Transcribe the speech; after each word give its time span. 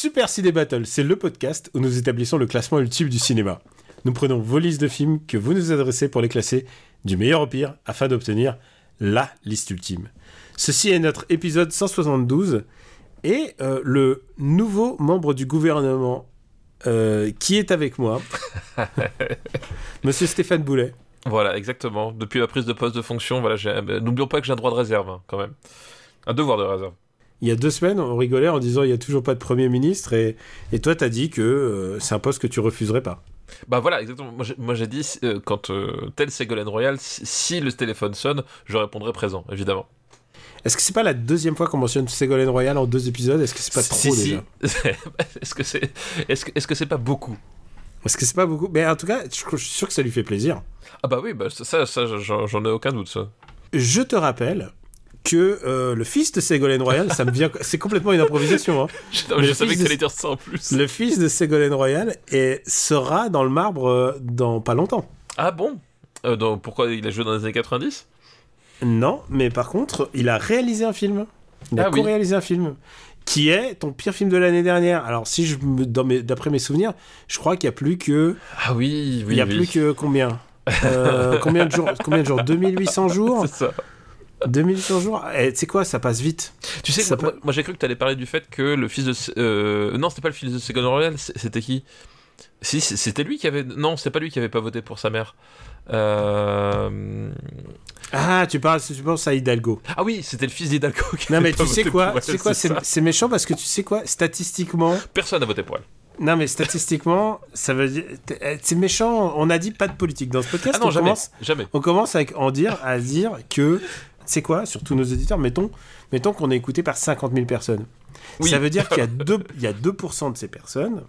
Super 0.00 0.28
Ciné 0.28 0.52
Battle, 0.52 0.86
c'est 0.86 1.02
le 1.02 1.16
podcast 1.16 1.72
où 1.74 1.80
nous 1.80 1.98
établissons 1.98 2.38
le 2.38 2.46
classement 2.46 2.78
ultime 2.78 3.08
du 3.08 3.18
cinéma. 3.18 3.58
Nous 4.04 4.12
prenons 4.12 4.38
vos 4.38 4.60
listes 4.60 4.80
de 4.80 4.86
films 4.86 5.18
que 5.26 5.36
vous 5.36 5.54
nous 5.54 5.72
adressez 5.72 6.08
pour 6.08 6.20
les 6.20 6.28
classer 6.28 6.66
du 7.04 7.16
meilleur 7.16 7.40
au 7.40 7.48
pire 7.48 7.74
afin 7.84 8.06
d'obtenir 8.06 8.58
la 9.00 9.28
liste 9.44 9.70
ultime. 9.70 10.08
Ceci 10.56 10.90
est 10.90 11.00
notre 11.00 11.26
épisode 11.30 11.72
172 11.72 12.62
et 13.24 13.56
euh, 13.60 13.80
le 13.82 14.22
nouveau 14.38 14.96
membre 15.00 15.34
du 15.34 15.46
gouvernement 15.46 16.28
euh, 16.86 17.32
qui 17.40 17.56
est 17.56 17.72
avec 17.72 17.98
moi, 17.98 18.22
Monsieur 20.04 20.28
Stéphane 20.28 20.62
Boulet. 20.62 20.94
Voilà, 21.26 21.56
exactement. 21.56 22.12
Depuis 22.12 22.38
la 22.38 22.46
prise 22.46 22.66
de 22.66 22.72
poste 22.72 22.94
de 22.94 23.02
fonction, 23.02 23.40
voilà, 23.40 23.56
euh, 23.66 23.98
n'oublions 23.98 24.28
pas 24.28 24.40
que 24.40 24.46
j'ai 24.46 24.52
un 24.52 24.54
droit 24.54 24.70
de 24.70 24.76
réserve, 24.76 25.10
hein, 25.10 25.22
quand 25.26 25.38
même. 25.38 25.54
Un 26.28 26.34
devoir 26.34 26.56
de 26.56 26.62
réserve. 26.62 26.92
Il 27.40 27.48
y 27.48 27.50
a 27.52 27.56
deux 27.56 27.70
semaines, 27.70 28.00
on 28.00 28.16
rigolait 28.16 28.48
en 28.48 28.58
disant 28.58 28.82
il 28.82 28.88
n'y 28.88 28.92
a 28.92 28.98
toujours 28.98 29.22
pas 29.22 29.34
de 29.34 29.38
Premier 29.38 29.68
ministre 29.68 30.12
et, 30.12 30.36
et 30.72 30.80
toi 30.80 30.94
t'as 30.96 31.08
dit 31.08 31.30
que 31.30 31.40
euh, 31.42 32.00
c'est 32.00 32.14
un 32.14 32.18
poste 32.18 32.40
que 32.40 32.46
tu 32.48 32.58
refuserais 32.60 33.02
pas. 33.02 33.22
Bah 33.68 33.78
voilà, 33.80 34.00
exactement. 34.02 34.32
Moi 34.58 34.74
j'ai- 34.74 34.86
dit, 34.86 35.06
euh, 35.24 35.40
quand 35.44 35.70
euh, 35.70 36.10
tel 36.16 36.30
Ségolène 36.30 36.68
Royal, 36.68 36.96
si, 37.00 37.60
le 37.60 37.72
téléphone 37.72 38.14
sonne, 38.14 38.42
je 38.66 38.76
répondrai 38.76 39.12
présent, 39.12 39.44
évidemment. 39.50 39.86
Est-ce 40.64 40.76
que 40.76 40.82
c'est 40.82 40.92
pas 40.92 41.04
la 41.04 41.14
deuxième 41.14 41.54
fois 41.56 41.68
qu'on 41.68 41.78
mentionne 41.78 42.08
Ségolène 42.08 42.48
Royal 42.48 42.76
en 42.76 42.86
deux 42.86 43.08
épisodes? 43.08 43.40
Est-ce 43.40 43.54
que 43.54 43.60
c'est 43.60 43.72
pas 43.72 43.82
trop 43.82 43.96
Si, 43.96 44.12
si. 44.12 44.28
déjà? 44.30 44.42
Est-ce 45.40 45.54
que 45.54 45.62
c'est 45.62 45.90
est-ce 46.28 46.44
que, 46.44 46.50
est-ce 46.54 46.66
que 46.66 46.74
c'est 46.74 46.86
pas 46.86 46.96
beaucoup? 46.96 47.36
Est-ce 48.04 48.16
que 48.16 48.24
c'est 48.26 48.34
pas 48.36 48.46
beaucoup? 48.46 48.68
Mais 48.72 48.84
en 48.86 48.96
tout 48.96 49.06
cas, 49.06 49.22
je, 49.24 49.56
je 49.56 49.56
suis 49.56 49.74
sûr 49.74 49.86
que 49.86 49.94
ça 49.94 50.02
lui 50.02 50.10
fait 50.10 50.22
plaisir. 50.24 50.60
Ah 51.02 51.08
bah 51.08 51.20
oui, 51.22 51.32
bah 51.32 51.46
ça, 51.50 51.86
ça, 51.86 52.06
j'en 52.06 52.64
ai 52.64 52.70
aucun 52.70 52.90
doute, 52.92 53.08
ça. 53.08 53.30
Je 53.72 54.02
te 54.02 54.16
rappelle 54.16 54.72
que 55.24 55.58
euh, 55.66 55.94
le 55.94 56.04
fils 56.04 56.32
de 56.32 56.40
Ségolène 56.40 56.82
Royal, 56.82 57.12
ça 57.12 57.24
me 57.24 57.30
vient, 57.30 57.50
c'est 57.60 57.78
complètement 57.78 58.12
une 58.12 58.20
improvisation. 58.20 58.82
hein. 58.84 58.86
Je, 59.12 59.52
savais 59.52 59.76
que 59.76 59.82
t'allais 59.82 59.96
dire 59.96 60.10
ça 60.10 60.28
en 60.30 60.36
plus. 60.36 60.72
Le 60.72 60.86
fils 60.86 61.18
de 61.18 61.28
Ségolène 61.28 61.74
Royal 61.74 62.16
est, 62.32 62.62
sera 62.68 63.28
dans 63.28 63.44
le 63.44 63.50
marbre 63.50 63.88
euh, 63.88 64.16
dans 64.20 64.60
pas 64.60 64.74
longtemps. 64.74 65.08
Ah 65.36 65.50
bon? 65.50 65.78
Euh, 66.24 66.36
donc, 66.36 66.62
Pourquoi 66.62 66.90
il 66.92 67.06
a 67.06 67.10
joué 67.10 67.24
dans 67.24 67.34
les 67.36 67.44
années 67.44 67.52
90 67.52 68.06
Non, 68.82 69.20
mais 69.28 69.50
par 69.50 69.68
contre, 69.68 70.08
il 70.14 70.28
a 70.28 70.38
réalisé 70.38 70.84
un 70.84 70.92
film. 70.92 71.26
Il 71.72 71.80
a 71.80 71.84
Ah 71.86 71.90
oui. 71.92 72.00
co-réalisé 72.00 72.34
un 72.34 72.40
film 72.40 72.74
qui 73.24 73.50
est 73.50 73.74
ton 73.74 73.92
pire 73.92 74.14
film 74.14 74.30
de 74.30 74.38
l'année 74.38 74.62
dernière. 74.62 75.04
Alors, 75.04 75.26
si 75.26 75.44
je 75.46 75.56
d'après 75.60 76.48
mes 76.48 76.58
souvenirs, 76.58 76.94
je 77.26 77.38
crois 77.38 77.56
qu'il 77.56 77.66
y 77.66 77.68
a 77.68 77.72
plus 77.72 77.98
que, 77.98 78.36
Ah 78.64 78.72
oui, 78.72 79.22
oui, 79.26 79.34
il 79.34 79.36
y 79.36 79.40
a 79.42 79.44
oui. 79.44 79.56
plus 79.56 79.66
que 79.68 79.92
combien? 79.92 80.40
Euh, 80.84 81.38
combien 81.42 81.66
de 81.66 81.70
jours 81.72 81.90
Combien 82.02 82.22
de 82.22 82.26
jours? 82.26 82.42
2800 82.44 83.08
jours? 83.08 83.44
C'est 83.46 83.66
ça. 83.66 83.72
2800 84.46 85.00
jours 85.00 85.24
Et 85.36 85.52
tu 85.52 85.58
sais 85.60 85.66
quoi, 85.66 85.84
ça 85.84 85.98
passe 85.98 86.20
vite. 86.20 86.52
Tu 86.82 86.92
sais, 86.92 87.02
Ça 87.02 87.16
moi, 87.16 87.52
j'ai 87.52 87.62
cru 87.62 87.72
que 87.72 87.78
t'allais 87.78 87.96
parler 87.96 88.16
du 88.16 88.26
fait 88.26 88.48
que 88.50 88.62
le 88.62 88.88
fils 88.88 89.04
de... 89.04 89.14
Euh, 89.40 89.98
non, 89.98 90.10
c'était 90.10 90.22
pas 90.22 90.28
le 90.28 90.34
fils 90.34 90.52
de 90.68 90.80
Royal, 90.86 91.18
c- 91.18 91.32
c'était 91.36 91.60
qui? 91.60 91.84
Si, 92.62 92.80
c'était 92.80 93.24
lui 93.24 93.38
qui 93.38 93.46
avait... 93.46 93.64
Non, 93.64 93.96
c'est 93.96 94.10
pas 94.10 94.18
lui 94.20 94.30
qui 94.30 94.38
avait 94.38 94.48
pas 94.48 94.60
voté 94.60 94.80
pour 94.82 94.98
sa 94.98 95.10
mère. 95.10 95.34
Euh... 95.90 97.30
Ah, 98.12 98.46
tu 98.48 98.58
parles, 98.60 98.80
tu 98.80 98.94
penses 99.02 99.26
à 99.26 99.34
Hidalgo. 99.34 99.80
Ah 99.96 100.02
oui, 100.02 100.22
c'était 100.22 100.46
le 100.46 100.52
fils 100.52 100.70
d'Hidalgo 100.70 101.02
qui 101.18 101.32
Non, 101.32 101.40
mais 101.40 101.52
tu 101.52 101.66
sais 101.66 101.84
quoi, 101.84 102.14
tu 102.20 102.32
sais 102.32 102.38
quoi, 102.38 102.54
c'est 102.54 103.00
méchant 103.00 103.28
parce 103.28 103.44
que 103.44 103.54
tu 103.54 103.64
sais 103.64 103.82
quoi, 103.84 104.02
statistiquement, 104.06 104.96
Personne 105.12 105.40
n'a 105.40 105.46
voté 105.46 105.62
pour 105.62 105.76
elle. 105.76 106.24
non 106.24 106.36
mais 106.36 106.46
statistiquement, 106.46 107.40
ça 107.54 107.74
veut 107.74 107.88
dire, 107.88 108.04
t'es- 108.24 108.58
c'est 108.62 108.74
méchant. 108.76 109.34
On 109.36 109.50
a 109.50 109.58
dit 109.58 109.72
pas 109.72 109.88
de 109.88 109.92
politique 109.94 110.30
dans 110.30 110.42
ce 110.42 110.48
podcast. 110.48 110.76
Ah 110.80 110.84
non, 110.84 110.88
on 110.88 110.90
jamais, 110.90 111.04
commence, 111.04 111.30
jamais. 111.42 111.66
on 111.72 111.80
commence 111.80 112.14
avec 112.14 112.34
en 112.36 112.50
dire, 112.50 112.78
à 112.82 112.98
dire 112.98 113.32
que, 113.50 113.80
c'est 114.28 114.42
quoi, 114.42 114.66
surtout 114.66 114.94
nos 114.94 115.02
éditeurs, 115.04 115.38
mettons, 115.38 115.70
mettons 116.12 116.32
qu'on 116.32 116.50
est 116.50 116.56
écouté 116.56 116.82
par 116.82 116.96
50 116.96 117.32
000 117.34 117.46
personnes. 117.46 117.86
Oui. 118.40 118.50
Ça 118.50 118.58
veut 118.58 118.70
dire 118.70 118.88
qu'il 118.88 118.98
y 118.98 119.00
a 119.00 119.06
2 119.06 119.38
il 119.56 119.62
y 119.62 119.66
a 119.66 119.72
2% 119.72 120.32
de 120.32 120.36
ces 120.36 120.48
personnes 120.48 121.02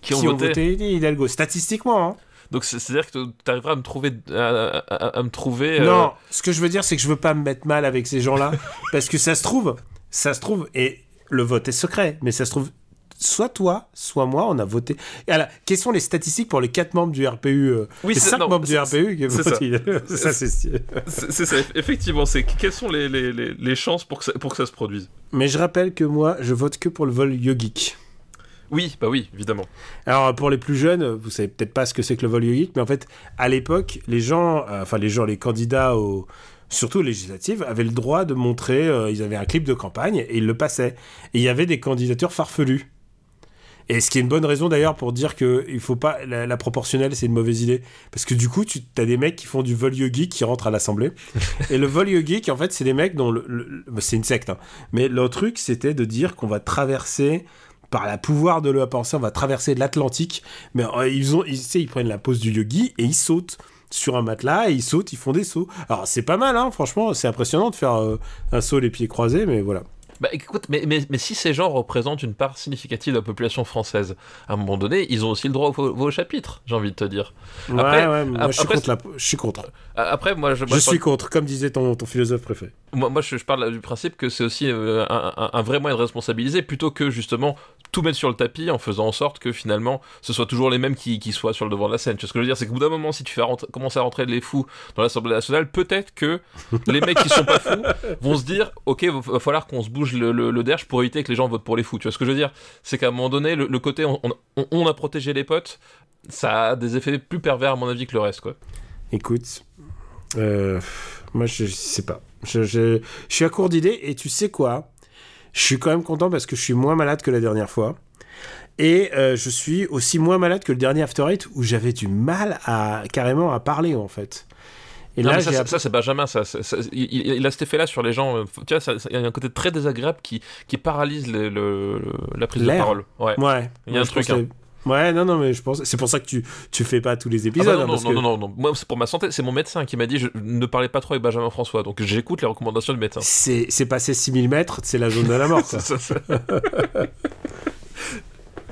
Qui 0.00 0.14
ont 0.14 0.36
voté. 0.36 0.72
Hidalgo. 0.94 1.26
Statistiquement, 1.28 2.08
hein. 2.10 2.16
Donc 2.52 2.64
c'est- 2.64 2.78
c'est-à-dire 2.78 3.10
que 3.10 3.24
tu 3.26 3.50
arriveras 3.50 3.72
à 3.72 3.76
me 3.76 3.82
trouver... 3.82 4.12
À, 4.30 4.38
à- 4.78 5.18
à 5.18 5.22
me 5.22 5.30
trouver 5.30 5.80
euh, 5.80 5.84
Non, 5.84 6.12
ce 6.30 6.42
que 6.42 6.52
je 6.52 6.60
veux 6.60 6.68
dire, 6.68 6.84
c'est 6.84 6.94
que 6.94 7.02
je 7.02 7.08
veux 7.08 7.16
pas 7.16 7.34
me 7.34 7.42
mettre 7.42 7.66
mal 7.66 7.84
avec 7.84 8.06
ces 8.06 8.20
gens-là, 8.20 8.52
parce 8.92 9.08
que 9.08 9.18
ça 9.18 9.34
se 9.34 9.42
trouve, 9.42 9.74
ça 10.10 10.32
se 10.34 10.40
trouve, 10.40 10.68
et 10.74 11.00
le 11.28 11.42
vote 11.42 11.66
est 11.66 11.72
secret, 11.72 12.18
mais 12.22 12.30
ça 12.30 12.44
se 12.44 12.52
trouve, 12.52 12.70
soit 13.18 13.48
toi, 13.48 13.88
soit 13.94 14.26
moi, 14.26 14.46
on 14.48 14.58
a 14.58 14.64
voté. 14.64 14.96
Et 15.26 15.32
alors, 15.32 15.46
quelles 15.64 15.78
sont 15.78 15.92
les 15.92 16.00
statistiques 16.00 16.48
pour 16.48 16.60
les 16.60 16.68
quatre 16.68 16.94
membres 16.94 17.12
du 17.12 17.26
RPU 17.26 17.70
euh, 17.70 17.86
Oui, 18.04 18.14
Les 18.14 18.20
c'est- 18.20 18.30
cinq 18.30 18.38
non, 18.38 18.48
membres 18.48 18.66
du 18.66 18.76
RPU 18.78 19.16
qui 19.16 19.22
c'est 19.22 19.42
votent 19.42 20.06
ça. 20.08 20.32
C'est 21.06 21.46
ça, 21.46 21.56
effectivement. 21.74 22.26
C'est 22.26 22.42
quelles 22.44 22.72
sont 22.72 22.88
les, 22.88 23.08
les, 23.08 23.32
les, 23.32 23.54
les 23.54 23.74
chances 23.76 24.04
pour 24.04 24.18
que, 24.18 24.24
ça, 24.24 24.32
pour 24.32 24.50
que 24.50 24.56
ça 24.56 24.66
se 24.66 24.72
produise? 24.72 25.08
Mais 25.32 25.48
je 25.48 25.58
rappelle 25.58 25.94
que 25.94 26.04
moi, 26.04 26.36
je 26.40 26.54
vote 26.54 26.78
que 26.78 26.88
pour 26.88 27.06
le 27.06 27.12
vol 27.12 27.34
yogique. 27.34 27.96
Oui, 28.70 28.96
bah 29.00 29.08
oui, 29.08 29.28
évidemment. 29.34 29.64
Alors 30.06 30.34
pour 30.34 30.50
les 30.50 30.58
plus 30.58 30.76
jeunes, 30.76 31.04
vous 31.14 31.30
savez 31.30 31.46
peut-être 31.48 31.72
pas 31.72 31.86
ce 31.86 31.94
que 31.94 32.02
c'est 32.02 32.16
que 32.16 32.22
le 32.22 32.28
vol 32.28 32.44
yogique, 32.44 32.72
mais 32.74 32.82
en 32.82 32.86
fait, 32.86 33.06
à 33.38 33.48
l'époque, 33.48 34.00
les 34.08 34.20
gens, 34.20 34.66
euh, 34.68 34.82
enfin 34.82 34.98
les 34.98 35.08
gens, 35.08 35.24
les 35.24 35.36
candidats 35.36 35.94
surtout 36.68 36.98
aux 36.98 37.02
législatives, 37.02 37.62
avaient 37.62 37.84
le 37.84 37.90
droit 37.92 38.24
de 38.24 38.34
montrer, 38.34 38.88
euh, 38.88 39.08
ils 39.08 39.22
avaient 39.22 39.36
un 39.36 39.44
clip 39.44 39.62
de 39.62 39.72
campagne 39.72 40.16
et 40.28 40.38
ils 40.38 40.46
le 40.46 40.56
passaient. 40.56 40.96
Et 41.32 41.38
il 41.38 41.42
y 41.42 41.48
avait 41.48 41.66
des 41.66 41.78
candidatures 41.78 42.32
farfelues. 42.32 42.90
Et 43.88 44.00
ce 44.00 44.10
qui 44.10 44.18
est 44.18 44.20
une 44.20 44.28
bonne 44.28 44.44
raison 44.44 44.68
d'ailleurs 44.68 44.96
pour 44.96 45.12
dire 45.12 45.36
que 45.36 45.64
il 45.68 45.78
faut 45.80 45.94
pas 45.94 46.18
la, 46.26 46.46
la 46.46 46.56
proportionnelle, 46.56 47.14
c'est 47.14 47.26
une 47.26 47.32
mauvaise 47.32 47.62
idée 47.62 47.82
parce 48.10 48.24
que 48.24 48.34
du 48.34 48.48
coup, 48.48 48.64
tu 48.64 48.80
as 48.98 49.04
des 49.04 49.16
mecs 49.16 49.36
qui 49.36 49.46
font 49.46 49.62
du 49.62 49.74
vol 49.76 49.94
yogique 49.94 50.32
qui 50.32 50.42
rentrent 50.44 50.66
à 50.66 50.70
l'Assemblée. 50.72 51.12
et 51.70 51.78
le 51.78 51.86
vol 51.86 52.08
yogique, 52.08 52.48
en 52.48 52.56
fait, 52.56 52.72
c'est 52.72 52.82
des 52.84 52.92
mecs 52.94 53.14
dont 53.14 53.30
le, 53.30 53.44
le- 53.46 53.84
le- 53.86 54.00
c'est 54.00 54.16
une 54.16 54.24
secte. 54.24 54.50
hein. 54.50 54.58
Mais 54.92 55.06
le 55.08 55.28
truc, 55.28 55.58
c'était 55.58 55.94
de 55.94 56.04
dire 56.04 56.34
qu'on 56.34 56.48
va 56.48 56.58
traverser 56.58 57.44
par 57.90 58.06
la 58.06 58.18
pouvoir 58.18 58.62
de 58.62 58.70
la 58.70 58.88
pensée, 58.88 59.16
on 59.16 59.20
va 59.20 59.30
traverser 59.30 59.76
l'Atlantique. 59.76 60.42
Mais 60.74 60.84
euh, 60.96 61.08
ils 61.08 61.36
ont, 61.36 61.44
ils, 61.44 61.60
ils 61.76 61.86
prennent 61.86 62.08
la 62.08 62.18
pose 62.18 62.40
du 62.40 62.50
yogi 62.50 62.92
et 62.98 63.04
ils 63.04 63.14
sautent 63.14 63.56
sur 63.88 64.16
un 64.16 64.22
matelas 64.22 64.68
et 64.68 64.72
ils 64.72 64.82
sautent, 64.82 65.12
ils 65.12 65.16
font 65.16 65.30
des 65.30 65.44
sauts. 65.44 65.68
Alors 65.88 66.08
c'est 66.08 66.22
pas 66.22 66.36
mal, 66.36 66.56
hein, 66.56 66.72
franchement, 66.72 67.14
c'est 67.14 67.28
impressionnant 67.28 67.70
de 67.70 67.76
faire 67.76 67.94
euh, 67.94 68.18
un 68.50 68.60
saut 68.60 68.80
les 68.80 68.90
pieds 68.90 69.06
croisés, 69.06 69.46
mais 69.46 69.60
voilà. 69.60 69.84
Bah 70.20 70.28
écoute, 70.32 70.64
mais, 70.68 70.84
mais, 70.86 71.00
mais 71.10 71.18
si 71.18 71.34
ces 71.34 71.52
gens 71.52 71.68
représentent 71.68 72.22
une 72.22 72.34
part 72.34 72.56
significative 72.56 73.12
de 73.12 73.18
la 73.18 73.22
population 73.24 73.64
française, 73.64 74.16
à 74.48 74.54
un 74.54 74.56
moment 74.56 74.78
donné, 74.78 75.06
ils 75.10 75.24
ont 75.24 75.30
aussi 75.30 75.46
le 75.46 75.52
droit 75.52 75.72
au, 75.76 75.82
au 75.82 76.10
chapitre, 76.10 76.62
j'ai 76.66 76.74
envie 76.74 76.90
de 76.90 76.96
te 76.96 77.04
dire. 77.04 77.34
Après- 77.68 78.06
ouais, 78.06 78.12
ouais, 78.12 78.24
moi, 78.24 78.50
je 78.50 78.58
suis 78.58 78.66
contre. 78.66 78.88
La... 78.88 78.98
Je 79.16 79.24
suis 79.26 79.36
contre. 79.36 79.70
Après, 79.94 80.34
moi, 80.34 80.54
je, 80.54 80.64
moi, 80.64 80.76
Je 80.78 80.82
je 80.84 80.88
suis 80.90 80.98
contre, 80.98 81.28
comme 81.30 81.44
disait 81.44 81.70
ton, 81.70 81.94
ton 81.94 82.06
philosophe 82.06 82.42
préféré. 82.42 82.72
Moi, 82.92 83.08
moi, 83.10 83.20
je, 83.22 83.36
parle 83.44 83.70
du 83.70 83.80
principe 83.80 84.16
que 84.16 84.28
c'est 84.28 84.44
aussi 84.44 84.70
euh, 84.70 85.04
un, 85.10 85.32
un- 85.36 85.50
un 85.52 85.62
vrai 85.62 85.80
moyen 85.80 85.96
de 85.96 86.00
responsabiliser 86.02 86.62
plutôt 86.62 86.90
que 86.90 87.10
justement 87.10 87.56
tout 87.92 88.02
mettre 88.02 88.16
sur 88.18 88.28
le 88.28 88.34
tapis 88.34 88.70
en 88.70 88.78
faisant 88.78 89.06
en 89.06 89.12
sorte 89.12 89.38
que 89.38 89.52
finalement 89.52 90.00
ce 90.20 90.32
soit 90.32 90.44
toujours 90.46 90.70
les 90.70 90.78
mêmes 90.78 90.96
qui, 90.96 91.18
qui 91.18 91.32
soient 91.32 91.52
sur 91.54 91.64
le 91.66 91.70
devant 91.70 91.86
de 91.86 91.92
la 91.92 91.98
scène. 91.98 92.16
Tu 92.16 92.22
vois 92.22 92.28
ce 92.28 92.32
que 92.32 92.38
je 92.38 92.42
veux 92.42 92.46
dire? 92.46 92.56
C'est 92.56 92.66
qu'au 92.66 92.72
bout 92.74 92.80
d'un 92.80 92.88
moment, 92.88 93.12
si 93.12 93.22
tu 93.24 93.32
fais 93.32 93.42
rentrer- 93.42 93.66
commencer 93.72 93.98
à 93.98 94.02
rentrer 94.02 94.26
les 94.26 94.40
fous 94.40 94.66
dans 94.96 95.02
l'Assemblée 95.02 95.32
nationale, 95.34 95.70
peut-être 95.70 96.12
que 96.14 96.40
les 96.88 97.00
mecs 97.00 97.18
qui 97.18 97.28
sont 97.28 97.44
pas 97.44 97.58
fous 97.60 97.82
vont 98.20 98.36
se 98.36 98.44
dire 98.44 98.70
Ok, 98.86 99.04
va 99.04 99.38
falloir 99.40 99.66
qu'on 99.66 99.82
se 99.82 99.88
bouge 99.90 100.05
le, 100.14 100.32
le, 100.32 100.50
le 100.50 100.62
derche 100.64 100.86
pour 100.86 101.02
éviter 101.02 101.22
que 101.22 101.28
les 101.28 101.36
gens 101.36 101.48
votent 101.48 101.64
pour 101.64 101.76
les 101.76 101.82
fous. 101.82 101.98
Tu 101.98 102.04
vois 102.04 102.12
ce 102.12 102.18
que 102.18 102.24
je 102.24 102.30
veux 102.30 102.36
dire? 102.36 102.52
C'est 102.82 102.98
qu'à 102.98 103.08
un 103.08 103.10
moment 103.10 103.28
donné, 103.28 103.54
le, 103.56 103.78
côté 103.78 104.04
on, 104.04 104.20
on- 104.70 104.86
a 104.86 104.94
protégé 104.94 105.32
les 105.32 105.44
potes, 105.44 105.78
ça 106.28 106.68
a 106.70 106.76
des 106.76 106.96
effets 106.96 107.18
plus 107.18 107.40
pervers 107.40 107.72
à 107.72 107.76
mon 107.76 107.88
avis 107.88 108.06
que 108.06 108.12
le 108.14 108.20
reste. 108.20 108.40
quoi. 108.40 108.54
Écoute, 109.12 109.64
euh, 110.36 110.80
moi 111.34 111.46
je, 111.46 111.66
sais 111.66 112.02
pas. 112.04 112.20
Je 112.44 113.00
suis 113.28 113.44
à 113.44 113.48
court 113.48 113.68
d'idées 113.68 113.98
et 114.02 114.14
tu 114.14 114.28
sais 114.28 114.50
quoi? 114.50 114.90
Je 115.52 115.62
suis 115.62 115.78
quand 115.78 115.90
même 115.90 116.02
content 116.02 116.28
parce 116.30 116.46
que 116.46 116.54
je 116.56 116.60
suis 116.60 116.74
moins 116.74 116.96
malade 116.96 117.22
que 117.22 117.30
la 117.30 117.40
dernière 117.40 117.70
fois. 117.70 117.96
Et 118.78 119.10
euh, 119.14 119.36
je 119.36 119.48
suis 119.48 119.86
aussi 119.86 120.18
moins 120.18 120.36
malade 120.36 120.62
que 120.62 120.72
le 120.72 120.78
dernier 120.78 121.02
After 121.02 121.24
Eight 121.30 121.46
où 121.54 121.62
j'avais 121.62 121.94
du 121.94 122.08
mal 122.08 122.58
à 122.66 123.04
carrément 123.10 123.52
à 123.52 123.60
parler 123.60 123.94
en 123.94 124.08
fait. 124.08 124.46
Et 125.16 125.22
Non, 125.22 125.30
là, 125.30 125.40
ça, 125.40 125.78
c'est 125.78 125.88
Benjamin. 125.90 126.26
Ça, 126.26 126.44
ça- 126.44 126.62
ça- 126.62 126.76
il, 126.92 127.46
a 127.46 127.50
cet 127.50 127.62
effet-là 127.62 127.86
sur 127.86 128.02
les 128.02 128.12
gens. 128.12 128.36
euh, 128.36 128.44
Tu 128.66 128.74
vois, 128.76 128.94
il 129.10 129.16
y 129.18 129.22
a 129.22 129.26
un 129.26 129.30
côté 129.30 129.48
très 129.50 129.70
désagréable 129.70 130.18
qui, 130.22 130.42
qui 130.68 130.76
paralyse 130.76 131.26
le, 131.30 131.48
le- 131.48 131.98
le- 131.98 132.12
la 132.38 132.46
prise 132.46 132.62
de 132.62 132.68
parole. 132.68 133.04
Ouais. 133.18 133.34
Ouais, 133.40 133.70
Il 133.86 133.94
y 133.94 133.98
a 133.98 134.00
un 134.00 134.04
truc, 134.04 134.26
que- 134.26 134.46
Ouais, 134.84 135.12
non, 135.12 135.24
non, 135.24 135.38
mais 135.38 135.52
je 135.52 135.62
pense. 135.62 135.82
C'est 135.82 135.96
pour 135.96 136.08
ça 136.08 136.20
que 136.20 136.26
tu, 136.26 136.44
tu 136.70 136.84
fais 136.84 137.00
pas 137.00 137.16
tous 137.16 137.28
les 137.28 137.40
Ah 137.40 137.42
bah 137.44 137.48
épisodes. 137.48 137.66
non, 137.66 137.72
hein, 137.72 137.86
non, 137.86 137.92
parce 137.94 138.04
non, 138.04 138.10
que- 138.10 138.14
non, 138.14 138.22
non, 138.22 138.38
non. 138.38 138.54
Moi, 138.56 138.70
c'est 138.76 138.86
pour 138.86 138.96
ma 138.96 139.06
santé. 139.06 139.32
C'est 139.32 139.42
mon 139.42 139.50
médecin 139.50 139.84
qui 139.84 139.96
m'a 139.96 140.06
dit 140.06 140.18
je, 140.18 140.28
ne 140.40 140.64
parlez 140.66 140.88
pas 140.88 141.00
trop 141.00 141.14
avec 141.14 141.22
Benjamin 141.24 141.50
François. 141.50 141.82
Donc 141.82 142.00
j'écoute 142.02 142.40
les 142.42 142.46
recommandations 142.46 142.92
du 142.92 143.00
médecin. 143.00 143.20
C'est 143.20 143.86
passé 143.86 144.14
6000 144.14 144.48
mètres, 144.48 144.78
c'est 144.84 144.98
la 144.98 145.10
zone 145.10 145.26
de 145.26 145.32
la 145.34 145.48
mort. 145.48 145.60
ça- 145.64 145.80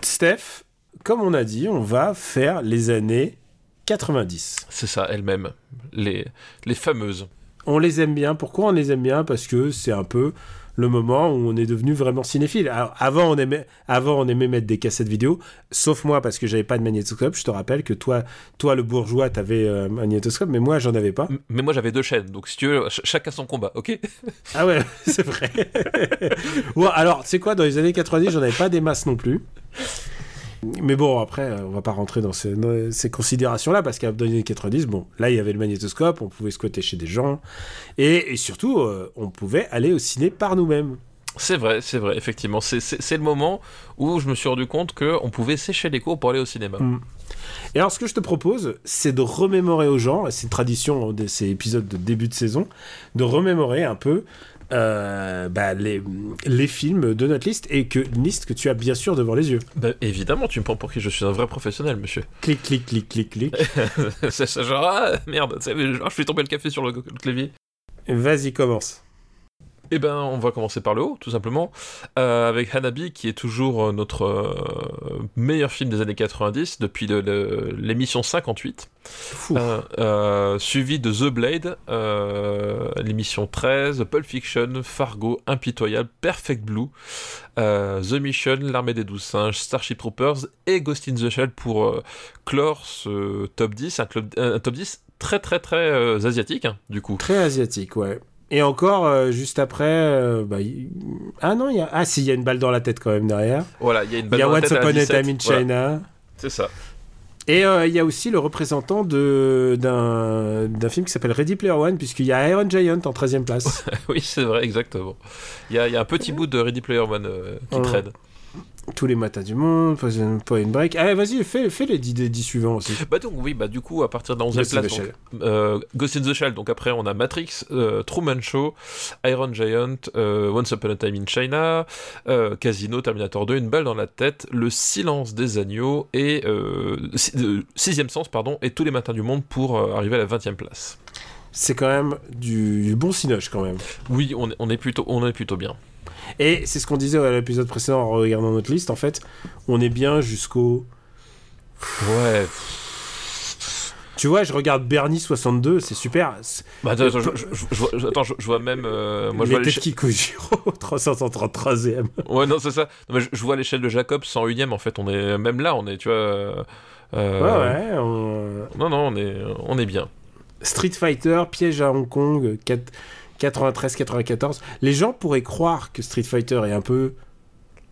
Steph, 0.03 0.63
comme 1.03 1.21
on 1.23 1.35
a 1.35 1.45
dit, 1.45 1.69
on 1.69 1.81
va 1.81 2.15
faire 2.15 2.63
les 2.63 2.91
années 2.91 3.39
90. 3.87 4.67
C'est 4.71 4.87
ça, 4.87 5.07
elles-mêmes. 5.11 5.51
Les, 5.93 6.27
les 6.67 6.75
fameuses. 6.75 7.27
On 7.67 7.79
les 7.79 8.01
aime 8.01 8.15
bien. 8.15 8.35
Pourquoi 8.35 8.67
on 8.67 8.73
les 8.73 8.93
aime 8.93 9.03
bien? 9.03 9.25
Parce 9.25 9.47
que 9.47 9.71
c'est 9.71 9.93
un 9.93 10.05
peu 10.05 10.33
le 10.77 10.89
moment 10.89 11.29
où 11.33 11.37
on 11.49 11.57
est 11.57 11.67
devenu 11.67 11.93
vraiment 11.93 12.25
cinéphile. 12.25 12.69
Alors, 12.69 12.95
avant, 12.99 13.31
on 13.31 13.37
aimait, 13.37 13.67
avant, 13.87 14.19
on 14.21 14.27
aimait 14.27 14.49
mettre 14.49 14.67
des 14.67 14.79
cassettes 14.79 15.09
vidéo, 15.09 15.39
sauf 15.71 16.03
moi 16.05 16.21
parce 16.21 16.37
que 16.39 16.47
j'avais 16.49 16.65
pas 16.65 16.77
de 16.79 16.83
magnétoscope. 16.83 17.37
Je 17.37 17.45
te 17.45 17.51
rappelle 17.51 17.85
que 17.85 17.95
toi, 17.95 18.25
toi 18.59 18.75
le 18.75 18.83
bourgeois, 18.83 19.31
t'avais 19.31 19.69
un 19.69 19.89
magnétoscope, 19.89 20.49
mais 20.49 20.59
moi, 20.59 20.81
j'en 20.81 20.93
avais 20.95 21.13
pas. 21.13 21.29
Mais 21.49 21.63
moi 21.63 21.73
j'avais 21.73 21.93
deux 21.93 22.03
chaînes, 22.03 22.27
donc 22.27 22.49
si 22.49 22.57
tu 22.57 22.67
veux, 22.67 22.81
ch- 22.91 23.01
chacun 23.05 23.31
son 23.31 23.47
combat, 23.47 23.71
ok? 23.77 23.99
Ah 24.55 24.67
ouais, 24.67 24.81
c'est 25.07 25.25
vrai. 25.25 25.53
ouais, 26.77 26.89
alors, 26.93 27.23
c'est 27.25 27.39
quoi, 27.39 27.55
dans 27.55 27.65
les 27.65 27.79
années 27.79 27.93
90, 27.93 28.31
j'en 28.31 28.43
avais 28.43 28.51
pas 28.53 28.69
des 28.69 28.81
masses 28.81 29.07
non 29.07 29.15
plus. 29.17 29.43
Mais 30.83 30.97
bon, 30.97 31.21
après, 31.21 31.43
euh, 31.43 31.65
on 31.65 31.71
va 31.71 31.83
pas 31.83 31.93
rentrer 31.93 32.21
dans 32.21 32.33
ces, 32.33 33.11
considérations-là, 33.11 33.83
parce 33.83 33.99
qu'à 33.99 34.11
les 34.13 34.27
années 34.27 34.43
90, 34.43 34.87
bon, 34.87 35.07
là, 35.19 35.31
il 35.31 35.37
y 35.37 35.41
avait 35.41 35.53
le 35.53 35.59
magnétoscope, 35.59 36.23
on 36.23 36.29
pouvait 36.29 36.51
squatter 36.51 36.83
chez 36.83 36.97
des 36.97 37.07
gens, 37.07 37.41
et, 37.99 38.33
et 38.33 38.37
surtout, 38.37 38.81
euh, 38.81 39.13
on 39.17 39.31
pouvait 39.31 39.69
aller 39.71 39.93
au 39.93 39.99
ciné 39.99 40.31
par 40.31 40.57
nous-mêmes. 40.57 40.97
C'est 41.37 41.57
vrai, 41.57 41.81
c'est 41.81 41.99
vrai, 41.99 42.17
effectivement. 42.17 42.61
C'est- 42.61 43.11
le 43.11 43.23
moment 43.23 43.61
où 43.99 44.21
je 44.21 44.29
me 44.29 44.35
suis 44.35 44.49
rendu 44.49 44.67
compte 44.67 44.93
qu'on 44.93 45.31
pouvait 45.31 45.57
sécher 45.57 45.91
les 45.91 46.01
cours 46.01 46.19
pour 46.19 46.31
aller 46.31 46.39
au 46.39 46.45
cinéma. 46.47 46.79
Mm. 46.79 47.01
Et 47.75 47.79
alors, 47.79 47.91
ce 47.91 47.99
que 47.99 48.07
je 48.07 48.15
te 48.15 48.21
propose, 48.21 48.77
c'est 48.85 49.13
de 49.13 49.21
remémorer 49.21 49.89
aux 49.89 49.99
gens, 49.99 50.27
et 50.27 50.31
c'est 50.31 50.45
une 50.45 50.51
tradition 50.51 51.13
de 51.13 51.27
ces 51.27 51.49
épisodes 51.49 51.89
de 51.89 51.97
début 51.97 52.29
de 52.29 52.35
saison, 52.35 52.69
de 53.17 53.25
remémorer 53.25 53.83
un 53.83 53.97
peu 53.97 54.25
euh, 54.75 55.49
bah, 55.49 55.75
les, 55.75 56.03
les 56.45 56.67
films 56.67 57.15
de 57.15 57.27
notre 57.27 57.47
liste, 57.49 57.67
et 57.71 57.87
que, 57.87 58.01
une 58.01 58.25
liste 58.25 58.47
que 58.47 58.53
tu 58.53 58.69
as 58.69 58.75
bien 58.75 58.95
sûr 58.95 59.17
devant 59.17 59.35
les 59.35 59.51
yeux. 59.51 59.61
Bah, 59.77 59.91
évidemment, 60.01 60.49
tu 60.49 60.59
me 60.59 60.65
prends 60.65 60.77
pour 60.77 60.93
qui 60.93 61.01
je 61.01 61.09
suis 61.09 61.25
un 61.25 61.33
vrai 61.33 61.47
professionnel, 61.47 61.97
monsieur. 61.97 62.25
Clic, 62.41 62.63
clic, 62.63 62.85
clic, 62.85 63.09
clic, 63.09 63.31
clic. 63.31 63.57
c'est 64.31 64.47
ça, 64.47 64.63
genre, 64.63 64.85
ah, 64.85 65.13
merde, 65.27 65.59
genre, 65.63 66.11
je 66.11 66.15
fais 66.15 66.25
tomber 66.25 66.43
le 66.43 66.49
café 66.49 66.71
sur 66.71 66.85
le, 66.85 66.93
le 66.93 67.19
clavier. 67.19 67.53
Vas-y, 68.09 68.53
commence. 68.53 69.05
Eh 69.91 69.99
ben, 69.99 70.17
on 70.17 70.39
va 70.39 70.51
commencer 70.51 70.81
par 70.81 70.95
le 70.95 71.03
haut, 71.03 71.17
tout 71.21 71.31
simplement, 71.31 71.71
euh, 72.19 72.49
avec 72.49 72.75
Hanabi, 72.75 73.13
qui 73.13 73.29
est 73.29 73.35
toujours 73.35 73.85
euh, 73.85 73.93
notre 73.93 74.25
euh, 74.25 75.29
meilleur 75.37 75.71
film 75.71 75.91
des 75.91 76.01
années 76.01 76.15
90, 76.15 76.81
depuis 76.81 77.07
l'émission 77.07 78.23
58, 78.23 78.89
Fou. 78.89 78.89
Euh, 78.89 78.91
euh, 78.91 78.94
suivi 80.59 80.99
de 80.99 81.13
The 81.13 81.31
Blade, 81.33 81.77
euh, 81.89 82.89
l'émission 83.03 83.47
13, 83.47 84.05
Pulp 84.11 84.25
Fiction, 84.27 84.69
Fargo, 84.83 85.41
Impitoyable, 85.47 86.09
Perfect 86.21 86.63
Blue, 86.65 86.87
euh, 87.59 88.01
The 88.03 88.15
Mission, 88.15 88.59
L'Armée 88.61 88.95
des 88.95 89.05
Douze 89.05 89.23
Singes, 89.23 89.57
Starship 89.59 89.99
Troopers 89.99 90.47
et 90.67 90.81
Ghost 90.81 91.09
in 91.09 91.15
the 91.15 91.29
Shell 91.31 91.51
pour 91.51 91.85
euh, 91.87 92.03
clore 92.45 92.85
ce 92.87 93.47
top 93.57 93.75
10, 93.75 94.01
un, 94.01 94.07
club- 94.07 94.35
un 94.37 94.59
top 94.59 94.75
10 94.75 95.03
très 95.19 95.39
très 95.39 95.59
très 95.61 95.77
euh, 95.91 96.19
asiatique, 96.27 96.65
hein, 96.65 96.77
du 96.91 97.01
coup. 97.01 97.17
Très 97.19 97.39
asiatique, 97.39 97.97
ouais. 97.97 98.21
Et 98.51 98.63
encore, 98.63 99.07
euh, 99.07 99.31
juste 99.33 99.59
après... 99.59 99.85
euh, 99.85 100.45
bah, 100.45 100.61
il- 100.61 100.91
Ah 101.41 101.55
non, 101.55 101.71
il 101.71 101.77
y 101.79 101.81
a... 101.81 101.89
Ah 101.93 102.05
si, 102.05 102.21
il 102.21 102.27
y 102.27 102.31
a 102.31 102.35
une 102.35 102.45
balle 102.45 102.59
dans 102.59 102.71
la 102.71 102.81
tête 102.81 103.01
quand 103.01 103.11
même 103.11 103.27
derrière. 103.27 103.65
Voilà, 103.81 104.05
il 104.05 104.13
y 104.13 104.17
a 104.17 104.19
une 104.19 104.27
Il 104.27 104.29
balle 104.29 104.41
y 104.41 104.43
a 104.43 104.47
dans 104.47 104.53
la 104.53 104.61
tête 104.61 104.73
à 104.73 104.75
la 104.77 104.81
Upon 104.83 104.89
a 104.91 104.93
17, 104.93 105.09
Time 105.25 105.35
in 105.35 105.39
voilà, 105.45 105.61
China. 105.61 106.01
c'est 106.37 106.51
ça. 106.51 106.69
Et 107.47 107.65
euh, 107.65 107.87
il 107.87 107.93
y 107.93 107.99
a 107.99 108.05
aussi 108.05 108.31
le 108.31 108.39
représentant 108.39 109.05
de 109.05 109.77
d'un 109.79 110.89
film 110.89 111.05
qui 111.05 111.13
s'appelle 111.13 111.33
Ready 111.33 111.57
Player 111.57 111.73
One, 111.75 111.99
puisqu'il 111.99 112.27
y 112.27 112.33
a 112.33 112.49
Iron 112.49 112.69
Giant 112.69 113.01
en 113.05 113.13
13e 113.13 113.45
place. 113.45 113.85
Oui, 114.09 114.21
c'est 114.21 114.45
vrai, 114.45 114.65
exactement. 114.65 115.17
Il 115.71 115.77
y 115.77 115.79
a, 115.79 115.89
il 115.89 115.95
y 115.95 115.97
a 115.97 116.01
un 116.01 116.05
petit 116.07 116.33
bout 116.33 116.47
de 116.47 116.59
Ready 116.59 116.81
Player 116.81 117.01
One 117.01 117.27
euh, 117.27 117.59
qui 117.71 117.81
traîne. 117.83 118.11
Tous 118.97 119.07
les 119.07 119.15
matins 119.15 119.43
du 119.43 119.55
monde, 119.55 119.97
Poison 119.97 120.39
Point 120.45 120.67
Break. 120.67 120.95
Allez, 120.95 121.15
vas-y, 121.15 121.43
fais, 121.43 121.71
fais 121.71 121.87
les 121.87 121.99
10, 121.99 122.15
10 122.15 122.43
suivants 122.43 122.77
aussi. 122.77 122.93
Bah 123.11 123.19
donc 123.19 123.33
oui, 123.37 123.55
bah 123.55 123.67
du 123.67 123.81
coup 123.81 124.03
à 124.03 124.11
partir 124.11 124.37
de 124.37 124.41
la 124.45 124.51
11e 124.51 124.57
Ghost 124.59 124.75
in 124.77 124.81
place, 124.81 124.93
the 124.95 125.01
donc, 125.33 125.43
euh, 125.43 125.81
Ghost 125.97 126.17
in 126.17 126.21
the 126.21 126.33
Shell, 126.35 126.53
donc 126.55 126.69
après 126.69 126.91
on 126.91 127.07
a 127.07 127.15
Matrix, 127.15 127.65
euh, 127.71 128.03
Truman 128.03 128.41
Show, 128.41 128.75
Iron 129.25 129.53
Giant, 129.53 129.97
euh, 130.17 130.51
Once 130.53 130.71
Upon 130.71 130.91
a 130.91 130.97
Time 130.97 131.15
in 131.15 131.25
China, 131.27 131.87
euh, 132.29 132.57
Casino, 132.57 133.01
Terminator 133.01 133.47
2, 133.47 133.57
Une 133.57 133.69
balle 133.71 133.85
dans 133.85 133.95
la 133.95 134.07
tête, 134.07 134.47
Le 134.53 134.69
silence 134.71 135.35
des 135.35 135.59
agneaux 135.59 136.09
et 136.13 136.45
si- 137.15 137.33
Sixième 137.75 138.11
sens 138.11 138.29
pardon 138.29 138.59
et 138.63 138.71
Tous 138.71 138.85
les 138.85 138.91
matins 138.91 139.13
du 139.15 139.23
monde 139.23 139.43
pour 139.45 139.79
arriver 139.79 140.17
à 140.17 140.19
la 140.19 140.27
20e 140.27 140.55
place. 140.57 140.99
C'est 141.53 141.75
quand 141.75 141.87
même 141.89 142.17
du, 142.35 142.83
du 142.83 142.97
bon 142.97 143.13
cinoche 143.13 143.49
quand 143.49 143.63
même. 143.63 143.77
Oui, 144.11 144.35
on 144.37 144.51
on 144.59 144.69
est 144.71 144.77
plutôt 144.77 145.05
on 145.07 145.25
est 145.27 145.33
plutôt 145.33 145.57
bien. 145.57 145.75
Et 146.39 146.67
c'est 146.67 146.79
ce 146.81 146.87
qu'on 146.87 146.97
disait 146.97 147.19
à 147.19 147.31
l'épisode 147.31 147.67
précédent 147.69 148.01
en 148.03 148.09
regardant 148.11 148.51
notre 148.53 148.71
liste. 148.73 148.91
En 148.91 148.97
fait, 148.97 149.21
on 149.69 149.81
est 149.81 149.89
bien 149.89 150.21
jusqu'au. 150.21 150.85
Ouais. 152.09 152.47
Tu 154.17 154.29
vois, 154.29 154.45
je 154.45 154.53
regarde 154.53 154.87
Bernie 154.87 155.19
62, 155.19 155.81
c'est 155.81 155.95
super. 155.95 156.37
Bah, 156.85 156.93
attends, 156.93 157.09
je, 157.11 157.19
je- 157.21 158.07
attends, 158.07 158.23
je, 158.23 158.33
vois 158.47 158.61
même 158.61 158.85
euh, 158.87 159.33
moi 159.33 159.45
je 159.45 159.51
vois 159.51 159.59
Les 159.59 159.67
l'échelle- 159.67 159.83
têtes 159.83 159.93
Kikujiro, 159.95 160.57
333e. 160.81 162.05
Ouais, 162.29 162.47
non, 162.47 162.59
c'est 162.61 162.71
ça. 162.71 162.89
Non, 163.09 163.17
mais 163.17 163.21
je, 163.33 163.43
vois 163.43 163.57
l'échelle 163.57 163.81
de 163.81 163.89
Jacob 163.89 164.23
101ème 164.23 164.71
en 164.71 164.79
fait, 164.79 164.99
on 165.01 165.09
est 165.09 165.37
même 165.37 165.61
là, 165.61 165.75
on 165.75 165.87
est 165.89 165.97
tu 165.97 166.09
vois 166.09 166.17
euh, 166.17 166.63
euh, 167.15 167.41
Ouais, 167.43 167.93
ouais. 167.93 167.99
on- 167.99 168.79
Non 168.79 168.89
non, 168.89 169.09
on 169.09 169.17
est 169.17 169.35
on 169.59 169.79
est 169.79 169.87
bien. 169.87 170.09
Street 170.63 170.91
Fighter, 170.91 171.43
Piège 171.51 171.81
à 171.83 171.91
Hong 171.91 172.09
Kong, 172.09 172.57
93-94. 173.41 174.61
Les 174.83 174.93
gens 174.93 175.13
pourraient 175.13 175.43
croire 175.43 175.93
que 175.93 176.03
Street 176.03 176.23
Fighter 176.23 176.61
est 176.67 176.73
un 176.73 176.81
peu 176.81 177.15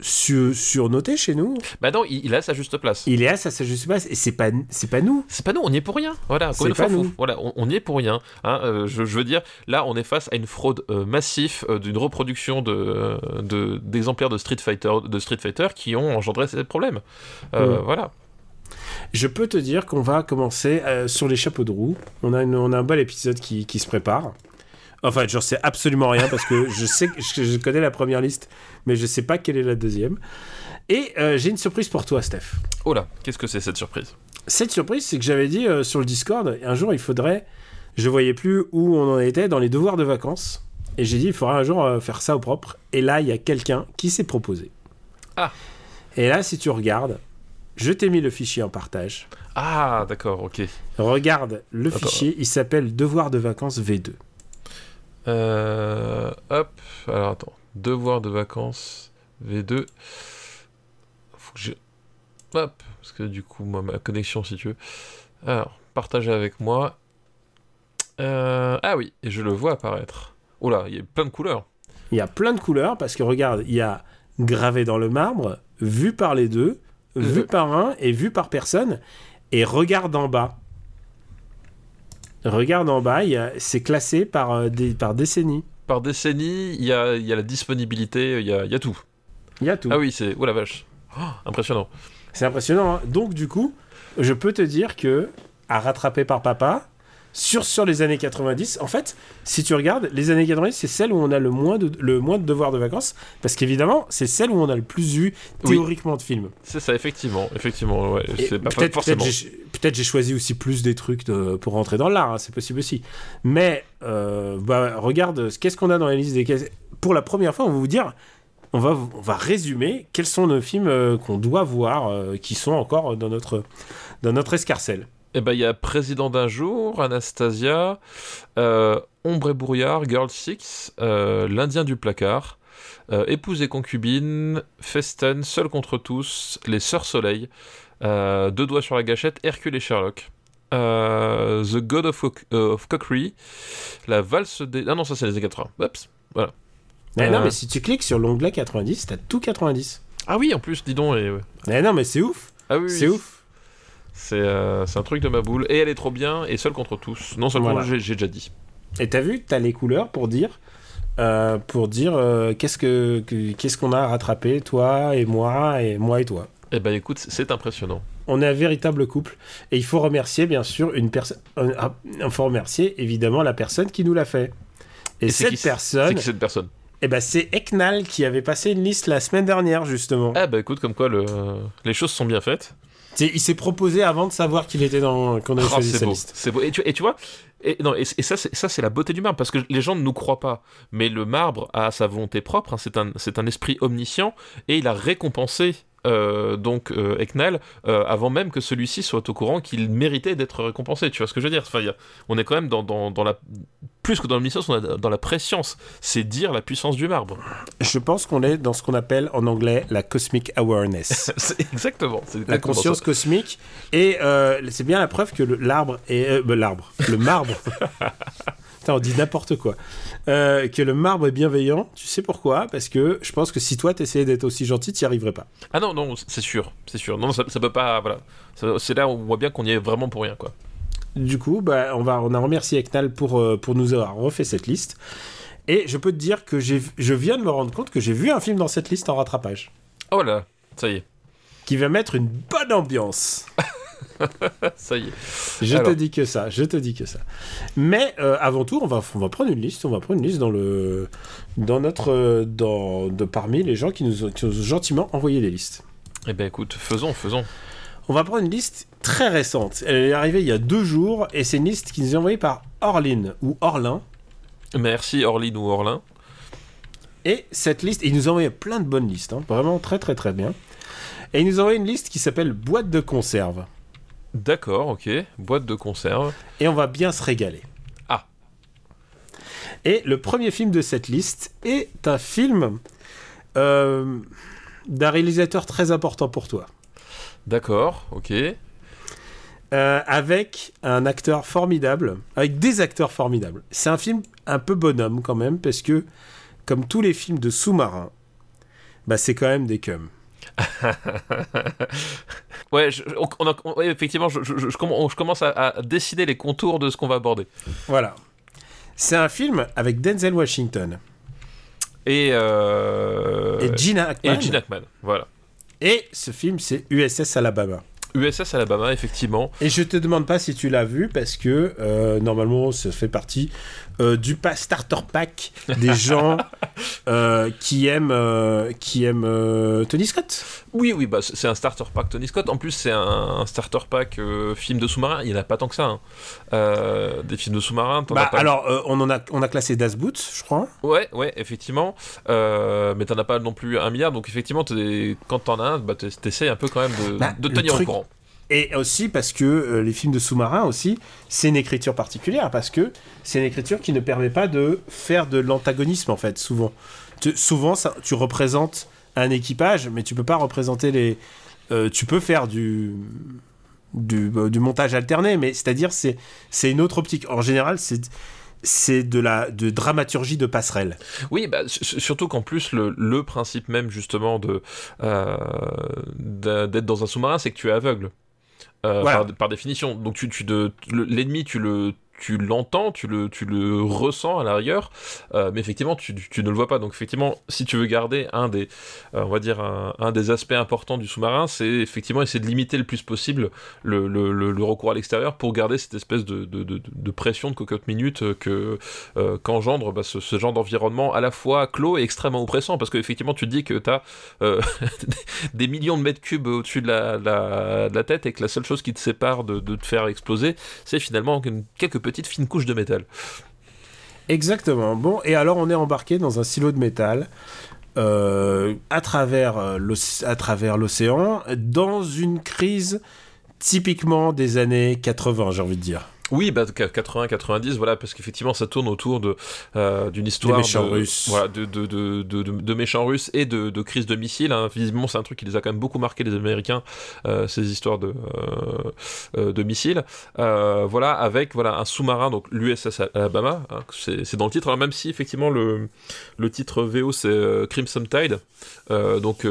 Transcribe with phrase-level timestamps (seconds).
[0.01, 1.57] su- surnoté chez nous.
[1.81, 3.05] Bah non, il, il a sa juste place.
[3.07, 5.25] Il est à sa sa juste place et c'est pas, c'est pas nous.
[5.29, 6.15] C'est pas nous, on y est pour rien.
[6.29, 7.13] Voilà, C'est pas nous.
[7.17, 8.21] voilà, on, on y est pour rien.
[8.45, 8.61] hein.
[8.65, 11.79] Euh, je, je veux dire, là, on est face à une fraude euh, massive euh,
[11.79, 16.47] d'une reproduction de, euh, de- d'exemplaires de Street Fighter, de Street Fighter qui ont engendré
[16.49, 17.01] ces problèmes.
[17.53, 17.59] Mm.
[17.85, 18.11] Voilà.
[19.13, 21.95] Je peux te dire qu'on va commencer sur les chapeaux de roue.
[22.23, 24.33] On a, une- on a un bel épisode qui, qui se prépare.
[25.03, 28.21] Enfin, j'en sais absolument rien parce que je sais que je, je connais la première
[28.21, 28.49] liste,
[28.87, 30.19] mais je sais pas quelle est la deuxième.
[30.89, 32.57] Et euh, j'ai une surprise pour toi, Steph.
[32.85, 34.15] Oh là, qu'est-ce que c'est cette surprise?
[34.47, 37.47] Cette surprise, c'est que j'avais dit euh, sur le Discord, un jour il faudrait.
[37.97, 40.67] Je voyais plus où on en était dans les devoirs de vacances.
[40.99, 42.77] Et j'ai dit, il faudra un jour euh, faire ça au propre.
[42.93, 44.71] Et là, il y a quelqu'un qui s'est proposé.
[45.37, 45.53] Ah.
[46.17, 47.19] Et là, si tu regardes,
[47.77, 49.29] je t'ai mis le fichier en partage.
[49.55, 50.63] Ah, d'accord, ok.
[50.99, 54.13] Regarde le fichier, il s'appelle Devoir de vacances V2.
[55.29, 57.53] Euh, hop, alors attends.
[57.75, 59.13] Devoir de vacances
[59.47, 59.87] V2.
[61.37, 61.71] Faut que.
[62.55, 64.77] Hop, parce que du coup, moi, ma connexion, si tu veux.
[65.47, 66.99] Alors, partagez avec moi.
[68.21, 70.35] Euh, ah oui, et je le vois apparaître.
[70.61, 71.67] Oh là, il y a plein de couleurs.
[72.11, 74.05] Il y a plein de couleurs parce que regarde, il y a
[74.39, 76.79] gravé dans le marbre, vu par les deux,
[77.17, 77.47] vu Euh.
[77.47, 79.01] par un et vu par personne.
[79.51, 80.59] Et regarde en bas.
[82.45, 83.21] Regarde en bas,
[83.59, 85.65] c'est classé par, euh, des, par décennie.
[85.87, 88.79] Par décennie, il y a, y a la disponibilité, il y a, il y a
[88.79, 88.99] tout.
[89.61, 89.89] Il y a tout.
[89.93, 90.35] Ah oui, c'est.
[90.39, 90.85] Oh la vache.
[91.19, 91.89] Oh, impressionnant.
[92.33, 92.95] C'est impressionnant.
[92.97, 93.01] hein.
[93.07, 93.75] Donc, du coup,
[94.19, 95.29] je peux te dire que,
[95.69, 96.89] à rattraper par papa,
[97.33, 101.13] sur, sur les années 90, en fait, si tu regardes, les années 90, c'est celle
[101.13, 104.27] où on a le moins de, le moins de devoirs de vacances, parce qu'évidemment, c'est
[104.27, 105.35] celle où on a le plus vu
[105.65, 105.71] Oui.
[105.71, 106.51] théoriquement de films.
[106.63, 107.49] C'est ça, effectivement.
[107.55, 108.25] Effectivement, ouais.
[108.25, 112.55] Peut-être peut-être j'ai choisi aussi plus des trucs de- pour rentrer dans l'art, hein, c'est
[112.55, 113.03] possible aussi.
[113.45, 116.45] Mais, euh, bah, regarde, qu'est-ce qu'on a dans la liste des
[117.01, 118.13] Pour la première fois, on va vous dire
[118.75, 122.55] on va, on va résumer quels sont nos films euh, qu'on doit voir, euh, qui
[122.55, 123.65] sont encore dans notre,
[124.23, 125.07] dans notre escarcelle.
[125.35, 127.99] Eh ben, il y a Président d'un jour, Anastasia,
[128.59, 132.59] euh, Ombre et brouillard, Girl Six, euh, L'Indien du placard,
[133.11, 137.49] euh, Épouse et concubine, Festen, Seul contre tous, Les Sœurs Soleil,
[138.03, 140.31] Deux doigts sur la gâchette, Hercule et Sherlock.
[140.73, 143.35] The God of, Cock- of Cockery,
[144.09, 144.85] La valse des...
[144.89, 145.69] Ah non, ça c'est les années 80.
[145.79, 146.53] Oups, voilà.
[147.17, 150.03] Mais non, mais si tu cliques sur l'onglet 90, t'as tout 90.
[150.27, 151.17] Ah oui, en plus, dis donc.
[151.17, 151.41] et ouais.
[151.67, 152.53] Mais non, mais c'est ouf.
[152.71, 153.15] Ah oui, C'est oui.
[153.17, 153.42] ouf.
[154.15, 155.67] C'est euh, c'est un truc de ma boule.
[155.69, 157.37] Et elle est trop bien, et Seul contre tous.
[157.39, 157.81] Non, Seul Voilà.
[157.81, 158.51] contre j'ai j'ai déjà dit.
[159.01, 160.61] Et t'as vu, t'as les couleurs pour dire,
[161.19, 165.81] euh, pour dire euh, qu'est-ce que, que- qu'est-ce qu'on a à rattraper, toi et moi
[165.83, 166.47] et moi et toi.
[166.73, 168.03] Eh ben écoute, c'est impressionnant.
[168.29, 169.37] On est un véritable couple
[169.73, 171.39] et il faut remercier bien sûr une personne.
[171.59, 174.53] Il faut remercier évidemment la personne qui nous l'a fait.
[175.21, 176.69] Et, c'est cette qui- C'est personne, qui cette personne?
[177.01, 180.33] Eh ben c'est Eknal qui avait passé une liste la semaine dernière justement.
[180.37, 181.25] Ah bah écoute, comme quoi le...
[181.85, 182.75] les choses sont bien faites.
[183.21, 186.11] Il s'est proposé avant de savoir qu'il était dans qu'on avait Oh, choisi sa beau,
[186.13, 186.33] liste.
[186.35, 186.63] c'est beau.
[186.63, 187.17] Et tu, et tu vois,
[187.63, 189.83] et, non, et, et ça, c'est, ça c'est la beauté du marbre, parce que les
[189.83, 190.63] gens ne nous croient pas.
[190.93, 194.35] Mais le marbre a sa volonté propre, hein, c'est, un, c'est un esprit omniscient,
[194.69, 197.17] et il a récompensé euh, donc euh,
[197.87, 201.11] euh, avant même que celui-ci soit au courant qu'il méritait d'être récompensé.
[201.11, 201.63] Tu vois ce que je veux dire?
[201.67, 201.95] Enfin, a-
[202.29, 203.39] On est quand même dans, dans, dans la...
[204.03, 205.77] Plus que dans l'omniscience, on est dans la préscience.
[206.01, 207.39] C'est dire la puissance du marbre.
[207.81, 211.33] Je pense qu'on est dans ce qu'on appelle en anglais la cosmic awareness.
[211.73, 212.23] exactement.
[212.49, 213.05] La conscience ça.
[213.05, 213.59] cosmique
[213.93, 217.55] et euh, c'est bien la preuve que l'arbre est l'arbre le marbre
[218.83, 219.77] Putain, on dit n'importe quoi
[220.27, 222.67] Euh, que le marbre est bienveillant tu sais pourquoi?
[222.71, 225.79] Parce que je pense que si toi t'essayais d'être aussi gentil t'y arriverais pas Ah
[225.79, 227.17] non, non, c'est sûr, c'est sûr.
[227.17, 228.01] Non, ça, ça peut pas.
[228.01, 228.19] Voilà.
[228.79, 230.53] C'est là où on voit bien qu'on y est vraiment pour rien, quoi.
[231.15, 234.45] du coup bah, on va on a remercié Eknal pour euh, pour nous avoir refait
[234.45, 234.97] cette liste
[235.69, 238.15] et je peux te dire que j'ai je viens de me rendre compte que j'ai
[238.15, 239.71] vu un film dans cette liste en rattrapage
[240.11, 240.47] Oh là,
[240.77, 241.05] ça y est,
[241.67, 243.47] qui va mettre une bonne ambiance
[244.77, 245.13] ça y est.
[245.63, 245.91] Je Alors.
[245.91, 247.21] te dis que ça, je te dis que ça.
[247.77, 250.27] Mais euh, avant tout, on va, on va prendre une liste, on va prendre une
[250.27, 251.09] liste dans le,
[251.57, 255.09] dans notre, euh, dans, de parmi les gens qui nous, ont, qui nous ont gentiment
[255.13, 255.85] envoyé des listes.
[256.27, 257.45] Eh ben écoute, faisons, faisons.
[258.09, 259.85] On va prendre une liste très récente.
[259.87, 262.17] Elle est arrivée il y a deux jours et c'est une liste qui nous est
[262.17, 264.03] envoyée par Orline ou Orlin.
[264.79, 266.03] Merci Orline ou Orlin.
[267.25, 270.15] Et cette liste, il nous a envoyé plein de bonnes listes, hein, vraiment très très
[270.15, 270.53] très bien.
[271.33, 273.65] Et il nous a envoyé une liste qui s'appelle boîte de conserve.
[274.35, 275.09] D'accord, ok.
[275.39, 276.33] Boîte de conserve.
[276.61, 277.63] et on va bien se régaler.
[278.09, 278.27] Ah.
[279.85, 282.79] Et le premier film de cette liste est un film
[283.57, 284.19] euh,
[284.89, 286.67] d'un réalisateur très important pour toi,
[287.47, 288.33] D'accord, ok.
[289.73, 293.63] Euh, avec un acteur formidable, avec des acteurs formidables.
[293.71, 296.05] C'est un film un peu bonhomme quand même, parce que
[296.67, 298.11] comme tous les films de sous-marins,
[299.07, 300.09] bah c'est quand même des cums.
[302.73, 305.43] Ouais, je- on- on a- on- ouais, effectivement, je, je- je- je comm- je commence
[305.43, 307.47] à, à dessiner les contours de ce qu'on va aborder.
[307.87, 308.15] Voilà.
[308.97, 310.99] C'est un film avec Denzel Washington
[312.07, 314.33] Et, euh, et Gene Hackman.
[314.41, 315.27] et Hackman, voilà.
[315.81, 317.83] Et ce film, c'est USS Alabama.
[318.15, 319.51] USS Alabama, effectivement.
[319.61, 323.09] Et je te demande pas si tu l'as vu parce que euh, normalement ça fait
[323.09, 323.51] partie
[324.03, 326.37] euh, du pas starter pack des gens
[327.09, 330.45] euh, qui aiment euh, qui aiment Tony Scott.
[330.75, 332.49] Oui, oui, bah, c'est un starter pack Tony Scott.
[332.49, 334.19] En plus, c'est un, un starter pack
[334.57, 335.23] film de sous-marin.
[335.23, 335.85] Il n'y en a pas tant que ça.
[335.85, 336.01] hein.
[337.25, 340.23] Des films de sous-marin, Bah, pas alors on en a on a classé Das Boot,
[340.35, 340.69] je crois.
[340.83, 341.95] Ouais, ouais, effectivement.
[342.29, 344.65] Mais t'en as pas non plus un milliard, donc effectivement,
[345.29, 347.75] quand t'en as un, bah, t'es- t'essayes un peu quand même de, Bah, de tenir
[347.75, 348.07] truc- au courant.
[348.55, 350.99] Et aussi parce que euh, les films de sous-marins aussi,
[351.31, 352.93] c'est une écriture particulière parce que
[353.23, 356.37] c'est une écriture qui ne permet pas de faire de l'antagonisme en fait.
[356.37, 356.71] Souvent,
[357.35, 361.17] souvent tu représentes un équipage, mais tu peux pas représenter les.
[361.71, 362.93] euh, tu peux faire du
[364.13, 366.17] euh, du montage alterné, mais c'est-à-dire c'est
[366.51, 367.25] c'est une autre optique.
[367.31, 368.03] En général, c'est
[368.63, 370.99] c'est de la de dramaturgie de passerelle.
[371.31, 374.63] Oui, bah, su- su- surtout qu'en plus, le, le principe même, justement, de
[376.19, 378.11] d'être dans un sous-marin, c'est que tu es aveugle.
[378.85, 379.25] Euh, Voilà.
[379.25, 379.95] par, par définition.
[379.95, 381.95] Donc, tu, tu de- le- l'ennemi, tu le.
[382.23, 384.91] Tu l'entends, tu le, tu le ressens à la rigueur,
[385.35, 386.79] euh, mais effectivement, tu, tu- ne le vois pas.
[386.79, 388.69] Donc, effectivement, si tu veux garder un des,
[389.15, 392.79] euh, on va dire, un, des aspects importants du sous-marin, c'est effectivement essayer de limiter
[392.79, 393.51] le plus possible
[393.83, 394.07] le,
[394.63, 398.35] recours à l'extérieur pour garder cette espèce de, de- de- pression de cocotte minute euh,
[398.35, 398.79] que,
[399.43, 403.35] qu'engendre bah, ce, ce genre d'environnement à la fois clos et extrêmement oppressant parce qu'effectivement
[403.35, 404.03] tu te dis que tu as
[405.55, 408.49] des millions de mètres cubes au-dessus de la, la- de la tête et que la
[408.49, 411.41] seule chose qui te sépare de, de te faire exploser c'est finalement
[411.79, 413.05] quelques petites fines couches de métal.
[414.29, 414.95] Exactement.
[414.95, 417.29] Bon, et alors on est embarqué dans un silo de métal
[417.97, 423.03] euh, euh, à travers l'océan dans une crise
[423.59, 426.09] typiquement des années 80, j'ai envie de dire.
[426.33, 429.37] Oui, bah, 80-90, voilà, parce qu'effectivement, ça tourne autour de
[429.77, 431.27] euh, d'une histoire méchants de, Russes.
[431.29, 434.51] voilà, de, de, de, de, de- de méchants russes et de, de crise de missiles.
[434.51, 434.69] hein.
[434.75, 436.83] Visiblement, c'est un truc qui les a quand même beaucoup marqué les Américains,
[437.27, 438.15] euh, ces histoires de
[439.37, 440.05] euh, de missiles.
[440.37, 444.69] Voilà, avec voilà un sous-marin, donc l'USS Alabama, hein, c'est dans le titre.
[444.69, 445.89] Alors même si effectivement le
[446.39, 448.41] le titre VO c'est Crimson Tide,
[448.91, 449.47] donc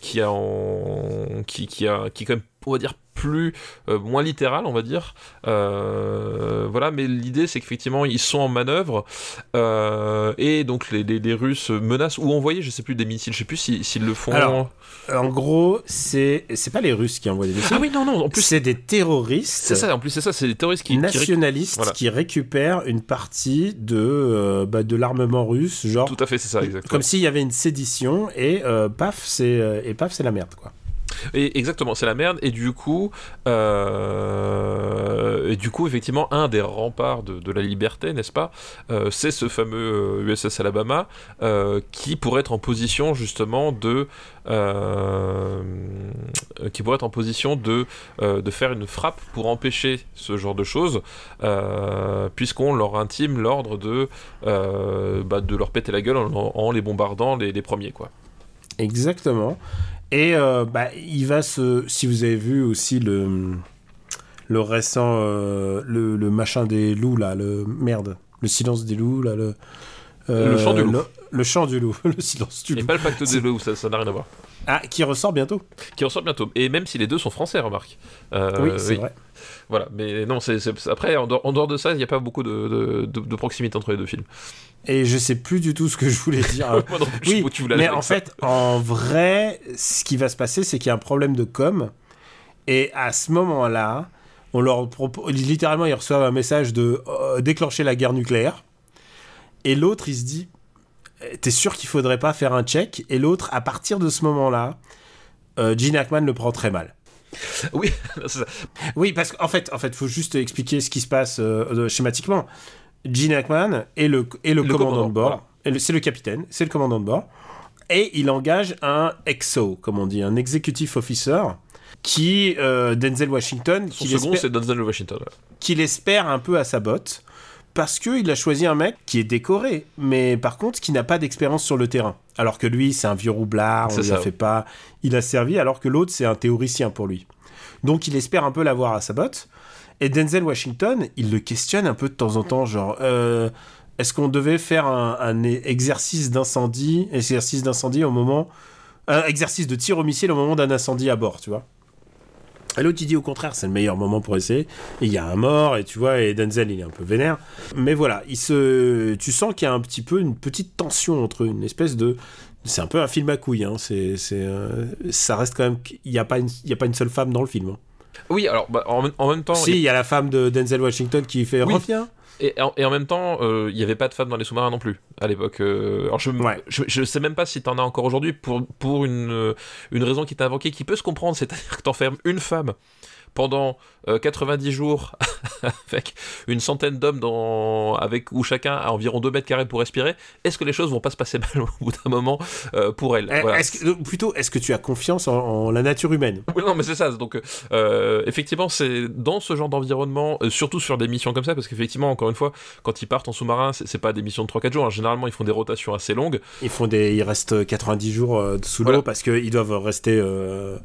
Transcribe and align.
qui 0.00 0.20
a 0.20 0.30
en 0.30 1.42
qui 1.46 1.66
qui 1.66 1.86
a 1.86 2.10
qui 2.10 2.24
est 2.24 2.26
quand 2.26 2.34
même 2.34 2.42
on 2.70 2.72
va 2.72 2.78
dire 2.78 2.94
plus 3.14 3.52
euh, 3.88 3.98
moins 3.98 4.22
littéral 4.22 4.64
on 4.66 4.72
va 4.72 4.82
dire 4.82 5.14
euh, 5.46 6.66
voilà 6.70 6.90
mais 6.90 7.06
l'idée 7.06 7.46
c'est 7.46 7.60
qu'effectivement 7.60 8.04
ils 8.04 8.18
sont 8.18 8.38
en 8.38 8.48
manœuvre 8.48 9.04
euh, 9.54 10.32
et 10.38 10.64
donc 10.64 10.90
les, 10.90 11.02
les, 11.02 11.18
les 11.18 11.34
Russes 11.34 11.70
menacent 11.70 12.18
ou 12.18 12.30
envoyer 12.32 12.62
je 12.62 12.70
sais 12.70 12.82
plus 12.82 12.94
des 12.94 13.04
missiles 13.04 13.32
je 13.32 13.38
sais 13.38 13.44
plus 13.44 13.56
si- 13.58 13.84
s'ils 13.84 14.04
le 14.06 14.14
font 14.14 14.32
Alors, 14.32 14.70
En 15.12 15.28
gros, 15.28 15.80
c'est 15.86 16.46
c'est 16.54 16.72
pas 16.72 16.80
les 16.80 16.92
Russes 16.92 17.18
qui 17.18 17.28
envoient 17.30 17.46
des 17.46 17.52
missiles. 17.52 17.76
ah 17.76 17.78
oui 17.80 17.90
non 17.90 18.04
non 18.04 18.24
en 18.24 18.28
plus 18.28 18.42
c'est 18.42 18.60
des 18.60 18.74
terroristes 18.74 19.62
c'est 19.66 19.74
ça 19.76 19.94
en 19.94 19.98
plus 19.98 20.10
c'est 20.10 20.20
ça 20.20 20.32
c'est 20.32 20.46
les 20.46 20.54
terroristes 20.54 20.84
qui, 20.84 20.96
nationalistes 20.96 21.76
voilà. 21.76 21.92
qui 21.92 22.08
récupèrent 22.08 22.82
une 22.86 23.02
partie 23.02 23.74
de, 23.74 24.64
bah, 24.68 24.82
de 24.82 24.96
l'armement 24.96 25.46
russe, 25.46 25.86
genre 25.86 26.08
tout 26.08 26.16
à 26.22 26.26
fait 26.26 26.38
c'est 26.38 26.48
ça 26.48 26.62
exactement 26.62 26.90
comme 26.90 27.02
s'il 27.02 27.20
y 27.20 27.26
avait 27.26 27.42
une 27.42 27.50
sédition 27.50 28.28
et 28.36 28.62
paf, 28.96 29.20
c'est 29.24 29.82
et 29.84 29.94
paf, 29.94 30.12
c'est 30.12 30.22
la 30.22 30.32
merde 30.32 30.54
quoi. 30.56 30.72
Exactement, 31.34 31.94
c'est 31.94 32.06
la 32.06 32.14
merde. 32.14 32.38
Et 32.42 32.50
du 32.50 32.72
coup, 32.72 33.10
euh, 33.46 35.50
et 35.50 35.56
du 35.56 35.70
coup, 35.70 35.86
effectivement, 35.86 36.32
un 36.32 36.48
des 36.48 36.60
remparts 36.60 37.22
de, 37.22 37.52
la 37.52 37.62
liberté, 37.62 38.12
n'est-ce 38.12 38.32
pas, 38.32 38.50
euh, 38.90 39.10
c'est 39.10 39.30
ce 39.30 39.48
fameux 39.48 40.24
USS 40.26 40.60
Alabama 40.60 41.08
euh, 41.42 41.80
qui 41.92 42.16
pourrait 42.16 42.40
être 42.40 42.52
en 42.52 42.58
position 42.58 43.14
justement 43.14 43.72
de, 43.72 44.08
qui 46.72 46.82
pourrait 46.82 46.96
être 46.96 47.04
en 47.04 47.10
position 47.10 47.56
de 47.56 47.86
de 48.20 48.50
faire 48.50 48.72
une 48.72 48.86
frappe 48.86 49.20
pour 49.32 49.46
empêcher 49.46 50.00
ce 50.14 50.36
genre 50.36 50.54
de 50.54 50.64
choses, 50.64 51.02
puisqu'on 52.34 52.74
leur 52.74 52.96
intime 52.96 53.38
l'ordre 53.38 53.76
de 53.76 54.08
bah, 54.42 55.40
de 55.40 55.56
leur 55.56 55.70
péter 55.70 55.92
la 55.92 56.00
gueule 56.00 56.16
en, 56.16 56.32
en 56.32 56.70
les 56.72 56.80
bombardant 56.80 57.36
les, 57.36 57.52
les 57.52 57.62
premiers, 57.62 57.92
quoi. 57.92 58.10
Exactement. 58.78 59.58
Et 60.12 60.34
euh, 60.36 60.64
bah, 60.64 60.88
il 60.94 61.26
va 61.26 61.42
se. 61.42 61.84
Si 61.88 62.06
vous 62.06 62.22
avez 62.24 62.36
vu 62.36 62.62
aussi 62.62 63.00
le 63.00 63.54
le 64.48 64.60
récent 64.60 65.16
euh, 65.22 65.82
le, 65.86 66.16
le 66.16 66.30
machin 66.30 66.64
des 66.64 66.94
loups 66.94 67.16
là, 67.16 67.34
le 67.34 67.64
merde, 67.66 68.16
le 68.40 68.48
silence 68.48 68.84
des 68.84 68.94
loups 68.94 69.22
là, 69.22 69.34
le 69.34 69.54
Le 70.28 70.58
chant 70.58 70.74
du 70.74 70.82
loup. 70.84 70.92
Le, 70.92 71.04
le 71.30 71.44
chant 71.44 71.66
du 71.66 71.80
loup, 71.80 71.96
le 72.04 72.20
silence 72.20 72.62
du 72.62 72.74
Et 72.74 72.80
loup. 72.80 72.86
pas 72.86 72.92
le 72.94 73.00
pacte 73.00 73.22
des 73.22 73.40
loups, 73.40 73.58
ça 73.58 73.74
ça 73.74 73.88
n'a 73.88 73.96
rien 73.98 74.06
à 74.06 74.10
voir. 74.10 74.26
Ah, 74.66 74.80
qui 74.88 75.02
ressort 75.02 75.32
bientôt. 75.32 75.60
qui 75.96 76.04
ressort 76.04 76.22
bientôt. 76.22 76.50
Et 76.54 76.68
même 76.68 76.86
si 76.86 76.96
les 76.98 77.06
deux 77.08 77.18
sont 77.18 77.30
français, 77.30 77.58
remarque. 77.58 77.98
Euh, 78.32 78.50
oui, 78.60 78.70
c'est 78.76 78.94
vrai. 78.94 79.12
Voilà, 79.68 79.88
mais 79.92 80.24
non, 80.26 80.38
c'est 80.38 80.58
c'est- 80.60 80.86
après, 80.88 81.16
en 81.16 81.26
dehors, 81.26 81.40
en 81.44 81.52
dehors 81.52 81.66
de 81.66 81.76
ça, 81.76 81.90
il 81.92 81.96
n'y 81.96 82.04
a 82.04 82.06
pas 82.06 82.20
beaucoup 82.20 82.42
de, 82.44 82.68
de, 82.68 83.06
de- 83.06 83.20
de 83.26 83.36
proximité 83.36 83.76
entre 83.76 83.90
les 83.90 83.96
deux 83.96 84.06
films. 84.06 84.22
Et 84.86 85.04
je 85.04 85.16
sais 85.16 85.36
plus 85.36 85.60
du 85.60 85.74
tout 85.74 85.88
ce 85.88 85.96
que 85.96 86.08
je 86.08 86.18
voulais 86.18 86.40
dire. 86.42 86.82
Non 86.90 87.06
je 87.22 87.30
oui, 87.30 87.44
mais 87.76 87.88
en 87.88 88.02
ça. 88.02 88.16
fait, 88.16 88.32
en 88.42 88.78
vrai, 88.80 89.60
ce 89.76 90.02
qui 90.04 90.16
va 90.16 90.28
se 90.28 90.36
passer, 90.36 90.64
c'est 90.64 90.78
qu'il 90.78 90.88
y 90.88 90.90
a 90.90 90.94
un 90.94 90.98
problème 90.98 91.36
de 91.36 91.44
com. 91.44 91.90
Et 92.66 92.90
à 92.94 93.12
ce 93.12 93.30
moment-là, 93.32 94.08
on 94.52 94.60
leur 94.60 94.88
propose, 94.90 95.32
littéralement, 95.32 95.86
ils 95.86 95.94
reçoivent 95.94 96.22
un 96.22 96.30
message 96.32 96.72
de 96.72 97.02
euh, 97.06 97.40
déclencher 97.40 97.84
la 97.84 97.94
guerre 97.94 98.12
nucléaire. 98.12 98.64
Et 99.64 99.74
l'autre, 99.76 100.08
il 100.08 100.16
se 100.16 100.24
dit, 100.24 100.48
Eh, 101.22 101.38
t'es 101.38 101.50
sûr 101.52 101.76
qu'il 101.76 101.88
faudrait 101.88 102.18
pas 102.18 102.32
faire 102.32 102.52
un 102.52 102.62
check? 102.64 103.04
Et 103.08 103.18
l'autre, 103.18 103.48
à 103.52 103.60
partir 103.60 103.98
de 103.98 104.08
ce 104.08 104.24
moment-là, 104.24 104.78
euh, 105.58 105.76
Gene 105.78 105.96
Hackman 105.96 106.20
le 106.22 106.34
prend 106.34 106.50
très 106.52 106.70
mal. 106.70 106.94
Oui, 107.72 107.90
ça. 108.26 108.44
Oui, 108.96 109.12
parce 109.12 109.32
qu'en 109.32 109.48
fait, 109.48 109.72
en 109.72 109.78
fait, 109.78 109.94
faut 109.94 110.08
juste 110.08 110.34
expliquer 110.34 110.80
ce 110.80 110.90
qui 110.90 111.00
se 111.00 111.06
passe 111.08 111.38
euh, 111.40 111.88
schématiquement. 111.88 112.46
Gene 113.10 113.32
Hackman 113.32 113.84
est 113.96 114.08
le, 114.08 114.26
est 114.44 114.54
le, 114.54 114.62
Le 114.62 114.68
commandant, 114.68 114.84
commandant, 114.90 115.08
de 115.08 115.12
bord. 115.12 115.42
voilà. 115.64 115.78
C'est 115.78 115.92
le 115.92 116.00
capitaine, 116.00 116.44
c'est 116.50 116.64
le 116.64 116.70
commandant 116.70 117.00
de 117.00 117.04
bord. 117.04 117.24
Et 117.90 118.10
il 118.18 118.30
engage 118.30 118.74
un 118.82 119.12
EXO, 119.26 119.76
comme 119.80 119.98
on 119.98 120.06
dit, 120.06 120.22
un 120.22 120.36
executive 120.36 120.96
officer, 120.96 121.42
qui, 122.02 122.56
euh, 122.58 122.94
Denzel 122.94 123.28
Washington, 123.30 123.88
Son 123.90 124.04
qui 124.04 124.10
second, 124.18 124.34
c'est 124.34 124.50
Denzel 124.50 124.80
Washington. 124.80 125.18
ouais. 125.20 125.32
qu'il 125.60 125.80
espère 125.80 126.26
un 126.28 126.38
peu 126.38 126.58
à 126.58 126.64
sa 126.64 126.80
botte, 126.80 127.22
parce 127.74 127.98
qu'il 127.98 128.30
a 128.30 128.34
choisi 128.34 128.66
un 128.66 128.74
mec 128.74 128.96
qui 129.06 129.18
est 129.18 129.24
décoré, 129.24 129.86
mais 129.98 130.36
par 130.36 130.56
contre 130.58 130.80
qui 130.80 130.92
n'a 130.92 131.04
pas 131.04 131.18
d'expérience 131.18 131.64
sur 131.64 131.76
le 131.76 131.86
terrain. 131.88 132.16
Alors 132.36 132.58
que 132.58 132.66
lui, 132.66 132.92
c'est 132.92 133.06
un 133.06 133.14
vieux 133.14 133.30
roublard, 133.30 133.88
on 133.92 134.00
lui 134.00 134.10
a 134.12 134.18
fait 134.18 134.32
pas, 134.32 134.64
il 135.02 135.14
a 135.16 135.22
servi, 135.22 135.58
alors 135.58 135.80
que 135.80 135.88
l'autre, 135.88 136.12
c'est 136.12 136.24
un 136.24 136.34
théoricien 136.34 136.90
pour 136.90 137.06
lui. 137.06 137.26
Donc 137.84 138.06
il 138.08 138.16
espère 138.16 138.44
un 138.44 138.52
peu 138.52 138.62
l'avoir 138.62 138.92
à 138.94 139.00
sa 139.00 139.12
botte. 139.12 139.48
Et 140.02 140.08
Denzel 140.08 140.42
Washington, 140.42 141.06
il 141.16 141.30
le 141.30 141.38
questionne 141.38 141.86
un 141.86 141.94
peu 141.94 142.08
de 142.08 142.14
temps 142.14 142.34
en 142.34 142.42
temps, 142.42 142.66
genre, 142.66 142.96
euh, 143.00 143.50
est-ce 143.98 144.12
qu'on 144.12 144.26
devait 144.26 144.58
faire 144.58 144.84
un, 144.86 145.44
exercice 145.44 146.32
d'incendie, 146.32 147.06
exercice 147.12 147.62
d'incendie 147.62 148.02
au 148.02 148.10
moment, 148.10 148.48
un 149.06 149.22
exercice 149.26 149.68
de 149.68 149.76
tir 149.76 149.98
au 149.98 150.02
missile 150.02 150.32
au 150.32 150.34
moment 150.34 150.56
d'un 150.56 150.72
incendie 150.72 151.08
à 151.08 151.14
bord, 151.14 151.40
tu 151.40 151.50
vois? 151.50 151.68
Et 152.76 152.82
l'autre, 152.82 152.98
il 153.00 153.06
dit 153.06 153.14
au 153.14 153.22
contraire, 153.22 153.54
c'est 153.54 153.68
le 153.68 153.72
meilleur 153.72 153.96
moment 153.96 154.20
pour 154.20 154.36
essayer. 154.36 154.66
Il 155.00 155.12
y 155.12 155.18
a 155.18 155.24
un 155.24 155.36
mort, 155.36 155.76
et 155.76 155.84
tu 155.84 156.00
vois, 156.00 156.20
et 156.20 156.34
Denzel, 156.34 156.72
il 156.72 156.80
est 156.80 156.82
un 156.82 156.90
peu 156.90 157.04
vénère. 157.04 157.38
Mais 157.76 157.94
voilà, 157.94 158.24
il 158.28 158.36
se... 158.36 159.14
tu 159.14 159.30
sens 159.30 159.54
qu'il 159.54 159.66
y 159.66 159.68
a 159.68 159.72
un 159.72 159.80
petit 159.80 160.02
peu 160.02 160.18
une 160.18 160.34
petite 160.34 160.76
tension 160.76 161.22
entre 161.22 161.44
eux, 161.44 161.46
une 161.46 161.62
espèce 161.62 161.96
de. 161.96 162.16
C'est 162.64 162.80
un 162.80 162.88
peu 162.88 163.00
un 163.00 163.08
film 163.08 163.30
à 163.30 163.36
couilles, 163.36 163.62
hein. 163.62 163.74
c'est, 163.78 164.16
c'est, 164.16 164.42
euh, 164.42 164.86
ça 165.10 165.36
reste 165.36 165.54
quand 165.54 165.62
même. 165.62 165.78
Il 166.04 166.10
n'y 166.10 166.18
a, 166.18 166.24
pas 166.24 166.40
une... 166.40 166.48
y 166.64 166.72
a 166.72 166.76
pas 166.76 166.86
une 166.86 166.94
seule 166.94 167.10
femme 167.10 167.32
dans 167.32 167.40
le 167.40 167.46
film. 167.46 167.68
hein. 167.70 167.78
Oui, 168.30 168.48
alors, 168.48 168.66
bah, 168.70 168.84
en, 168.86 169.02
même- 169.02 169.12
en 169.18 169.30
même 169.30 169.44
temps. 169.44 169.54
Si, 169.54 169.72
il 169.72 169.78
y 169.80 169.88
a 169.88 169.92
la 169.92 170.04
femme 170.04 170.30
de 170.30 170.48
Denzel 170.50 170.80
Washington 170.80 171.24
qui 171.26 171.44
fait 171.44 171.62
Oui. 171.62 171.74
Reviens 171.74 172.08
Et 172.40 172.54
en, 172.60 172.72
et 172.76 172.84
en 172.84 172.90
même 172.90 173.06
temps, 173.06 173.38
euh, 173.40 173.68
il 173.70 173.76
n'y 173.76 173.82
avait 173.82 173.94
pas 173.94 174.08
de 174.08 174.14
femmes 174.14 174.28
dans 174.28 174.36
les 174.36 174.44
sous-marins 174.44 174.70
non 174.70 174.78
plus 174.78 174.98
à 175.20 175.26
l'époque. 175.28 175.60
euh, 175.60 176.04
alors 176.06 176.18
je, 176.18 176.30
Ouais. 176.30 176.62
je, 176.66 176.82
je 176.88 177.04
sais 177.04 177.20
même 177.20 177.34
pas 177.34 177.46
si 177.46 177.62
t'en 177.62 177.78
as 177.78 177.82
encore 177.82 178.04
aujourd'hui 178.04 178.32
pour, 178.32 178.66
pour 178.78 179.04
une, 179.04 179.30
euh, 179.30 179.54
une 179.92 180.02
raison 180.02 180.24
qui 180.24 180.34
t'a 180.34 180.46
invoquée 180.46 180.70
qui 180.72 180.82
peut 180.84 180.96
se 180.96 181.02
comprendre, 181.02 181.36
c'est-à-dire 181.36 181.76
que 181.76 181.82
t'enfermes 181.82 182.16
une 182.24 182.40
femme 182.40 182.72
pendant 183.34 183.76
euh, 184.08 184.18
90 184.18 184.72
jours 184.72 185.16
avec 185.88 186.14
une 186.48 186.60
centaine 186.60 186.98
d'hommes 186.98 187.20
dans 187.20 187.94
avec 187.96 188.32
où 188.32 188.42
chacun 188.42 188.74
a 188.74 188.90
environ 188.90 189.20
2 189.20 189.30
mètres 189.30 189.46
carrés 189.46 189.66
pour 189.66 189.78
respirer. 189.80 190.14
Est-ce 190.44 190.58
que 190.58 190.64
les 190.64 190.72
choses 190.72 190.90
vont 190.90 191.00
pas 191.00 191.10
se 191.10 191.16
passer 191.16 191.38
mal 191.38 191.62
au 191.62 191.84
bout 191.84 191.92
d'un 191.92 192.10
moment 192.10 192.38
euh, 192.74 192.92
pour 192.92 193.16
elle? 193.16 193.28
Eh, 193.32 193.40
Voilà. 193.40 193.60
est-ce 193.60 193.72
que- 193.84 194.02
Plutôt, 194.02 194.34
est-ce 194.34 194.50
que 194.50 194.58
tu 194.58 194.72
as 194.74 194.78
confiance 194.78 195.28
en, 195.28 195.36
en 195.38 195.70
la 195.70 195.82
nature 195.82 196.12
humaine? 196.12 196.42
Oui, 196.56 196.62
non, 196.66 196.74
mais 196.74 196.82
c'est 196.82 196.94
ça. 196.94 197.10
Donc, 197.10 197.40
euh, 197.72 198.22
effectivement, 198.26 198.68
c'est 198.68 199.08
dans 199.08 199.40
ce 199.40 199.54
genre 199.56 199.68
d'environnement, 199.68 200.38
euh, 200.42 200.50
surtout 200.50 200.80
sur 200.80 200.98
des 200.98 201.08
missions 201.08 201.32
comme 201.32 201.44
ça, 201.44 201.54
parce 201.54 201.68
qu'effectivement, 201.68 202.10
encore 202.10 202.28
une 202.28 202.34
fois, 202.34 202.52
quand 202.82 203.00
ils 203.02 203.06
partent 203.06 203.28
en 203.28 203.32
sous-marin, 203.32 203.72
c'est 203.72 203.98
pas 203.98 204.12
des 204.12 204.22
missions 204.22 204.42
de 204.44 204.48
3-4 204.48 204.72
jours. 204.72 204.84
hein. 204.86 204.90
Généralement, 204.90 205.26
ils 205.26 205.32
font 205.32 205.44
des 205.44 205.52
rotations 205.52 205.94
assez 205.94 206.14
longues. 206.14 206.40
Ils 206.62 206.68
font 206.70 206.86
des, 206.86 207.14
ils 207.14 207.22
restent 207.22 207.64
90 207.66 208.12
jours 208.12 208.38
euh, 208.38 208.58
sous 208.64 208.82
Voilà. 208.82 208.98
l'eau 208.98 209.02
parce 209.02 209.22
qu'ils 209.22 209.50
doivent 209.50 209.72
rester 209.82 210.18
euh, 210.18 210.76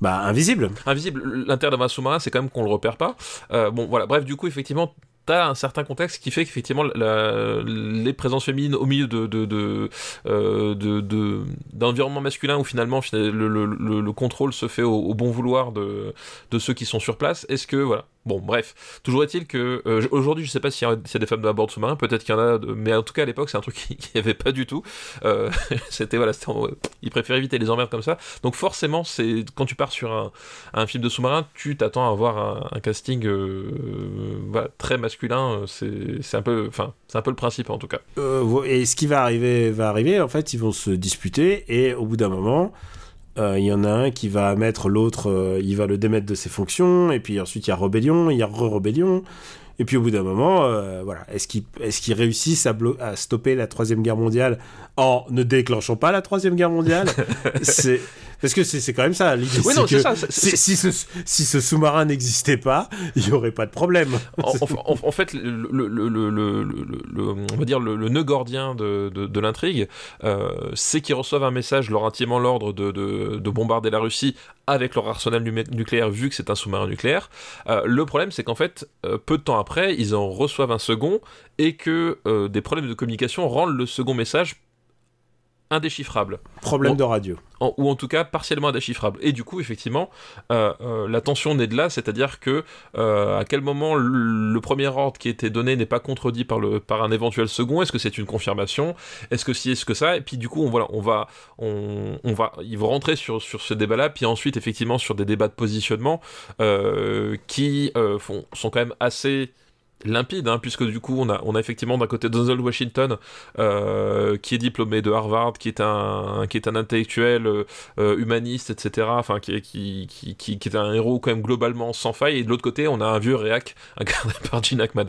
bah, 0.00 0.20
invisibles. 0.20 0.70
Invisible, 0.86 1.22
l'intérêt 1.46 1.70
d'un 1.70 1.78
sous-marin, 1.90 2.18
c'est 2.18 2.30
quand 2.30 2.40
même 2.40 2.50
qu'on 2.50 2.64
le 2.64 2.70
repère 2.70 2.96
pas. 2.96 3.16
Euh, 3.52 3.70
bon, 3.70 3.86
voilà. 3.86 4.06
Bref, 4.06 4.24
du 4.24 4.36
coup, 4.36 4.46
effectivement. 4.46 4.94
T'as 5.26 5.46
un 5.46 5.54
certain 5.54 5.84
contexte 5.84 6.22
qui 6.22 6.30
fait 6.30 6.44
qu'effectivement 6.46 6.82
les 6.82 8.12
présences 8.14 8.46
féminines 8.46 8.74
au 8.74 8.86
milieu 8.86 9.06
de 9.06 9.26
de 9.26 9.90
euh, 10.26 10.74
masculin 12.20 12.56
où 12.56 12.64
finalement 12.64 13.00
fina- 13.02 13.30
le, 13.30 13.46
le, 13.46 13.66
le- 13.66 14.00
le 14.00 14.12
contrôle 14.12 14.52
se 14.54 14.66
fait 14.66 14.82
au, 14.82 14.96
au 14.96 15.14
bon 15.14 15.30
vouloir 15.30 15.72
de 15.72 16.14
de 16.50 16.58
ceux 16.58 16.72
qui 16.74 16.86
sont 16.86 16.98
sur 17.00 17.16
place. 17.16 17.44
Est-ce 17.48 17.66
que 17.66 17.76
voilà 17.76 18.06
Bon, 18.26 18.38
bref. 18.38 19.00
Toujours 19.02 19.24
est-il 19.24 19.46
que 19.46 19.82
euh, 19.86 20.06
aujourd'hui, 20.10 20.44
je 20.44 20.50
sais 20.50 20.60
pas 20.60 20.70
s'il 20.70 20.86
y, 20.86 20.90
a- 20.90 21.18
des 21.18 21.26
femmes 21.26 21.44
à 21.46 21.52
bord 21.54 21.66
de 21.66 21.72
sous-marin, 21.72 21.96
peut-être 21.96 22.22
qu'il 22.22 22.34
y 22.34 22.38
en 22.38 22.40
a, 22.40 22.58
mais 22.76 22.94
en 22.94 23.02
tout 23.02 23.14
cas 23.14 23.22
à 23.22 23.24
l'époque, 23.24 23.48
c'est 23.48 23.56
un 23.56 23.62
truc 23.62 23.74
qui 23.98 23.98
n'y 24.14 24.20
avait 24.20 24.34
pas 24.34 24.52
du 24.52 24.66
tout. 24.66 24.82
Euh, 25.24 25.50
c'était 25.90 26.18
voilà, 26.18 26.32
en- 26.46 26.68
ils 27.02 27.10
préfèrent 27.10 27.36
éviter 27.36 27.58
les 27.58 27.70
emmerdes 27.70 27.88
comme 27.88 28.02
ça. 28.02 28.18
Donc 28.42 28.56
forcément, 28.56 29.04
c'est 29.04 29.44
quand 29.54 29.64
tu 29.64 29.74
pars 29.74 29.90
sur 29.90 30.32
un, 30.74 30.86
film 30.86 31.02
de 31.02 31.08
sous-marin, 31.08 31.46
tu 31.54 31.76
t'attends 31.76 32.08
à 32.08 32.12
avoir 32.12 32.74
un, 32.74 32.80
casting 32.80 33.24
euh, 33.26 33.70
voilà, 34.48 34.68
très 34.76 34.98
masculin. 34.98 35.62
euh, 35.82 36.18
C'est 36.20 36.36
un 36.36 36.42
peu, 36.42 36.66
enfin, 36.68 36.92
c'est 37.08 37.16
un 37.16 37.22
peu 37.22 37.30
le 37.30 37.36
principe 37.36 37.70
en 37.70 37.78
tout 37.78 37.88
cas. 37.88 38.00
Euh, 38.18 38.62
et 38.64 38.84
ce 38.84 38.96
qui 38.96 39.06
va 39.06 39.22
arriver, 39.22 39.70
va 39.70 39.88
arriver. 39.88 40.20
En 40.20 40.28
fait, 40.28 40.52
ils 40.52 40.60
vont 40.60 40.72
se 40.72 40.90
disputer 40.90 41.64
et 41.68 41.94
au 41.94 42.04
bout 42.04 42.16
d'un 42.18 42.28
moment, 42.28 42.72
euh, 43.38 43.58
il 43.58 43.64
y 43.64 43.72
en 43.72 43.84
a 43.84 43.90
un 43.90 44.10
qui 44.10 44.28
va 44.28 44.54
mettre 44.56 44.88
l'autre, 44.88 45.30
euh, 45.30 45.60
il 45.62 45.76
va 45.76 45.86
le 45.86 45.98
démettre 45.98 46.26
de 46.26 46.34
ses 46.34 46.48
fonctions. 46.48 47.12
Et 47.12 47.20
puis 47.20 47.40
ensuite, 47.40 47.66
il 47.66 47.70
y 47.70 47.72
a 47.72 47.76
rébellion, 47.76 48.30
il 48.30 48.38
y 48.38 48.42
a 48.42 48.46
re-rébellion. 48.46 49.22
Et 49.78 49.84
puis 49.84 49.96
au 49.96 50.02
bout 50.02 50.10
d'un 50.10 50.22
moment, 50.22 50.64
euh, 50.64 51.02
voilà, 51.02 51.26
est-ce 51.32 51.48
qu'ils 51.48 51.62
est 51.80 51.98
qu'ils 51.98 52.14
réussissent 52.14 52.66
à, 52.66 52.76
à, 52.98 53.16
stopper 53.16 53.54
la 53.54 53.66
troisième 53.66 54.02
guerre 54.02 54.16
mondiale 54.16 54.58
en 54.98 55.24
ne 55.30 55.42
déclenchant 55.42 55.96
pas 55.96 56.12
la 56.12 56.20
troisième 56.20 56.54
guerre 56.54 56.68
mondiale? 56.70 57.08
C'est 57.62 58.00
parce 58.40 58.54
que 58.54 58.64
c'est 58.64 58.92
quand 58.92 59.02
même 59.02 59.14
ça 59.14 59.36
l'idée. 59.36 59.60
Oui, 59.64 59.74
non, 59.76 59.86
c'est 59.86 60.00
ça. 60.00 60.14
Si 60.28 60.76
ce, 60.76 60.88
si 61.24 61.44
ce 61.44 61.60
sous-marin 61.60 62.06
n'existait 62.06 62.56
pas, 62.56 62.88
il 63.16 63.26
n'y 63.26 63.32
aurait 63.32 63.52
pas 63.52 63.66
de 63.66 63.70
problème. 63.70 64.18
En, 64.42 65.12
fait, 65.12 65.32
le, 65.32 65.68
le, 65.70 66.08
le, 66.08 67.22
on 67.52 67.56
va 67.56 67.64
dire 67.64 67.80
le, 67.80 68.08
nœud 68.08 68.24
gordien 68.24 68.74
de, 68.74 69.10
de, 69.14 69.26
de 69.26 69.40
l'intrigue, 69.40 69.88
euh, 70.24 70.50
c'est 70.74 71.00
qu'ils 71.00 71.14
reçoivent 71.14 71.44
un 71.44 71.50
message 71.50 71.90
leur 71.90 72.04
intimement 72.04 72.38
l'ordre 72.38 72.72
de, 72.72 72.90
de, 72.90 73.50
bombarder 73.50 73.90
la 73.90 73.98
Russie 73.98 74.36
avec 74.66 74.94
leur 74.94 75.08
arsenal 75.08 75.42
nucléaire, 75.42 76.10
vu 76.10 76.28
que 76.28 76.34
c'est 76.34 76.50
un 76.50 76.54
sous-marin 76.54 76.86
nucléaire. 76.86 77.30
Euh, 77.68 77.82
le 77.84 78.06
problème, 78.06 78.30
c'est 78.30 78.44
qu'en 78.44 78.54
fait, 78.54 78.88
euh, 79.04 79.18
peu 79.18 79.38
de 79.38 79.42
temps 79.42 79.58
après, 79.58 79.94
ils 79.96 80.14
en 80.14 80.30
reçoivent 80.30 80.72
un 80.72 80.78
second 80.78 81.20
et 81.58 81.76
que 81.76 82.18
des 82.48 82.62
problèmes 82.62 82.88
de 82.88 82.94
communication 82.94 83.48
rendent 83.48 83.76
le 83.76 83.84
second 83.84 84.14
message 84.14 84.56
indéchiffrable. 85.70 86.40
Problème 86.60 86.96
de 86.96 87.04
radio. 87.04 87.36
ou 87.60 87.88
en 87.88 87.94
tout 87.94 88.08
cas 88.08 88.24
partiellement 88.24 88.68
indéchiffrable. 88.68 89.18
Et 89.22 89.32
du 89.32 89.44
coup, 89.44 89.60
effectivement, 89.60 90.10
euh, 90.50 90.72
euh, 90.80 91.08
la 91.08 91.20
tension 91.20 91.54
naît 91.54 91.68
de 91.68 91.76
là, 91.76 91.88
c'est-à-dire 91.88 92.40
que 92.40 92.64
euh, 92.96 93.38
à 93.38 93.44
quel 93.44 93.60
moment 93.60 93.94
le, 93.94 94.60
premier 94.60 94.88
ordre 94.88 95.18
qui 95.18 95.28
était 95.28 95.48
donné 95.48 95.74
n'est 95.76 95.86
pas 95.86 96.00
contredit 96.00 96.44
par, 96.44 96.58
le, 96.58 96.80
par 96.80 97.02
un 97.02 97.10
éventuel 97.10 97.48
second? 97.48 97.82
Est-ce 97.82 97.92
que 97.92 97.98
c'est 97.98 98.18
une 98.18 98.26
confirmation? 98.26 98.94
Est-ce 99.30 99.44
que 99.44 99.52
si, 99.52 99.70
est-ce 99.70 99.84
que 99.84 99.94
ça? 99.94 100.16
Et 100.16 100.20
puis 100.20 100.36
du 100.36 100.48
coup, 100.48 100.62
on, 100.62 100.70
voilà, 100.70 100.86
on 100.90 101.00
va, 101.00 101.28
on, 101.58 102.18
on 102.24 102.32
va, 102.34 102.52
ils 102.62 102.78
vont 102.78 102.88
rentrer 102.88 103.16
sur, 103.16 103.40
sur 103.40 103.60
ce 103.60 103.74
débat-là, 103.74 104.10
puis 104.10 104.26
ensuite, 104.26 104.56
effectivement, 104.56 104.98
sur 104.98 105.14
des 105.14 105.24
débats 105.24 105.48
de 105.48 105.54
positionnement 105.54 106.20
qui 107.46 107.92
font, 108.18 108.44
sont 108.52 108.70
quand 108.70 108.80
même 108.80 108.94
assez 109.00 109.52
limpide, 110.04 110.48
hein, 110.48 110.58
puisque 110.58 110.84
du 110.84 111.00
coup 111.00 111.16
on 111.18 111.28
a, 111.28 111.40
on 111.44 111.54
a 111.54 111.60
effectivement 111.60 111.98
d'un 111.98 112.06
côté 112.06 112.28
Donald 112.28 112.60
Washington 112.60 113.16
euh, 113.58 114.36
qui 114.38 114.54
est 114.54 114.58
diplômé 114.58 115.02
de 115.02 115.10
Harvard, 115.10 115.54
qui 115.54 115.68
est 115.68 115.80
un, 115.80 116.46
qui 116.48 116.56
est 116.56 116.68
un 116.68 116.76
intellectuel 116.76 117.46
euh, 117.46 117.64
euh, 117.98 118.16
humaniste, 118.18 118.70
etc. 118.70 119.08
Enfin, 119.10 119.40
qui, 119.40 119.60
qui, 119.60 120.06
qui, 120.08 120.58
qui, 120.58 120.68
est 120.68 120.76
un 120.76 120.92
héros 120.92 121.18
quand 121.18 121.30
même 121.30 121.42
globalement 121.42 121.92
sans 121.92 122.12
faille. 122.12 122.38
Et 122.38 122.44
de 122.44 122.48
l'autre 122.48 122.62
côté, 122.62 122.88
on 122.88 123.00
a 123.00 123.06
un 123.06 123.18
vieux 123.18 123.36
réac 123.36 123.74
incarné 123.98 124.32
par 124.50 124.62
Gene 124.62 124.80
Hackman. 124.80 125.06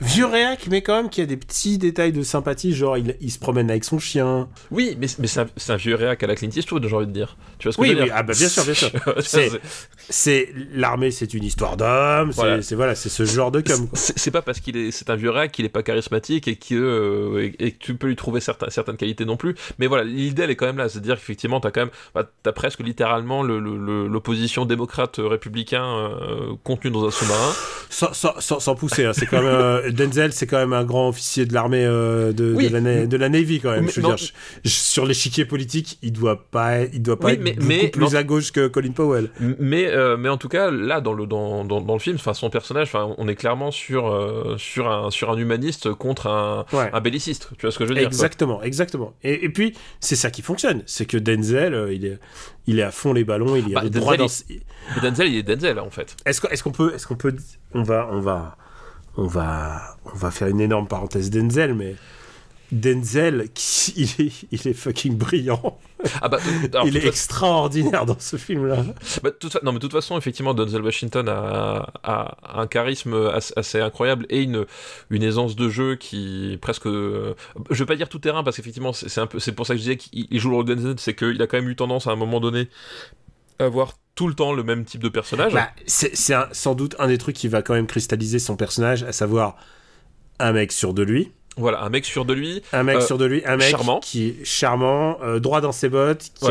Vieux 0.00 0.26
réac, 0.26 0.66
mais 0.70 0.82
quand 0.82 0.96
même 0.96 1.10
qui 1.10 1.20
a 1.20 1.26
des 1.26 1.36
petits 1.36 1.78
détails 1.78 2.12
de 2.12 2.22
sympathie, 2.22 2.74
genre 2.74 2.98
il, 2.98 3.16
il 3.20 3.30
se 3.30 3.38
promène 3.38 3.70
avec 3.70 3.84
son 3.84 3.98
chien. 3.98 4.48
Oui, 4.70 4.96
mais, 5.00 5.06
mais 5.18 5.26
c'est 5.26 5.72
un, 5.72 5.76
vieux 5.76 5.94
réac 5.94 6.22
à 6.22 6.26
la 6.26 6.34
Clint 6.34 6.50
Eastwood, 6.54 6.86
j'ai 6.86 6.94
envie 6.94 7.06
de 7.06 7.12
dire. 7.12 7.36
Tu 7.58 7.68
vois 7.68 7.72
ce 7.72 7.76
que 7.78 7.82
oui, 7.82 7.88
je 7.88 7.94
veux 7.94 8.00
oui, 8.00 8.06
dire 8.06 8.14
ah 8.16 8.22
bah 8.22 8.34
bien 8.36 8.48
sûr, 8.48 8.64
bien 8.64 8.74
sûr. 8.74 8.90
c'est 10.08 10.52
l'armée, 10.72 11.10
c'est 11.10 11.32
une 11.34 11.44
histoire 11.44 11.76
d'homme. 11.76 12.32
C'est 12.32 12.74
voilà, 12.74 12.94
c'est 12.94 13.08
ce 13.08 13.24
genre 13.24 13.50
de 13.50 13.60
c'est 13.92 14.30
pas 14.30 14.42
parce 14.42 14.60
qu'il 14.60 14.76
est 14.76 14.90
c'est 14.90 15.10
un 15.10 15.16
vieux 15.16 15.30
rat 15.30 15.48
qu'il 15.48 15.64
est 15.64 15.70
pas 15.70 15.82
charismatique 15.82 16.48
et 16.48 16.56
que 16.56 16.74
euh, 16.74 17.50
et, 17.58 17.72
que 17.72 17.78
tu 17.78 17.94
peux 17.94 18.08
lui 18.08 18.16
trouver 18.16 18.40
certaines 18.40 18.70
certaines 18.70 18.96
qualités 18.96 19.24
non 19.24 19.36
plus. 19.36 19.54
Mais 19.78 19.86
voilà 19.86 20.04
l'idée 20.04 20.42
elle 20.42 20.50
est 20.50 20.56
quand 20.56 20.66
même 20.66 20.78
là. 20.78 20.88
C'est 20.88 20.98
à 20.98 21.00
dire 21.00 21.16
qu'effectivement 21.16 21.60
t'as 21.60 21.70
quand 21.70 21.82
même 21.82 21.90
bah, 22.14 22.28
t'as 22.42 22.52
presque 22.52 22.80
littéralement 22.80 23.42
l'opposition 23.42 24.64
démocrate 24.64 25.18
euh, 25.18 25.26
républicain 25.26 25.84
euh, 25.84 26.54
contenue 26.62 26.90
dans 26.90 27.06
un 27.06 27.10
sous-marin. 27.10 27.52
Sans, 27.90 28.12
sans, 28.12 28.40
sans, 28.40 28.74
pousser 28.74 29.04
hein. 29.04 29.12
c'est 29.12 29.26
quand 29.26 29.42
même 29.42 29.90
Denzel 29.92 30.32
c'est 30.32 30.46
quand 30.46 30.58
même 30.58 30.72
un 30.72 30.84
grand 30.84 31.08
officier 31.08 31.46
de 31.46 31.54
l'armée 31.54 31.84
de, 31.84 32.32
de, 32.32 32.68
la, 32.68 33.06
de 33.06 33.16
la 33.16 33.28
Navy 33.28 33.60
quand 33.60 33.70
même 33.70 33.88
je 33.88 34.00
veux 34.00 34.14
dire. 34.14 34.16
sur 34.64 35.06
l'échiquier 35.06 35.44
politique 35.44 35.98
il 36.02 36.12
doit 36.12 36.44
pas 36.50 36.82
il 36.82 37.02
doit 37.02 37.18
pas 37.18 37.34
être 37.34 37.42
beaucoup 37.42 37.90
plus 37.92 38.16
à 38.16 38.24
gauche 38.24 38.50
que 38.52 38.66
Colin 38.66 38.90
Powell. 38.90 39.30
Mais 39.60 39.92
mais 40.18 40.28
en 40.28 40.38
tout 40.38 40.48
cas 40.48 40.70
là 40.70 41.00
dans 41.00 41.12
le 41.12 41.26
dans, 41.26 41.64
dans, 41.64 41.80
dans 41.80 41.94
le 41.94 42.00
film 42.00 42.16
enfin 42.16 42.34
son 42.34 42.50
personnage 42.50 42.88
enfin 42.88 43.14
on 43.18 43.28
est 43.28 43.34
clairement 43.34 43.63
sur, 43.70 44.08
euh, 44.08 44.56
sur, 44.58 44.90
un, 44.90 45.10
sur 45.10 45.30
un 45.30 45.36
humaniste 45.36 45.92
contre 45.92 46.26
un, 46.26 46.64
un 46.72 47.00
belliciste. 47.00 47.48
Tu 47.58 47.66
vois 47.66 47.72
ce 47.72 47.78
que 47.78 47.84
je 47.84 47.90
veux 47.90 47.98
dire 47.98 48.06
Exactement, 48.06 48.62
exactement. 48.62 49.14
Et, 49.22 49.44
et 49.44 49.48
puis, 49.48 49.74
c'est 50.00 50.16
ça 50.16 50.30
qui 50.30 50.42
fonctionne. 50.42 50.82
C'est 50.86 51.06
que 51.06 51.16
Denzel, 51.16 51.74
euh, 51.74 51.92
il, 51.92 52.04
est, 52.06 52.18
il 52.66 52.78
est 52.78 52.82
à 52.82 52.90
fond 52.90 53.12
les 53.12 53.24
ballons, 53.24 53.56
il 53.56 53.70
est 53.70 53.74
bah, 53.74 53.88
droit 53.88 54.16
dans. 54.16 54.26
Denzel, 55.02 55.28
il 55.28 55.36
est 55.36 55.42
Denzel, 55.42 55.78
en 55.78 55.90
fait. 55.90 56.16
Est-ce 56.26 56.40
qu'on 56.40 56.48
est 56.48 56.62
qu'on 56.62 56.72
peut. 56.72 56.94
Est-ce 56.94 57.06
qu'on 57.06 57.16
peut. 57.16 57.34
On 57.74 57.82
va. 57.82 58.08
On 58.10 58.20
va. 58.20 58.56
On 59.16 59.28
va, 59.28 59.96
on 60.06 60.16
va 60.16 60.32
faire 60.32 60.48
une 60.48 60.60
énorme 60.60 60.88
parenthèse 60.88 61.30
Denzel, 61.30 61.74
mais 61.74 61.94
Denzel, 62.74 63.48
il, 63.96 64.10
est, 64.18 64.32
il 64.50 64.68
est 64.68 64.74
fucking 64.74 65.16
brillant. 65.16 65.78
Ah 66.20 66.28
bah, 66.28 66.38
il 66.84 66.96
est 66.96 67.06
extraordinaire 67.06 68.04
dans 68.04 68.18
ce 68.18 68.36
film-là. 68.36 68.84
Bah, 69.22 69.30
non, 69.62 69.72
mais 69.72 69.78
de 69.78 69.78
toute 69.78 69.92
façon, 69.92 70.18
effectivement, 70.18 70.52
Denzel 70.52 70.82
Washington 70.82 71.28
a, 71.28 71.92
a 72.02 72.60
un 72.60 72.66
charisme 72.66 73.30
assez, 73.56 73.80
incroyable 73.80 74.26
et 74.28 74.42
une, 74.42 74.66
une 75.10 75.22
aisance 75.22 75.56
de 75.56 75.68
jeu 75.68 75.94
qui 75.94 76.58
presque. 76.60 76.86
je 76.86 77.34
vais 77.70 77.86
pas 77.86 77.96
dire 77.96 78.08
tout 78.08 78.18
terrain 78.18 78.42
parce 78.42 78.56
qu'effectivement, 78.56 78.92
c'est 78.92 79.20
un 79.20 79.26
peu, 79.26 79.38
c'est 79.38 79.52
pour 79.52 79.66
ça 79.66 79.74
que 79.74 79.78
je 79.78 79.84
disais 79.84 79.96
qu'il 79.96 80.38
joue 80.38 80.50
le 80.50 80.56
rôle 80.56 80.66
de 80.66 80.74
Denzel, 80.74 80.96
c'est 80.98 81.14
qu'il 81.14 81.40
a 81.40 81.46
quand 81.46 81.56
même 81.56 81.68
eu 81.68 81.76
tendance 81.76 82.06
à 82.06 82.10
un 82.10 82.16
moment 82.16 82.40
donné 82.40 82.68
à 83.60 83.64
avoir 83.64 83.94
tout 84.16 84.28
le 84.28 84.34
temps 84.34 84.52
le 84.52 84.64
même 84.64 84.84
type 84.84 85.02
de 85.02 85.08
personnage. 85.08 85.52
Bah, 85.52 85.70
c'est 85.86 86.14
sans 86.16 86.74
doute 86.74 86.96
un 86.98 87.06
des 87.06 87.18
trucs 87.18 87.36
qui 87.36 87.48
va 87.48 87.62
quand 87.62 87.74
même 87.74 87.86
cristalliser 87.86 88.40
son 88.40 88.56
personnage, 88.56 89.04
à 89.04 89.12
savoir 89.12 89.56
un 90.40 90.52
mec 90.52 90.72
sûr 90.72 90.92
de 90.92 91.02
lui 91.02 91.32
voilà, 91.56 91.82
un 91.82 91.88
mec 91.88 92.04
sûr 92.04 92.24
de 92.24 92.34
lui. 92.34 92.62
Un 92.72 92.82
mec 92.82 92.96
euh, 92.96 93.00
sûr 93.00 93.18
de 93.18 93.24
lui, 93.24 93.42
un 93.46 93.56
mec 93.56 93.70
charmant. 93.70 94.00
qui 94.00 94.28
est 94.28 94.44
charmant, 94.44 95.18
euh, 95.22 95.38
droit 95.38 95.60
dans 95.60 95.72
ses 95.72 95.88
bottes, 95.88 96.30
qui 96.34 96.46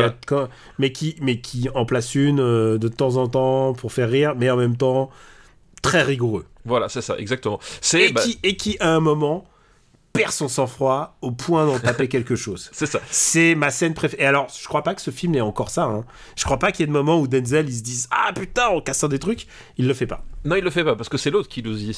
mais, 0.78 0.92
qui, 0.92 1.16
mais 1.20 1.40
qui 1.40 1.68
en 1.74 1.84
place 1.84 2.14
une 2.14 2.40
euh, 2.40 2.78
de 2.78 2.88
temps 2.88 3.16
en 3.16 3.28
temps 3.28 3.74
pour 3.74 3.92
faire 3.92 4.08
rire, 4.08 4.34
mais 4.36 4.50
en 4.50 4.56
même 4.56 4.76
temps 4.76 5.10
très 5.82 6.02
rigoureux. 6.02 6.46
Voilà, 6.64 6.88
c'est 6.88 7.02
ça, 7.02 7.18
exactement. 7.18 7.60
Et, 7.92 8.12
bah 8.12 8.22
qui, 8.22 8.38
et 8.42 8.56
qui, 8.56 8.78
à 8.80 8.94
un 8.94 9.00
moment, 9.00 9.44
perd 10.14 10.32
son 10.32 10.48
sang-froid 10.48 11.18
au 11.20 11.30
point 11.30 11.66
d'en 11.66 11.78
taper 11.78 12.08
quelque 12.08 12.36
chose. 12.36 12.70
C'est 12.72 12.86
ça. 12.86 13.00
C'est 13.10 13.54
ma 13.54 13.70
scène 13.70 13.92
préférée. 13.92 14.22
Et 14.22 14.26
alors, 14.26 14.48
je 14.58 14.66
crois 14.66 14.82
pas 14.82 14.94
que 14.94 15.02
ce 15.02 15.10
film 15.10 15.34
ait 15.34 15.42
encore 15.42 15.70
ça. 15.70 15.84
Hein. 15.84 16.04
Je 16.36 16.44
crois 16.44 16.58
pas 16.58 16.72
qu'il 16.72 16.80
y 16.80 16.84
ait 16.84 16.86
de 16.86 16.92
moments 16.92 17.20
où 17.20 17.26
Denzel, 17.26 17.68
il 17.68 17.76
se 17.76 17.82
dise 17.82 18.08
Ah 18.10 18.32
putain, 18.32 18.68
en 18.68 18.80
cassant 18.80 19.08
des 19.08 19.18
trucs. 19.18 19.46
Il 19.76 19.86
le 19.86 19.92
fait 19.92 20.06
pas. 20.06 20.24
Non, 20.44 20.56
il 20.56 20.64
le 20.64 20.70
fait 20.70 20.84
pas 20.84 20.94
parce 20.94 21.08
que 21.08 21.16
c'est 21.16 21.30
l'autre 21.30 21.48
qui 21.48 21.62
nous 21.62 21.82
y, 21.82 21.94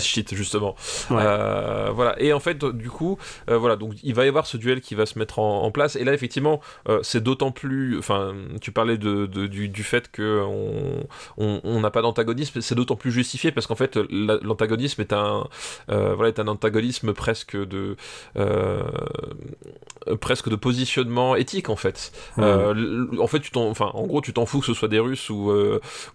shit 0.00 0.34
justement. 0.34 0.76
Euh, 1.10 1.90
voilà. 1.92 2.20
Et 2.22 2.32
en 2.32 2.38
fait, 2.38 2.64
du 2.64 2.88
coup, 2.88 3.18
euh, 3.48 3.58
voilà. 3.58 3.76
Donc, 3.76 3.94
il 4.02 4.14
va 4.14 4.24
y 4.24 4.28
avoir 4.28 4.46
ce 4.46 4.56
duel 4.56 4.80
qui 4.80 4.94
va 4.94 5.06
se 5.06 5.18
mettre 5.18 5.40
en, 5.40 5.70
place. 5.70 5.96
Et 5.96 6.04
là, 6.04 6.14
effectivement, 6.14 6.60
euh, 6.88 7.00
c'est 7.02 7.22
d'autant 7.22 7.50
plus. 7.50 7.98
Enfin, 7.98 8.34
tu 8.60 8.70
parlais 8.70 8.96
de, 8.96 9.26
du, 9.26 9.82
fait 9.82 10.10
que 10.10 10.44
on 11.36 11.80
n'a 11.80 11.90
pas 11.90 12.02
d'antagonisme. 12.02 12.60
C'est 12.60 12.74
d'autant 12.74 12.96
plus 12.96 13.10
justifié 13.10 13.50
parce 13.50 13.66
qu'en 13.66 13.76
fait, 13.76 13.98
l'antagonisme 14.10 15.00
est 15.00 15.12
un 15.12 15.48
voilà 15.88 16.28
est 16.28 16.38
un 16.38 16.48
antagonisme 16.48 17.12
presque 17.12 17.56
de 17.56 17.96
presque 20.20 20.48
de 20.48 20.56
positionnement 20.56 21.34
éthique 21.34 21.68
en 21.68 21.76
fait. 21.76 22.12
en 22.38 23.26
fait, 23.26 23.40
tu 23.40 23.50
t'en, 23.50 23.68
enfin, 23.68 23.90
en 23.94 24.06
gros, 24.06 24.20
tu 24.20 24.32
t'en 24.32 24.46
fous 24.46 24.60
que 24.60 24.66
ce 24.66 24.74
soit 24.74 24.88
des 24.88 25.00
Russes 25.00 25.28
ou 25.30 25.52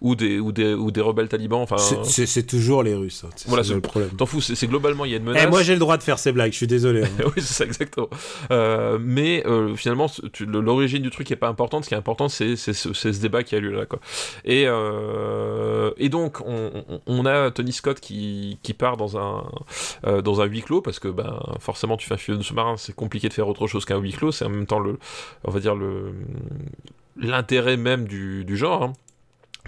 ou 0.00 0.14
des 0.14 0.38
ou 0.38 0.52
des 0.52 0.72
ou 0.72 0.90
des 0.90 1.00
rebelles 1.02 1.28
talibans 1.28 1.65
c'est 2.04 2.46
toujours 2.46 2.82
les 2.82 2.94
Russes. 2.94 3.24
Hein. 3.26 3.30
Voilà, 3.46 3.64
c'est 3.64 3.74
le 3.74 3.80
problème. 3.80 4.10
T'en 4.10 4.26
fous, 4.26 4.40
c'est 4.40 4.66
globalement 4.66 5.04
il 5.04 5.12
y 5.12 5.14
a 5.14 5.18
une 5.18 5.24
menace. 5.24 5.42
Et 5.42 5.46
eh, 5.46 5.50
moi 5.50 5.62
j'ai 5.62 5.74
le 5.74 5.78
droit 5.78 5.96
de 5.96 6.02
faire 6.02 6.18
ces 6.18 6.32
blagues, 6.32 6.52
je 6.52 6.56
suis 6.56 6.66
désolé. 6.66 7.04
Hein. 7.04 7.08
oui, 7.24 7.32
c'est 7.36 7.54
ça 7.54 7.64
exactement. 7.64 8.08
Euh, 8.50 8.98
mais 9.00 9.46
euh, 9.46 9.74
finalement, 9.76 10.06
l'origine 10.40 11.02
du 11.02 11.10
truc 11.10 11.30
est 11.30 11.36
pas 11.36 11.48
importante. 11.48 11.84
Ce 11.84 11.88
qui 11.88 11.94
est 11.94 11.98
important, 11.98 12.28
c'est 12.28 12.56
ce 12.56 13.20
débat 13.20 13.42
qui 13.42 13.54
a 13.54 13.60
lieu 13.60 13.70
là, 13.70 13.86
quoi. 13.86 14.00
Et 14.44 14.64
euh, 14.66 15.90
et 15.96 16.08
donc 16.08 16.38
on, 16.44 17.26
a 17.26 17.50
Tony 17.50 17.72
Scott 17.72 18.00
qui, 18.00 18.58
qui 18.62 18.74
part 18.74 18.96
dans 18.96 19.18
un 19.18 19.44
dans 20.22 20.40
un 20.40 20.44
huis 20.44 20.62
clos 20.62 20.80
parce 20.80 20.98
que 20.98 21.08
ben 21.08 21.40
forcément 21.60 21.96
tu 21.96 22.06
fais 22.06 22.14
un 22.14 22.18
film 22.18 22.38
de 22.38 22.42
sous-marin, 22.42 22.76
c'est 22.76 22.94
compliqué 22.94 23.28
de 23.28 23.32
faire 23.32 23.48
autre 23.48 23.66
chose 23.66 23.84
qu'un 23.84 23.98
huis 23.98 24.12
clos. 24.12 24.32
C'est 24.32 24.44
en 24.44 24.50
même 24.50 24.66
temps 24.66 24.80
le 24.80 24.98
on 25.44 25.50
va 25.50 25.60
dire 25.60 25.74
le 25.74 26.12
l'intérêt 27.18 27.76
même 27.76 28.06
du, 28.06 28.44
du 28.44 28.56
genre. 28.56 28.82
Hein. 28.82 28.92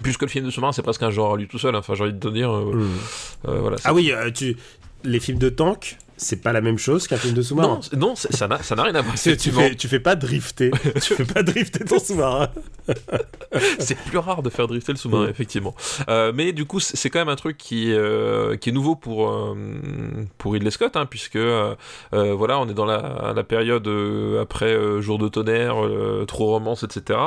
Puisque 0.02 0.22
le 0.22 0.28
film 0.28 0.46
de 0.46 0.50
sous-marin, 0.50 0.72
c'est 0.72 0.82
presque 0.82 1.02
un 1.02 1.11
genre 1.11 1.34
à 1.34 1.37
lui 1.37 1.48
tout 1.48 1.58
seul. 1.58 1.74
Hein. 1.74 1.78
Enfin, 1.78 1.94
j'ai 1.94 2.04
envie 2.04 2.12
de 2.12 2.18
te 2.18 2.28
dire. 2.28 2.50
Euh, 2.50 2.72
hmm. 2.72 3.48
euh, 3.48 3.61
voilà, 3.61 3.76
ah 3.84 3.94
oui, 3.94 4.12
euh, 4.12 4.30
tu... 4.30 4.56
les 5.04 5.20
films 5.20 5.38
de 5.38 5.48
tank, 5.48 5.98
c'est 6.18 6.42
pas 6.42 6.52
la 6.52 6.61
même 6.61 6.78
chose 6.78 7.06
qu'un 7.06 7.16
film 7.16 7.34
de 7.34 7.42
sous-marin. 7.42 7.80
Non, 7.92 7.98
non 8.08 8.14
ça 8.16 8.48
n'a 8.48 8.82
rien 8.82 8.94
à 8.94 9.02
voir. 9.02 9.14
tu, 9.14 9.37
fais, 9.37 9.74
tu 9.76 9.88
fais 9.88 10.00
pas 10.00 10.16
drifter. 10.16 10.70
tu 11.00 11.14
fais 11.14 11.24
pas 11.24 11.42
drifter 11.42 11.84
ton 11.84 11.98
sous-marin. 11.98 12.50
c'est 13.78 13.96
plus 13.96 14.18
rare 14.18 14.42
de 14.42 14.50
faire 14.50 14.66
drifter 14.66 14.92
le 14.92 14.98
sous-marin, 14.98 15.28
effectivement. 15.28 15.74
Euh, 16.08 16.32
mais 16.34 16.52
du 16.52 16.64
coup, 16.64 16.80
c'est 16.80 17.08
quand 17.08 17.20
même 17.20 17.28
un 17.28 17.37
truc 17.37 17.56
qui, 17.56 17.92
euh, 17.92 18.56
qui 18.56 18.70
est 18.70 18.72
nouveau 18.72 18.96
pour, 18.96 19.30
euh, 19.30 19.54
pour 20.38 20.52
Ridley 20.54 20.72
Scott, 20.72 20.96
hein, 20.96 21.06
puisque 21.06 21.38
voilà, 22.12 22.58
on 22.58 22.68
est 22.68 22.74
dans 22.74 22.84
la, 22.87 23.32
la 23.34 23.44
période 23.44 23.88
après 24.40 24.76
Jour 25.00 25.18
de 25.18 25.28
tonnerre, 25.28 25.76
trop 26.26 26.46
romance, 26.46 26.82
etc. 26.82 27.18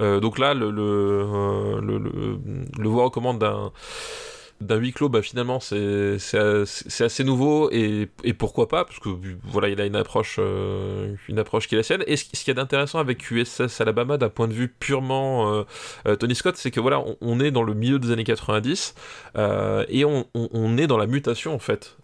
donc 0.00 0.38
là, 0.38 0.54
le, 0.54 0.70
le, 0.70 1.80
le, 1.80 1.98
le, 1.98 2.38
le 2.76 2.88
voix 2.88 3.04
recommande 3.04 3.38
d'un 3.38 3.72
d'un 4.62 4.76
huis 4.76 4.92
clos, 4.92 5.08
bah, 5.08 5.22
finalement, 5.22 5.60
c'est 5.60 6.18
assez 7.00 7.24
nouveau 7.24 7.70
et, 7.70 8.08
pourquoi 8.38 8.68
pas, 8.68 8.84
parce 8.84 8.98
que 8.98 9.08
voilà, 9.44 9.68
il 9.68 9.80
a 9.80 9.86
une 9.86 9.96
approche, 9.96 10.36
euh, 10.38 11.14
qui 11.26 11.32
est 11.32 11.76
la 11.76 11.82
sienne. 11.82 12.04
Et 12.06 12.16
ce, 12.16 12.24
qu'il 12.24 12.48
y 12.48 12.50
a 12.50 12.54
d'intéressant 12.54 12.98
avec 12.98 13.30
USS 13.30 13.80
Alabama 13.80 14.16
d'un 14.16 14.28
point 14.28 14.48
de 14.48 14.52
vue 14.52 14.68
purement 14.68 15.52
euh, 15.52 15.62
euh, 16.06 16.16
Tony 16.16 16.34
Scott, 16.34 16.56
c'est 16.56 16.70
que 16.70 16.80
voilà, 16.80 17.02
on, 17.20 17.40
est 17.40 17.50
dans 17.50 17.62
le 17.62 17.74
milieu 17.74 17.98
des 17.98 18.10
années 18.10 18.24
90 18.24 18.94
et 19.88 20.04
on, 20.04 20.76
est 20.78 20.86
dans 20.86 20.98
la 20.98 21.06
mutation 21.06 21.54
en 21.54 21.58
fait 21.58 21.96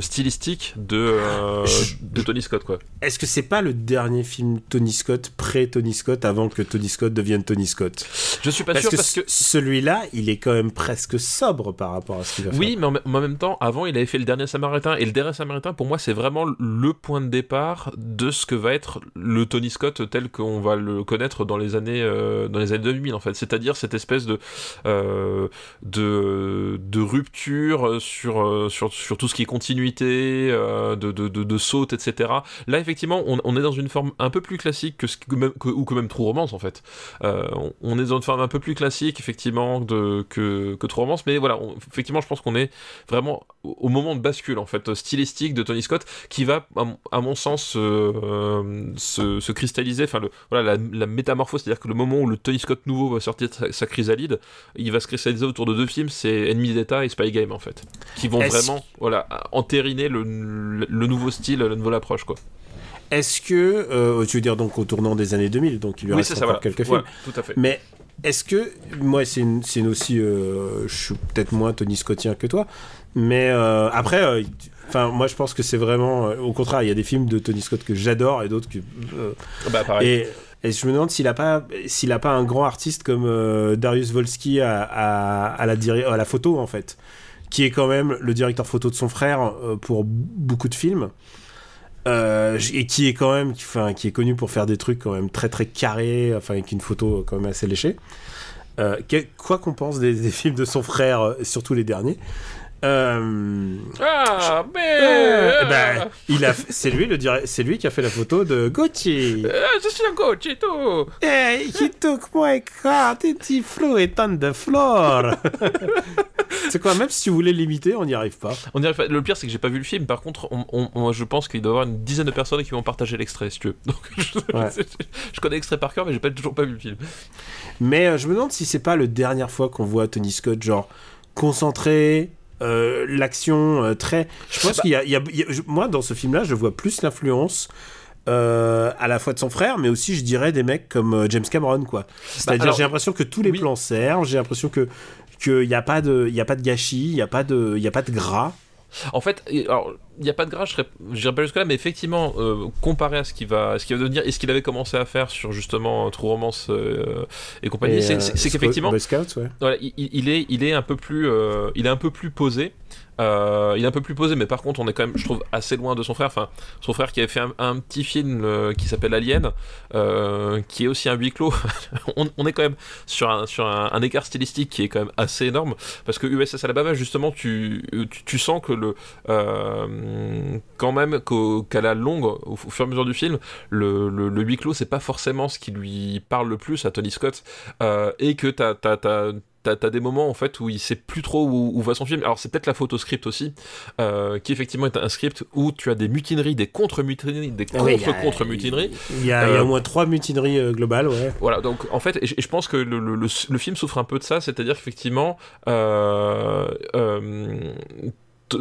stylistique 0.00 0.74
de, 0.76 0.96
euh, 0.96 1.66
de 2.00 2.22
Tony 2.22 2.42
Scott 2.42 2.64
quoi. 2.64 2.78
Est-ce 3.00 3.18
que 3.18 3.26
c'est 3.26 3.42
pas 3.42 3.62
le 3.62 3.74
dernier 3.74 4.24
film 4.24 4.60
Tony 4.68 4.92
Scott 4.92 5.32
pré 5.36 5.68
Tony 5.68 5.94
Scott 5.94 6.24
avant 6.24 6.48
que 6.48 6.62
Tony 6.62 6.88
Scott 6.88 7.14
devienne 7.14 7.44
Tony 7.44 7.66
Scott? 7.66 8.06
Je 8.42 8.50
suis 8.50 8.64
pas 8.64 8.80
sûr 8.80 8.90
parce 8.90 9.14
que 9.14 9.20
celui-là, 9.26 10.02
il 10.12 10.28
est 10.28 10.38
quand 10.38 10.52
même 10.52 10.72
presque 10.72 11.20
sobre 11.20 11.72
par 11.72 11.92
rapport 11.92 12.20
à 12.20 12.24
ce 12.24 12.36
qu'il 12.36 12.48
a 12.48 12.50
fait. 12.52 12.58
Oui, 12.58 12.76
mais 12.78 12.86
en, 12.86 13.20
même 13.20 13.36
temps, 13.36 13.56
avant, 13.60 13.86
il 13.86 13.96
avait 13.96 14.06
fait 14.06 14.18
le 14.18 14.24
dernier 14.24 14.46
Samaritain 14.46 14.96
et 14.96 15.04
le 15.04 15.12
dernier 15.12 15.32
Samaritain 15.32 15.72
pour 15.72 15.86
moi, 15.86 15.98
c'est 15.98 16.12
vraiment 16.12 16.44
le 16.58 16.92
point 16.92 17.20
de 17.20 17.28
départ 17.28 17.92
de 17.96 18.30
ce 18.30 18.46
que 18.46 18.54
va 18.54 18.74
être 18.74 19.00
le 19.14 19.46
Tony 19.46 19.70
Scott 19.70 20.08
tel 20.10 20.28
qu'on 20.28 20.60
va 20.60 20.74
le 20.76 21.04
connaître 21.04 21.44
dans 21.44 21.56
les 21.56 21.76
années 21.76 22.02
euh, 22.02 22.48
dans 22.48 22.58
les 22.58 22.72
années 22.72 22.84
2000 22.84 23.14
en 23.14 23.20
fait, 23.20 23.34
c'est-à-dire 23.34 23.76
cette 23.76 23.94
espèce 23.94 24.26
de 24.26 24.38
euh, 24.86 25.48
de, 25.82 26.80
de 26.82 27.00
rupture 27.00 28.00
sur, 28.00 28.70
sur 28.70 28.92
sur 28.92 29.16
tout 29.16 29.28
ce 29.28 29.34
qui 29.34 29.42
est 29.42 29.46
continu 29.46 29.67
continuité, 29.68 30.48
euh, 30.50 30.96
de, 30.96 31.12
de, 31.12 31.28
de, 31.28 31.58
saute, 31.58 31.92
etc. 31.92 32.30
Là, 32.66 32.78
effectivement, 32.78 33.22
on, 33.26 33.56
est 33.56 33.60
dans 33.60 33.72
une 33.72 33.90
forme 33.90 34.12
un 34.18 34.30
peu 34.30 34.40
plus 34.40 34.56
classique 34.56 34.96
que, 34.96 35.06
ce, 35.06 35.18
que, 35.18 35.34
même, 35.34 35.52
ou 35.62 35.84
que 35.84 35.92
même 35.92 36.08
True 36.08 36.24
Romance, 36.24 36.54
en 36.54 36.58
fait. 36.58 36.82
Euh, 37.22 37.46
on, 37.82 37.98
est 37.98 38.06
dans 38.06 38.16
une 38.16 38.22
forme 38.22 38.40
un 38.40 38.48
peu 38.48 38.60
plus 38.60 38.74
classique, 38.74 39.20
effectivement, 39.20 39.80
de, 39.80 40.24
que, 40.30 40.74
que 40.76 40.86
True 40.86 41.02
Romance, 41.02 41.26
mais 41.26 41.36
voilà, 41.36 41.58
effectivement, 41.86 42.22
je 42.22 42.28
pense 42.28 42.40
qu'on 42.40 42.54
est 42.54 42.70
vraiment 43.10 43.46
au 43.62 43.90
moment 43.90 44.14
de 44.14 44.20
bascule, 44.20 44.58
en 44.58 44.64
fait, 44.64 44.94
stylistique 44.94 45.52
de 45.52 45.62
Tony 45.62 45.82
Scott, 45.82 46.06
qui 46.30 46.46
va, 46.46 46.66
à, 47.12 47.20
mon 47.20 47.34
sens, 47.34 47.74
euh, 47.76 48.92
se, 48.96 49.40
se, 49.40 49.52
cristalliser, 49.52 50.04
enfin, 50.04 50.20
le, 50.20 50.30
voilà, 50.50 50.76
la, 50.76 50.82
la 50.92 51.06
métamorphose, 51.06 51.62
c'est-à-dire 51.62 51.80
que 51.80 51.88
le 51.88 51.94
moment 51.94 52.20
où 52.20 52.26
le 52.26 52.38
Tony 52.38 52.58
Scott 52.58 52.86
nouveau 52.86 53.10
va 53.10 53.20
sortir 53.20 53.52
sa, 53.52 53.70
sa, 53.70 53.86
chrysalide, 53.86 54.40
il 54.76 54.90
va 54.92 55.00
se 55.00 55.06
cristalliser 55.08 55.44
autour 55.44 55.66
de 55.66 55.74
deux 55.74 55.86
films, 55.86 56.08
c'est 56.08 56.50
Enemy 56.50 56.72
d'État 56.72 57.04
et 57.04 57.10
Spy 57.10 57.30
Game, 57.32 57.52
en 57.52 57.58
fait, 57.58 57.82
qui 58.16 58.28
vont 58.28 58.38
vraiment, 58.38 58.82
voilà, 58.98 59.26
entériner 59.52 60.08
le, 60.08 60.22
le, 60.22 61.06
nouveau 61.06 61.30
style, 61.30 61.60
la 61.60 61.76
nouvelle 61.76 61.94
approche, 61.94 62.24
quoi. 62.24 62.36
Est-ce 63.10 63.40
que, 63.40 63.54
euh, 63.90 64.24
tu 64.26 64.36
veux 64.36 64.40
dire 64.40 64.56
donc 64.56 64.78
au 64.78 64.84
tournant 64.84 65.16
des 65.16 65.34
années 65.34 65.48
2000, 65.48 65.78
donc 65.78 66.02
il 66.02 66.08
lui 66.08 66.14
reste 66.14 66.42
encore 66.42 66.60
quelques 66.60 66.84
films. 66.84 67.02
tout 67.24 67.32
à 67.34 67.42
fait. 67.42 67.54
Mais 67.56 67.80
est-ce 68.22 68.44
que, 68.44 68.70
moi 69.00 69.24
c'est 69.24 69.40
une, 69.40 69.62
une, 69.76 69.86
aussi, 69.86 70.18
euh, 70.18 70.86
je 70.86 70.94
suis 70.94 71.14
peut-être 71.14 71.52
moins 71.52 71.72
Tony 71.72 71.96
Scottien 71.96 72.34
que 72.34 72.46
toi, 72.46 72.66
mais 73.14 73.48
euh, 73.48 73.88
après, 73.90 74.44
enfin 74.88 75.08
moi 75.08 75.26
je 75.26 75.34
pense 75.34 75.54
que 75.54 75.62
c'est 75.62 75.78
vraiment, 75.78 76.26
au 76.32 76.52
contraire, 76.52 76.82
il 76.82 76.88
y 76.88 76.90
a 76.90 76.94
des 76.94 77.02
films 77.02 77.26
de 77.26 77.38
Tony 77.38 77.62
Scott 77.62 77.82
que 77.82 77.94
j'adore 77.94 78.42
et 78.42 78.48
d'autres 78.48 78.68
que. 78.68 78.78
bah 79.70 79.84
pareil. 79.84 80.08
Et, 80.08 80.26
et 80.64 80.72
je 80.72 80.86
me 80.86 80.92
demande 80.92 81.10
s'il 81.10 81.28
a 81.28 81.34
pas, 81.34 81.66
s'il 81.86 82.12
a 82.12 82.18
pas 82.18 82.30
un 82.32 82.44
grand 82.44 82.64
artiste 82.64 83.04
comme 83.04 83.76
Darius 83.76 84.12
Volsky 84.12 84.60
à, 84.60 84.82
à, 84.82 85.46
à, 85.54 85.66
la, 85.66 85.74
à 86.12 86.16
la 86.16 86.24
photo 86.24 86.58
en 86.58 86.66
fait 86.66 86.98
qui 87.50 87.64
est 87.64 87.70
quand 87.70 87.86
même 87.86 88.16
le 88.20 88.34
directeur 88.34 88.66
photo 88.66 88.90
de 88.90 88.94
son 88.94 89.08
frère 89.08 89.52
euh, 89.62 89.76
pour 89.76 90.04
beaucoup 90.04 90.68
de 90.68 90.74
films. 90.74 91.10
Euh, 92.06 92.58
et 92.72 92.86
qui 92.86 93.06
est 93.06 93.12
quand 93.12 93.32
même, 93.32 93.52
est 93.52 94.12
connu 94.12 94.34
pour 94.34 94.50
faire 94.50 94.64
des 94.64 94.78
trucs 94.78 95.00
quand 95.00 95.12
même 95.12 95.28
très 95.28 95.50
très 95.50 95.66
carrés, 95.66 96.32
enfin 96.34 96.54
avec 96.54 96.72
une 96.72 96.80
photo 96.80 97.22
quand 97.26 97.36
même 97.36 97.50
assez 97.50 97.66
léchée. 97.66 97.96
Euh, 98.78 98.96
quoi 99.36 99.58
qu'on 99.58 99.74
pense 99.74 99.98
des, 99.98 100.14
films 100.30 100.54
de 100.54 100.64
son 100.64 100.82
frère, 100.82 101.34
surtout 101.42 101.74
les 101.74 101.84
derniers, 101.84 102.16
euh... 102.84 103.76
Ah, 104.00 104.64
mais. 104.72 104.98
Eh 105.62 105.66
ben, 105.66 106.08
il 106.28 106.44
a, 106.44 106.52
c'est 106.54 106.90
lui 106.90 107.06
le 107.06 107.18
c'est 107.44 107.62
lui 107.64 107.78
qui 107.78 107.86
a 107.86 107.90
fait 107.90 108.02
la 108.02 108.10
photo 108.10 108.44
de 108.44 108.68
Gucci. 108.68 109.42
Euh, 109.44 109.66
je 109.82 109.88
suis 109.88 110.04
un 110.06 110.14
Gucci, 110.14 110.56
tout. 110.56 111.06
Hey, 111.20 111.68
he 111.68 111.90
took 111.90 112.28
my 112.34 112.62
car 112.82 113.16
and 113.24 113.42
he 113.48 113.62
flew 113.62 113.98
it 113.98 114.18
on 114.20 114.36
the 114.36 114.52
floor. 114.52 115.34
c'est 116.70 116.80
quoi, 116.80 116.94
même 116.94 117.08
si 117.08 117.30
vous 117.30 117.34
voulez 117.34 117.52
l'imiter, 117.52 117.96
on 117.96 118.04
n'y 118.04 118.14
arrive 118.14 118.38
pas. 118.38 118.52
On 118.74 118.82
y 118.82 118.84
arrive 118.84 118.96
pas. 118.96 119.06
Le 119.06 119.22
pire, 119.22 119.36
c'est 119.36 119.46
que 119.46 119.52
j'ai 119.52 119.58
pas 119.58 119.68
vu 119.68 119.78
le 119.78 119.84
film. 119.84 120.06
Par 120.06 120.20
contre, 120.20 120.48
on, 120.50 121.12
je 121.12 121.24
pense 121.24 121.48
qu'il 121.48 121.62
doit 121.62 121.70
y 121.70 121.74
avoir 121.74 121.86
une 121.86 122.04
dizaine 122.04 122.26
de 122.26 122.30
personnes 122.30 122.62
qui 122.62 122.70
vont 122.70 122.82
partager 122.82 123.16
l'extrait, 123.16 123.50
si 123.50 123.58
tu 123.58 123.68
veux. 123.68 123.76
Donc, 123.86 123.96
je, 124.16 125.40
connais 125.40 125.56
l'extrait 125.56 125.78
par 125.78 125.94
cœur, 125.94 126.06
mais 126.06 126.12
j'ai 126.12 126.20
pas 126.20 126.30
toujours 126.30 126.54
pas 126.54 126.64
vu 126.64 126.72
le 126.72 126.78
film. 126.78 126.96
Mais 127.80 128.06
euh, 128.06 128.18
je 128.18 128.28
me 128.28 128.34
demande 128.34 128.52
si 128.52 128.64
c'est 128.64 128.78
pas 128.78 128.96
la 128.96 129.06
dernière 129.06 129.50
fois 129.50 129.68
qu'on 129.68 129.84
voit 129.84 130.06
Tony 130.06 130.30
Scott 130.30 130.62
genre 130.62 130.88
concentré, 131.34 132.32
euh, 132.62 133.06
l'action 133.08 133.84
euh, 133.84 133.94
très. 133.94 134.28
Je 134.50 134.60
pense 134.60 134.76
bah 134.76 134.82
qu'il 134.82 134.90
y, 134.90 135.16
a, 135.16 135.20
moi 135.66 135.88
dans 135.88 136.02
ce 136.02 136.14
film-là, 136.14 136.44
je 136.44 136.54
vois 136.54 136.76
plus 136.76 137.02
l'influence. 137.02 137.68
Euh, 138.28 138.92
à 138.98 139.08
la 139.08 139.18
fois 139.18 139.32
de 139.32 139.38
son 139.38 139.48
frère, 139.48 139.78
mais 139.78 139.88
aussi, 139.88 140.14
je 140.14 140.22
dirais, 140.22 140.52
des 140.52 140.62
mecs 140.62 140.90
comme 140.90 141.26
James 141.30 141.46
Cameron, 141.50 141.84
quoi. 141.84 142.06
C'est-à-dire, 142.26 142.66
bah, 142.66 142.74
j'ai 142.76 142.82
l'impression 142.82 143.12
que 143.12 143.22
tous 143.22 143.40
les 143.40 143.52
plans 143.52 143.74
servent, 143.74 144.26
j'ai 144.26 144.36
l'impression 144.36 144.68
que 144.68 144.86
qu'il 145.40 145.66
n'y 145.66 145.74
a 145.74 145.80
pas 145.80 146.02
de, 146.02 146.28
il 146.30 146.38
a 146.38 146.44
pas 146.44 146.56
de 146.56 146.60
gâchis, 146.60 147.06
il 147.06 147.14
n'y 147.14 147.22
a 147.22 147.26
pas 147.26 147.42
de, 147.42 147.76
il 147.78 147.86
a 147.86 147.90
pas 147.90 148.02
de 148.02 148.10
gras. 148.10 148.52
En 149.12 149.20
fait, 149.20 149.42
alors 149.68 149.92
il 150.18 150.24
n'y 150.24 150.30
a 150.30 150.34
pas 150.34 150.46
de 150.46 150.50
grâce, 150.50 150.70
je 151.12 151.20
dirais 151.20 151.34
pas 151.34 151.42
jusque-là, 151.42 151.64
mais 151.64 151.74
effectivement, 151.74 152.34
euh, 152.38 152.66
comparé 152.80 153.18
à 153.18 153.24
ce 153.24 153.32
qu'il 153.32 153.46
va, 153.46 153.78
ce 153.78 153.92
va 153.92 154.00
devenir 154.00 154.22
et 154.26 154.32
ce 154.32 154.38
qu'il 154.38 154.50
avait 154.50 154.62
commencé 154.62 154.96
à 154.96 155.04
faire 155.04 155.30
sur 155.30 155.52
justement 155.52 156.10
True 156.10 156.28
Romance 156.28 156.68
euh, 156.70 157.26
et 157.62 157.68
compagnie, 157.68 158.02
c'est 158.02 158.14
euh, 158.14 158.50
qu'effectivement, 158.50 158.92
il, 159.80 159.92
il, 159.96 160.28
est, 160.28 160.46
il 160.48 160.64
est 160.64 160.72
un 160.72 160.82
peu 160.82 160.96
plus, 160.96 161.30
il 161.74 161.86
est 161.86 161.90
un 161.90 161.96
peu 161.96 162.10
plus 162.10 162.30
posé. 162.30 162.72
Euh, 163.20 163.74
il 163.76 163.84
est 163.84 163.86
un 163.86 163.92
peu 163.92 164.00
plus 164.00 164.14
posé, 164.14 164.36
mais 164.36 164.46
par 164.46 164.62
contre, 164.62 164.80
on 164.80 164.88
est 164.88 164.92
quand 164.92 165.06
même, 165.06 165.16
je 165.16 165.24
trouve, 165.24 165.42
assez 165.52 165.76
loin 165.76 165.94
de 165.94 166.02
son 166.02 166.14
frère. 166.14 166.28
Enfin, 166.28 166.48
son 166.80 166.92
frère 166.92 167.12
qui 167.12 167.20
avait 167.20 167.28
fait 167.28 167.42
un, 167.58 167.78
petit 167.78 168.04
film 168.04 168.44
euh, 168.44 168.72
qui 168.72 168.86
s'appelle 168.86 169.14
Alien, 169.14 169.52
euh, 169.94 170.60
qui 170.68 170.84
est 170.84 170.86
aussi 170.86 171.08
un 171.08 171.14
huis 171.14 171.32
clos. 171.32 171.52
on, 172.16 172.46
est 172.46 172.52
quand 172.52 172.62
même 172.62 172.76
sur, 173.06 173.30
un, 173.30 174.02
écart 174.02 174.26
stylistique 174.26 174.70
qui 174.70 174.84
est 174.84 174.88
quand 174.88 175.00
même 175.00 175.12
assez 175.16 175.46
énorme, 175.46 175.74
parce 176.04 176.18
que 176.18 176.26
USS 176.26 176.64
Alabama, 176.64 176.94
justement, 176.94 177.30
tu, 177.30 177.82
tu, 178.24 178.38
sens 178.38 178.62
que 178.62 178.72
le, 178.72 178.94
quand 180.76 180.92
même, 180.92 181.20
qu'à 181.70 181.80
la 181.80 181.94
longue, 181.94 182.24
au, 182.24 182.56
fur 182.56 182.84
et 182.84 182.88
à 182.88 182.90
mesure 182.90 183.04
du 183.04 183.14
film, 183.14 183.38
le, 183.70 184.08
le, 184.08 184.42
huis 184.42 184.56
clos, 184.56 184.74
c'est 184.74 184.86
pas 184.86 185.00
forcément 185.00 185.48
ce 185.48 185.58
qui 185.58 185.72
lui 185.72 186.20
parle 186.28 186.48
le 186.48 186.56
plus 186.56 186.84
à 186.84 186.90
Tony 186.90 187.10
Scott, 187.10 187.42
et 188.18 188.36
que 188.36 188.48
t'as 188.48 188.74
t'as 189.62 189.90
des 189.90 190.00
moments 190.00 190.28
en 190.28 190.34
fait 190.34 190.60
où 190.60 190.68
il 190.68 190.78
sait 190.78 190.94
plus 190.94 191.22
trop 191.22 191.46
où, 191.46 191.80
va 191.82 191.94
son 191.94 192.06
film. 192.06 192.22
Alors 192.22 192.38
c'est 192.38 192.50
peut-être 192.50 192.66
la 192.66 192.74
photo 192.74 192.98
script 192.98 193.26
aussi, 193.26 193.54
euh, 194.00 194.38
qui 194.38 194.52
effectivement 194.52 194.86
est 194.86 194.96
un 194.96 195.08
script 195.08 195.44
où 195.54 195.72
tu 195.72 195.90
as 195.90 195.94
des 195.94 196.08
mutineries, 196.08 196.54
des 196.54 196.66
contre-mutineries, 196.66 197.50
des 197.50 197.66
contre-contre-mutineries. 197.66 198.90
Il 199.10 199.26
y, 199.26 199.32
a 199.32 199.50
au 199.50 199.54
euh, 199.54 199.64
moins 199.64 199.80
trois 199.80 200.06
mutineries 200.06 200.58
euh, 200.58 200.72
globales, 200.72 201.08
ouais. 201.08 201.32
Voilà, 201.40 201.60
donc 201.60 201.86
en 201.92 202.00
fait, 202.00 202.18
et, 202.22 202.26
je 202.40 202.48
pense 202.48 202.68
que 202.68 202.76
le, 202.76 202.98
le, 202.98 203.16
le, 203.16 203.58
film 203.58 203.76
souffre 203.76 203.98
un 203.98 204.04
peu 204.04 204.18
de 204.18 204.24
ça, 204.24 204.40
c'est-à-dire 204.40 204.74
qu'effectivement, 204.74 205.36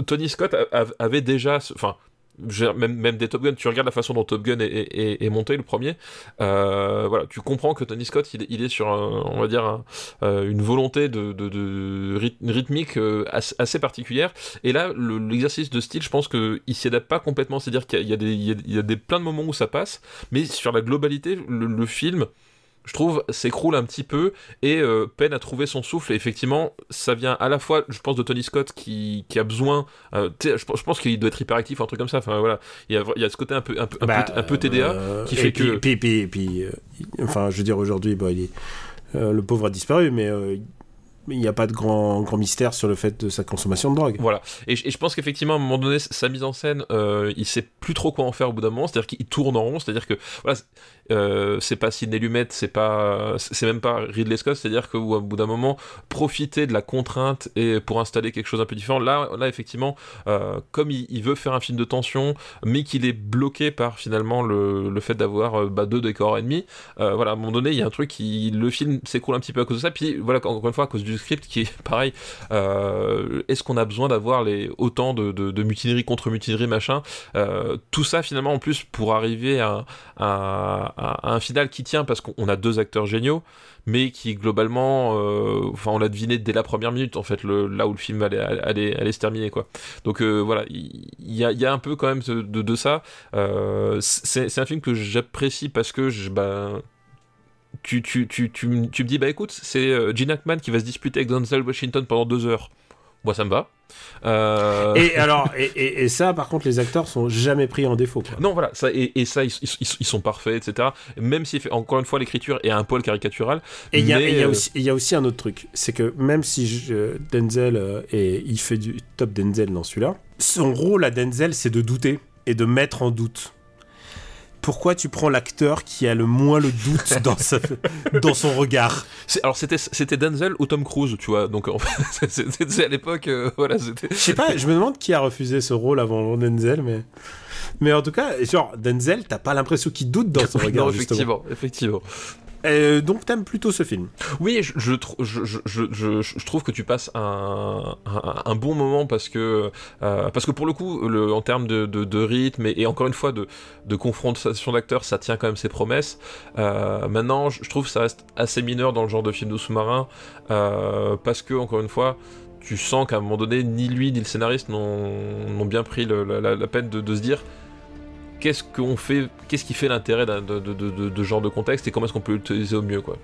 Tony 0.06 0.30
Scott 0.30 0.56
avait 1.00 1.22
déjà, 1.22 1.60
enfin 1.76 1.96
même, 2.40 2.96
même 2.96 3.18
des 3.18 3.28
Top 3.28 3.44
Gun, 3.44 3.54
tu 3.54 3.68
regardes 3.68 3.88
la 3.88 3.92
façon 3.92 4.14
dont 4.14 4.24
Top 4.24 4.44
Gun 4.44 4.60
est, 4.60 5.24
est, 5.24 5.30
monté, 5.30 5.58
le 5.58 5.64
premier, 5.64 5.96
euh, 6.42 7.08
voilà, 7.08 7.26
tu 7.28 7.42
comprends 7.42 7.74
que 7.74 7.84
Tony 7.84 8.06
Scott, 8.06 8.32
il, 8.34 8.64
est 8.64 8.70
sur, 8.70 8.88
on 8.88 9.40
va 9.40 9.48
dire, 9.48 9.84
euh, 10.24 10.50
une 10.50 10.62
volonté 10.62 11.10
de, 11.10 12.18
rythmique 12.44 12.98
euh, 12.98 13.26
assez, 13.32 13.80
particulière. 13.80 14.34
Et 14.64 14.72
là, 14.72 14.92
l'exercice 14.96 15.70
de 15.70 15.80
style, 15.80 16.02
je 16.02 16.10
pense 16.10 16.28
qu'il 16.28 16.62
s'y 16.72 16.88
adapte 16.88 17.08
pas 17.08 17.20
complètement, 17.20 17.60
c'est-à-dire 17.60 17.88
qu'il 17.88 18.08
y, 18.08 18.14
il 18.14 18.74
y 18.74 18.80
a 18.80 18.82
des 18.82 18.98
plein 18.98 19.20
de 19.20 19.24
moments 19.24 19.44
où 19.44 19.54
ça 19.54 19.68
passe, 19.68 20.02
mais 20.32 20.46
sur 20.46 20.72
la 20.72 20.82
globalité, 20.82 21.38
le 21.48 21.86
film 21.86 22.28
je 22.88 22.94
trouve, 22.94 23.24
s'écroule 23.30 23.76
un 23.76 23.84
petit 23.84 24.04
peu 24.04 24.32
et 24.62 24.78
euh, 24.78 25.06
peine 25.06 25.34
à 25.34 25.40
trouver 25.40 25.68
son 25.68 25.84
souffle. 25.84 26.14
Et 26.14 26.16
effectivement, 26.16 26.74
ça 26.90 27.14
vient 27.14 27.34
à 27.40 27.50
la 27.50 27.60
fois, 27.60 27.84
je 27.90 28.00
pense, 28.00 28.16
de 28.16 28.24
Tony 28.24 28.44
Scott 28.44 28.72
qui, 28.74 29.26
qui 29.28 29.40
a 29.40 29.44
besoin. 29.44 29.86
Euh, 30.16 30.30
je, 30.42 30.84
pense 30.84 31.00
qu'il 31.00 31.20
doit 31.20 31.28
être 31.28 31.42
hyperactif, 31.42 31.82
un 31.82 31.86
truc 31.86 32.00
comme 32.00 32.08
ça. 32.08 32.20
Enfin 32.20 32.40
voilà, 32.40 32.60
il 32.90 32.96
y 32.96 32.98
a, 32.98 33.04
il 33.18 33.22
y 33.22 33.26
a 33.26 33.30
ce 33.30 33.36
côté 33.38 33.54
un 33.54 33.62
peu, 33.62 33.80
un 33.80 33.88
peu, 33.88 33.98
un 34.02 34.44
peu, 34.44 34.56
bah, 34.56 34.58
TDA 34.58 34.92
euh, 34.92 35.26
qui 35.26 35.36
fait 35.36 35.52
que. 35.52 35.76
Puis, 35.78 35.98
puis, 35.98 36.28
puis, 36.28 36.64
enfin, 37.22 37.50
je 37.50 37.58
veux 37.58 37.64
dire, 37.64 37.78
aujourd'hui, 37.78 38.18
il 38.20 38.42
est, 38.42 38.50
le 39.14 39.42
pauvre 39.42 39.68
a 39.68 39.70
disparu, 39.70 40.10
mais 40.10 40.32
il 41.36 41.40
n'y 41.40 41.48
a 41.48 41.54
pas 41.54 41.68
de 41.68 41.74
grand, 41.74 42.22
grand 42.22 42.38
mystère 42.38 42.74
sur 42.74 42.88
le 42.88 42.96
fait 42.96 43.20
de 43.20 43.30
sa 43.30 43.44
consommation 43.44 43.92
de 43.92 43.96
drogue. 43.96 44.18
Voilà. 44.20 44.42
Et, 44.68 44.76
je 44.76 44.98
pense 44.98 45.16
qu'effectivement, 45.16 45.54
à 45.54 45.58
un 45.58 45.60
moment 45.60 45.78
donné, 45.78 46.00
sa 46.00 46.30
mise 46.30 46.44
en 46.44 46.54
scène, 46.54 46.84
euh, 46.92 47.34
il 47.36 47.46
sait 47.46 47.68
plus 47.80 47.94
trop 47.94 48.12
quoi 48.12 48.26
en 48.26 48.32
faire 48.32 48.50
au 48.50 48.54
bout 48.54 48.62
d'un 48.62 48.70
moment. 48.70 48.88
C'est-à-dire 48.88 49.08
qu'il 49.08 49.26
tourne 49.26 49.58
en 49.58 49.64
rond. 49.64 49.80
C'est-à-dire 49.80 50.08
que 50.08 50.16
voilà, 50.44 50.60
euh, 51.12 51.60
c'est 51.60 51.76
pas 51.76 51.92
Sidney 51.92 52.20
Lumet, 52.20 52.48
c'est 52.50 52.68
pas, 52.68 53.36
c'est 53.38 53.66
même 53.66 53.82
pas 53.82 53.98
Ridley 54.08 54.38
Scott. 54.38 54.56
C'est-à-dire 54.56 54.90
qu'au 54.90 55.22
bout 55.22 55.36
d'un 55.36 55.46
moment, 55.46 55.78
profiter 56.10 56.68
de 56.68 56.74
la 56.74 56.82
contrainte 56.82 57.50
et 57.56 57.80
pour 57.80 58.00
installer 58.00 58.32
quelque 58.32 58.48
chose 58.48 58.62
un 58.62 58.66
peu 58.66 58.76
différent. 58.76 59.00
Là, 59.00 59.30
là 59.38 59.48
effectivement, 59.48 59.96
euh, 60.28 60.60
comme 60.72 60.92
il, 60.92 61.22
veut 61.22 61.36
faire 61.36 61.54
un 61.54 61.60
film 61.60 61.78
de 61.78 61.84
tension, 61.84 62.36
mais 62.66 62.84
qu'il 62.84 63.06
est 63.06 63.14
bloqué 63.14 63.72
par 63.72 64.00
finalement 64.00 64.44
le, 64.44 64.90
le 64.90 65.00
fait 65.02 65.16
d'avoir 65.16 65.56
euh, 65.56 65.70
bah, 65.70 65.86
deux 65.86 66.02
décors 66.02 66.38
ennemis. 66.38 66.66
Euh, 67.00 67.16
voilà, 67.16 67.32
à 67.32 67.34
un 67.34 67.38
moment 67.38 67.52
donné, 67.52 67.72
il 67.72 67.78
y 67.78 67.82
a 67.82 67.86
un 67.86 67.92
truc 67.92 68.10
qui, 68.10 68.52
le 68.52 68.70
film 68.70 69.00
s'écroule 69.04 69.36
un 69.36 69.40
petit 69.40 69.54
peu 69.54 69.62
à 69.62 69.66
cause 69.66 69.78
de 69.78 69.82
ça. 69.82 69.92
Puis 69.92 70.18
voilà, 70.18 70.40
encore 70.46 70.68
une 70.68 70.74
fois, 70.74 70.86
à 70.86 70.88
cause 70.88 71.04
du 71.04 71.17
script 71.18 71.48
qui 71.48 71.62
est 71.62 71.82
pareil. 71.84 72.14
Euh, 72.52 73.44
est-ce 73.48 73.64
qu'on 73.64 73.78
a 73.78 73.86
besoin 73.86 74.08
d'avoir 74.08 74.44
les 74.44 74.70
autant 74.78 75.14
de, 75.14 75.64
mutineries 75.64 76.04
contre 76.04 76.30
mutineries 76.30 76.68
machin 76.68 77.02
euh, 77.36 77.78
Tout 77.92 78.04
ça 78.04 78.22
finalement 78.22 78.54
en 78.54 78.60
plus 78.60 78.84
pour 78.84 79.14
arriver 79.16 79.60
à, 79.60 79.86
un 80.18 81.40
final 81.40 81.70
qui 81.70 81.84
tient 81.84 82.06
parce 82.06 82.22
qu'on 82.22 82.48
a 82.48 82.56
deux 82.56 82.80
acteurs 82.80 83.06
géniaux, 83.06 83.44
mais 83.86 84.12
qui 84.12 84.36
globalement, 84.36 85.12
enfin 85.72 85.92
on 85.92 86.00
l'a 86.00 86.10
deviné 86.10 86.38
dès 86.38 86.54
la 86.54 86.64
première 86.64 86.92
minute 86.92 87.18
en 87.18 87.24
fait 87.24 87.44
le, 87.44 87.68
là 87.68 87.88
où 87.88 87.92
le 87.92 87.98
film 87.98 88.22
allait, 88.24 89.12
se 89.12 89.20
terminer 89.20 89.50
quoi. 89.50 89.68
Donc 90.04 90.22
voilà, 90.22 90.66
il 90.70 91.08
y, 91.20 91.44
a, 91.44 91.74
un 91.74 91.80
peu 91.80 91.96
quand 91.96 92.08
même 92.08 92.22
de, 92.22 92.76
ça. 92.76 93.04
c'est 94.00 94.60
un 94.60 94.66
film 94.66 94.82
que 94.82 94.94
j'apprécie 94.94 95.70
parce 95.70 95.92
que 95.92 96.10
je, 96.10 96.30
bah, 96.30 96.82
tu, 97.84 98.02
tu, 98.02 98.28
tu, 98.28 98.52
tu, 98.52 98.68
me 98.68 98.88
dis, 98.88 99.18
bah 99.18 99.30
écoute, 99.30 99.52
c'est 99.52 99.88
euh, 99.88 100.14
Gene 100.16 100.32
Hackman 100.32 100.58
qui 100.58 100.72
va 100.72 100.80
se 100.80 100.86
disputer 100.86 101.20
avec 101.20 101.30
Denzel 101.30 101.62
Washington 101.62 102.06
pendant 102.06 102.26
deux 102.26 102.46
heures. 102.46 102.70
Moi, 103.24 103.34
ça 103.34 103.44
me 103.44 103.50
va. 103.50 103.70
Euh, 104.26 104.94
et 104.96 105.16
alors, 105.16 105.50
et, 105.58 106.04
et, 106.04 106.10
ça, 106.10 106.34
par 106.34 106.50
contre, 106.50 106.68
les 106.68 106.80
acteurs 106.80 107.08
sont 107.08 107.30
jamais 107.30 107.68
pris 107.68 107.86
en 107.86 107.96
défaut. 107.96 108.22
Non, 108.40 108.54
voilà, 108.54 108.70
ça, 108.74 108.90
et, 108.92 109.26
ça, 109.26 109.44
ils, 109.44 109.52
ils, 109.62 110.06
sont 110.06 110.22
parfaits, 110.22 110.68
etc. 110.68 110.90
Même 111.18 111.46
si, 111.46 111.62
encore 111.72 112.00
une 112.00 112.06
fois, 112.06 112.20
l'écriture 112.20 112.60
est 112.64 112.70
un 112.70 112.84
poil 112.84 113.02
caricatural. 113.02 113.62
Et 113.94 114.00
il 114.00 114.06
y, 114.06 114.10
y, 114.10 114.14
euh, 114.14 114.54
y, 114.76 114.90
a 114.90 114.94
aussi 114.94 115.16
un 115.16 115.26
autre 115.26 115.38
truc, 115.38 115.68
c'est 115.74 115.94
que 115.94 116.14
même 116.18 116.44
si 116.44 116.92
Denzel, 117.32 118.06
et 118.12 118.44
il 118.46 118.60
fait 118.60 118.78
du 118.78 118.98
top 119.16 119.34
Denzel 119.34 119.72
dans 119.72 119.84
celui-là, 119.84 120.16
son 120.38 120.74
rôle 120.74 121.04
à 121.04 121.12
Denzel, 121.12 121.54
c'est 121.54 121.70
de 121.70 121.82
douter 121.82 122.20
et 122.46 122.56
de 122.56 122.66
mettre 122.66 123.02
en 123.02 123.12
doute 123.12 123.54
pourquoi 124.68 124.96
tu 124.96 125.08
prends 125.08 125.30
l'acteur 125.30 125.86
qui 125.86 126.10
a 126.10 126.14
le 126.14 126.26
moins 126.26 126.60
le 126.60 126.74
doute 126.74 127.20
dans, 127.24 127.38
dans 128.20 128.34
son 128.34 128.54
regard 128.54 129.06
Alors 129.42 129.56
c'était 129.56 129.78
c'était 129.78 130.18
Denzel 130.18 130.56
ou 130.60 130.66
Tom 130.66 130.84
Cruise, 130.84 131.16
tu 131.18 131.32
vois. 131.32 131.48
Donc 131.48 131.70
en 131.70 131.80
fait, 131.80 132.28
c'était 132.30 132.84
à 132.84 132.90
l'époque, 132.90 133.30
euh, 133.30 133.50
voilà. 133.56 133.78
Je 133.78 134.14
sais 134.14 134.34
pas. 134.34 134.58
Je 134.58 134.68
me 134.68 134.74
demande 134.74 134.98
qui 134.98 135.14
a 135.14 135.22
refusé 135.22 135.62
ce 135.62 135.74
rôle 135.74 136.02
avant 136.02 136.36
Denzel, 136.36 136.82
mais 136.82 137.06
mais 137.80 137.94
en 137.94 138.02
tout 138.02 138.12
cas, 138.12 138.44
genre 138.44 138.74
Denzel, 138.78 139.24
t'as 139.26 139.40
pas 139.40 139.54
l'impression 139.54 139.90
qu'il 139.90 140.12
doute 140.12 140.34
dans 140.34 140.46
son 140.50 140.58
regard. 140.58 140.88
non, 140.88 140.92
effectivement, 140.92 141.44
effectivement. 141.50 142.02
Euh, 142.66 143.02
donc 143.02 143.26
t'aimes 143.26 143.44
plutôt 143.44 143.72
ce 143.72 143.84
film 143.84 144.08
Oui, 144.40 144.62
je, 144.62 144.96
trouve 146.46 146.64
que 146.64 146.72
tu 146.72 146.84
passes 146.84 147.12
un, 147.14 147.96
bon 148.56 148.74
moment 148.74 149.06
parce 149.06 149.30
que, 149.30 149.72
euh, 150.02 150.30
parce 150.30 150.46
que 150.46 150.52
pour 150.52 150.66
le 150.66 150.74
coup, 150.74 151.08
en 151.32 151.42
termes 151.42 151.68
de, 151.68 152.24
rythme 152.24 152.66
et, 152.66 152.86
encore 152.86 153.08
une 153.08 153.14
fois 153.14 153.32
de, 153.32 153.96
confrontation 153.96 154.72
d'acteurs, 154.72 155.04
ça 155.04 155.18
tient 155.18 155.38
quand 155.38 155.48
même 155.48 155.58
ses 155.58 155.70
promesses. 155.70 156.20
Euh, 156.58 157.08
maintenant, 157.08 157.50
je 157.50 157.70
trouve 157.70 157.86
que 157.86 157.92
ça 157.92 158.02
reste 158.02 158.26
assez 158.36 158.62
mineur 158.62 158.94
dans 158.94 159.04
le 159.04 159.10
genre 159.10 159.24
de 159.24 159.32
film 159.32 159.52
de 159.52 159.58
sous-marin 159.58 160.08
parce 160.48 161.42
que, 161.42 161.54
encore 161.54 161.82
une 161.82 161.90
fois, 161.90 162.18
tu 162.60 162.76
sens 162.76 163.08
qu'à 163.08 163.18
un 163.18 163.22
moment 163.22 163.38
donné, 163.38 163.64
ni 163.64 163.88
lui 163.88 164.12
ni 164.12 164.20
le 164.20 164.26
scénariste 164.26 164.70
n'ont 164.70 165.66
bien 165.66 165.84
pris 165.84 166.06
la, 166.06 166.68
peine 166.68 166.90
de 166.90 167.16
se 167.16 167.22
dire 167.22 167.42
qu'est-ce 168.40 168.64
qu'on 168.64 168.98
fait, 168.98 169.30
qu'est-ce 169.48 169.66
qui 169.66 169.74
fait 169.74 169.88
l'intérêt 169.88 170.26
de, 170.26 170.40
de, 170.40 170.60
de, 170.60 171.10
de, 171.10 171.24
genre 171.24 171.42
de 171.42 171.50
contexte 171.50 171.88
et 171.88 171.92
comment 171.92 172.06
est-ce 172.06 172.14
qu'on 172.14 172.20
peut 172.20 172.34
l'utiliser 172.34 172.76
au 172.76 172.82
mieux, 172.82 173.02
quoi. 173.02 173.18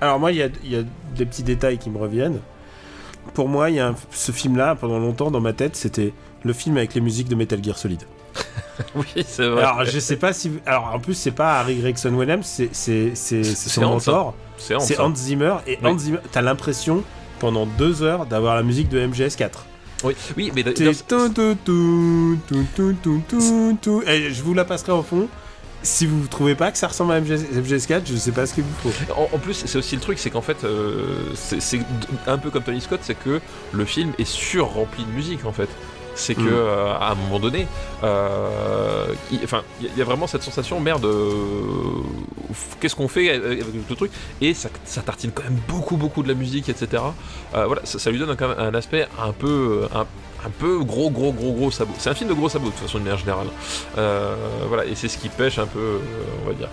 Alors 0.00 0.18
moi, 0.18 0.32
il 0.32 0.38
y 0.38 0.42
a, 0.42 0.48
y 0.64 0.76
a, 0.76 0.82
des 1.14 1.26
petits 1.26 1.42
détails 1.42 1.78
qui 1.78 1.90
me 1.90 1.98
reviennent. 1.98 2.40
Pour 3.34 3.48
moi, 3.48 3.70
il 3.70 3.76
y 3.76 3.80
a 3.80 3.94
ce 4.10 4.32
film-là, 4.32 4.74
pendant 4.74 4.98
longtemps, 4.98 5.30
dans 5.30 5.40
ma 5.40 5.52
tête, 5.52 5.76
c'était 5.76 6.12
le 6.42 6.52
film 6.52 6.76
avec 6.78 6.94
les 6.94 7.00
musiques 7.00 7.28
de 7.28 7.34
Metal 7.34 7.62
Gear 7.62 7.76
Solid. 7.76 8.02
oui, 8.94 9.24
c'est 9.26 9.46
vrai. 9.46 9.62
Alors, 9.62 9.84
je 9.84 9.98
sais 9.98 10.16
pas 10.16 10.32
si. 10.32 10.52
Alors, 10.64 10.92
en 10.94 11.00
plus, 11.00 11.14
c'est 11.14 11.32
pas 11.32 11.60
Harry 11.60 11.76
Gregson 11.76 12.14
Williams, 12.14 12.62
c'est 12.72 13.14
son 13.14 13.80
mentor. 13.82 14.34
C'est 14.56 14.74
Hans, 14.74 15.06
Hans 15.06 15.14
Zimmer. 15.14 15.56
Et 15.66 15.78
Hans 15.82 15.98
Zimmer, 15.98 16.18
t'as 16.32 16.42
l'impression, 16.42 17.02
pendant 17.38 17.66
deux 17.66 18.02
heures, 18.02 18.26
d'avoir 18.26 18.54
la 18.54 18.62
musique 18.62 18.88
de 18.88 19.06
MGS4. 19.06 19.50
Oui, 20.04 20.14
oui 20.36 20.52
mais 20.54 20.64
je 24.30 24.42
vous 24.42 24.54
la 24.54 24.64
passerai 24.64 24.92
au 24.92 25.02
fond. 25.02 25.28
Si 25.82 26.04
vous 26.04 26.26
trouvez 26.26 26.54
pas 26.54 26.70
que 26.70 26.76
ça 26.76 26.88
ressemble 26.88 27.12
à 27.12 27.20
MGS4, 27.22 28.02
je 28.04 28.16
sais 28.16 28.32
pas 28.32 28.44
ce 28.44 28.52
qu'il 28.52 28.64
vous 28.64 28.90
faut. 28.90 29.14
En, 29.16 29.38
plus, 29.38 29.54
c'est 29.54 29.78
aussi 29.78 29.94
le 29.94 30.02
truc, 30.02 30.18
c'est 30.18 30.28
qu'en 30.28 30.42
fait, 30.42 30.62
euh, 30.64 31.32
c'est 31.34 31.80
un 32.26 32.36
peu 32.36 32.50
comme 32.50 32.62
Tony 32.62 32.82
Scott, 32.82 33.00
c'est 33.02 33.14
que 33.14 33.40
le 33.72 33.84
film 33.86 34.12
est 34.18 34.26
sur-rempli 34.26 35.04
de 35.04 35.10
musique 35.10 35.46
en 35.46 35.52
fait 35.52 35.70
c'est 36.14 36.34
que 36.34 36.40
mm. 36.40 36.48
euh, 36.52 36.94
à 36.94 37.12
un 37.12 37.14
moment 37.14 37.38
donné, 37.38 37.66
euh, 38.04 39.06
il, 39.32 39.40
enfin, 39.44 39.62
il 39.80 39.96
y, 39.96 40.02
a 40.02 40.04
vraiment 40.04 40.26
cette 40.26 40.42
sensation 40.42 40.80
merde. 40.80 41.04
Euh, 41.04 42.02
qu'est-ce 42.80 42.96
qu'on 42.96 43.08
fait 43.08 43.30
avec 43.30 43.64
le 43.88 43.96
truc 43.96 44.10
Et 44.40 44.54
ça, 44.54 44.68
tartine 45.04 45.30
quand 45.32 45.44
même 45.44 45.58
beaucoup, 45.68 45.96
beaucoup 45.96 46.22
de 46.22 46.28
la 46.28 46.34
musique, 46.34 46.68
etc. 46.68 47.02
voilà, 47.52 47.82
ça, 47.84 48.10
lui 48.10 48.18
donne 48.18 48.36
quand 48.36 48.48
même 48.48 48.58
un 48.58 48.74
aspect 48.74 49.06
un 49.18 49.32
peu, 49.32 49.86
un, 49.94 50.06
peu 50.58 50.82
gros, 50.84 51.10
gros, 51.10 51.32
gros, 51.32 51.52
gros 51.52 51.70
sabot. 51.70 51.94
C'est 51.98 52.10
un 52.10 52.14
film 52.14 52.30
de 52.30 52.34
gros 52.34 52.48
sabot 52.48 52.66
de 52.66 52.70
toute 52.72 52.80
façon, 52.80 52.98
de 52.98 53.04
manière 53.04 53.18
générale. 53.18 53.48
voilà, 54.68 54.84
et 54.86 54.94
c'est 54.94 55.08
ce 55.08 55.18
qui 55.18 55.28
pêche 55.28 55.58
un 55.58 55.66
peu, 55.66 56.00
on 56.42 56.48
va 56.48 56.54
dire. 56.54 56.68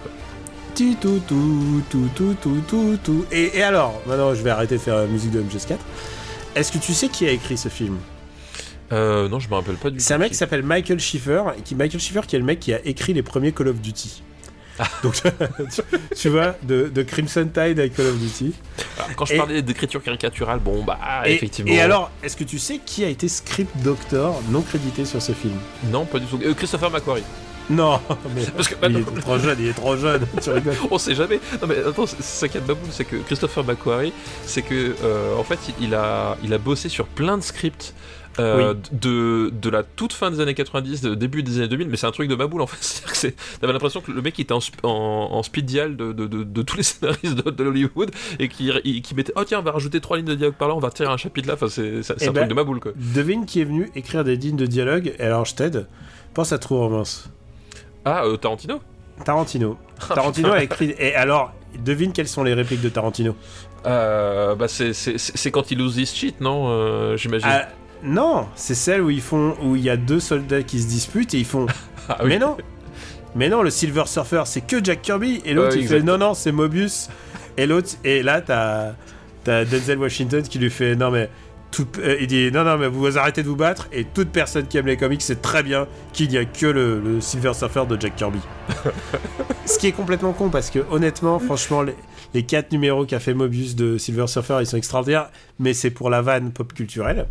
Tout, 0.76 0.96
tout, 1.02 1.22
tout, 1.28 1.82
tout, 1.90 2.36
tout, 2.40 2.62
tout, 2.68 3.00
tout. 3.04 3.26
Et, 3.32 3.58
et 3.58 3.64
alors, 3.64 4.00
maintenant 4.06 4.36
je 4.36 4.44
vais 4.44 4.52
arrêter 4.52 4.76
de 4.76 4.82
faire 4.82 4.96
la 4.96 5.08
musique 5.08 5.32
de 5.32 5.42
MGS4. 5.42 5.78
Est-ce 6.56 6.72
que 6.72 6.78
tu 6.78 6.94
sais 6.94 7.10
qui 7.10 7.28
a 7.28 7.32
écrit 7.32 7.58
ce 7.58 7.70
film? 7.70 7.98
Euh, 8.92 9.28
non, 9.28 9.40
je 9.40 9.50
me 9.50 9.56
rappelle 9.56 9.76
pas 9.76 9.90
du 9.90 10.00
C'est 10.00 10.14
un 10.14 10.18
mec 10.18 10.30
qui 10.30 10.38
s'appelle 10.38 10.64
Michael 10.64 11.00
Schiffer, 11.00 11.44
qui, 11.64 11.76
Michael 11.76 12.00
Schiffer 12.00 12.22
qui 12.26 12.36
est 12.36 12.40
le 12.40 12.46
mec 12.46 12.60
qui 12.60 12.74
a 12.74 12.86
écrit 12.86 13.14
les 13.14 13.24
premiers 13.24 13.52
Call 13.52 13.68
of 13.68 13.82
Duty. 13.82 14.24
Ah. 14.80 14.86
Donc, 15.04 15.16
tu, 16.16 16.30
vois, 16.30 16.56
de, 16.64 17.04
Crimson 17.04 17.46
Tide 17.46 17.80
avec 17.80 17.96
Call 17.96 18.08
of 18.08 18.20
Duty. 18.20 18.54
quand 19.16 19.26
je 19.26 19.36
parlais 19.36 19.62
d'écriture 19.62 20.02
caricaturale, 20.04 20.60
bon, 20.60 20.84
bah, 20.84 20.98
effectivement. 21.26 21.72
Et 21.72 21.82
alors, 21.82 22.12
est-ce 22.24 22.36
que 22.36 22.44
tu 22.44 22.60
sais 22.60 22.80
qui 22.86 23.04
a 23.04 23.10
été 23.10 23.28
script 23.28 23.76
doctor 23.84 24.42
non 24.50 24.62
crédité 24.62 25.06
sur 25.06 25.22
ce 25.22 25.32
film? 25.32 25.58
Non, 25.92 26.06
pas 26.06 26.20
du 26.20 26.26
tout. 26.26 26.40
Euh, 26.44 26.54
Christopher 26.54 26.92
McQuarrie. 26.92 27.24
Non, 27.70 28.00
mais 28.36 28.46
Parce 28.56 28.70
que, 28.70 28.76
il 28.88 28.98
est 28.98 29.22
trop 29.22 29.38
jeune, 29.38 29.58
il 29.60 29.68
est 29.68 29.74
trop 29.74 29.98
jeune, 29.98 30.26
tu 30.42 30.50
rigoles. 30.50 30.76
On 30.90 30.98
sait 30.98 31.16
jamais. 31.16 31.40
Non 31.62 31.68
mais 31.68 31.78
attends, 31.80 32.08
c'est 32.08 32.22
ça 32.22 32.48
qui 32.48 32.58
est 32.58 32.62
babou, 32.62 32.88
c'est 32.92 33.04
que 33.04 33.18
Christopher 33.18 33.64
McQuarrie, 33.66 34.14
c'est 34.46 34.62
que 34.62 34.96
euh, 35.04 35.36
en 35.36 35.44
fait, 35.44 35.60
il 35.82 35.94
a, 35.94 36.38
il 36.44 36.54
a 36.54 36.58
bossé 36.58 36.88
sur 36.88 37.08
plein 37.08 37.38
de 37.38 37.44
scripts 37.44 37.94
euh, 38.40 38.74
de, 38.92 39.50
de 39.50 39.70
la 39.70 39.84
toute 39.84 40.14
fin 40.14 40.32
des 40.32 40.40
années 40.40 40.54
90, 40.54 41.02
de 41.02 41.16
début 41.16 41.44
des 41.44 41.58
années 41.58 41.68
2000, 41.68 41.90
mais 41.90 41.98
c'est 41.98 42.08
un 42.08 42.12
truc 42.12 42.30
de 42.30 42.36
ma 42.36 42.48
boule 42.48 42.62
en 42.62 42.68
fait. 42.68 42.78
cest 43.16 43.38
t'avais 43.60 43.74
l'impression 43.74 44.02
que 44.02 44.12
le 44.12 44.22
mec 44.22 44.40
était 44.40 44.54
en, 44.54 44.60
en, 44.84 45.44
speed 45.44 45.66
dial 45.66 45.96
de, 45.96 46.14
de, 46.14 46.28
de, 46.28 46.62
tous 46.62 46.78
les 46.78 46.84
scénaristes 46.84 47.36
de, 47.36 47.66
Hollywood 47.66 48.12
et 48.40 48.48
qui, 48.48 48.72
qui 49.02 49.16
mettait 49.16 49.34
oh 49.36 49.44
tiens 49.44 49.60
on 49.60 49.64
va 49.64 49.72
rajouter 49.72 50.00
trois 50.02 50.18
lignes 50.18 50.28
de 50.28 50.36
dialogue 50.36 50.56
par 50.56 50.68
là, 50.68 50.76
on 50.76 50.80
va 50.80 50.92
tirer 50.92 51.10
un 51.10 51.18
chapitre 51.18 51.48
là. 51.48 51.56
Enfin 51.56 51.68
c'est, 51.70 52.04
c'est 52.04 52.14
un 52.14 52.16
eh 52.20 52.26
truc 52.26 52.36
ben, 52.36 52.48
de 52.48 52.54
ma 52.54 52.64
boule 52.64 52.80
quoi. 52.80 52.92
Devine 52.96 53.46
qui 53.46 53.62
est 53.62 53.66
venu 53.66 53.90
écrire 53.96 54.24
des 54.24 54.36
lignes 54.36 54.58
de 54.58 54.66
dialogue. 54.66 55.14
Et 55.20 55.24
alors 55.24 55.46
je 55.46 55.56
t'aide. 55.56 55.88
Pense 56.34 56.52
à 56.52 56.60
True 56.60 56.78
Romance. 56.78 57.30
Ah 58.06 58.24
euh, 58.26 58.38
Tarantino. 58.38 58.80
Tarantino. 59.24 59.78
Ah, 60.10 60.14
Tarantino 60.14 60.52
a 60.52 60.62
écrit. 60.62 60.94
Et 61.00 61.16
alors 61.16 61.54
devine 61.84 62.14
quelles 62.14 62.28
sont 62.28 62.44
les 62.44 62.54
répliques 62.54 62.82
de 62.82 62.90
Tarantino. 62.90 63.36
Euh, 63.86 64.56
bah 64.56 64.68
c'est, 64.68 64.94
c'est, 64.94 65.52
quand 65.52 65.72
il 65.72 65.80
lose 65.80 65.98
his 65.98 66.06
shit, 66.06 66.42
non 66.42 66.68
euh, 66.70 67.18
J'imagine. 67.18 67.48
Ah, 67.50 67.68
non, 68.04 68.48
c'est 68.56 68.76
celle 68.76 69.02
où 69.02 69.10
ils 69.10 69.22
font 69.22 69.56
où 69.64 69.76
il 69.76 69.84
y 69.84 69.90
a 69.90 69.98
deux 69.98 70.20
soldats 70.20 70.64
qui 70.64 70.82
se 70.82 70.88
disputent 70.88 71.34
et 71.34 71.40
ils 71.40 71.46
font. 71.46 71.66
Ah 72.10 72.20
mais 72.24 72.40
non, 72.40 72.56
mais 73.36 73.50
non, 73.50 73.64
le 73.64 73.70
Silver 73.70 74.04
Surfer 74.06 74.44
c'est 74.46 74.62
que 74.62 74.82
Jack 74.82 75.02
Kirby 75.02 75.42
et 75.44 75.54
l'autre 75.54 75.76
il 75.76 75.88
fait 75.88 76.02
non 76.02 76.18
non 76.18 76.34
c'est 76.34 76.54
Mobius 76.54 77.10
et 77.58 77.66
l'autre 77.66 77.90
et 78.06 78.24
là 78.24 78.40
t'as 78.42 78.94
as 79.46 79.66
Denzel 79.66 80.00
Washington 80.00 80.42
qui 80.42 80.58
lui 80.58 80.70
fait 80.70 80.96
non 80.96 81.12
mais 81.12 81.30
tout, 81.70 81.88
euh, 82.00 82.18
il 82.20 82.28
dit 82.28 82.50
non 82.52 82.64
non 82.64 82.78
mais 82.78 82.88
vous 82.88 83.18
arrêtez 83.18 83.44
de 83.44 83.48
vous 83.50 83.56
battre 83.56 83.90
et 83.92 84.06
toute 84.06 84.30
personne 84.30 84.68
qui 84.68 84.78
aime 84.78 84.88
les 84.88 84.96
comics 84.98 85.22
sait 85.22 85.36
très 85.36 85.64
bien 85.64 85.88
qu'il 86.14 86.30
n'y 86.30 86.38
a 86.38 86.46
que 86.46 86.66
le, 86.66 87.20
Silver 87.20 87.54
Surfer 87.54 87.84
de 87.90 88.00
Jack 88.00 88.16
Kirby. 88.16 88.40
Ce 89.66 89.78
qui 89.78 89.88
est 89.88 89.92
complètement 89.92 90.34
con 90.34 90.50
parce 90.50 90.70
que 90.70 90.80
honnêtement 90.90 91.40
franchement 91.40 91.82
les, 91.82 91.96
les 92.34 92.44
quatre 92.44 92.72
numéros 92.72 93.06
qu'a 93.06 93.20
fait 93.20 93.34
Mobius 93.34 93.76
de 93.76 93.98
Silver 93.98 94.28
Surfer 94.28 94.60
ils 94.62 94.68
sont 94.68 94.78
extraordinaires 94.78 95.30
mais 95.60 95.74
c'est 95.74 95.92
pour 95.92 96.10
la 96.10 96.22
vanne 96.22 96.52
pop 96.52 96.74
culturelle. 96.74 97.28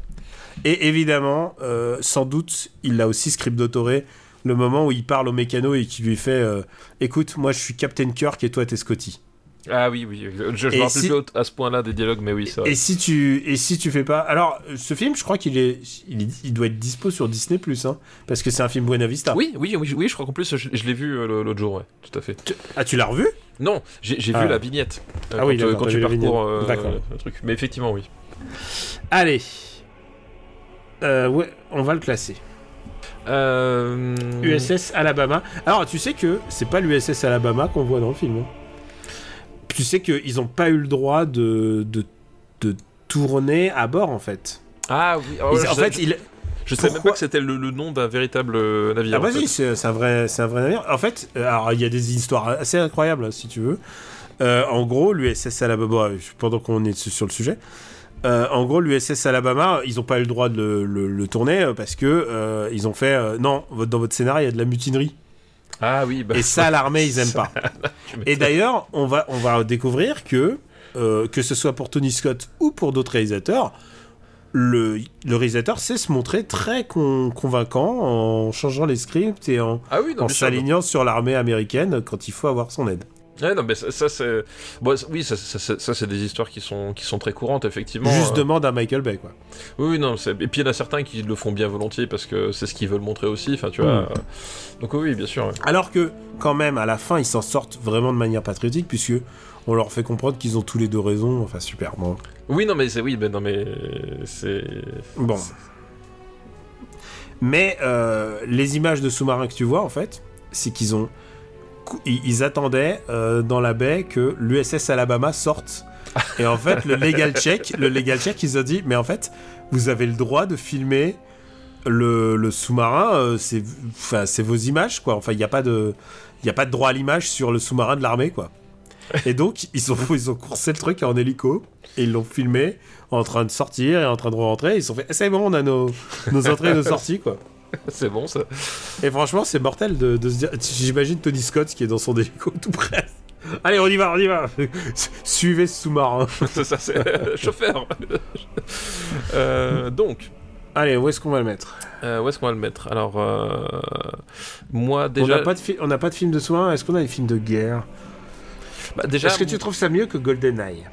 Et 0.64 0.88
évidemment, 0.88 1.54
euh, 1.62 1.98
sans 2.00 2.24
doute, 2.24 2.70
il 2.82 2.96
l'a 2.96 3.08
aussi 3.08 3.30
script 3.30 3.56
d'autoré 3.56 4.04
le 4.44 4.54
moment 4.54 4.86
où 4.86 4.92
il 4.92 5.04
parle 5.04 5.28
au 5.28 5.32
mécano 5.32 5.74
et 5.74 5.86
qui 5.86 6.02
lui 6.02 6.16
fait 6.16 6.30
euh, 6.30 6.62
Écoute, 7.00 7.36
moi 7.36 7.52
je 7.52 7.58
suis 7.58 7.74
Captain 7.74 8.10
Kirk 8.10 8.42
et 8.44 8.50
toi 8.50 8.64
t'es 8.64 8.76
Scotty. 8.76 9.20
Ah 9.68 9.90
oui, 9.90 10.06
oui, 10.08 10.28
je, 10.54 10.68
me 10.68 10.80
rappelle 10.80 11.24
plus 11.24 11.38
à 11.38 11.42
ce 11.42 11.50
point-là 11.50 11.82
des 11.82 11.92
dialogues, 11.92 12.20
mais 12.20 12.32
oui, 12.32 12.46
ça. 12.46 12.62
Et 12.66 12.76
si 12.76 12.96
tu 12.96 13.42
et 13.46 13.56
si 13.56 13.78
tu 13.78 13.90
fais 13.90 14.04
pas, 14.04 14.20
alors 14.20 14.60
ce 14.76 14.94
film, 14.94 15.16
je 15.16 15.24
crois 15.24 15.38
qu'il 15.38 15.58
est, 15.58 15.80
il, 16.08 16.52
doit 16.52 16.66
être 16.66 16.78
dispo 16.78 17.10
sur 17.10 17.28
Disney 17.28 17.58
Plus, 17.58 17.84
hein, 17.84 17.98
parce 18.28 18.44
que 18.44 18.50
c'est 18.50 18.62
un 18.62 18.68
film 18.68 18.86
Buena 18.86 19.08
Vista. 19.08 19.34
Oui, 19.34 19.52
oui, 19.56 19.74
oui, 19.74 19.92
oui, 19.96 20.08
je 20.08 20.14
crois 20.14 20.24
qu'en 20.24 20.32
plus 20.32 20.54
je, 20.54 20.68
l'ai 20.86 20.94
vu 20.94 21.18
euh, 21.18 21.42
l'autre 21.42 21.58
jour, 21.58 21.74
ouais, 21.74 21.82
tout 22.08 22.16
à 22.16 22.22
fait. 22.22 22.54
Ah, 22.76 22.84
tu 22.84 22.96
l'as 22.96 23.06
revu? 23.06 23.26
Non, 23.58 23.82
j'ai 24.02 24.16
vu 24.16 24.48
la 24.48 24.58
vignette. 24.58 25.02
ah 25.36 25.44
oui, 25.44 25.58
quand 25.58 25.86
tu 25.86 26.00
parcours 26.00 26.48
le 26.48 27.16
truc, 27.18 27.34
mais 27.42 27.52
effectivement, 27.52 27.90
oui. 27.90 28.02
Allez, 29.10 29.40
euh, 31.02 31.28
ouais, 31.28 31.50
on 31.72 31.82
va 31.82 31.94
le 31.94 32.00
classer. 32.00 32.36
Euh... 33.28 34.14
USS 34.42 34.92
Alabama. 34.94 35.42
Alors, 35.64 35.86
tu 35.86 35.98
sais 35.98 36.12
que 36.14 36.38
c'est 36.48 36.68
pas 36.68 36.80
l'USS 36.80 37.24
Alabama 37.24 37.68
qu'on 37.72 37.84
voit 37.84 38.00
dans 38.00 38.08
le 38.08 38.14
film. 38.14 38.38
Hein. 38.38 38.44
Tu 39.68 39.82
sais 39.82 40.00
qu'ils 40.00 40.36
n'ont 40.36 40.46
pas 40.46 40.68
eu 40.70 40.78
le 40.78 40.86
droit 40.86 41.24
de, 41.26 41.84
de, 41.88 42.04
tourné 43.08 43.70
à 43.70 43.86
bord 43.86 44.10
en 44.10 44.18
fait. 44.18 44.60
Ah 44.88 45.16
oui, 45.18 45.24
oh, 45.42 45.50
Ils- 45.52 45.60
je 45.60 45.66
en 45.68 45.74
sais- 45.74 45.82
fait, 45.84 45.92
je, 45.94 46.00
il, 46.00 46.16
je 46.64 46.74
sais 46.74 46.90
même 46.90 47.02
pas 47.02 47.12
que 47.12 47.18
c'était 47.18 47.40
le, 47.40 47.56
le 47.56 47.70
nom 47.70 47.92
d'un 47.92 48.08
véritable 48.08 48.56
euh, 48.56 48.94
navire. 48.94 49.16
Ah 49.16 49.20
bah 49.20 49.30
si, 49.32 49.46
c'est 49.46 49.84
un 49.86 49.92
vrai, 49.92 50.26
c'est 50.28 50.42
un 50.42 50.46
vrai 50.48 50.62
navire. 50.62 50.84
En 50.90 50.98
fait, 50.98 51.28
euh, 51.36 51.46
alors 51.46 51.72
il 51.72 51.80
y 51.80 51.84
a 51.84 51.88
des 51.88 52.14
histoires 52.16 52.48
assez 52.48 52.78
incroyables 52.78 53.32
si 53.32 53.46
tu 53.48 53.60
veux. 53.60 53.78
Euh, 54.40 54.64
en 54.70 54.84
gros, 54.86 55.12
l'USS 55.12 55.62
Alabama, 55.62 56.08
pendant 56.38 56.58
qu'on 56.58 56.84
est 56.84 56.96
sur 56.96 57.26
le 57.26 57.32
sujet, 57.32 57.58
euh, 58.24 58.46
en 58.50 58.64
gros 58.64 58.80
l'USS 58.80 59.26
Alabama, 59.26 59.80
ils 59.86 60.00
ont 60.00 60.02
pas 60.04 60.18
eu 60.18 60.22
le 60.22 60.26
droit 60.26 60.48
de 60.48 60.56
le, 60.56 60.84
le- 60.84 61.08
le 61.08 61.28
tourner 61.28 61.62
euh, 61.62 61.74
parce 61.74 61.94
que 61.96 62.06
euh, 62.06 62.68
ils 62.72 62.88
ont 62.88 62.94
fait 62.94 63.14
euh, 63.14 63.38
non, 63.38 63.64
dans 63.86 63.98
votre 63.98 64.14
scénario 64.14 64.42
il 64.42 64.44
y 64.46 64.48
a 64.48 64.52
de 64.52 64.58
la 64.58 64.64
mutinerie. 64.64 65.14
Ah 65.80 66.04
oui, 66.06 66.24
bah, 66.24 66.36
Et 66.38 66.42
ça, 66.42 66.70
l'armée, 66.70 67.04
ils 67.04 67.18
aiment 67.18 67.32
pas. 67.32 67.50
Et 68.26 68.36
d'ailleurs, 68.36 68.88
on 68.94 69.06
va, 69.06 69.26
on 69.28 69.36
va 69.36 69.62
découvrir 69.62 70.24
que, 70.24 70.58
que 70.94 71.42
ce 71.42 71.54
soit 71.54 71.74
pour 71.74 71.90
Tony 71.90 72.10
Scott 72.10 72.48
ou 72.60 72.70
pour 72.70 72.92
d'autres 72.94 73.12
réalisateurs, 73.12 73.72
le, 74.52 74.98
le 75.26 75.36
réalisateur 75.36 75.78
sait 75.78 75.98
se 75.98 76.10
montrer 76.10 76.44
très 76.44 76.84
con- 76.86 77.30
convaincant 77.30 77.98
en 78.00 78.52
changeant 78.52 78.86
les 78.86 78.96
scripts 78.96 79.50
et 79.50 79.60
en, 79.60 79.82
Ah 79.90 79.98
oui, 80.02 80.14
non, 80.16 80.22
en 80.22 80.26
bien 80.26 80.34
sûr. 80.34 80.46
s'alignant 80.46 80.80
sur 80.80 81.04
l'armée 81.04 81.34
américaine 81.34 82.00
quand 82.00 82.26
il 82.26 82.32
faut 82.32 82.48
avoir 82.48 82.70
son 82.70 82.88
aide. 82.88 83.04
Ouais, 83.42 83.54
non, 83.54 83.62
mais 83.62 83.74
ça, 83.74 83.90
ça, 83.90 84.08
c'est. 84.08 84.44
Bon, 84.80 84.94
oui, 85.10 85.22
ça, 85.22 85.36
ça, 85.36 85.58
ça, 85.58 85.78
ça, 85.78 85.94
c'est 85.94 86.06
des 86.06 86.22
histoires 86.24 86.48
qui 86.48 86.60
sont, 86.60 86.92
qui 86.94 87.04
sont 87.04 87.18
très 87.18 87.32
courantes, 87.32 87.64
effectivement. 87.64 88.10
Juste 88.10 88.32
Euh, 88.32 88.36
demande 88.36 88.64
à 88.64 88.72
Michael 88.72 89.02
Bay, 89.02 89.18
quoi. 89.18 89.32
Oui, 89.78 89.88
oui, 89.90 89.98
non. 89.98 90.14
Et 90.16 90.34
puis 90.48 90.60
il 90.60 90.64
y 90.64 90.66
en 90.66 90.70
a 90.70 90.72
certains 90.72 91.02
qui 91.02 91.22
le 91.22 91.34
font 91.34 91.52
bien 91.52 91.68
volontiers 91.68 92.06
parce 92.06 92.24
que 92.26 92.52
c'est 92.52 92.66
ce 92.66 92.74
qu'ils 92.74 92.88
veulent 92.88 93.00
montrer 93.00 93.26
aussi. 93.26 93.52
Enfin, 93.54 93.70
tu 93.70 93.82
vois. 93.82 93.92
Mm. 94.02 94.06
euh, 94.10 94.14
Donc, 94.80 94.94
oui, 94.94 95.14
bien 95.14 95.26
sûr. 95.26 95.46
ouais. 95.46 95.52
Alors 95.64 95.90
que, 95.90 96.10
quand 96.38 96.54
même, 96.54 96.78
à 96.78 96.86
la 96.86 96.98
fin, 96.98 97.18
ils 97.18 97.24
s'en 97.26 97.42
sortent 97.42 97.78
vraiment 97.82 98.12
de 98.12 98.18
manière 98.18 98.42
patriotique, 98.42 98.86
puisque 98.88 99.12
on 99.66 99.74
leur 99.74 99.92
fait 99.92 100.02
comprendre 100.02 100.38
qu'ils 100.38 100.56
ont 100.56 100.62
tous 100.62 100.78
les 100.78 100.88
deux 100.88 101.00
raison. 101.00 101.42
Enfin, 101.42 101.60
super. 101.60 101.92
Bon. 101.98 102.16
Oui, 102.48 102.64
non, 102.66 102.74
mais 102.74 102.88
c'est. 102.88 103.00
Oui, 103.00 103.16
mais 103.20 103.28
non, 103.28 103.40
mais. 103.40 103.66
C'est. 104.24 104.62
Bon. 105.16 105.36
Mais 107.40 107.76
euh, 107.82 108.40
les 108.46 108.76
images 108.76 109.00
de 109.02 109.10
sous-marins 109.10 109.46
que 109.46 109.52
tu 109.54 109.64
vois, 109.64 109.82
en 109.82 109.88
fait, 109.90 110.22
c'est 110.52 110.70
qu'ils 110.72 110.94
ont. 110.94 111.08
Ils, 112.04 112.42
attendaient 112.42 113.02
euh, 113.08 113.42
dans 113.42 113.60
la 113.60 113.74
baie 113.74 114.04
que 114.04 114.34
l'USS 114.38 114.90
Alabama 114.90 115.32
sorte. 115.32 115.84
Et 116.38 116.46
en 116.46 116.56
fait, 116.56 116.84
le 116.84 116.96
legal 116.96 117.32
check, 117.36 117.74
le 117.78 117.88
legal 117.88 118.18
check, 118.18 118.42
ils 118.42 118.58
ont 118.58 118.62
dit, 118.62 118.82
mais 118.86 118.96
en 118.96 119.04
fait, 119.04 119.30
vous 119.70 119.88
avez 119.88 120.06
le 120.06 120.14
droit 120.14 120.46
de 120.46 120.56
filmer 120.56 121.16
le, 121.84 122.36
le 122.36 122.50
sous-marin, 122.50 123.14
euh, 123.14 123.38
c'est, 123.38 123.62
enfin, 123.90 124.26
c'est 124.26 124.42
vos 124.42 124.56
images, 124.56 125.02
quoi. 125.02 125.14
Enfin, 125.14 125.32
il 125.32 125.38
n'y 125.38 125.44
a 125.44 125.48
pas 125.48 125.62
de, 125.62 125.94
il 126.42 126.50
a 126.50 126.52
pas 126.52 126.66
de 126.66 126.70
droit 126.70 126.88
à 126.88 126.92
l'image 126.92 127.28
sur 127.28 127.52
le 127.52 127.58
sous-marin 127.58 127.96
de 127.96 128.02
l'armée, 128.02 128.30
quoi. 128.30 128.50
Et 129.24 129.34
donc, 129.34 129.66
ils 129.72 129.92
ont, 129.92 129.98
ils 130.10 130.30
ont 130.30 130.34
coursé 130.34 130.72
le 130.72 130.78
truc 130.78 131.02
en 131.02 131.16
hélico 131.16 131.62
et 131.96 132.04
ils 132.04 132.12
l'ont 132.12 132.24
filmé 132.24 132.78
en 133.10 133.22
train 133.22 133.44
de 133.44 133.50
sortir 133.50 134.00
et 134.00 134.06
en 134.06 134.16
train 134.16 134.30
de 134.30 134.36
rentrer. 134.36 134.76
Ils 134.76 134.82
se 134.82 134.88
sont 134.88 134.94
fait, 134.96 135.06
c'est 135.10 135.30
bon, 135.30 135.50
on 135.50 135.52
a 135.52 135.62
nos, 135.62 135.90
nos 136.32 136.48
entrées 136.48 136.70
et 136.70 136.74
nos 136.74 136.82
sorties, 136.82 137.20
quoi. 137.20 137.38
c'est 137.88 138.08
bon, 138.08 138.26
ça. 138.26 138.40
Et 139.02 139.10
franchement, 139.10 139.44
c'est 139.44 139.58
mortel 139.58 139.96
de, 139.98 140.16
de 140.16 140.28
se 140.28 140.36
dire. 140.38 140.50
J'imagine 140.60 141.18
Tony 141.18 141.40
Scott 141.42 141.68
qui 141.68 141.84
est 141.84 141.86
dans 141.88 141.98
son 141.98 142.14
hélico 142.14 142.52
tout 142.60 142.70
près. 142.70 143.06
Allez, 143.64 143.78
on 143.78 143.86
y 143.86 143.96
va, 143.96 144.12
on 144.12 144.18
y 144.18 144.26
va. 144.26 144.46
Suivez 145.24 145.66
ce 145.66 145.82
sous-marin. 145.82 146.26
c'est 146.50 146.64
ça, 146.64 146.78
c'est. 146.78 147.36
Chauffeur. 147.36 147.86
Euh, 149.34 149.90
donc. 149.90 150.30
Allez, 150.74 150.96
où 150.96 151.08
est-ce 151.08 151.20
qu'on 151.20 151.30
va 151.30 151.38
le 151.38 151.44
mettre? 151.44 151.78
Euh, 152.04 152.20
où 152.20 152.28
est-ce 152.28 152.38
qu'on 152.38 152.46
va 152.46 152.52
le 152.52 152.58
mettre? 152.58 152.88
Alors, 152.92 153.18
euh, 153.18 153.64
moi 154.72 155.06
On 155.06 155.08
déjà. 155.08 155.36
n'a 155.36 155.42
pas, 155.42 155.54
de 155.54 155.58
fi- 155.58 155.76
on 155.80 155.86
n'a 155.86 155.96
pas 155.96 156.10
de 156.10 156.14
film 156.14 156.30
de 156.30 156.38
sous-marin. 156.38 156.72
Est-ce 156.72 156.84
qu'on 156.84 156.94
a 156.96 157.00
des 157.00 157.08
films 157.08 157.26
de 157.26 157.38
guerre? 157.38 157.86
Bah, 158.94 159.04
déjà 159.06 159.28
Est-ce 159.28 159.38
que 159.38 159.44
tu 159.44 159.56
trouves 159.56 159.74
ça 159.74 159.88
mieux 159.88 160.04
que 160.04 160.18
GoldenEye? 160.18 160.84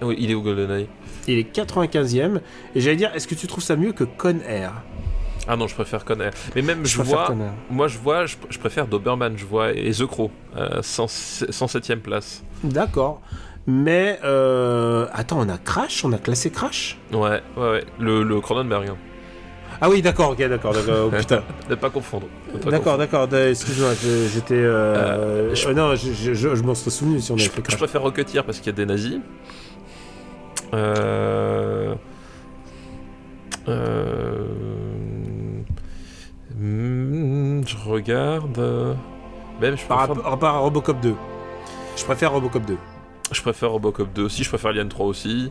Oui, 0.00 0.16
il 0.18 0.30
est 0.30 0.34
où 0.34 0.40
GoldenEye? 0.42 0.88
Il 1.28 1.38
est 1.38 1.54
95e. 1.54 2.40
Et 2.74 2.80
j'allais 2.80 2.96
dire, 2.96 3.10
est-ce 3.14 3.28
que 3.28 3.34
tu 3.34 3.46
trouves 3.46 3.62
ça 3.62 3.76
mieux 3.76 3.92
que 3.92 4.04
Con 4.04 4.38
Air 4.48 4.72
Ah 5.48 5.56
non, 5.56 5.66
je 5.66 5.74
préfère 5.74 6.04
Con 6.04 6.20
Air. 6.20 6.30
Mais 6.54 6.62
même, 6.62 6.86
je, 6.86 7.02
vois. 7.02 7.34
Moi, 7.70 7.88
je 7.88 7.98
vois, 7.98 8.26
je, 8.26 8.36
je 8.48 8.58
préfère 8.58 8.86
Doberman, 8.86 9.36
je 9.36 9.44
vois, 9.44 9.72
et 9.72 9.90
The 9.90 10.06
Crow, 10.06 10.30
euh, 10.56 10.80
100 10.82 11.06
107ème 11.06 11.96
place. 11.98 12.42
D'accord. 12.62 13.20
Mais, 13.66 14.18
euh... 14.24 15.06
attends, 15.12 15.38
on 15.40 15.48
a 15.48 15.56
Crash 15.58 16.04
On 16.04 16.12
a 16.12 16.18
classé 16.18 16.50
Crash? 16.50 16.98
Ouais, 17.12 17.40
ouais, 17.56 17.70
ouais. 17.70 17.84
Le, 17.98 18.22
le 18.22 18.40
Cronenberg. 18.40 18.88
Hein. 18.88 18.96
Ah 19.80 19.88
oui, 19.90 20.00
d'accord, 20.02 20.30
ok, 20.30 20.38
d'accord, 20.48 20.72
d'accord. 20.74 21.08
Oh, 21.12 21.16
putain. 21.16 21.42
Ne 21.70 21.74
pas 21.74 21.90
confondre. 21.90 22.26
D'accord, 22.66 22.98
d'accord, 22.98 23.28
excuse-moi, 23.34 23.90
je- 24.00 24.28
j'étais. 24.32 24.54
Euh... 24.54 24.94
Euh, 25.50 25.54
je- 25.54 25.68
euh, 25.68 25.74
non, 25.74 25.94
je, 25.96 26.12
je, 26.12 26.34
je- 26.34 26.54
je 26.54 26.62
m'en 26.62 26.74
serais 26.74 26.90
souvenu 26.90 27.20
si 27.20 27.32
on 27.32 27.34
avait 27.34 27.44
Je, 27.44 27.50
fait 27.50 27.56
je 27.58 27.62
Crash. 27.62 27.78
préfère 27.78 28.02
Rocketeer 28.02 28.44
parce 28.44 28.58
qu'il 28.58 28.66
y 28.66 28.70
a 28.70 28.76
des 28.76 28.86
nazis. 28.86 29.18
Euh... 30.74 31.94
Euh... 33.68 34.44
hmm, 36.62 37.62
Je 37.66 37.76
regarde. 37.88 38.58
euh, 38.58 38.94
Même 39.60 39.76
je 39.76 39.84
Par 39.86 39.98
préfère, 39.98 40.14
rapport 40.16 40.30
rapport 40.30 40.48
à 40.54 40.58
Robocop 40.58 41.00
2. 41.00 41.14
Je 41.96 42.04
préfère 42.04 42.32
Robocop 42.32 42.64
2. 42.64 42.76
je 43.32 43.42
préfère 43.42 43.70
Robocop 43.72 44.12
2 44.14 44.22
aussi, 44.24 44.44
je 44.44 44.48
préfère 44.48 44.70
Alien 44.70 44.88
3 44.88 45.06
aussi. 45.06 45.50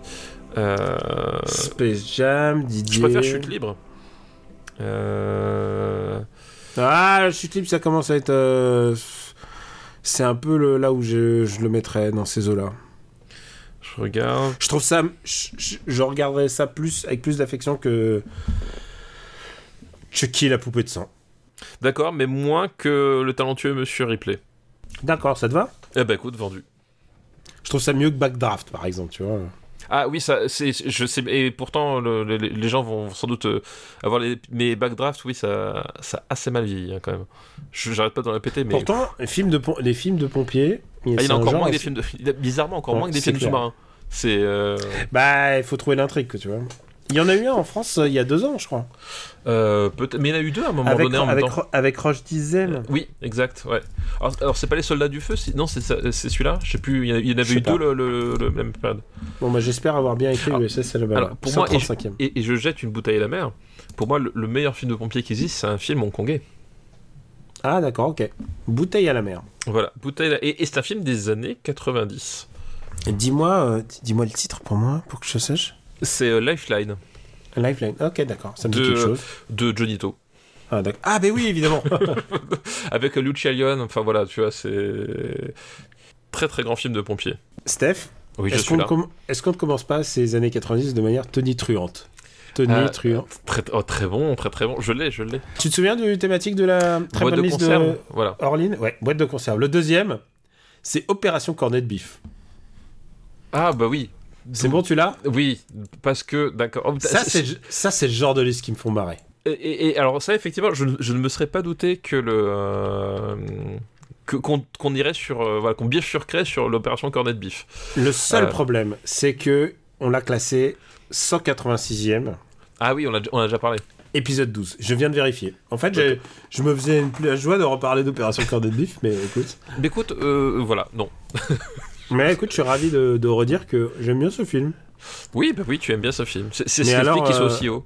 Euh... 0.57 0.97
Space 1.45 2.13
Jam, 2.15 2.63
Didier. 2.65 2.95
Je 2.95 3.01
préfère 3.01 3.23
Chute 3.23 3.47
Libre. 3.47 3.75
Euh... 4.81 6.19
Ah, 6.77 7.29
Chute 7.31 7.55
Libre, 7.55 7.67
ça 7.67 7.79
commence 7.79 8.09
à 8.09 8.15
être. 8.15 8.29
euh, 8.29 8.95
C'est 10.03 10.23
un 10.23 10.35
peu 10.35 10.57
le, 10.57 10.77
là 10.77 10.91
où 10.91 11.01
je, 11.01 11.45
je 11.45 11.61
le 11.61 11.69
mettrais 11.69 12.11
dans 12.11 12.25
ces 12.25 12.49
eaux-là. 12.49 12.71
Je 13.81 14.01
regarde. 14.01 14.53
Je 14.59 14.67
trouve 14.67 14.81
ça. 14.81 15.03
Je, 15.23 15.47
je- 15.57 15.77
je 15.85 16.01
regarderais 16.03 16.47
ça 16.49 16.67
plus 16.67 17.05
avec 17.05 17.21
plus 17.21 17.37
d'affection 17.37 17.75
que. 17.77 18.23
Chucky, 20.11 20.49
la 20.49 20.57
poupée 20.57 20.83
de 20.83 20.89
sang. 20.89 21.09
D'accord, 21.81 22.11
mais 22.13 22.25
moins 22.27 22.67
que 22.67 23.21
le 23.25 23.33
talentueux 23.33 23.73
Monsieur 23.73 24.05
Ripley. 24.05 24.39
D'accord, 25.03 25.37
ça 25.37 25.47
te 25.47 25.53
va? 25.53 25.69
Eh 25.95 26.03
ben 26.03 26.13
écoute, 26.15 26.35
vendu. 26.35 26.63
Je 27.63 27.69
trouve 27.69 27.81
ça 27.81 27.93
mieux 27.93 28.09
que 28.09 28.15
Backdraft, 28.15 28.69
par 28.71 28.85
exemple, 28.85 29.11
tu 29.13 29.23
vois. 29.23 29.39
Ah 29.89 30.07
oui, 30.07 30.21
ça, 30.21 30.47
c'est, 30.47 30.71
je 30.71 31.05
sais, 31.05 31.21
et 31.27 31.51
pourtant 31.51 31.99
le- 31.99 32.23
le- 32.23 32.37
les 32.37 32.69
gens 32.69 32.81
vont 32.81 33.09
sans 33.09 33.27
doute 33.27 33.45
euh, 33.45 33.61
avoir 34.03 34.19
les, 34.21 34.39
mais 34.49 34.75
Backdraft, 34.75 35.23
oui, 35.25 35.33
ça, 35.33 35.91
ça 35.99 36.19
a 36.29 36.33
assez 36.33 36.49
mal 36.49 36.63
vieilli 36.63 36.93
hein, 36.93 36.99
quand 37.01 37.11
même. 37.11 37.25
Je, 37.71 37.91
j'arrête 37.91 38.13
pas 38.13 38.21
de 38.21 38.27
le 38.27 38.33
répéter, 38.33 38.63
mais 38.63 38.71
Pourtant, 38.71 39.09
les 39.19 39.27
films 39.27 39.49
de, 39.49 39.57
pom- 39.57 39.75
les 39.79 39.93
films 39.93 40.17
de 40.17 40.27
pompiers. 40.27 40.81
Ah, 40.81 41.07
il 41.07 41.13
y 41.13 41.17
c'est 41.25 41.31
en 41.31 41.37
a 41.37 41.39
encore 41.39 41.55
moins 41.55 41.67
que 41.67 41.71
des 41.73 41.79
films 41.79 41.95
de, 41.95 42.03
il 42.19 42.29
a 42.29 42.33
bizarrement 42.33 42.77
encore 42.77 42.95
moins 42.95 43.09
que 43.09 43.13
des 43.13 43.21
films 43.21 43.37
clair. 43.37 43.49
sous-marins. 43.49 43.73
C'est, 44.09 44.37
euh, 44.39 44.77
Bah, 45.11 45.57
il 45.57 45.63
faut 45.63 45.77
trouver 45.77 45.95
l'intrigue, 45.95 46.27
tu 46.39 46.47
vois. 46.47 46.59
Il 47.09 47.15
y 47.17 47.19
en 47.19 47.27
a 47.27 47.35
eu 47.35 47.45
un 47.47 47.53
en 47.53 47.63
France 47.65 47.97
euh, 47.97 48.07
il 48.07 48.13
y 48.13 48.19
a 48.19 48.23
deux 48.23 48.45
ans, 48.45 48.57
je 48.57 48.67
crois. 48.67 48.87
Euh, 49.47 49.89
peut-être, 49.89 50.19
mais 50.19 50.29
il 50.29 50.31
y 50.33 50.35
en 50.35 50.39
a 50.39 50.41
eu 50.41 50.51
deux 50.51 50.63
à 50.63 50.69
un 50.69 50.71
moment 50.71 50.89
Avec, 50.91 51.05
donné 51.07 51.17
en 51.17 51.25
même 51.25 51.31
avec, 51.37 51.45
temps. 51.45 51.51
Ro- 51.55 51.67
avec 51.71 51.97
Roche 51.97 52.23
Diesel. 52.23 52.83
Oui, 52.89 53.07
exact, 53.21 53.63
ouais. 53.67 53.81
Alors, 54.19 54.33
alors, 54.41 54.57
c'est 54.57 54.67
pas 54.67 54.75
les 54.75 54.81
soldats 54.83 55.07
du 55.07 55.19
feu, 55.21 55.35
c'est- 55.35 55.55
non, 55.55 55.65
c'est, 55.67 55.81
celui-là. 56.11 56.59
Je 56.63 56.71
sais 56.71 56.77
plus, 56.77 57.07
il 57.07 57.09
y 57.27 57.31
en 57.33 57.35
Je 57.35 57.41
avait 57.41 57.53
eu 57.55 57.61
pas. 57.61 57.71
deux 57.71 57.77
le, 57.79 57.93
le, 57.93 58.35
le 58.39 58.49
même 58.51 58.71
période. 58.71 59.01
Bon, 59.39 59.49
bah, 59.49 59.59
j'espère 59.59 59.95
avoir 59.95 60.15
bien 60.15 60.31
écrit 60.31 60.51
Alors- 60.51 60.59
l'USS 60.61 60.95
Alabama. 60.95 61.17
alors, 61.25 61.37
pour 61.37 61.53
moi, 61.55 61.67
135e. 61.67 62.13
Et, 62.19 62.39
et 62.39 62.43
je 62.43 62.55
jette 62.55 62.83
une 62.83 62.91
bouteille 62.91 63.17
à 63.17 63.21
la 63.21 63.27
mer. 63.27 63.51
Pour 63.95 64.07
moi, 64.07 64.19
le, 64.19 64.31
le 64.35 64.47
meilleur 64.47 64.75
film 64.75 64.91
de 64.91 64.95
pompier 64.95 65.23
qui 65.23 65.33
existe, 65.33 65.57
c'est 65.57 65.67
un 65.67 65.77
film 65.77 66.03
hongkongais. 66.03 66.41
Ah, 67.63 67.81
d'accord, 67.81 68.09
ok. 68.09 68.29
Bouteille 68.67 69.07
à 69.09 69.13
la 69.13 69.21
mer. 69.21 69.41
Voilà, 69.67 69.91
bouteille. 70.01 70.33
à- 70.33 70.43
Et, 70.43 70.61
et 70.61 70.65
c'est 70.65 70.77
un 70.77 70.81
film 70.81 71.03
des 71.03 71.29
années 71.29 71.57
90. 71.63 72.47
Et 73.07 73.11
Dis-moi 73.11 73.49
euh, 73.49 73.81
dis-moi 74.03 74.25
le 74.25 74.31
titre 74.31 74.61
pour 74.61 74.77
moi, 74.77 75.03
pour 75.09 75.19
que 75.19 75.25
je 75.27 75.37
sache. 75.37 75.75
C'est 76.01 76.27
euh, 76.29 76.39
Lifeline 76.39 76.95
Lifeline. 77.57 77.95
Ok, 77.99 78.21
d'accord, 78.21 78.53
ça 78.57 78.67
me 78.67 78.73
dit 78.73 78.79
De- 78.79 78.85
quelque 78.87 78.99
chose. 79.01 79.19
de 79.49 79.73
Johnny 79.75 79.97
To. 79.97 80.15
Ah. 80.71 80.81
Ah, 81.03 81.19
ben 81.19 81.31
oui, 81.31 81.47
évidemment. 81.47 81.83
Avec 82.91 83.15
Lucia 83.17 83.51
Lyon, 83.51 83.79
enfin 83.81 84.01
voilà, 84.01 84.25
tu 84.25 84.39
vois, 84.41 84.51
c'est. 84.51 85.53
Très 86.31 86.47
très 86.47 86.63
grand 86.63 86.77
film 86.77 86.93
de 86.93 87.01
pompier. 87.01 87.33
Steph, 87.65 88.07
Oui, 88.37 88.49
je 88.49 88.55
est-ce 88.55 88.63
suis 88.63 88.69
qu'on 88.71 88.77
ne 88.77 88.83
com- 88.83 89.07
est-ce 89.27 89.41
qu'on 89.43 89.51
ne 89.51 89.57
commence 89.57 89.83
pas 89.83 90.03
ces 90.03 90.35
années 90.35 90.49
90 90.49 90.93
de 90.93 91.01
manière 91.01 91.27
tonitruante 91.27 92.09
Tony 92.53 92.73
Euh, 92.73 92.87
truante. 92.87 93.27
Très, 93.45 93.63
oh, 93.73 93.81
très 93.83 94.07
bon, 94.07 94.33
très 94.35 94.49
très 94.49 94.65
bon. 94.65 94.79
Je 94.79 94.93
l'ai, 94.93 95.11
je 95.11 95.23
l'ai. 95.23 95.41
Tu 95.59 95.69
te 95.69 95.73
souviens 95.75 95.95
du 95.97 96.17
thématique 96.17 96.55
de 96.55 96.63
la 96.65 97.01
très 97.11 97.21
Boîte 97.21 97.33
bonne 97.35 97.35
de 97.35 97.41
liste 97.41 97.59
conserve, 97.59 97.83
de 97.83 97.97
voilà. 98.09 98.35
Orline 98.39 98.75
Ouais, 98.79 98.97
boîte 99.01 99.17
de 99.17 99.25
conserve. 99.25 99.59
Le 99.59 99.67
deuxième, 99.67 100.19
c'est 100.83 101.03
Opération 101.09 101.53
Cornet 101.53 101.81
de 101.81 101.85
Bif. 101.87 102.19
Ah 103.53 103.73
bah 103.73 103.87
oui. 103.87 104.09
C'est 104.53 104.67
bon, 104.69 104.81
tu 104.81 104.95
l'as 104.95 105.15
Oui, 105.25 105.61
parce 106.01 106.23
que, 106.23 106.49
d'accord. 106.49 106.83
Oh, 106.87 106.95
Ça, 106.99 107.23
c'est 107.23 107.45
ça, 107.69 107.91
c'est 107.91 108.07
le 108.07 108.13
genre 108.13 108.33
de 108.33 108.41
liste 108.41 108.63
qui 108.63 108.71
me 108.71 108.75
font 108.77 108.91
marrer. 108.91 109.17
Et, 109.45 109.51
et- 109.51 109.87
et 109.89 109.97
alors 109.97 110.21
ça, 110.21 110.35
effectivement, 110.35 110.73
je, 110.73 110.85
ne- 110.85 110.95
je 110.99 111.13
ne 111.13 111.19
me 111.19 111.29
serais 111.29 111.47
pas 111.47 111.61
douté 111.61 111.97
que 111.97 112.15
le... 112.15 112.31
euh, 112.35 113.35
qu'on 114.25 114.95
irait 114.95 115.13
sur... 115.13 115.41
euh, 115.41 115.59
voilà, 115.59 115.73
qu'on 115.75 115.85
bifurquerait 115.85 116.45
sur 116.45 116.69
l'opération 116.69 117.09
Cornet 117.11 117.33
de 117.33 117.39
Bif. 117.39 117.65
Le 117.97 118.11
seul 118.11 118.45
Euh. 118.45 118.47
problème, 118.47 118.95
c'est 119.03 119.33
que 119.35 119.73
on 119.99 120.09
l'a 120.09 120.21
classé 120.21 120.77
186e. 121.11 122.33
Ah 122.79 122.93
oui, 122.95 123.07
on 123.07 123.13
a, 123.15 123.19
on 123.31 123.39
a 123.39 123.45
déjà 123.45 123.59
parlé. 123.59 123.79
Épisode 124.13 124.51
12. 124.51 124.77
Je 124.79 124.93
viens 124.95 125.09
de 125.09 125.15
vérifier. 125.15 125.55
En 125.69 125.77
fait, 125.77 125.93
je 126.49 126.63
me 126.63 126.75
faisais 126.75 126.99
une 126.99 127.35
joie 127.35 127.57
de 127.57 127.63
reparler 127.63 128.03
d'Opération 128.03 128.43
Cornet 128.49 128.69
de 128.69 128.75
Bif, 128.75 128.97
mais 129.03 129.13
écoute. 129.13 129.57
Mais 129.79 129.87
écoute, 129.87 130.11
euh, 130.21 130.61
voilà, 130.65 130.87
non. 130.93 131.09
Mais 132.11 132.33
écoute, 132.33 132.49
je 132.49 132.53
suis 132.55 132.61
ravi 132.61 132.89
de, 132.91 133.17
de 133.17 133.27
redire 133.27 133.67
que 133.67 133.91
j'aime 134.01 134.19
bien 134.19 134.29
ce 134.29 134.45
film. 134.45 134.71
Oui, 135.33 135.53
bah 135.55 135.63
oui, 135.67 135.79
tu 135.79 135.91
aimes 135.91 136.01
bien 136.01 136.11
ce 136.11 136.25
film. 136.25 136.49
C'est 136.51 136.67
ce 136.67 136.81
qui 136.83 136.89
explique 136.91 137.23
qu'il 137.25 137.33
soit 137.35 137.43
euh, 137.45 137.47
aussi 137.47 137.69
haut. 137.69 137.85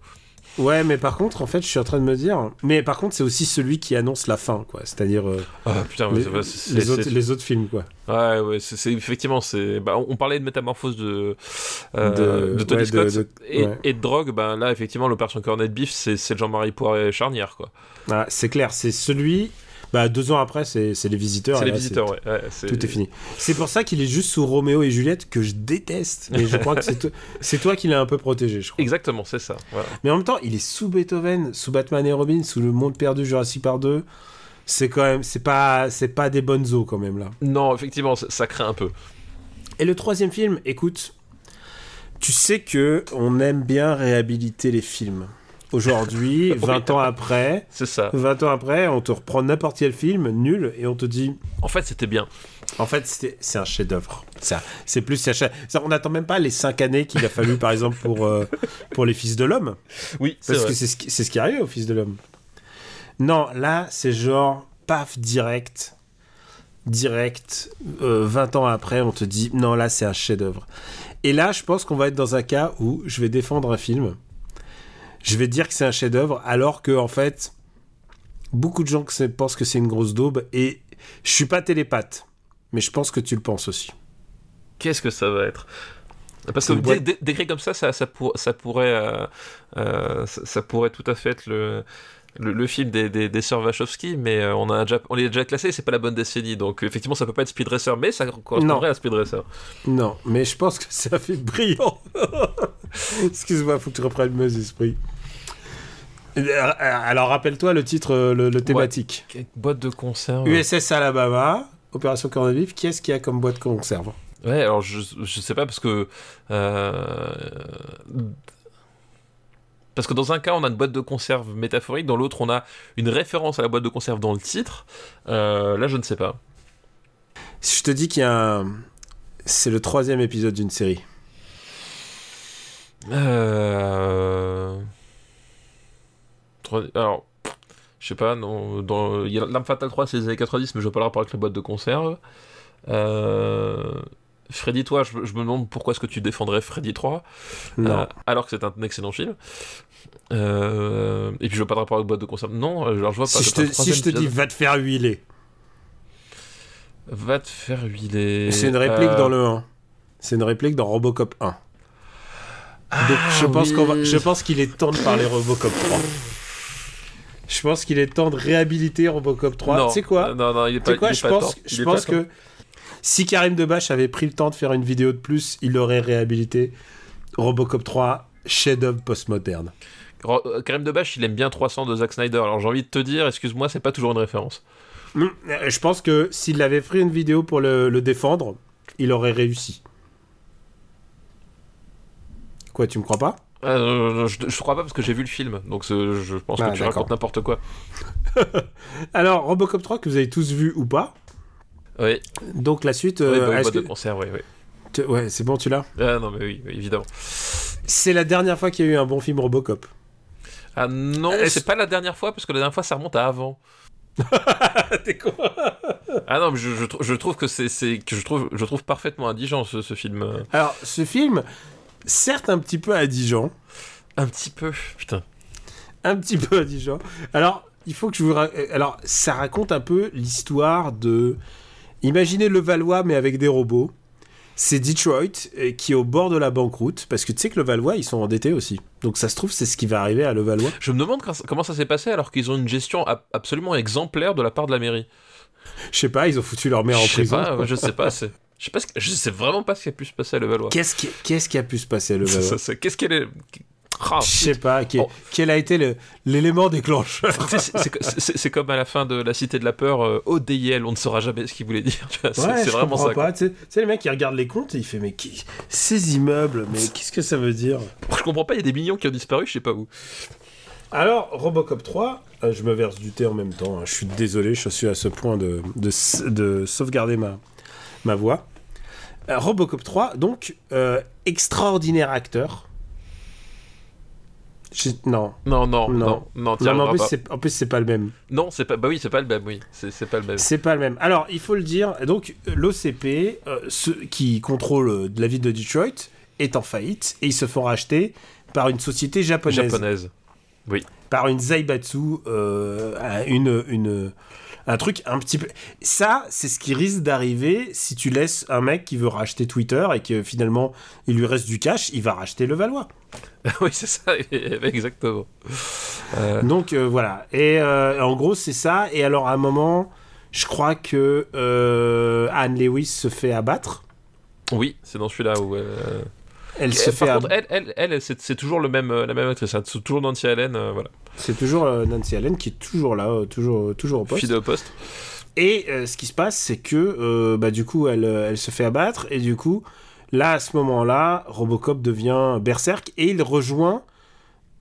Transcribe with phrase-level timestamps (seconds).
[0.58, 2.52] Ouais, mais par contre, en fait, je suis en train de me dire.
[2.64, 4.80] Mais par contre, c'est aussi celui qui annonce la fin, quoi.
[4.86, 7.84] C'est-à-dire euh, Ah putain, les, c'est- ouais, les autres, les autres films, quoi.
[8.08, 9.82] Ouais, ouais, c'est effectivement, c'est.
[9.82, 11.36] Bah, on on parlait de métamorphose de
[11.94, 13.80] De- de, Tony ouais, Scott de- et, ouais.
[13.84, 14.32] et de drogue.
[14.32, 17.70] Ben là, effectivement, l'opération Cornet Beef, c'est c'est Jean-Marie Poiret charnière, quoi.
[18.10, 19.52] Ah, c'est clair, c'est celui.
[19.96, 21.58] Bah, deux ans après, c'est les visiteurs.
[21.60, 22.20] C'est les là, visiteurs, ouais.
[22.26, 23.08] ouais, c'est- Tout est fini.
[23.38, 26.32] C'est pour ça qu'il est juste sous Roméo et Juliette que je déteste.
[26.34, 28.84] Mais je crois que c'est to- c'est toi qui l'as un peu protégé, je crois.
[28.84, 29.56] Exactement, c'est ça.
[29.72, 29.88] voilà.
[30.04, 32.98] Mais en même temps, il est sous Beethoven, sous Batman et Robin, sous Le Monde
[32.98, 34.04] Perdu, Jurassic Park 2.
[34.66, 37.32] C'est quand même, c'est pas, c'est pas des bonnes eaux quand même là.
[37.42, 38.90] Non, effectivement, ça, ça craint un peu.
[39.80, 41.14] Et le troisième film, écoute,
[42.20, 45.28] tu sais que on aime bien réhabiliter les films.
[45.76, 48.10] Aujourd'hui, 20 ans après, C'est ça.
[48.14, 51.68] 20 ans après, on te reprend n'importe quel film nul et on te dit, En
[51.68, 52.28] fait, c'était bien.
[52.80, 53.06] en fait,
[53.40, 54.24] c'est un chef-d'œuvre.
[54.42, 57.58] Ça, c'est plus, chef- ça, on n'attend même pas les 5 années qu'il a fallu,
[57.58, 58.46] par exemple, pour euh,
[58.92, 59.76] pour les Fils de l'homme.
[60.20, 60.68] Oui, Parce vrai.
[60.70, 62.16] que c'est ce, qui- c'est ce qui arrive au Fils de l'Homme.
[63.20, 65.96] Non, là, c'est genre, paf, direct.
[66.86, 67.70] Direct.
[68.02, 70.68] euh, 20 ans après, on te dit, non, là, c'est un chef-d'œuvre.
[71.24, 73.78] Et là, je pense qu'on va être dans un cas où je vais défendre un
[73.78, 74.16] film.
[75.26, 77.54] Je vais dire que c'est un chef-d'œuvre, alors que, en fait,
[78.54, 80.46] beaucoup de gens que pensent que c'est une grosse daube.
[80.54, 80.82] Et
[81.24, 82.28] je suis pas télépathe,
[82.72, 83.92] mais je pense que tu le penses aussi.
[84.78, 85.66] Qu'est-ce que ça va être?
[86.54, 89.26] Parce que boîte- dé- dé- décrit comme ça, ça, ça, pour- ça pourrait, euh,
[89.78, 91.84] euh, ça, ça pourrait tout à fait être le,
[92.38, 95.26] le, le film des, des, des sœurs Wachowski, mais euh, on, a déjà, on les
[95.26, 97.68] a déjà classé, c'est pas la bonne décennie, donc effectivement ça peut pas être Speed
[97.70, 98.92] Racer, mais ça correspondrait Non.
[98.92, 99.44] à Speed Racer.
[99.88, 102.00] Non, mais je pense que c'est un film brillant.
[103.24, 104.96] Excuse-moi, faut que tu reprennes mes esprits.
[106.38, 109.26] Euh, Alors, rappelle-toi le titre, euh, le, le thématique.
[109.56, 110.48] Boîte de conserve.
[110.48, 114.12] USS Alabama, Opération Corned qui est-ce qu'il y a comme boîte de conserve?
[114.44, 116.08] Ouais, alors je, je sais pas parce que.
[116.52, 117.32] euh,
[119.96, 122.50] Parce que dans un cas, on a une boîte de conserve métaphorique, dans l'autre, on
[122.50, 122.66] a
[122.98, 124.86] une référence à la boîte de conserve dans le titre.
[125.30, 126.36] Euh, là, je ne sais pas.
[127.62, 128.68] Si je te dis qu'il y a un...
[129.46, 131.02] C'est le troisième épisode d'une série.
[133.12, 134.76] Euh...
[136.96, 137.26] Alors,
[138.00, 139.26] je sais pas, non, dans...
[139.26, 141.06] il y a L'Arme Fatale 3, c'est les années 90, mais je vois pas le
[141.06, 142.18] rapport avec la boîte de conserve.
[142.88, 143.94] Euh...
[144.52, 147.24] Freddy 3, je, je me demande pourquoi est-ce que tu défendrais Freddy 3,
[147.80, 147.90] Non.
[147.92, 149.34] euh, alors que c'est un excellent film.
[150.34, 151.32] Euh...
[151.40, 152.54] Et puis je vois pas de rapport avec boîte de conserve.
[152.54, 153.32] Non, alors je vois pas.
[153.32, 155.24] si je te, si je te dis va te faire huiler,
[157.08, 158.52] Va te faire huiler.
[158.52, 159.64] c'est une réplique Euh, dans le 1.
[160.20, 161.46] C'est une réplique dans Robocop 1.
[161.48, 161.56] Donc
[163.40, 164.06] je Ah, pense qu'on va, oui.
[164.06, 165.98] je pense qu'il est temps de parler Robocop 3.
[167.48, 169.78] Je pense qu'il est temps de réhabiliter Robocop 3.
[169.78, 170.92] Non, Tu sais quoi Non, non, il est Tu pas.
[170.92, 171.62] sais quoi, il est je pas pense, temps.
[171.66, 172.24] je Il est pense pas temps.
[172.24, 172.28] que
[173.02, 176.00] si Karim Debache avait pris le temps de faire une vidéo de plus, il aurait
[176.00, 176.74] réhabilité
[177.38, 179.72] Robocop 3, chef-d'œuvre postmoderne.
[180.26, 182.38] Euh, Karim Debache, il aime bien 300 de Zack Snyder.
[182.40, 184.64] Alors j'ai envie de te dire, excuse-moi, c'est pas toujours une référence.
[185.16, 188.56] Hum, euh, Je pense que s'il avait fait une vidéo pour le, le défendre,
[188.98, 189.84] il aurait réussi.
[192.74, 193.36] Quoi, tu me crois pas?
[193.66, 196.70] Euh, je, je crois pas parce que j'ai vu le film, donc je pense Ah,
[196.70, 196.94] que tu d'accord.
[196.96, 197.60] racontes n'importe quoi.
[199.14, 201.14] Alors, Robocop 3 que vous avez tous vu ou pas.
[202.00, 202.20] Oui,
[202.54, 204.40] Donc la suite, oui, euh, bah, est-ce que- de conserve, oui, oui.
[204.94, 205.86] tu- ouais, c'est bon, tu l'as?
[206.00, 207.06] Ah non, mais oui, évidemment.
[207.88, 209.86] C'est la dernière fois qu'il y a eu un bon film Robocop.
[210.76, 213.28] Ah non, c'est pas la dernière fois parce que la dernière fois ça remonte à
[213.28, 213.60] avant.
[215.06, 215.32] T'es con
[216.28, 218.66] Ah non, mais je, je, trou- je trouve que c'est c'est- que je trouve je
[218.66, 220.44] trouve parfaitement indigent ce, ce film.
[220.52, 221.44] Alors, ce film,
[222.06, 223.52] certes un petit peu indigent,
[224.18, 225.24] Un petit peu, putain.
[226.04, 227.00] un petit peu indigent.
[227.34, 228.34] Alors, il faut que je vous...
[228.34, 231.38] euh, Alors, ça raconte un peu l'histoire de...
[232.02, 233.92] Imaginez le Valois, mais avec des robots.
[234.58, 237.60] C'est Detroit euh, qui est au bord de la banqueroute, parce que tu sais que
[237.60, 238.80] le Valois, ils sont endettés aussi.
[239.02, 240.70] Donc ça se trouve, c'est ce qui va arriver à le Valois.
[240.80, 244.34] Je me demande comment ça s'est passé alors qu'ils ont une gestion ab- absolument exemplaire
[244.34, 245.08] de la part de la mairie.
[245.92, 247.36] Je sais pas, ils ont foutu leur mère en je sais prison.
[247.44, 249.76] pas, ouais, je sais pas, c'est je sais pas ce que- je sais vraiment pas
[249.76, 250.70] ce qui a pu se passer à Levallois.
[250.70, 251.10] Qu'est-ce qui...
[251.24, 253.28] Qu'est-ce qui a pu se passer à le Ça- Valois ça- ça- Qu'est-ce qu'elle est
[253.98, 255.08] Ah, Je sais pas, qui- Oh.
[255.32, 255.96] quel a été
[256.26, 260.84] l'élément déclencheur c'est- comme à la fin de La Cité de la Peur, euh, ODIL,
[260.84, 261.94] on ne saura jamais ce qu'il voulait dire.
[262.26, 263.32] Ouais, c'est je vraiment comprends ça.
[263.32, 265.46] Tu sais, le mec, il regarde les comptes et il fait Mais qui...
[265.70, 267.80] ces immeubles, mais qu'est-ce que ça veut dire
[268.18, 269.88] Je comprends pas, il y a des millions qui ont disparu, je sais pas où.
[270.92, 273.80] Alors, Robocop 3, euh, je me verse du thé en même temps.
[273.80, 273.84] hein.
[273.86, 277.40] Je suis désolé, je suis à ce point de, de, s- de sauvegarder ma,
[278.06, 278.48] ma voix.
[279.30, 282.68] Euh, Robocop 3, donc, euh, extraordinaire acteur.
[285.06, 285.34] Non.
[285.46, 285.98] Non, non, Non.
[286.36, 288.12] non, non, Non, en plus, c'est- en plus, c'est pas le même.
[288.30, 288.76] Non, c'est pas.
[288.76, 289.62] Bah oui, c'est pas le même, oui.
[289.72, 290.38] C'est pas le même.
[290.38, 290.98] C'est pas le même.
[291.00, 295.52] Alors, il faut le dire, donc l'OCP, euh, ceux qui contrôle de la ville de
[295.52, 298.14] Detroit, est en faillite et ils se font racheter
[298.54, 299.72] par une société japonaise.
[299.72, 300.10] Japonaise.
[300.68, 300.84] Oui.
[301.10, 301.98] Par une Zaibatsu,
[302.28, 304.12] euh, une, une,
[304.68, 305.48] un truc un petit peu.
[305.82, 309.88] Ça, c'est ce qui risque d'arriver si tu laisses un mec qui veut racheter Twitter
[309.94, 310.74] et que finalement
[311.08, 312.88] il lui reste du cash, il va racheter le Valois.
[313.62, 315.26] oui, c'est ça, exactement.
[316.18, 316.42] Euh.
[316.42, 317.28] Donc euh, voilà.
[317.32, 318.88] Et euh, en gros, c'est ça.
[318.92, 319.92] Et alors, à un moment,
[320.32, 321.28] je crois que
[322.32, 323.84] Anne Lewis se fait abattre.
[324.52, 325.56] Oui, c'est dans celui-là où.
[326.58, 327.06] Elle se fait.
[327.06, 329.56] Par contre, elle, elle, elle c'est toujours le même, la même actrice.
[329.64, 330.90] C'est toujours Nancy Allen, voilà.
[331.18, 334.22] C'est toujours Nancy Allen qui est toujours là, toujours, toujours au poste.
[334.22, 334.72] Fidèle au poste.
[335.38, 339.08] Et ce qui se passe, c'est que bah, du coup, elle, elle se fait abattre
[339.10, 339.64] et du coup,
[340.12, 343.84] Là, à ce moment-là, Robocop devient berserk et il rejoint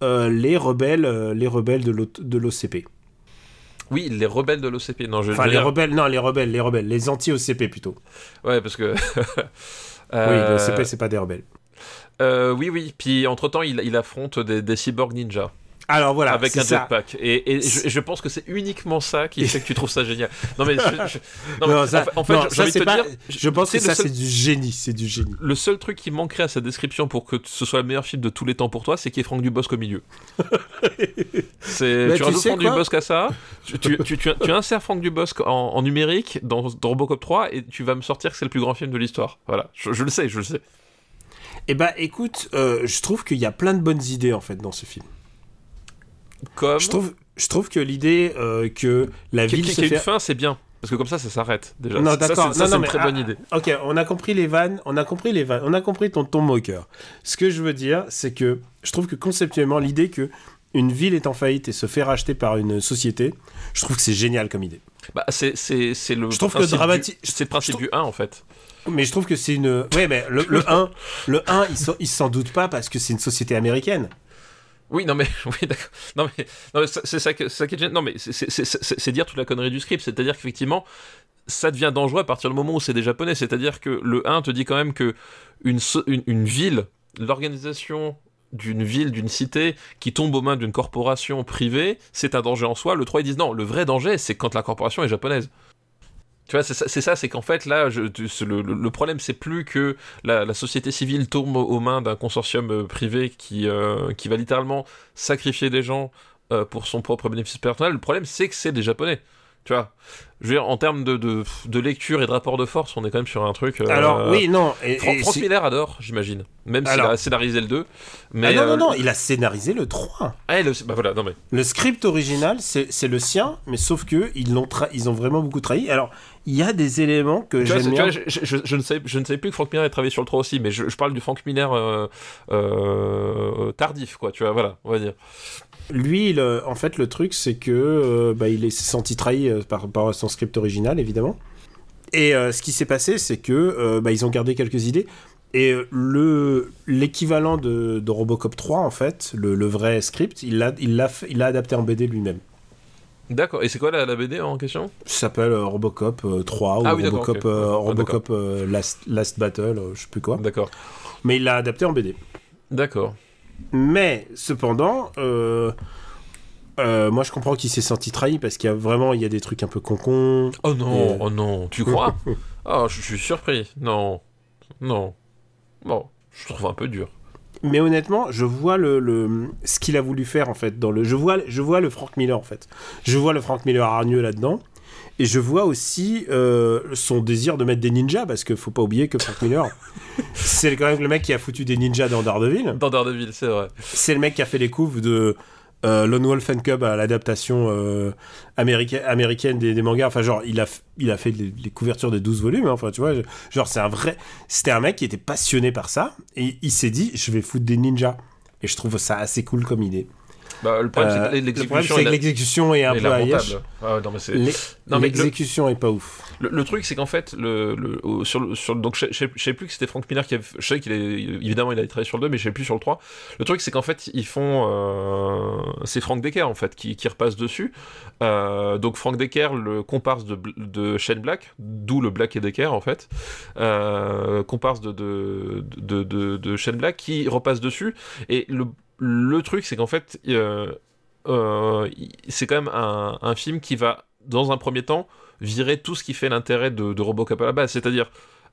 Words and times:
euh, 0.03 0.29
les 0.29 0.57
rebelles, 0.57 1.05
euh, 1.05 1.35
les 1.35 1.47
rebelles 1.47 1.85
de 1.85 2.39
l'OCP. 2.39 2.89
Oui, 3.91 4.09
les 4.11 4.27
rebelles 4.27 4.61
de 4.61 4.69
l'OCP. 4.69 5.07
Non, 5.09 5.23
je 5.23 5.33
enfin, 5.33 5.47
les 5.47 5.59
rebelles, 5.59 5.95
non, 5.95 6.07
les 6.07 6.19
rebelles, 6.19 6.51
les 6.51 6.61
rebelles, 6.61 6.89
les 6.89 7.09
anti-OCP 7.09 7.69
plutôt. 7.71 7.95
Ouais, 8.45 8.61
parce 8.61 8.77
que. 8.77 8.95
Oui, 10.13 10.21
l'OCP, 10.21 10.85
c'est 10.85 10.99
pas 10.99 11.09
des 11.09 11.19
rebelles. 11.19 11.43
Euh, 12.23 12.53
oui, 12.53 12.69
oui. 12.69 12.95
Puis 12.97 13.27
entre 13.27 13.49
temps, 13.49 13.63
il, 13.63 13.81
il 13.83 13.97
affronte 13.97 14.39
des, 14.39 14.63
des 14.63 14.77
cyborgs 14.77 15.13
ninjas. 15.13 15.51
Alors 15.89 16.15
voilà, 16.15 16.33
avec 16.33 16.57
un 16.57 16.63
jetpack. 16.63 17.17
Et, 17.21 17.61
je, 17.61 18.01
pense 18.01 18.21
que 18.21 18.29
c'est 18.29 18.45
uniquement 18.47 19.01
ça 19.01 19.29
qui 19.29 19.47
fait 19.47 19.61
que 19.61 19.67
tu 19.67 19.75
trouves 19.75 19.91
ça 19.91 20.05
génial. 20.05 20.31
Non 20.59 20.65
mais, 20.65 20.77
je, 20.77 21.19
en 22.17 22.25
fait, 22.25 22.35
je 23.29 23.49
pense 23.49 23.71
que 23.71 23.79
ça 23.79 23.95
c'est 23.95 24.13
du 24.13 24.27
génie, 24.27 24.73
c'est 24.73 24.93
du 24.93 25.07
génie. 25.07 25.35
Le 25.41 25.55
seul 25.55 25.79
truc 25.79 25.97
qui 25.97 26.11
manquerait 26.11 26.45
à 26.45 26.49
sa 26.49 26.61
description 26.61 27.09
pour 27.09 27.25
que 27.25 27.37
ce 27.45 27.65
soit 27.65 27.81
le 27.81 27.87
meilleur 27.87 28.05
film 28.05 28.23
de 28.23 28.29
tous 28.29 28.45
les 28.45 28.55
temps 28.55 28.69
pour 28.69 28.83
toi, 28.83 28.97
c'est 28.97 29.11
qu'il 29.11 29.21
y 29.21 29.23
ait 29.23 29.25
Franck 29.25 29.43
Dubosc 29.43 29.73
au 29.73 29.77
milieu. 29.77 30.03
c'est 31.61 32.15
tu 32.17 32.23
rajoutes 32.23 32.43
Franck 32.43 32.61
Dubosc 32.61 32.95
à 32.95 33.01
ça, 33.01 33.29
tu, 33.65 33.79
tu, 33.79 34.19
tu, 34.19 34.31
insères 34.51 34.83
Franck 34.83 35.01
Dubosc 35.01 35.41
en, 35.41 35.83
numérique 35.83 36.39
dans, 36.43 36.63
dans, 36.63 36.89
Robocop 36.89 37.21
3 37.21 37.55
et 37.55 37.65
tu 37.65 37.83
vas 37.83 37.95
me 37.95 38.03
sortir 38.03 38.31
que 38.31 38.37
c'est 38.37 38.45
le 38.45 38.51
plus 38.51 38.61
grand 38.61 38.75
film 38.75 38.91
de 38.91 38.99
l'histoire. 38.99 39.39
Voilà, 39.47 39.71
je, 39.75 40.03
le 40.03 40.11
sais, 40.11 40.29
je 40.29 40.39
le 40.39 40.45
sais. 40.45 40.61
Eh 41.69 41.75
bah 41.75 41.93
écoute, 41.97 42.49
euh, 42.55 42.83
je 42.85 43.01
trouve 43.01 43.25
qu'il 43.25 43.39
y 43.39 43.47
a 43.47 43.53
plein 43.53 43.75
de 43.75 43.81
bonnes 43.81 44.03
idées 44.03 44.33
en 44.33 44.41
fait 44.41 44.57
dans 44.57 44.73
ce 44.73 44.87
film. 44.87 45.05
Je 46.61 46.89
trouve, 46.89 47.15
je 47.37 47.49
trouve 47.49 47.69
que 47.69 47.81
l'idée 47.81 48.33
euh, 48.37 48.69
que 48.69 49.11
la 49.33 49.47
ville 49.47 49.69
se 49.69 49.81
fait... 49.81 49.89
une 49.89 49.99
fin, 49.99 50.19
c'est 50.19 50.35
bien. 50.35 50.59
Parce 50.81 50.91
que 50.91 50.97
comme 50.97 51.07
ça, 51.07 51.19
ça 51.19 51.31
s'arrête 51.31 51.75
déjà. 51.81 51.99
Non, 51.99 52.15
d'accord. 52.15 52.55
c'est 52.55 52.63
une 52.63 52.83
très 52.83 52.99
bonne 52.99 53.17
ah, 53.17 53.21
idée. 53.21 53.37
Ok, 53.53 53.71
on 53.85 53.97
a 53.97 54.05
compris 54.05 54.35
les 54.35 54.47
vannes, 54.47 54.83
on 54.85 54.99
a 54.99 55.05
compris 55.05 55.33
les 55.33 55.43
vannes, 55.43 55.63
on 55.65 55.73
a 55.73 55.81
compris 55.81 56.11
ton 56.11 56.27
ton 56.27 56.43
moqueur. 56.43 56.89
Ce 57.23 57.39
que 57.39 57.49
je 57.49 57.63
veux 57.63 57.73
dire, 57.73 58.05
c'est 58.11 58.35
que 58.35 58.61
je 58.83 58.93
trouve 58.93 59.07
que 59.07 59.17
conceptuellement, 59.17 59.79
l'idée 59.79 60.11
que 60.11 60.29
une 60.75 60.93
ville 60.93 61.15
est 61.15 61.27
en 61.27 61.33
faillite 61.33 61.69
et 61.69 61.73
se 61.73 61.87
fait 61.87 62.03
racheter 62.03 62.35
par 62.35 62.59
une 62.59 62.81
société, 62.81 63.33
je 63.73 63.83
trouve 63.83 63.97
que 63.97 64.03
c'est 64.03 64.13
génial 64.13 64.51
comme 64.51 64.63
idée. 64.63 64.81
Bah, 65.15 65.25
c'est 65.29 65.55
le. 65.55 66.31
Je 66.31 66.39
trouve 66.39 66.53
que 66.53 66.65
dramatique. 66.65 67.19
C'est 67.23 67.45
le 67.45 67.49
principe 67.49 67.79
du 67.79 67.89
1 67.93 68.01
en 68.01 68.13
fait. 68.13 68.45
Mais 68.91 69.05
je 69.05 69.11
trouve 69.11 69.25
que 69.25 69.37
c'est 69.37 69.55
une. 69.55 69.87
Ouais, 69.95 70.07
mais 70.09 70.27
le, 70.29 70.45
le 70.49 70.69
1, 70.71 70.91
le 71.29 71.43
1, 71.51 71.69
il 71.99 72.09
s'en 72.09 72.29
doute 72.29 72.53
pas 72.53 72.69
parce 72.69 72.91
que 72.91 72.99
c'est 72.99 73.15
une 73.15 73.19
société 73.19 73.57
américaine. 73.57 74.11
Oui, 74.95 75.05
non 75.05 75.17
mais, 75.17 75.27
oui, 75.47 75.67
d'accord. 75.67 75.91
Non 76.17 76.31
mais, 76.39 76.47
c'est 76.87 77.19
ça, 77.19 77.35
que, 77.35 77.49
ça 77.49 77.67
qui 77.67 77.75
est 77.75 77.89
Non 77.89 78.01
mais 78.01 78.15
c'est 78.17 79.13
dire 79.13 79.27
toute 79.27 79.37
la 79.37 79.45
connerie 79.45 79.71
du 79.71 79.81
script. 79.81 80.03
C'est-à-dire 80.03 80.35
qu'effectivement, 80.37 80.85
ça 81.49 81.73
devient 81.73 81.91
dangereux 81.93 82.21
à 82.21 82.25
partir 82.25 82.49
du 82.49 82.57
moment 82.57 82.75
où 82.75 82.81
c'est 82.81 82.95
des 82.95 83.03
japonais. 83.03 83.35
C'est-à-dire 83.35 83.81
que 83.81 84.01
le 84.03 84.27
1 84.27 84.43
te 84.43 84.53
dit 84.53 84.65
quand 84.65 84.77
même 84.77 84.95
que 84.95 85.17
une, 85.65 85.81
une, 86.07 86.45
ville, 86.45 86.87
l'organisation 87.19 88.17
d'une 88.53 88.85
ville, 88.85 89.11
d'une 89.11 89.27
cité 89.27 89.75
qui 89.99 90.13
tombe 90.13 90.33
aux 90.33 90.43
mains 90.43 90.57
d'une 90.57 90.73
corporation 90.73 91.43
privée, 91.43 91.99
c'est 92.13 92.37
un 92.37 92.41
danger 92.43 92.67
en 92.67 92.77
soi. 92.77 92.95
Le 92.95 93.05
3 93.05 93.23
ils 93.23 93.25
disent 93.25 93.39
non, 93.39 93.53
le 93.53 93.65
vrai 93.65 93.85
danger 93.85 94.17
c'est 94.17 94.37
quand 94.37 94.55
la 94.55 94.63
corporation 94.63 95.03
est 95.03 95.09
japonaise. 95.09 95.51
Tu 96.49 96.57
vois, 96.57 96.63
c'est 96.63 97.01
ça, 97.01 97.17
c'est 97.17 97.29
qu'en 97.31 97.41
fait, 97.41 97.65
là, 97.65 97.89
je, 97.89 98.03
le, 98.03 98.61
le, 98.61 98.91
problème, 98.91 99.19
c'est 99.19 99.33
plus 99.33 99.65
que 99.65 99.97
la, 100.25 100.53
société 100.53 100.91
civile 100.91 101.27
tombe 101.27 101.57
aux 101.57 101.81
mains 101.81 102.03
d'un 102.03 102.17
consortium 102.17 102.71
euh, 102.71 102.85
privé 102.85 103.31
qui, 103.31 103.67
euh, 103.67 104.13
qui 104.13 104.29
va 104.29 104.37
littéralement 104.37 104.85
sacrifier 105.15 105.71
des 105.71 105.83
gens 105.83 106.11
euh, 106.53 106.67
pour 106.67 106.87
son 106.87 107.01
propre 107.01 107.31
bénéfice 107.31 107.57
personnel. 107.57 107.95
Le 107.95 107.99
problème, 107.99 108.27
c'est 108.27 108.49
que 108.49 108.55
c'est 108.55 108.73
des 108.73 108.83
Japonais. 108.83 109.23
Tu 109.65 109.73
vois 109.73 109.95
je 110.45 110.49
veux 110.49 110.55
dire, 110.57 110.69
en 110.69 110.77
termes 110.77 111.05
de, 111.05 111.17
de, 111.17 111.81
lecture 111.81 112.23
et 112.23 112.27
de 112.27 112.31
rapport 112.31 112.59
de 112.59 112.67
force, 112.67 112.99
on 112.99 113.05
est 113.07 113.11
quand 113.11 113.19
même 113.19 113.27
sur 113.27 113.47
un 113.47 113.55
truc. 113.55 113.81
Alors, 113.81 114.29
oui, 114.29 114.47
non. 114.47 114.75
Et, 114.85 114.99
Franck 114.99 115.37
Miller 115.37 115.65
adore, 115.65 115.97
j'imagine. 116.01 116.45
Même 116.67 116.85
s'il 116.87 117.01
a 117.01 117.17
scénarisé 117.17 117.63
le 117.63 117.67
2. 117.67 117.87
Mais, 118.35 118.49
ah 118.49 118.53
non, 118.53 118.67
non, 118.67 118.77
non, 118.77 118.93
il 118.93 119.09
a 119.09 119.15
scénarisé 119.15 119.73
le 119.73 119.87
3. 119.87 120.35
Ah, 120.49 120.61
le, 120.61 120.73
bah 120.85 120.93
voilà, 120.93 121.15
non, 121.15 121.25
mais... 121.25 121.35
le 121.51 121.63
script 121.63 122.05
original, 122.05 122.59
c'est 122.61 123.09
le 123.09 123.19
sien, 123.19 123.59
mais 123.67 123.79
sauf 123.79 124.05
que 124.05 124.31
ils, 124.35 124.55
ont 124.59 124.69
ils 124.93 125.09
ont 125.09 125.15
vraiment 125.15 125.41
beaucoup 125.41 125.61
trahi. 125.61 125.89
Alors, 125.89 126.11
il 126.47 126.55
y 126.55 126.63
a 126.63 126.73
des 126.73 127.01
éléments 127.01 127.43
que 127.43 127.65
j'aime 127.65 127.91
bien. 127.91 128.11
je, 128.11 128.21
je, 128.27 128.77
ne 128.77 128.83
sais, 128.83 129.01
je 129.05 129.19
ne 129.19 129.25
sais 129.25 129.39
plus 129.39 129.51
que 129.51 129.55
Frank 129.55 129.73
Miller 129.73 129.85
ait 129.85 129.91
travaillé 129.91 130.11
sur 130.11 130.23
le 130.23 130.27
3 130.27 130.41
aussi, 130.41 130.61
mais 130.61 130.71
je, 130.71 130.85
parle 130.97 131.15
du 131.15 131.21
Frank 131.21 131.45
Miller 131.47 131.73
euh, 131.73 132.07
euh, 132.51 133.73
tardif, 133.73 134.17
quoi, 134.17 134.31
tu 134.31 134.43
vois, 134.43 134.53
voilà, 134.53 134.79
on 134.85 134.91
va 134.91 134.99
dire. 134.99 135.15
Lui, 135.91 136.39
en 136.41 136.75
fait, 136.75 136.99
le 136.99 137.09
truc, 137.09 137.35
c'est 137.35 137.55
que 137.55 137.71
euh, 137.71 138.35
bah, 138.35 138.49
il 138.49 138.71
s'est 138.73 138.85
senti 138.85 139.17
trahi 139.17 139.51
par, 139.69 139.89
par, 139.89 140.15
son 140.15 140.29
script 140.29 140.57
original, 140.57 141.01
évidemment. 141.01 141.39
Et 142.13 142.33
ce 142.33 142.63
qui 142.63 142.73
s'est 142.73 142.85
passé, 142.85 143.19
c'est 143.19 143.39
que 143.39 144.01
bah, 144.01 144.13
ils 144.13 144.25
ont 144.25 144.31
gardé 144.31 144.55
quelques 144.55 144.87
idées. 144.87 145.07
Et 145.53 145.73
le 145.93 146.73
l'équivalent 146.89 147.57
de, 147.57 148.01
de, 148.01 148.11
Robocop 148.11 148.57
3, 148.57 148.81
en 148.81 148.91
fait, 148.91 149.33
le, 149.37 149.55
le 149.55 149.67
vrai 149.67 150.01
script, 150.01 150.43
il 150.43 150.59
l'a 150.59 150.75
il 150.81 150.97
l'a 150.97 151.09
il 151.29 151.39
l'a 151.39 151.47
adapté 151.47 151.77
en 151.77 151.83
BD 151.83 152.09
lui-même. 152.09 152.41
D'accord, 153.31 153.63
et 153.63 153.69
c'est 153.69 153.79
quoi 153.79 153.91
la, 153.91 154.17
BD 154.17 154.41
en 154.41 154.59
question? 154.59 154.91
Ça 155.07 155.21
s'appelle 155.21 155.53
euh, 155.53 155.65
Robocop 155.65 156.27
3 156.45 156.77
euh, 156.77 156.81
ou 156.81 156.87
ah 156.87 156.93
Robocop, 156.93 157.45
euh, 158.31 158.67
ah, 158.67 158.71
Last, 158.71 159.07
Last, 159.07 159.39
Battle, 159.39 159.81
je 159.95 160.01
sais 160.01 160.09
plus 160.11 160.21
quoi. 160.21 160.37
D'accord. 160.37 160.71
Mais 161.25 161.37
il 161.37 161.45
l'a 161.45 161.57
adapté 161.57 161.87
en 161.87 161.93
BD. 161.93 162.15
D'accord. 162.71 163.15
Mais 163.73 164.29
cependant, 164.35 165.11
moi 165.17 167.23
je 167.23 167.33
comprends 167.33 167.55
qu'il 167.55 167.71
s'est 167.71 167.81
senti 167.81 168.11
trahi 168.11 168.39
parce 168.39 168.59
qu'il 168.59 168.69
y 168.69 168.73
a 168.73 168.77
vraiment 168.77 169.15
il 169.15 169.23
y 169.23 169.25
a 169.25 169.29
des 169.29 169.41
trucs 169.41 169.63
un 169.63 169.69
peu 169.69 169.81
concon. 169.81 170.51
Oh 170.63 170.75
non, 170.75 171.17
oh 171.21 171.31
non, 171.31 171.69
tu 171.69 171.85
crois? 171.85 172.17
Oh, 172.67 172.87
je 172.89 173.01
suis 173.01 173.19
surpris. 173.19 173.73
Non, 173.81 174.21
non. 174.83 175.15
Bon, 175.85 176.07
je 176.31 176.53
trouve 176.53 176.67
un 176.67 176.75
peu 176.75 176.89
dur 176.89 177.09
mais 177.65 177.81
honnêtement, 177.81 178.31
je 178.31 178.45
vois 178.45 178.77
le, 178.77 179.49
ce 179.65 179.81
qu'il 179.81 179.97
a 179.97 180.01
voulu 180.01 180.25
faire 180.25 180.49
en 180.49 180.55
fait 180.55 180.79
dans 180.79 180.91
le. 180.91 181.03
Je 181.03 181.17
vois, 181.17 181.39
je 181.47 181.63
vois 181.63 181.81
le 181.81 181.91
Frank 181.91 182.17
Miller 182.17 182.39
en 182.39 182.43
fait. 182.43 182.69
Je 183.05 183.19
vois 183.19 183.33
le 183.33 183.41
Frank 183.41 183.65
Miller 183.65 183.87
hargneux 183.87 184.21
là-dedans. 184.21 184.61
Et 185.19 185.27
je 185.27 185.39
vois 185.39 185.65
aussi 185.65 186.27
euh, 186.29 186.81
son 186.93 187.21
désir 187.21 187.57
de 187.57 187.65
mettre 187.65 187.81
des 187.81 187.91
ninjas, 187.91 188.27
parce 188.27 188.43
qu'il 188.43 188.57
faut 188.57 188.73
pas 188.73 188.83
oublier 188.83 189.07
que 189.09 189.17
Frank 189.19 189.41
Miller, 189.43 189.69
c'est 190.35 190.75
quand 190.77 190.87
même 190.87 191.01
le 191.01 191.09
mec 191.09 191.23
qui 191.23 191.33
a 191.33 191.39
foutu 191.39 191.65
des 191.65 191.77
ninjas 191.77 192.09
dans 192.09 192.23
Daredevil. 192.23 192.77
Dans 192.79 192.91
Daredevil, 192.91 193.29
c'est 193.33 193.47
vrai. 193.47 193.69
C'est 193.79 194.13
le 194.13 194.21
mec 194.21 194.35
qui 194.35 194.43
a 194.43 194.47
fait 194.47 194.59
les 194.59 194.71
couves 194.71 195.01
de 195.01 195.37
euh, 195.85 196.07
Lone 196.07 196.25
Wolf 196.25 196.49
and 196.51 196.61
Cub 196.61 196.83
à 196.83 196.97
l'adaptation 196.97 197.67
euh, 197.69 198.13
américaine, 198.57 199.59
des, 199.59 199.83
mangas. 199.83 200.07
Enfin, 200.07 200.23
genre, 200.23 200.43
il 200.45 200.61
a, 200.61 200.67
fait 201.17 201.31
les, 201.31 201.71
couvertures 201.71 202.11
des 202.11 202.21
12 202.21 202.43
volumes. 202.43 202.67
Hein. 202.67 202.73
Enfin, 202.73 202.91
tu 202.91 203.01
vois, 203.01 203.13
genre, 203.51 203.69
c'est 203.69 203.81
un 203.81 203.89
vrai. 203.89 204.17
C'était 204.49 204.71
un 204.71 204.81
mec 204.81 204.97
qui 204.97 205.05
était 205.05 205.17
passionné 205.17 205.73
par 205.73 205.89
ça. 205.91 206.17
Et 206.37 206.57
il 206.63 206.71
s'est 206.71 206.91
dit, 206.91 207.11
je 207.15 207.31
vais 207.31 207.43
foutre 207.43 207.65
des 207.65 207.77
ninjas. 207.77 208.17
Et 208.63 208.67
je 208.67 208.77
trouve 208.77 208.97
ça 208.97 209.19
assez 209.19 209.45
cool 209.45 209.65
comme 209.65 209.83
idée. 209.83 210.07
Bah, 210.65 210.81
le 210.81 210.91
problème, 210.91 211.31
c'est 211.31 212.05
que 212.05 212.09
l'exécution 212.09 212.75
est 212.75 212.85
un 212.85 212.95
peu 212.95 213.13
aïeuf. 213.13 213.57
Ah, 213.83 214.01
l'exécution 214.99 215.69
est 215.69 215.75
pas 215.75 215.91
ouf. 215.91 216.23
Le, 216.41 216.65
truc, 216.65 216.85
c'est 216.85 216.95
qu'en 216.95 217.07
fait, 217.07 217.35
le, 217.39 217.75
le, 217.75 218.25
sur, 218.25 218.57
sur, 218.57 218.75
donc 218.75 218.97
je, 218.97 219.07
je, 219.11 219.27
sais 219.43 219.53
plus 219.53 219.67
que 219.67 219.73
c'était 219.73 219.87
Frank 219.87 220.09
Miller 220.11 220.27
qui 220.27 220.35
avait, 220.35 220.45
je 220.59 220.67
sais 220.67 220.81
qu'il 220.81 220.93
est, 220.93 220.97
évidemment, 220.97 221.73
il 221.73 221.79
a 221.79 221.87
travaillé 221.87 222.07
sur 222.07 222.19
le 222.19 222.23
2, 222.23 222.29
mais 222.29 222.39
je 222.39 222.45
sais 222.45 222.51
plus 222.51 222.65
sur 222.65 222.75
le 222.75 222.81
3. 222.81 222.99
Le 223.39 223.45
truc, 223.45 223.61
c'est 223.61 223.71
qu'en 223.71 223.83
fait, 223.83 224.11
ils 224.15 224.27
font, 224.27 224.67
euh, 224.69 225.63
c'est 225.85 226.01
Frank 226.01 226.23
Decker, 226.23 226.49
en 226.49 226.55
fait, 226.55 226.75
qui, 226.75 226.97
qui 226.97 227.09
repasse 227.09 227.37
dessus. 227.37 227.73
Euh, 228.23 228.79
donc, 228.79 228.97
Frank 228.97 229.17
Decker, 229.17 229.55
le 229.55 229.83
comparse 229.83 230.25
de, 230.25 230.39
de 230.57 230.99
Shane 230.99 231.21
Black, 231.21 231.55
d'où 231.59 232.01
le 232.01 232.11
Black 232.11 232.37
et 232.37 232.41
Decker, 232.41 232.73
en 232.73 232.81
fait, 232.81 233.09
euh, 233.59 234.43
comparse 234.43 234.81
de, 234.81 234.93
de, 234.93 235.65
de, 235.77 236.03
de, 236.03 236.37
de 236.37 236.57
Shane 236.57 236.77
Black, 236.77 236.97
qui 236.97 237.29
repasse 237.29 237.61
dessus. 237.61 237.95
Et 238.29 238.47
le, 238.49 238.67
le 238.99 239.43
truc, 239.43 239.65
c'est 239.65 239.77
qu'en 239.77 239.87
fait, 239.87 240.21
euh, 240.29 240.73
euh, 241.29 241.89
c'est 242.29 242.47
quand 242.47 242.57
même 242.57 242.71
un, 242.73 243.19
un, 243.23 243.35
film 243.35 243.61
qui 243.61 243.77
va, 243.77 244.05
dans 244.27 244.53
un 244.53 244.57
premier 244.57 244.85
temps, 244.85 245.07
virer 245.41 245.79
tout 245.79 245.95
ce 245.95 246.05
qui 246.05 246.15
fait 246.15 246.29
l'intérêt 246.29 246.71
de, 246.71 246.93
de, 246.93 247.03
Robocop 247.03 247.41
à 247.41 247.47
la 247.47 247.53
base. 247.53 247.73
C'est-à-dire 247.73 248.11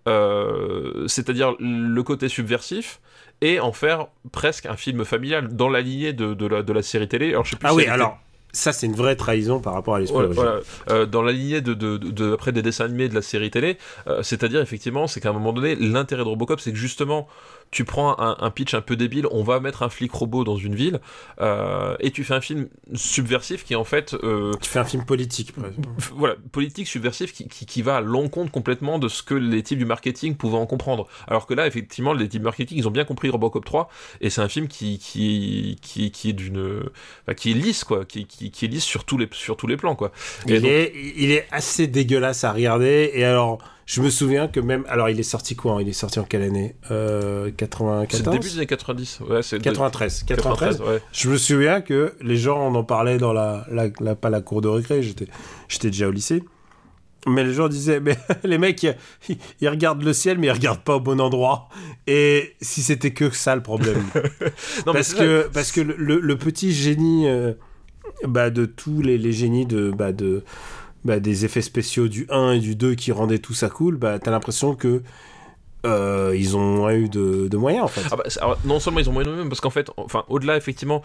euh, 0.08 1.08
c'est-à-dire 1.08 1.54
le 1.60 2.02
côté 2.02 2.28
subversif, 2.28 3.00
et 3.42 3.60
en 3.60 3.72
faire 3.72 4.08
presque 4.32 4.66
un 4.66 4.76
film 4.76 5.04
familial 5.04 5.56
dans 5.56 5.70
la 5.70 5.82
lignée 5.82 6.14
de, 6.14 6.34
de, 6.34 6.46
la, 6.48 6.64
de 6.64 6.74
la 6.74 6.82
série 6.82 7.08
télé. 7.08 7.30
Alors, 7.30 7.46
je 7.46 7.52
sais 7.52 7.58
plus 7.58 7.68
Ah 7.68 7.72
si 7.72 7.78
oui, 7.78 7.86
alors 7.88 8.18
ça 8.54 8.74
c'est 8.74 8.86
une 8.86 8.96
vraie 8.96 9.16
trahison 9.16 9.60
par 9.62 9.74
rapport 9.74 9.96
à 9.96 10.00
l'esprit 10.00 10.24
original. 10.24 10.62
voilà. 10.86 11.02
Euh, 11.02 11.06
dans 11.06 11.22
la 11.22 11.32
lignée 11.32 11.62
de, 11.62 11.74
de, 11.74 11.98
de- 11.98 12.34
après 12.34 12.52
des 12.52 12.62
dessins 12.62 12.86
animés 12.86 13.08
de 13.08 13.16
la 13.16 13.22
série 13.22 13.50
télé, 13.50 13.78
euh, 14.08 14.24
c'est-à-dire 14.24 14.62
effectivement, 14.62 15.08
c'est 15.08 15.22
qu'à 15.22 15.30
un 15.30 15.34
moment 15.34 15.54
donné, 15.54 15.76
l'intérêt 15.76 16.24
de 16.24 16.28
Robocop, 16.28 16.60
c'est 16.60 16.72
que 16.72 16.78
justement, 16.78 17.28
tu 17.72 17.86
prends 17.86 18.20
un, 18.20 18.36
un 18.40 18.50
pitch 18.52 18.74
un 18.74 18.82
peu 18.82 18.96
débile, 18.96 19.26
on 19.32 19.44
va 19.44 19.60
mettre 19.62 19.82
un 19.84 19.90
flic 19.90 20.12
robot 20.12 20.44
dans 20.44 20.58
une 20.58 20.76
ville, 20.76 21.00
euh, 21.40 21.96
et 22.02 22.12
tu 22.12 22.24
fais 22.24 22.34
un 22.34 22.42
film 22.42 22.68
subversif 22.94 23.64
qui 23.64 23.76
en 23.76 23.84
fait, 23.84 24.14
euh, 24.14 24.52
Tu 24.62 24.70
fais 24.70 24.80
un 24.80 24.84
film 24.86 25.06
politique. 25.06 25.54
voilà, 26.16 26.36
politique 26.52 26.88
subversif 26.88 27.32
qui, 27.34 27.48
qui, 27.48 27.66
qui 27.66 27.82
va 27.82 27.98
à 27.98 28.02
l'encontre 28.02 28.52
complètement 28.52 29.00
de 29.00 29.08
ce 29.08 29.24
que 29.24 29.34
les 29.34 29.64
types 29.64 29.80
du 29.80 29.86
marketing 29.86 30.36
pouvaient 30.36 30.58
en 30.58 30.66
comprendre. 30.66 31.08
Alors 31.28 31.48
que 31.48 31.54
là, 31.54 31.66
effectivement, 31.66 32.14
les 32.14 32.28
types 32.28 32.42
du 32.42 32.46
marketing, 32.46 32.78
ils 32.78 32.88
ont 32.88 32.92
bien 32.92 33.06
compris 33.06 33.30
Robocop 33.30 33.64
3, 33.66 33.90
et 34.20 34.30
c'est 34.30 34.42
un 34.42 34.50
film 34.50 34.68
qui, 34.68 35.00
qui, 35.00 35.78
qui, 35.82 36.12
qui 36.12 36.30
est 36.30 36.34
d'une, 36.34 36.84
enfin, 37.26 37.34
qui 37.36 37.52
est 37.52 37.56
lisse 37.56 37.84
quoi, 37.86 38.04
qui, 38.06 38.26
qui, 38.26 38.52
qui 38.52 38.66
est 38.66 38.68
lisse 38.68 38.84
sur 38.84 39.06
tous 39.06 39.18
les, 39.18 39.30
sur 39.32 39.56
tous 39.56 39.68
les 39.68 39.78
plans 39.78 39.96
quoi. 39.96 40.12
Et 40.48 40.56
Il, 40.56 40.62
donc- 40.62 40.70
est, 40.72 40.94
il 41.16 41.32
est 41.32 41.48
assez 41.52 41.88
dégueulasse 41.88 42.44
à 42.44 42.52
regarder. 42.52 43.12
Et 43.14 43.24
alors, 43.24 43.60
je 43.94 44.02
me 44.02 44.10
souviens 44.10 44.48
que 44.48 44.60
même. 44.62 44.86
Alors, 44.88 45.10
il 45.10 45.20
est 45.20 45.24
sorti 45.24 45.56
quoi 45.56 45.74
hein 45.74 45.78
Il 45.82 45.90
est 45.90 45.94
sorti 45.94 46.18
en 46.20 46.24
quelle 46.24 46.44
année? 46.44 46.76
Euh, 46.92 47.46
C'est 47.48 47.52
94 47.58 48.26
le 48.26 48.32
début 48.32 48.48
des 48.50 48.56
années 48.58 48.66
90. 48.68 49.20
Ouais, 49.28 49.44
c'est 49.44 49.58
de- 49.58 49.64
93. 49.64 50.24
93. 50.24 50.78
93, 50.78 50.82
ouais. 50.96 51.02
Je 51.12 51.30
me 51.30 51.38
souviens 51.38 51.82
que 51.82 52.14
les 52.22 52.38
gens 52.38 52.60
en 52.68 52.74
en 52.76 52.84
parlaient 52.86 53.18
dans 53.18 53.34
la, 53.34 53.66
la, 53.70 53.88
la- 54.00 54.16
pas 54.16 54.30
la 54.30 54.40
cour 54.40 54.62
de 54.62 54.70
récré, 54.70 55.04
j'étais, 55.04 55.28
j'étais 55.68 55.90
déjà 55.90 56.08
au 56.08 56.12
lycée. 56.12 56.42
Mais 57.28 57.44
les 57.44 57.54
gens 57.54 57.68
disaient, 57.68 58.00
mais 58.00 58.18
les 58.46 58.58
mecs, 58.58 58.82
ils, 59.28 59.38
ils 59.60 59.68
regardent 59.70 60.04
le 60.04 60.14
ciel, 60.14 60.38
mais 60.40 60.48
ils 60.48 60.52
regardent 60.52 60.84
pas 60.84 60.96
au 60.96 61.00
bon 61.02 61.20
endroit. 61.20 61.68
Et 62.08 62.56
si 62.62 62.82
c'était 62.84 63.12
que 63.12 63.30
ça 63.30 63.56
le 63.56 63.62
problème. 63.62 64.04
Non, 64.88 64.94
parce, 64.94 65.10
c'est 65.10 65.18
que, 65.18 65.50
parce 65.54 65.72
que 65.74 65.82
le 65.82 66.36
petit 66.38 66.72
génie 66.72 67.28
euh, 67.28 67.54
bah, 68.26 68.50
de 68.50 68.66
tous 68.66 69.02
les, 69.02 69.18
les 69.18 69.34
génies 69.34 69.66
de, 69.66 69.92
bah, 69.92 70.12
de, 70.14 70.44
bah, 71.06 71.20
des 71.20 71.46
effets 71.46 71.62
spéciaux 71.62 72.08
du 72.08 72.28
1 72.30 72.54
et 72.54 72.60
du 72.60 72.76
2 72.76 72.96
qui 72.96 73.12
rendaient 73.12 73.40
tout 73.40 73.54
ça 73.54 73.70
cool, 73.70 73.98
bah, 73.98 74.20
t'as 74.20 74.32
l'impression 74.32 74.76
que 74.76 75.02
euh, 75.86 76.36
ils 76.38 76.56
ont 76.56 76.90
eu 76.92 77.10
de, 77.10 77.58
moyens 77.58 77.84
en 77.84 77.88
fait. 77.88 78.02
Ah 78.12 78.16
bah, 78.16 78.58
non 78.66 78.80
seulement 78.80 79.00
ils 79.00 79.10
ont 79.10 79.14
moyen 79.14 79.30
de 79.30 79.36
même 79.36 79.50
parce 79.50 79.62
qu'en 79.62 79.70
fait 79.70 79.90
enfin 79.98 80.26
au-delà 80.30 80.58
effectivement 80.58 81.02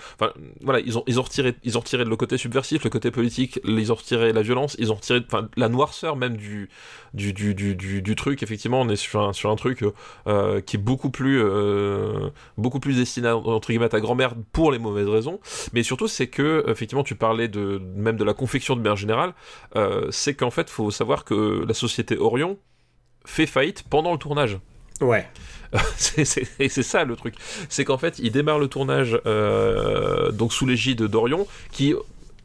voilà 0.63 0.81
ils 0.81 0.99
ont 1.19 1.23
retiré 1.23 1.55
ils 1.65 1.77
ont 1.77 1.81
retiré 1.81 2.05
le 2.05 2.17
côté 2.17 2.37
subversif 2.37 2.85
le 2.85 2.91
côté 2.91 3.11
politique 3.11 3.61
ils 3.65 3.93
ont 3.93 3.95
retiré 3.95 4.33
la 4.33 4.43
violence 4.43 4.77
ils 4.79 4.93
ont 4.93 4.97
retiré 4.97 5.21
la 5.57 5.69
noirceur 5.69 6.17
même 6.17 6.37
du 6.37 6.69
truc 8.17 8.43
effectivement 8.43 8.81
on 8.81 8.89
est 8.89 8.97
sur 8.97 9.21
un, 9.23 9.57
truc 9.57 9.85
euh, 10.27 10.61
qui 10.61 10.77
est 10.77 10.81
beaucoup 10.81 11.11
plus 11.11 11.43
euh, 11.43 12.31
beaucoup 12.59 12.81
plus 12.81 12.97
destiné 12.97 13.29
à, 13.29 13.37
entre 13.37 13.69
guillemets 13.69 13.87
à 13.87 13.91
ta 13.91 14.01
grand-mère 14.01 14.35
pour 14.53 14.73
les 14.73 14.79
mauvaises 14.79 15.09
raisons 15.09 15.41
mais 15.73 15.83
surtout 15.83 16.09
c'est 16.09 16.29
que 16.29 16.65
effectivement 16.69 17.05
tu 17.05 17.15
parlais 17.15 17.49
de 17.49 17.81
même 17.97 18.17
de 18.17 18.25
la 18.25 18.35
confection 18.35 18.77
de 18.77 18.81
manière 18.81 18.97
générale 18.97 19.33
c'est 20.11 20.35
qu'en 20.35 20.51
fait 20.51 20.69
faut 20.69 20.91
savoir 20.91 21.25
que 21.25 21.65
la 21.67 21.75
société 21.75 22.19
Orion 22.19 22.59
fait 23.27 23.47
faillite 23.47 23.83
pendant 23.91 24.13
le 24.13 24.19
tournage 24.19 24.59
Ouais. 25.03 25.27
c'est 25.99 26.25
c'est- 26.25 26.47
et 26.59 26.69
c'est 26.71 26.83
ça 26.83 27.05
le 27.05 27.17
truc. 27.17 27.35
C'est 27.69 27.85
qu'en 27.85 27.99
fait, 27.99 28.19
il 28.19 28.31
démarre 28.33 28.59
le 28.59 28.69
tournage 28.69 29.21
euh, 29.27 30.31
donc 30.33 30.53
sous 30.55 30.65
l'égide 30.65 31.03
d'Orion, 31.03 31.47
qui 31.71 31.93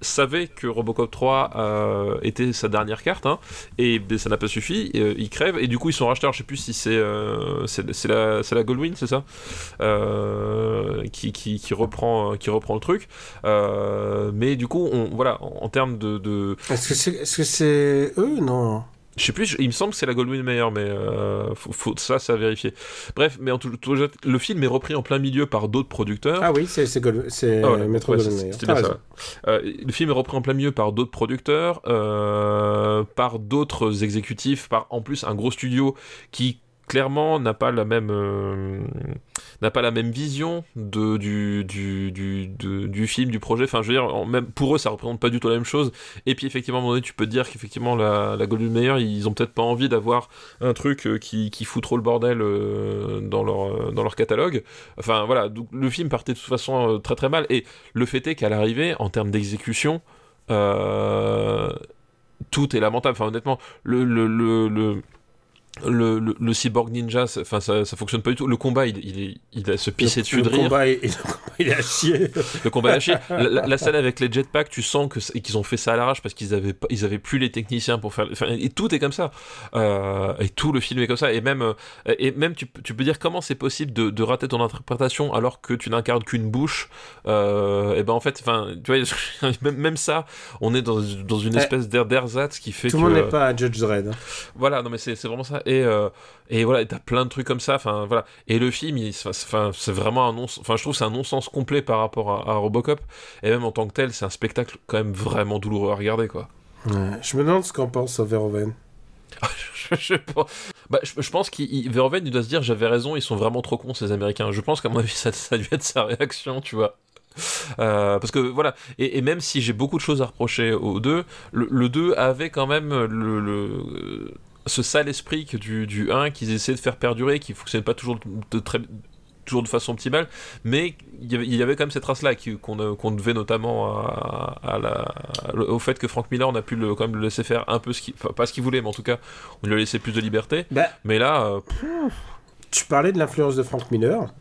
savait 0.04 0.48
que 0.48 0.66
Robocop 0.66 1.12
3 1.12 1.52
euh, 1.56 2.18
était 2.24 2.52
sa 2.54 2.68
dernière 2.68 3.04
carte, 3.04 3.28
hein, 3.28 3.38
et 3.78 4.00
ben, 4.00 4.18
ça 4.18 4.30
n'a 4.30 4.38
pas 4.38 4.48
suffi, 4.48 4.92
euh, 4.96 5.14
il 5.16 5.30
crève, 5.30 5.60
et 5.60 5.68
du 5.68 5.78
coup 5.78 5.90
ils 5.90 5.94
sont 5.94 6.08
rachetés, 6.08 6.26
alors, 6.26 6.34
je 6.34 6.40
sais 6.40 6.44
plus 6.44 6.58
si 6.58 6.74
c'est 6.74 6.90
euh, 6.90 7.68
c'est 7.68 8.06
la, 8.08 8.42
la 8.52 8.64
Goldwyn, 8.64 8.94
c'est 8.96 9.06
ça 9.08 9.24
qui, 11.12 11.32
qui, 11.32 11.60
qui, 11.60 11.74
reprend, 11.76 12.36
qui 12.38 12.50
reprend 12.50 12.74
le 12.74 12.80
truc. 12.80 13.08
Mais 14.34 14.56
du 14.56 14.68
coup, 14.68 14.90
on, 14.92 15.06
voilà, 15.16 15.38
en, 15.44 15.60
en 15.62 15.70
termes 15.70 15.98
de, 16.00 16.18
de, 16.18 16.58
Est-ce 16.70 16.90
que 16.90 16.96
c'est 16.96 17.12
est-ce 17.12 17.38
que 17.38 17.44
c'est 17.44 18.14
eux? 18.18 18.40
Non. 18.42 18.84
Je 19.18 19.24
sais 19.26 19.34
plus, 19.34 19.46
je- 19.46 19.58
il 19.60 19.68
me 19.68 19.72
semble 19.72 19.92
que 19.92 19.98
c'est 19.98 20.06
la 20.06 20.14
Goldwyn 20.14 20.42
Mayer, 20.44 20.66
mais 20.74 20.82
euh, 20.82 21.54
faut, 21.56 21.72
faut- 21.72 21.94
ça, 21.98 22.18
ça 22.20 22.34
à 22.34 22.36
vérifier. 22.38 22.74
Bref, 23.16 23.38
mais 23.42 23.52
en 23.52 23.58
tout, 23.58 23.76
tout- 23.78 23.94
le 23.96 24.38
film 24.40 24.64
est 24.64 24.68
repris 24.68 24.96
en 24.96 25.02
plein 25.04 25.20
milieu 25.20 25.46
par 25.46 25.68
d'autres 25.68 25.90
producteurs. 25.90 26.40
Ah 26.44 26.52
oui, 26.54 26.66
c'est 26.68 26.86
c'est 26.86 27.02
c'est 27.30 27.62
Ah, 27.64 27.68
voilà. 27.70 27.88
Metro 27.88 28.14
Ouais, 28.14 28.18
Goldwyn 28.20 28.38
c'est- 28.38 28.44
Mayer. 28.46 28.58
bien 28.74 28.76
ça. 28.90 29.00
Euh, 29.48 29.62
le 29.86 29.92
film 29.92 30.10
est 30.10 30.14
repris 30.14 30.38
en 30.38 30.42
plein 30.42 30.54
milieu 30.54 30.72
par 30.72 30.92
d'autres 30.94 31.12
producteurs, 31.12 31.82
euh, 31.88 33.04
par 33.16 33.40
d'autres 33.40 34.04
exécutifs, 34.04 34.70
par 34.70 34.88
en 34.90 35.02
plus 35.02 35.24
un 35.24 35.36
gros 35.36 35.52
studio 35.52 35.96
qui 36.32 36.60
clairement 36.92 37.40
n'a 37.40 37.54
pas 37.54 37.72
la 37.72 37.86
même 37.86 38.12
vision 40.12 40.66
du, 40.76 41.66
film, 43.08 43.32
du 43.32 43.40
projet. 43.40 43.64
Enfin, 43.64 43.82
je 43.82 43.88
veux 43.88 43.94
dire, 43.94 44.10
pour 44.56 44.76
eux, 44.76 44.78
ça 44.78 44.90
représente 44.90 45.22
pas 45.22 45.30
du 45.30 45.40
tout 45.40 45.48
la 45.48 45.56
même 45.56 45.64
chose. 45.64 45.94
Et 46.26 46.36
puis, 46.36 46.48
effectivement, 46.48 46.80
à 46.80 46.82
un 46.82 46.84
moment 46.84 46.96
donné, 46.96 47.02
tu 47.02 47.14
peux 47.14 47.26
te 47.26 47.32
dire 47.32 47.50
qu'effectivement, 47.50 47.96
la, 47.96 48.36
la 48.38 48.46
Golden 48.46 48.74
Mayer, 48.74 49.00
ils 49.00 49.30
ont 49.30 49.34
peut-être 49.34 49.54
pas 49.54 49.64
envie 49.64 49.88
d'avoir 49.88 50.28
un 50.60 50.74
truc 50.74 51.08
euh, 51.08 51.18
qui, 51.18 51.50
qui 51.50 51.64
fout 51.64 51.82
trop 51.82 51.96
le 51.96 52.04
bordel 52.04 52.42
euh, 52.42 53.22
dans, 53.22 53.46
leur, 53.46 53.74
euh, 53.74 53.92
dans 53.92 54.04
leur 54.04 54.18
catalogue. 54.18 54.62
Enfin, 54.98 55.24
voilà, 55.24 55.48
le 55.72 55.90
film 55.90 56.10
partait 56.10 56.34
de 56.34 56.40
toute 56.40 56.50
façon 56.50 57.00
très 57.02 57.16
très 57.16 57.30
mal. 57.30 57.46
Et 57.50 57.64
le 57.94 58.06
fait 58.06 58.28
est 58.28 58.36
qu'à 58.36 58.50
l'arrivée, 58.50 58.96
en 59.00 59.10
termes 59.10 59.32
d'exécution, 59.32 60.02
tout 60.50 60.56
est 62.76 62.82
lamentable. 62.82 63.14
Enfin, 63.14 63.28
honnêtement, 63.28 63.60
le, 63.84 64.04
le, 64.04 64.28
le, 64.28 65.02
le, 65.88 66.20
le- 66.20 66.36
le 66.40 66.54
cyborg 66.54 66.92
ninja, 66.92 67.28
ça- 67.28 67.42
enfin 67.42 67.60
ça, 67.62 67.86
ça 67.86 67.96
fonctionne 67.98 68.22
pas 68.22 68.30
du 68.32 68.36
tout. 68.36 68.46
Le 68.46 68.58
combat, 68.58 68.86
il, 68.88 68.98
il, 68.98 69.38
il 69.54 69.72
a 69.72 69.78
se 69.78 69.90
pisser 69.90 70.22
dessus 70.22 70.38
le 70.38 70.42
de 70.44 70.50
rire. 70.50 70.64
combat 70.64 70.88
est- 70.88 71.02
le 71.04 71.10
combat, 71.12 71.38
il 71.60 71.68
est 71.70 71.74
à 71.74 71.82
chier. 71.82 72.28
Le 72.64 72.70
combat 72.70 72.90
est 72.90 72.94
lâché. 72.96 73.16
La, 73.30 73.44
la- 73.44 73.68
la 73.68 73.78
scène 73.78 73.96
avec 73.96 74.20
les 74.20 74.32
jetpacks, 74.32 74.70
tu 74.70 74.82
sens 74.82 75.08
que 75.10 75.20
qu'ils 75.40 75.58
ont 75.58 75.64
fait 75.64 75.78
ça 75.78 75.94
à 75.94 75.96
l'arrache 75.98 76.22
parce 76.22 76.34
qu'ils 76.36 76.54
avaient 76.54 76.74
pas, 76.74 76.88
ils 76.90 77.06
avaient 77.06 77.20
plus 77.20 77.40
les 77.40 77.52
techniciens 77.52 77.98
pour 78.00 78.14
faire. 78.14 78.28
enfin, 78.32 78.48
et 78.50 78.70
tout 78.70 78.94
est 78.94 79.00
comme 79.00 79.14
ça. 79.14 79.32
Euh, 79.74 80.34
et 80.40 80.50
tout 80.50 80.72
le 80.74 80.82
film 80.82 81.00
est 81.00 81.08
comme 81.08 81.18
ça. 81.18 81.32
Et 81.34 81.40
même, 81.42 81.62
euh, 81.62 81.74
et 82.20 82.32
même 82.32 82.54
tu, 82.54 82.66
peux- 82.66 82.82
tu 82.82 82.94
peux 82.94 83.04
dire 83.06 83.18
comment 83.18 83.42
c'est 83.42 83.56
possible 83.56 83.94
de, 83.94 84.10
de 84.10 84.24
rater 84.24 84.48
ton 84.50 84.62
interprétation 84.62 85.34
alors 85.34 85.62
que 85.62 85.74
tu 85.74 85.90
n'incarnes 85.90 86.24
qu'une 86.24 86.50
bouche. 86.52 86.90
Euh, 87.28 87.96
et 87.96 88.04
ben 88.04 88.14
en 88.14 88.20
fait, 88.20 88.38
enfin, 88.42 88.68
tu 88.84 88.94
vois, 88.94 89.52
même, 89.62 89.76
même 89.78 89.98
ça, 89.98 90.26
on 90.60 90.76
est 90.76 90.82
dans, 90.82 91.00
dans 91.00 91.40
une 91.40 91.56
Eh, 91.56 91.60
espèce 91.60 91.88
d'air 91.88 92.06
d'ersatz 92.06 92.60
qui 92.60 92.72
fait 92.72 92.90
Tout 92.90 92.98
que. 92.98 93.04
le 93.04 93.10
monde 93.10 93.18
n'est 93.24 93.30
pas 93.30 93.48
à 93.48 93.56
Judge 93.56 93.80
Dredd. 93.80 94.08
hein. 94.10 94.12
Voilà, 94.56 94.82
non 94.82 94.90
mais 94.90 94.98
c'est 94.98 95.16
c'est 95.16 95.28
vraiment 95.28 95.44
ça. 95.44 95.62
Et, 95.66 95.71
euh, 95.82 96.10
et 96.50 96.66
voilà, 96.66 96.82
et 96.82 96.86
t'as 96.88 97.00
plein 97.00 97.24
de 97.24 97.30
trucs 97.30 97.48
comme 97.48 97.62
ça. 97.62 97.76
Enfin 97.76 98.06
voilà. 98.06 98.26
Et 98.48 98.60
le 98.60 98.70
film, 98.72 98.98
il- 98.98 99.14
c'est- 99.14 99.30
enfin 99.30 99.72
c'est 99.74 99.92
vraiment 99.94 100.28
un 100.28 100.34
non. 100.34 100.44
Enfin 100.60 100.76
je 100.76 100.82
trouve 100.84 100.94
c'est 100.96 101.06
un 101.06 101.10
non-sens 101.10 101.48
complet 101.48 101.82
par 101.82 102.00
rapport 102.00 102.32
à, 102.50 102.52
à 102.52 102.56
Robocop. 102.56 103.00
Et 103.44 103.50
même 103.50 103.64
en 103.64 103.72
tant 103.72 103.88
que 103.88 103.94
tel, 103.94 104.12
c'est 104.14 104.26
un 104.26 104.30
spectacle 104.30 104.78
quand 104.88 104.98
même 104.98 105.14
vraiment 105.14 105.60
douloureux 105.60 105.92
à 105.92 105.96
regarder 105.96 106.28
quoi. 106.28 106.50
Ouais. 106.88 107.12
Je 107.22 107.38
me 107.38 107.44
demande 107.44 107.64
ce 107.64 107.72
qu'en 107.74 107.88
pense 107.88 108.20
Verhoeven. 108.20 108.74
je, 109.92 109.96
je 109.96 110.14
pense- 110.16 110.52
bah, 110.90 111.00
je- 111.04 111.22
je 111.22 111.30
pense 111.32 111.50
qu'il 111.50 111.90
Verhoeven, 111.90 112.26
il 112.26 112.32
doit 112.32 112.44
se 112.44 112.50
dire 112.50 112.62
j'avais 112.62 112.88
raison, 112.88 113.16
ils 113.16 113.22
sont 113.22 113.36
vraiment 113.38 113.62
trop 113.62 113.78
cons 113.78 113.94
ces 113.94 114.12
Américains. 114.12 114.52
Je 114.52 114.62
pense 114.62 114.82
qu'à 114.82 114.90
mon 114.90 115.00
avis 115.00 115.10
ça, 115.16 115.32
ça 115.32 115.56
a 115.56 115.58
dû 115.58 115.68
être 115.72 115.84
sa 115.84 116.04
réaction, 116.04 116.60
tu 116.62 116.76
vois. 116.76 116.98
Euh, 117.80 118.20
parce 118.20 118.30
que 118.32 118.40
voilà, 118.40 118.76
et, 119.00 119.18
et 119.18 119.22
même 119.22 119.40
si 119.40 119.62
j'ai 119.62 119.72
beaucoup 119.72 119.96
de 119.96 120.02
choses 120.02 120.22
à 120.22 120.26
reprocher 120.26 120.74
aux 120.74 121.00
deux, 121.00 121.24
le, 121.54 121.66
le 121.72 121.88
2 121.88 122.14
avait 122.16 122.50
quand 122.50 122.68
même 122.68 122.90
le, 122.90 123.40
le- 123.40 124.34
ce 124.68 124.84
sale 124.84 125.10
esprit 125.10 125.46
que 125.46 125.58
du, 125.58 125.88
du 125.88 126.12
1 126.12 126.30
qu'ils 126.32 126.52
essaient 126.52 126.74
de 126.76 126.80
faire 126.80 126.96
perdurer, 126.98 127.40
qui 127.40 127.54
fonctionne 127.54 127.84
pas 127.84 127.94
toujours 127.94 128.20
de, 128.52 128.60
très 128.60 128.80
toujours 129.46 129.64
de 129.64 129.68
façon 129.68 129.94
optimale, 129.94 130.28
mais 130.64 130.96
il 131.20 131.32
y 131.32 131.36
avait, 131.36 131.46
il 131.48 131.56
y 131.56 131.64
avait 131.64 131.76
quand 131.76 131.84
même 131.84 131.92
cette 131.92 132.06
race-là 132.06 132.36
qui- 132.36 132.58
qu'on 132.60 132.80
euh, 132.80 132.94
qu'on 132.94 133.10
devait 133.10 133.34
notamment 133.34 133.98
à, 133.98 134.60
à 134.64 134.78
la, 134.80 135.14
au 135.56 135.80
fait 135.80 135.98
que 135.98 136.08
Frank 136.08 136.30
Miller 136.32 136.48
on 136.48 136.54
a 136.56 136.62
pu 136.62 136.76
le, 136.76 136.94
quand 136.94 137.08
même 137.08 137.16
le 137.16 137.24
laisser 137.24 137.44
faire 137.44 137.66
un 137.68 137.80
peu 137.80 137.92
ce 137.92 138.02
qu'il, 138.04 138.14
enfin, 138.14 138.30
pas 138.34 138.46
ce 138.46 138.54
qu'il 138.54 138.62
voulait, 138.64 138.82
mais 138.82 138.88
en 138.88 138.94
tout 138.94 139.02
cas 139.04 139.18
on 139.64 139.68
lui 139.68 139.74
a 139.74 139.78
laissé 139.78 139.98
plus 139.98 140.12
de 140.12 140.22
liberté. 140.22 140.66
Bah, 140.70 140.86
Mais 141.04 141.18
là, 141.18 141.44
euh, 141.46 141.60
tu 142.70 142.86
parlais 142.86 143.12
de 143.12 143.18
l'influence 143.18 143.56
de 143.56 143.64
Frank 143.64 143.90
Miller. 143.92 144.32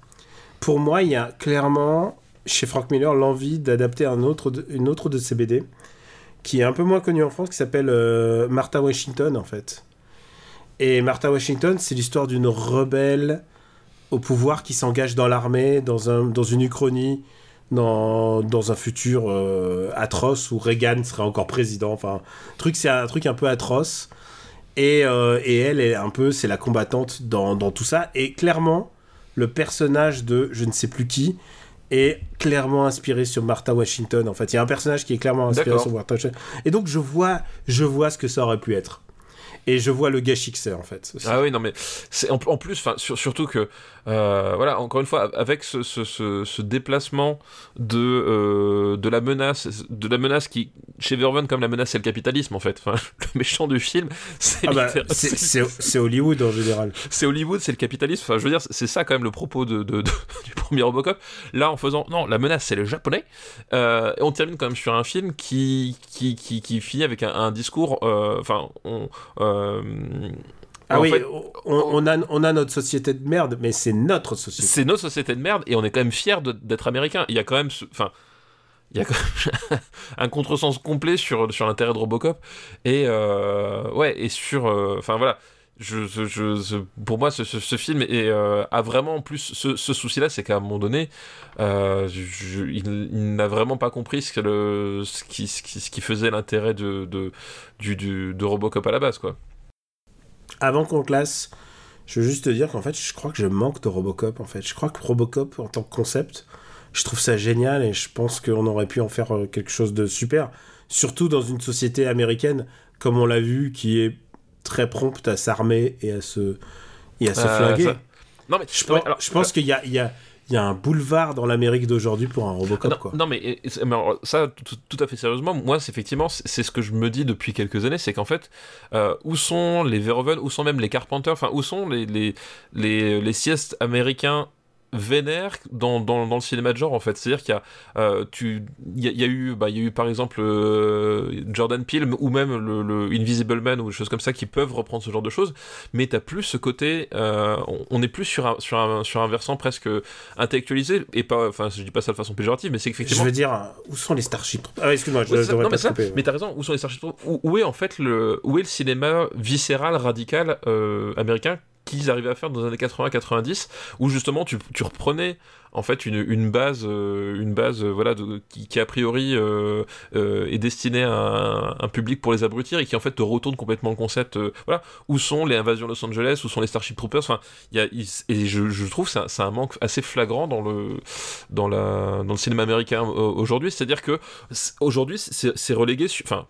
Pour 0.60 0.78
moi, 0.78 1.02
il 1.02 1.08
y 1.08 1.16
a 1.16 1.32
clairement 1.38 2.16
chez 2.44 2.66
Frank 2.66 2.90
Miller 2.90 3.14
l'envie 3.14 3.58
d'adapter 3.58 4.04
un 4.04 4.22
autre 4.22 4.52
une 4.68 4.88
autre 4.88 5.08
de 5.08 5.16
ses 5.18 5.34
BD 5.34 5.62
qui 6.42 6.60
est 6.60 6.64
un 6.64 6.72
peu 6.72 6.82
moins 6.82 7.00
connue 7.00 7.22
en 7.24 7.30
France, 7.30 7.48
qui 7.50 7.56
s'appelle 7.56 7.88
euh, 7.88 8.48
Martha 8.48 8.80
Washington 8.82 9.36
en 9.36 9.44
fait. 9.44 9.82
Et 10.82 11.02
Martha 11.02 11.30
Washington, 11.30 11.76
c'est 11.78 11.94
l'histoire 11.94 12.26
d'une 12.26 12.46
rebelle 12.46 13.44
au 14.10 14.18
pouvoir 14.18 14.62
qui 14.62 14.72
s'engage 14.72 15.14
dans 15.14 15.28
l'armée, 15.28 15.82
dans, 15.82 16.08
un, 16.08 16.24
dans 16.24 16.42
une 16.42 16.62
uchronie, 16.62 17.22
dans, 17.70 18.40
dans 18.40 18.72
un 18.72 18.74
futur 18.74 19.30
euh, 19.30 19.90
atroce 19.94 20.50
où 20.50 20.58
Reagan 20.58 21.04
serait 21.04 21.22
encore 21.22 21.46
président. 21.46 21.92
Enfin, 21.92 22.22
truc, 22.56 22.76
c'est 22.76 22.88
un 22.88 23.06
truc 23.06 23.26
un 23.26 23.34
peu 23.34 23.46
atroce. 23.46 24.08
Et, 24.78 25.04
euh, 25.04 25.38
et 25.44 25.58
elle 25.58 25.80
est 25.80 25.94
un 25.94 26.08
peu, 26.08 26.32
c'est 26.32 26.48
la 26.48 26.56
combattante 26.56 27.24
dans, 27.24 27.56
dans 27.56 27.70
tout 27.70 27.84
ça. 27.84 28.10
Et 28.14 28.32
clairement, 28.32 28.90
le 29.34 29.48
personnage 29.48 30.24
de 30.24 30.48
je 30.50 30.64
ne 30.64 30.72
sais 30.72 30.88
plus 30.88 31.06
qui 31.06 31.36
est 31.90 32.22
clairement 32.38 32.86
inspiré 32.86 33.26
sur 33.26 33.42
Martha 33.44 33.74
Washington. 33.74 34.26
En 34.30 34.34
fait, 34.34 34.54
il 34.54 34.56
y 34.56 34.58
a 34.58 34.62
un 34.62 34.66
personnage 34.66 35.04
qui 35.04 35.12
est 35.12 35.18
clairement 35.18 35.48
inspiré 35.48 35.78
sur 35.78 35.92
Martha 35.92 36.14
Washington. 36.14 36.40
Et 36.64 36.70
donc, 36.70 36.86
je 36.86 36.98
vois, 36.98 37.42
je 37.68 37.84
vois 37.84 38.08
ce 38.08 38.16
que 38.16 38.28
ça 38.28 38.44
aurait 38.44 38.60
pu 38.60 38.74
être. 38.74 39.02
Et 39.70 39.78
je 39.78 39.90
vois 39.90 40.10
le 40.10 40.20
gâchis 40.20 40.52
que 40.52 40.58
c'est 40.58 40.72
en 40.72 40.82
fait. 40.82 41.12
Ah 41.26 41.40
oui, 41.40 41.50
non 41.50 41.60
mais 41.60 41.72
c'est 42.10 42.30
en, 42.30 42.38
en 42.46 42.56
plus, 42.56 42.82
surtout 42.96 43.46
que 43.46 43.68
euh, 44.08 44.54
voilà, 44.56 44.80
encore 44.80 45.00
une 45.00 45.06
fois, 45.06 45.30
avec 45.36 45.62
ce, 45.64 45.82
ce- 45.82 46.04
ce- 46.04 46.44
ce 46.44 46.62
déplacement 46.62 47.38
de 47.78 47.98
euh, 47.98 48.96
de 48.96 49.08
la 49.08 49.20
menace, 49.20 49.68
de 49.90 50.08
la 50.08 50.18
menace 50.18 50.48
qui 50.48 50.70
chez 50.98 51.16
Verhoeven 51.16 51.46
comme 51.46 51.60
la 51.60 51.68
menace 51.68 51.90
c'est 51.90 51.98
le 51.98 52.02
capitalisme 52.04 52.54
en 52.54 52.60
fait. 52.60 52.80
Enfin, 52.84 52.94
le 53.34 53.38
méchant 53.38 53.66
du 53.66 53.80
film, 53.80 54.08
c'est 54.38 54.68
Ah 54.68 54.72
bah, 54.72 54.88
Hollywood 55.98 56.40
en 56.42 56.50
général. 56.52 56.92
c'est 57.10 57.26
Hollywood, 57.26 57.60
c'est 57.60 57.72
le 57.72 57.76
capitalisme. 57.76 58.22
Enfin, 58.24 58.38
je 58.38 58.44
veux 58.44 58.50
dire, 58.50 58.60
c'est 58.70 58.86
ça 58.86 59.04
quand 59.04 59.14
même 59.14 59.24
le 59.24 59.30
propos 59.30 59.64
de, 59.64 59.82
de- 59.82 60.02
de- 60.02 60.10
du 60.44 60.52
premier 60.56 60.82
Robocop. 60.82 61.18
Là, 61.52 61.70
en 61.70 61.76
faisant 61.76 62.06
non, 62.10 62.26
la 62.26 62.38
menace 62.38 62.64
c'est 62.64 62.76
le 62.76 62.84
japonais. 62.84 63.24
Euh, 63.72 64.12
et 64.16 64.22
on 64.22 64.32
termine 64.32 64.56
quand 64.56 64.66
même 64.66 64.76
sur 64.76 64.94
un 64.94 65.04
film 65.04 65.34
qui 65.34 65.96
qui, 66.10 66.36
qui, 66.36 66.60
qui 66.62 66.80
finit 66.80 67.04
avec 67.04 67.22
un, 67.22 67.32
un 67.32 67.50
discours. 67.50 67.98
euh, 68.02 68.38
Enfin, 68.40 68.68
on. 68.84 69.08
Ah 70.90 70.98
en 70.98 71.02
oui, 71.02 71.10
fait, 71.10 71.24
on, 71.24 71.52
on 71.64 72.06
a, 72.06 72.18
on 72.28 72.42
a 72.44 72.52
notre 72.52 72.72
société 72.72 73.14
de 73.14 73.28
merde, 73.28 73.58
mais 73.60 73.72
c'est 73.72 73.92
notre 73.92 74.34
société. 74.34 74.66
c'est 74.66 74.84
notre 74.84 75.00
société 75.00 75.34
de 75.36 75.40
merde 75.40 75.62
et 75.66 75.76
on 75.76 75.84
est 75.84 75.90
quand 75.90 76.00
même 76.00 76.12
fiers 76.12 76.36
d'être 76.62 76.88
américain. 76.88 77.24
Il 77.28 77.36
y 77.36 77.38
a 77.38 77.44
quand 77.44 77.54
même, 77.56 77.70
enfin, 77.92 78.10
il 78.92 78.98
y 78.98 79.00
a 79.00 79.04
quand 79.04 79.14
même 79.70 79.80
un 80.18 80.28
contresens 80.28 80.78
complet 80.78 81.16
sur 81.16 81.52
sur 81.52 81.66
l'intérêt 81.66 81.92
de 81.92 81.98
Robocop 81.98 82.38
et 82.84 83.04
euh, 83.06 83.90
ouais 83.92 84.18
et 84.20 84.28
sur, 84.28 84.66
euh, 84.68 84.96
enfin 84.98 85.16
voilà. 85.18 85.38
Je, 85.82 86.06
je- 86.06 86.76
pour 87.06 87.18
moi, 87.18 87.30
ce, 87.30 87.42
ce- 87.44 87.58
ce 87.58 87.76
film 87.76 88.02
est, 88.02 88.28
euh, 88.28 88.64
a 88.70 88.82
vraiment 88.82 89.14
en 89.16 89.22
plus 89.22 89.38
ce, 89.54 89.76
ce 89.76 89.94
souci-là, 89.94 90.28
c'est 90.28 90.42
qu'à 90.44 90.56
un 90.56 90.60
moment 90.60 90.78
donné, 90.78 91.08
euh, 91.58 92.08
il 92.70 93.34
n'a 93.36 93.48
vraiment 93.48 93.78
pas 93.78 93.90
compris 93.90 94.22
ce, 94.22 94.32
que 94.32 94.40
le, 94.40 95.02
ce, 95.06 95.24
qui, 95.24 95.48
ce, 95.48 95.62
qui, 95.62 95.80
ce 95.80 95.90
qui 95.90 96.00
faisait 96.02 96.30
l'intérêt 96.30 96.74
de, 96.74 97.06
de, 97.06 97.32
du, 97.78 97.96
du- 97.96 98.34
de 98.34 98.44
Robocop 98.44 98.86
à 98.86 98.90
la 98.92 98.98
base, 98.98 99.18
quoi. 99.18 99.36
Avant 100.60 100.84
qu'on 100.84 101.02
classe, 101.02 101.50
je 102.06 102.20
veux 102.20 102.26
juste 102.26 102.44
te 102.44 102.50
dire 102.50 102.68
qu'en 102.70 102.82
fait, 102.82 102.96
je 102.98 103.12
crois 103.14 103.30
que 103.32 103.38
je 103.38 103.46
manque 103.46 103.80
de 103.82 103.88
Robocop. 103.88 104.40
En 104.40 104.44
fait, 104.44 104.62
je 104.66 104.74
crois 104.74 104.90
que 104.90 105.02
Robocop 105.02 105.58
en 105.58 105.68
tant 105.68 105.82
que 105.82 105.94
concept, 105.94 106.46
je 106.92 107.04
trouve 107.04 107.20
ça 107.20 107.36
génial 107.36 107.82
et 107.84 107.92
je 107.92 108.08
pense 108.12 108.40
qu'on 108.40 108.66
aurait 108.66 108.86
pu 108.86 109.00
en 109.00 109.08
faire 109.08 109.34
euh, 109.36 109.46
quelque 109.46 109.70
chose 109.70 109.94
de 109.94 110.06
super. 110.06 110.50
Surtout 110.88 111.28
dans 111.28 111.40
une 111.42 111.60
société 111.60 112.06
américaine, 112.06 112.66
comme 112.98 113.16
on 113.16 113.26
l'a 113.26 113.40
vu, 113.40 113.72
qui 113.72 114.00
est 114.00 114.16
très 114.64 114.90
prompte 114.90 115.28
à 115.28 115.36
s'armer 115.36 115.96
et 116.02 116.12
à 116.12 116.20
se, 116.20 116.58
et 117.20 117.28
à 117.28 117.34
se 117.34 117.46
Euh, 117.46 117.56
flinguer. 117.58 117.84
ça- 117.84 118.00
Non 118.48 118.58
mais 118.58 118.66
Je 118.70 118.84
pense, 118.84 119.02
alors, 119.06 119.20
je 119.20 119.30
pense 119.30 119.52
qu'il 119.52 119.64
y 119.64 119.72
a, 119.72 119.84
il 119.84 119.92
y, 119.92 119.98
a, 120.00 120.12
il 120.50 120.54
y 120.54 120.56
a 120.56 120.64
un 120.64 120.74
boulevard 120.74 121.34
dans 121.34 121.46
l'Amérique 121.46 121.86
d'aujourd'hui 121.86 122.26
pour 122.26 122.48
un 122.48 122.52
Robocop. 122.52 122.90
non, 122.90 122.96
quoi. 122.98 123.12
non, 123.14 123.26
mais, 123.26 123.60
alors, 123.80 124.18
ça, 124.24 124.48
tout, 124.64 124.76
tout 124.88 125.02
à 125.02 125.06
fait 125.06 125.16
sérieusement, 125.16 125.54
moi, 125.54 125.78
c'est 125.78 125.92
effectivement, 125.92 126.28
c'est 126.28 126.62
ce 126.62 126.70
que 126.70 126.82
je 126.82 126.92
me 126.92 127.08
dis 127.08 127.24
depuis 127.24 127.52
quelques 127.52 127.84
années, 127.84 127.98
c'est 127.98 128.12
qu'en 128.12 128.24
fait, 128.24 128.50
euh, 128.92 129.14
où 129.24 129.36
sont 129.36 129.84
les 129.84 130.00
Verhoeven, 130.00 130.38
où 130.40 130.50
sont 130.50 130.64
même 130.64 130.80
les 130.80 130.88
Carpenters, 130.88 131.32
enfin, 131.32 131.50
où 131.52 131.62
sont 131.62 131.88
les, 131.88 132.04
les, 132.04 132.34
les, 132.72 133.20
les 133.20 133.32
siestes 133.32 133.76
américains 133.80 134.48
vénères 134.92 135.56
dans, 135.70 136.00
dans, 136.00 136.26
dans 136.26 136.34
le 136.36 136.40
cinéma 136.40 136.72
de 136.72 136.78
genre 136.78 136.92
en 136.92 137.00
fait. 137.00 137.16
C'est 137.16 137.32
à 137.32 137.36
dire 137.36 137.44
qu'il 137.44 137.54
y 137.54 137.56
a 137.56 137.62
euh, 137.98 138.24
tu 138.30 138.62
il 138.96 139.04
y, 139.04 139.08
a- 139.08 139.10
il 139.12 139.20
y 139.20 139.24
a 139.24 139.26
eu 139.26 139.54
bah 139.54 139.68
il 139.68 139.76
y 139.78 139.80
a 139.80 139.84
eu 139.84 139.90
par 139.90 140.08
exemple 140.08 140.40
euh, 140.40 141.42
Jordan 141.52 141.84
Peele 141.84 142.08
ou 142.18 142.30
même 142.30 142.56
le, 142.64 142.82
le 142.82 143.14
Invisible 143.14 143.60
Man 143.60 143.80
ou 143.80 143.86
des 143.90 143.92
choses 143.94 144.08
comme 144.08 144.20
ça 144.20 144.32
qui 144.32 144.46
peuvent 144.46 144.72
reprendre 144.72 145.02
ce 145.02 145.10
genre 145.10 145.22
de 145.22 145.30
choses. 145.30 145.54
Mais 145.92 146.06
t'as 146.06 146.20
plus 146.20 146.42
ce 146.42 146.56
côté 146.56 147.08
euh, 147.14 147.56
on, 147.68 147.86
on 147.90 148.02
est 148.02 148.08
plus 148.08 148.24
sur 148.24 148.46
un, 148.46 148.56
sur 148.58 148.78
un 148.78 149.04
sur 149.04 149.20
un 149.22 149.28
versant 149.28 149.56
presque 149.56 149.88
intellectualisé 150.36 151.02
et 151.12 151.22
pas 151.22 151.48
enfin 151.48 151.68
je 151.70 151.82
dis 151.82 151.90
pas 151.90 152.00
ça 152.00 152.12
de 152.12 152.16
façon 152.16 152.34
péjorative 152.34 152.70
mais 152.72 152.78
c'est 152.78 152.90
Je 152.90 152.94
qu'effectivement 152.96 153.24
veux 153.24 153.32
dire, 153.32 153.52
où 153.88 153.96
sont 153.96 154.14
les 154.14 154.22
Starship 154.22 154.66
Ah, 154.80 154.92
excuse-moi, 154.92 155.24
je, 155.24 155.34
Ouais, 155.34 155.44
je 155.44 155.52
non, 155.52 155.62
pas 155.62 155.68
mais 155.70 155.76
ça, 155.76 155.92
t'as 155.92 156.32
raison, 156.32 156.54
où 156.56 156.62
sont 156.62 156.72
les 156.72 156.78
Starship 156.78 157.02
où, 157.02 157.40
où 157.42 157.58
est 157.58 157.62
en 157.62 157.72
fait 157.72 157.98
le, 157.98 158.40
où 158.44 158.58
est 158.58 158.62
le 158.62 158.66
cinéma 158.68 159.28
viscéral, 159.34 159.96
radical 159.96 160.58
américain? 161.16 161.58
Qu'ils 161.96 162.10
arrivaient 162.10 162.30
à 162.30 162.34
faire 162.34 162.50
dans 162.50 162.60
les 162.60 162.66
années 162.68 162.76
80-90, 162.76 163.68
où 163.98 164.08
justement 164.08 164.44
tu, 164.44 164.58
reprenais 164.82 165.38
en 165.72 165.82
fait 165.82 166.04
une, 166.06 166.50
base, 166.50 166.84
euh, 166.84 167.40
une 167.40 167.54
base 167.54 167.84
euh, 167.84 167.90
voilà, 167.90 168.14
de- 168.14 168.42
qui, 168.48 168.80
a 168.80 168.86
priori 168.86 169.36
euh, 169.36 169.84
euh, 170.16 170.46
est 170.50 170.58
destinée 170.58 171.04
à 171.04 171.76
un, 171.78 171.88
public 171.88 172.20
pour 172.20 172.32
les 172.32 172.42
abrutir 172.42 172.78
et 172.80 172.86
qui 172.86 172.96
en 172.96 173.00
fait 173.00 173.12
te 173.12 173.22
retourne 173.22 173.54
complètement 173.56 173.90
le 173.90 173.96
concept. 173.96 174.36
euh, 174.36 174.52
voilà, 174.66 174.82
où 175.08 175.18
sont 175.18 175.46
les 175.46 175.56
invasions 175.56 175.86
Los 175.86 176.04
Angeles, 176.04 176.40
où 176.44 176.48
sont 176.48 176.60
les 176.60 176.66
Starship 176.66 176.96
Troopers. 176.96 177.20
Enfin, 177.20 177.40
y 177.72 177.78
a, 177.80 177.86
il- 177.92 178.06
et 178.28 178.46
je, 178.46 178.86
trouve 178.86 179.12
que 179.12 179.20
c'est 179.28 179.42
un- 179.42 179.50
manque 179.50 179.76
assez 179.80 180.02
flagrant 180.02 180.48
dans 180.48 180.60
le 180.62 180.98
dans 181.50 181.68
la 181.68 182.22
dans 182.24 182.34
le 182.34 182.36
cinéma 182.36 182.62
américain 182.64 183.02
euh, 183.02 183.06
aujourd'hui. 183.06 183.70
C'est-à-dire 183.70 184.02
que 184.02 184.18
aujourd'hui 184.80 185.18
c'est 185.18 185.74
relégué, 185.74 186.06
enfin 186.24 186.46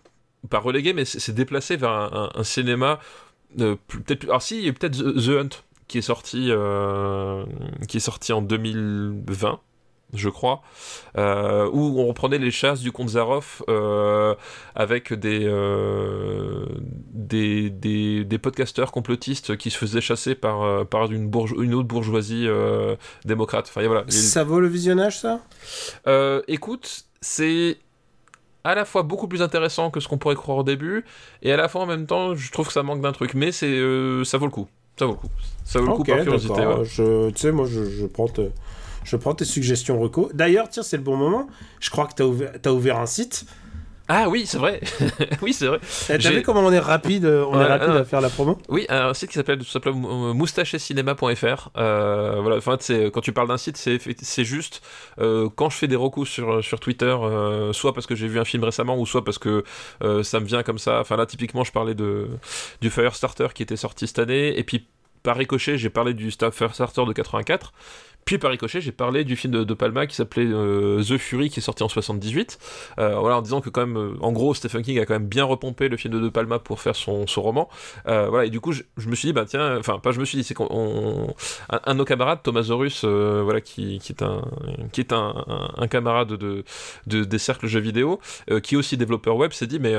pas 0.49 0.59
relégué, 0.59 0.93
mais 0.93 1.05
c'est 1.05 1.33
déplacé 1.33 1.77
vers 1.77 1.91
un, 1.91 2.31
un- 2.35 2.39
un 2.39 2.43
cinéma 2.43 2.93
euh, 2.93 2.97
peut-être 3.57 4.23
alors 4.25 4.41
si 4.41 4.57
il 4.59 4.65
y 4.65 4.69
a 4.69 4.73
peut-être 4.73 4.97
The, 4.97 5.29
Hunt 5.29 5.49
qui 5.87 5.97
est 5.97 6.01
sorti 6.01 6.47
euh, 6.49 7.43
qui 7.87 7.97
est 7.97 8.01
sorti 8.01 8.31
en 8.33 8.41
2020 8.41 9.59
je 10.13 10.27
crois, 10.27 10.61
euh, 11.17 11.69
où 11.71 11.97
on 11.97 12.05
reprenait 12.05 12.37
les 12.37 12.51
chasses 12.51 12.81
du 12.81 12.91
comte 12.91 13.07
Zaroff 13.11 13.63
euh, 13.69 14.35
avec 14.75 15.13
des, 15.13 15.45
euh, 15.45 16.65
des, 17.13 17.69
des, 17.69 18.25
des 18.25 18.37
podcasteurs 18.37 18.91
complotistes 18.91 19.55
qui 19.55 19.69
se 19.69 19.77
faisaient 19.77 20.01
chasser 20.01 20.35
par, 20.35 20.85
par 20.87 21.09
une, 21.13 21.29
bourge- 21.29 21.55
une 21.57 21.73
autre 21.73 21.87
bourgeoisie 21.87 22.45
démocrate. 23.23 23.67
Enfin, 23.69 23.87
voilà. 23.87 24.03
Ça 24.09 24.43
vaut 24.43 24.59
le 24.59 24.67
visionnage, 24.67 25.17
ça? 25.17 25.39
Écoute, 26.49 27.05
c'est 27.21 27.77
à 28.63 28.75
la 28.75 28.85
fois 28.85 29.03
beaucoup 29.03 29.27
plus 29.27 29.41
intéressant 29.41 29.89
que 29.91 29.99
ce 29.99 30.07
qu'on 30.07 30.17
pourrait 30.17 30.35
croire 30.35 30.57
au 30.59 30.63
début, 30.63 31.03
et 31.41 31.51
à 31.51 31.57
la 31.57 31.67
fois 31.67 31.81
en 31.81 31.85
même 31.85 32.05
temps, 32.05 32.35
je 32.35 32.51
trouve 32.51 32.67
que 32.67 32.73
ça 32.73 32.83
manque 32.83 33.01
d'un 33.01 33.11
truc, 33.11 33.33
mais 33.33 33.51
c'est 33.51 33.67
euh, 33.67 34.23
ça 34.23 34.37
vaut 34.37 34.45
le 34.45 34.51
coup. 34.51 34.67
Ça 34.99 35.05
vaut 35.05 35.13
le 35.13 35.17
coup. 35.17 35.29
Ça 35.63 35.79
vaut 35.79 35.85
le 35.87 35.91
coup 35.97 36.03
par 36.03 36.17
curiosité. 36.23 36.53
ouais. 36.65 37.31
Tu 37.33 37.41
sais, 37.41 37.51
moi, 37.51 37.65
je, 37.67 37.89
je 37.89 38.05
prends 38.05 38.27
te- 38.27 38.49
je 39.03 39.15
prends 39.15 39.33
tes 39.33 39.45
suggestions 39.45 39.99
reco. 39.99 40.29
D'ailleurs, 40.33 40.69
tiens, 40.69 40.83
c'est 40.83 40.97
le 40.97 41.03
bon 41.03 41.17
moment. 41.17 41.47
Je 41.79 41.89
crois 41.89 42.05
que 42.07 42.13
tu 42.15 42.23
as 42.69 42.73
ouvert 42.73 42.99
un 42.99 43.05
site. 43.07 43.45
Ah 44.13 44.27
oui, 44.27 44.45
c'est 44.45 44.57
vrai. 44.57 44.81
oui, 45.41 45.53
c'est 45.53 45.67
vrai. 45.67 45.79
T'as 46.07 46.19
J'ai- 46.19 46.29
vu 46.35 46.41
comment 46.41 46.59
on 46.59 46.71
est 46.73 46.79
rapide, 46.79 47.23
euh, 47.23 47.45
on 47.47 47.57
est 47.61 47.65
rapide 47.65 47.89
à 47.95 48.03
faire 48.03 48.19
la 48.19 48.27
promo 48.29 48.57
Oui, 48.67 48.85
un 48.89 49.13
site 49.13 49.29
qui 49.29 49.35
s'appelle 49.35 49.59
tout 49.59 49.63
simplement 49.63 50.27
euh. 50.29 50.33
Euh, 51.77 52.39
voilà, 52.41 52.57
enfin, 52.57 52.77
quand 53.13 53.21
tu 53.21 53.31
parles 53.31 53.47
d'un 53.47 53.57
site, 53.57 53.77
c'est 53.77 54.43
juste 54.43 54.81
euh, 55.19 55.47
quand 55.55 55.69
je 55.69 55.77
fais 55.77 55.87
des 55.87 55.95
recos 55.95 56.27
sur 56.27 56.61
sur 56.61 56.81
Twitter, 56.81 57.05
euh, 57.21 57.71
soit 57.71 57.93
parce 57.93 58.05
que 58.05 58.15
j'ai 58.15 58.27
vu 58.27 58.37
un 58.37 58.45
film 58.45 58.65
récemment, 58.65 58.97
ou 58.97 59.05
soit 59.05 59.23
parce 59.23 59.37
que 59.39 59.63
ça 60.23 60.39
me 60.41 60.45
vient 60.45 60.63
comme 60.63 60.77
ça. 60.79 60.99
Enfin 60.99 61.15
là, 61.15 61.25
typiquement, 61.25 61.63
je 61.63 61.71
parlais 61.71 61.95
de 61.95 62.27
du 62.81 62.89
Firestarter 62.89 63.47
qui 63.55 63.63
était 63.63 63.77
sorti 63.77 64.07
cette 64.07 64.19
année, 64.19 64.59
et 64.59 64.63
puis 64.65 64.87
par 65.23 65.37
ricochet, 65.37 65.77
j'ai 65.77 65.91
parlé 65.91 66.13
du 66.15 66.31
Star- 66.31 66.51
Firestarter 66.53 67.05
de 67.05 67.13
84. 67.13 67.73
Puis 68.25 68.37
par 68.37 68.51
ricochet, 68.51 68.81
j'ai 68.81 68.91
parlé 68.91 69.23
du 69.23 69.35
film 69.35 69.53
de, 69.53 69.63
de 69.63 69.73
Palma 69.73 70.07
qui 70.07 70.15
s'appelait 70.15 70.45
euh, 70.45 71.03
The 71.03 71.17
Fury, 71.17 71.49
qui 71.49 71.59
est 71.59 71.63
sorti 71.63 71.83
en 71.83 71.89
78. 71.89 72.57
Euh, 72.99 73.15
voilà, 73.19 73.37
en 73.37 73.41
disant 73.41 73.61
que 73.61 73.69
quand 73.69 73.85
même, 73.85 73.97
euh, 73.97 74.13
en 74.21 74.31
gros, 74.31 74.53
Stephen 74.53 74.83
King 74.83 74.99
a 74.99 75.05
quand 75.05 75.13
même 75.13 75.27
bien 75.27 75.43
repompé 75.43 75.89
le 75.89 75.97
film 75.97 76.13
de 76.13 76.19
De 76.19 76.29
Palma 76.29 76.59
pour 76.59 76.79
faire 76.79 76.95
son, 76.95 77.25
roman. 77.37 77.69
Voilà, 78.05 78.45
et 78.45 78.49
du 78.49 78.59
coup, 78.59 78.71
je, 78.71 78.83
me 79.07 79.15
suis 79.15 79.27
dit, 79.29 79.33
bah 79.33 79.45
tiens, 79.47 79.77
enfin, 79.77 79.99
pas 79.99 80.11
je 80.11 80.19
me 80.19 80.25
suis 80.25 80.37
dit, 80.37 80.43
c'est 80.43 80.53
qu'on, 80.53 80.67
on- 80.69 81.33
un, 81.69 81.93
de 81.93 81.97
nos 81.97 82.05
camarades, 82.05 82.39
Thomas 82.43 82.63
Zorus, 82.63 83.03
voilà, 83.03 83.61
qui, 83.61 83.99
qui 83.99 84.11
est 84.13 84.21
un, 84.21 84.41
qui 84.91 85.01
est 85.01 85.13
un, 85.13 85.33
camarade 85.89 86.29
de, 86.33 86.63
de- 87.07 87.23
des 87.23 87.39
cercles 87.39 87.67
jeux 87.67 87.79
vidéo, 87.79 88.19
qui 88.63 88.75
est 88.75 88.77
aussi 88.77 88.97
développeur 88.97 89.35
web, 89.35 89.51
s'est 89.51 89.67
dit, 89.67 89.79
mais 89.79 89.95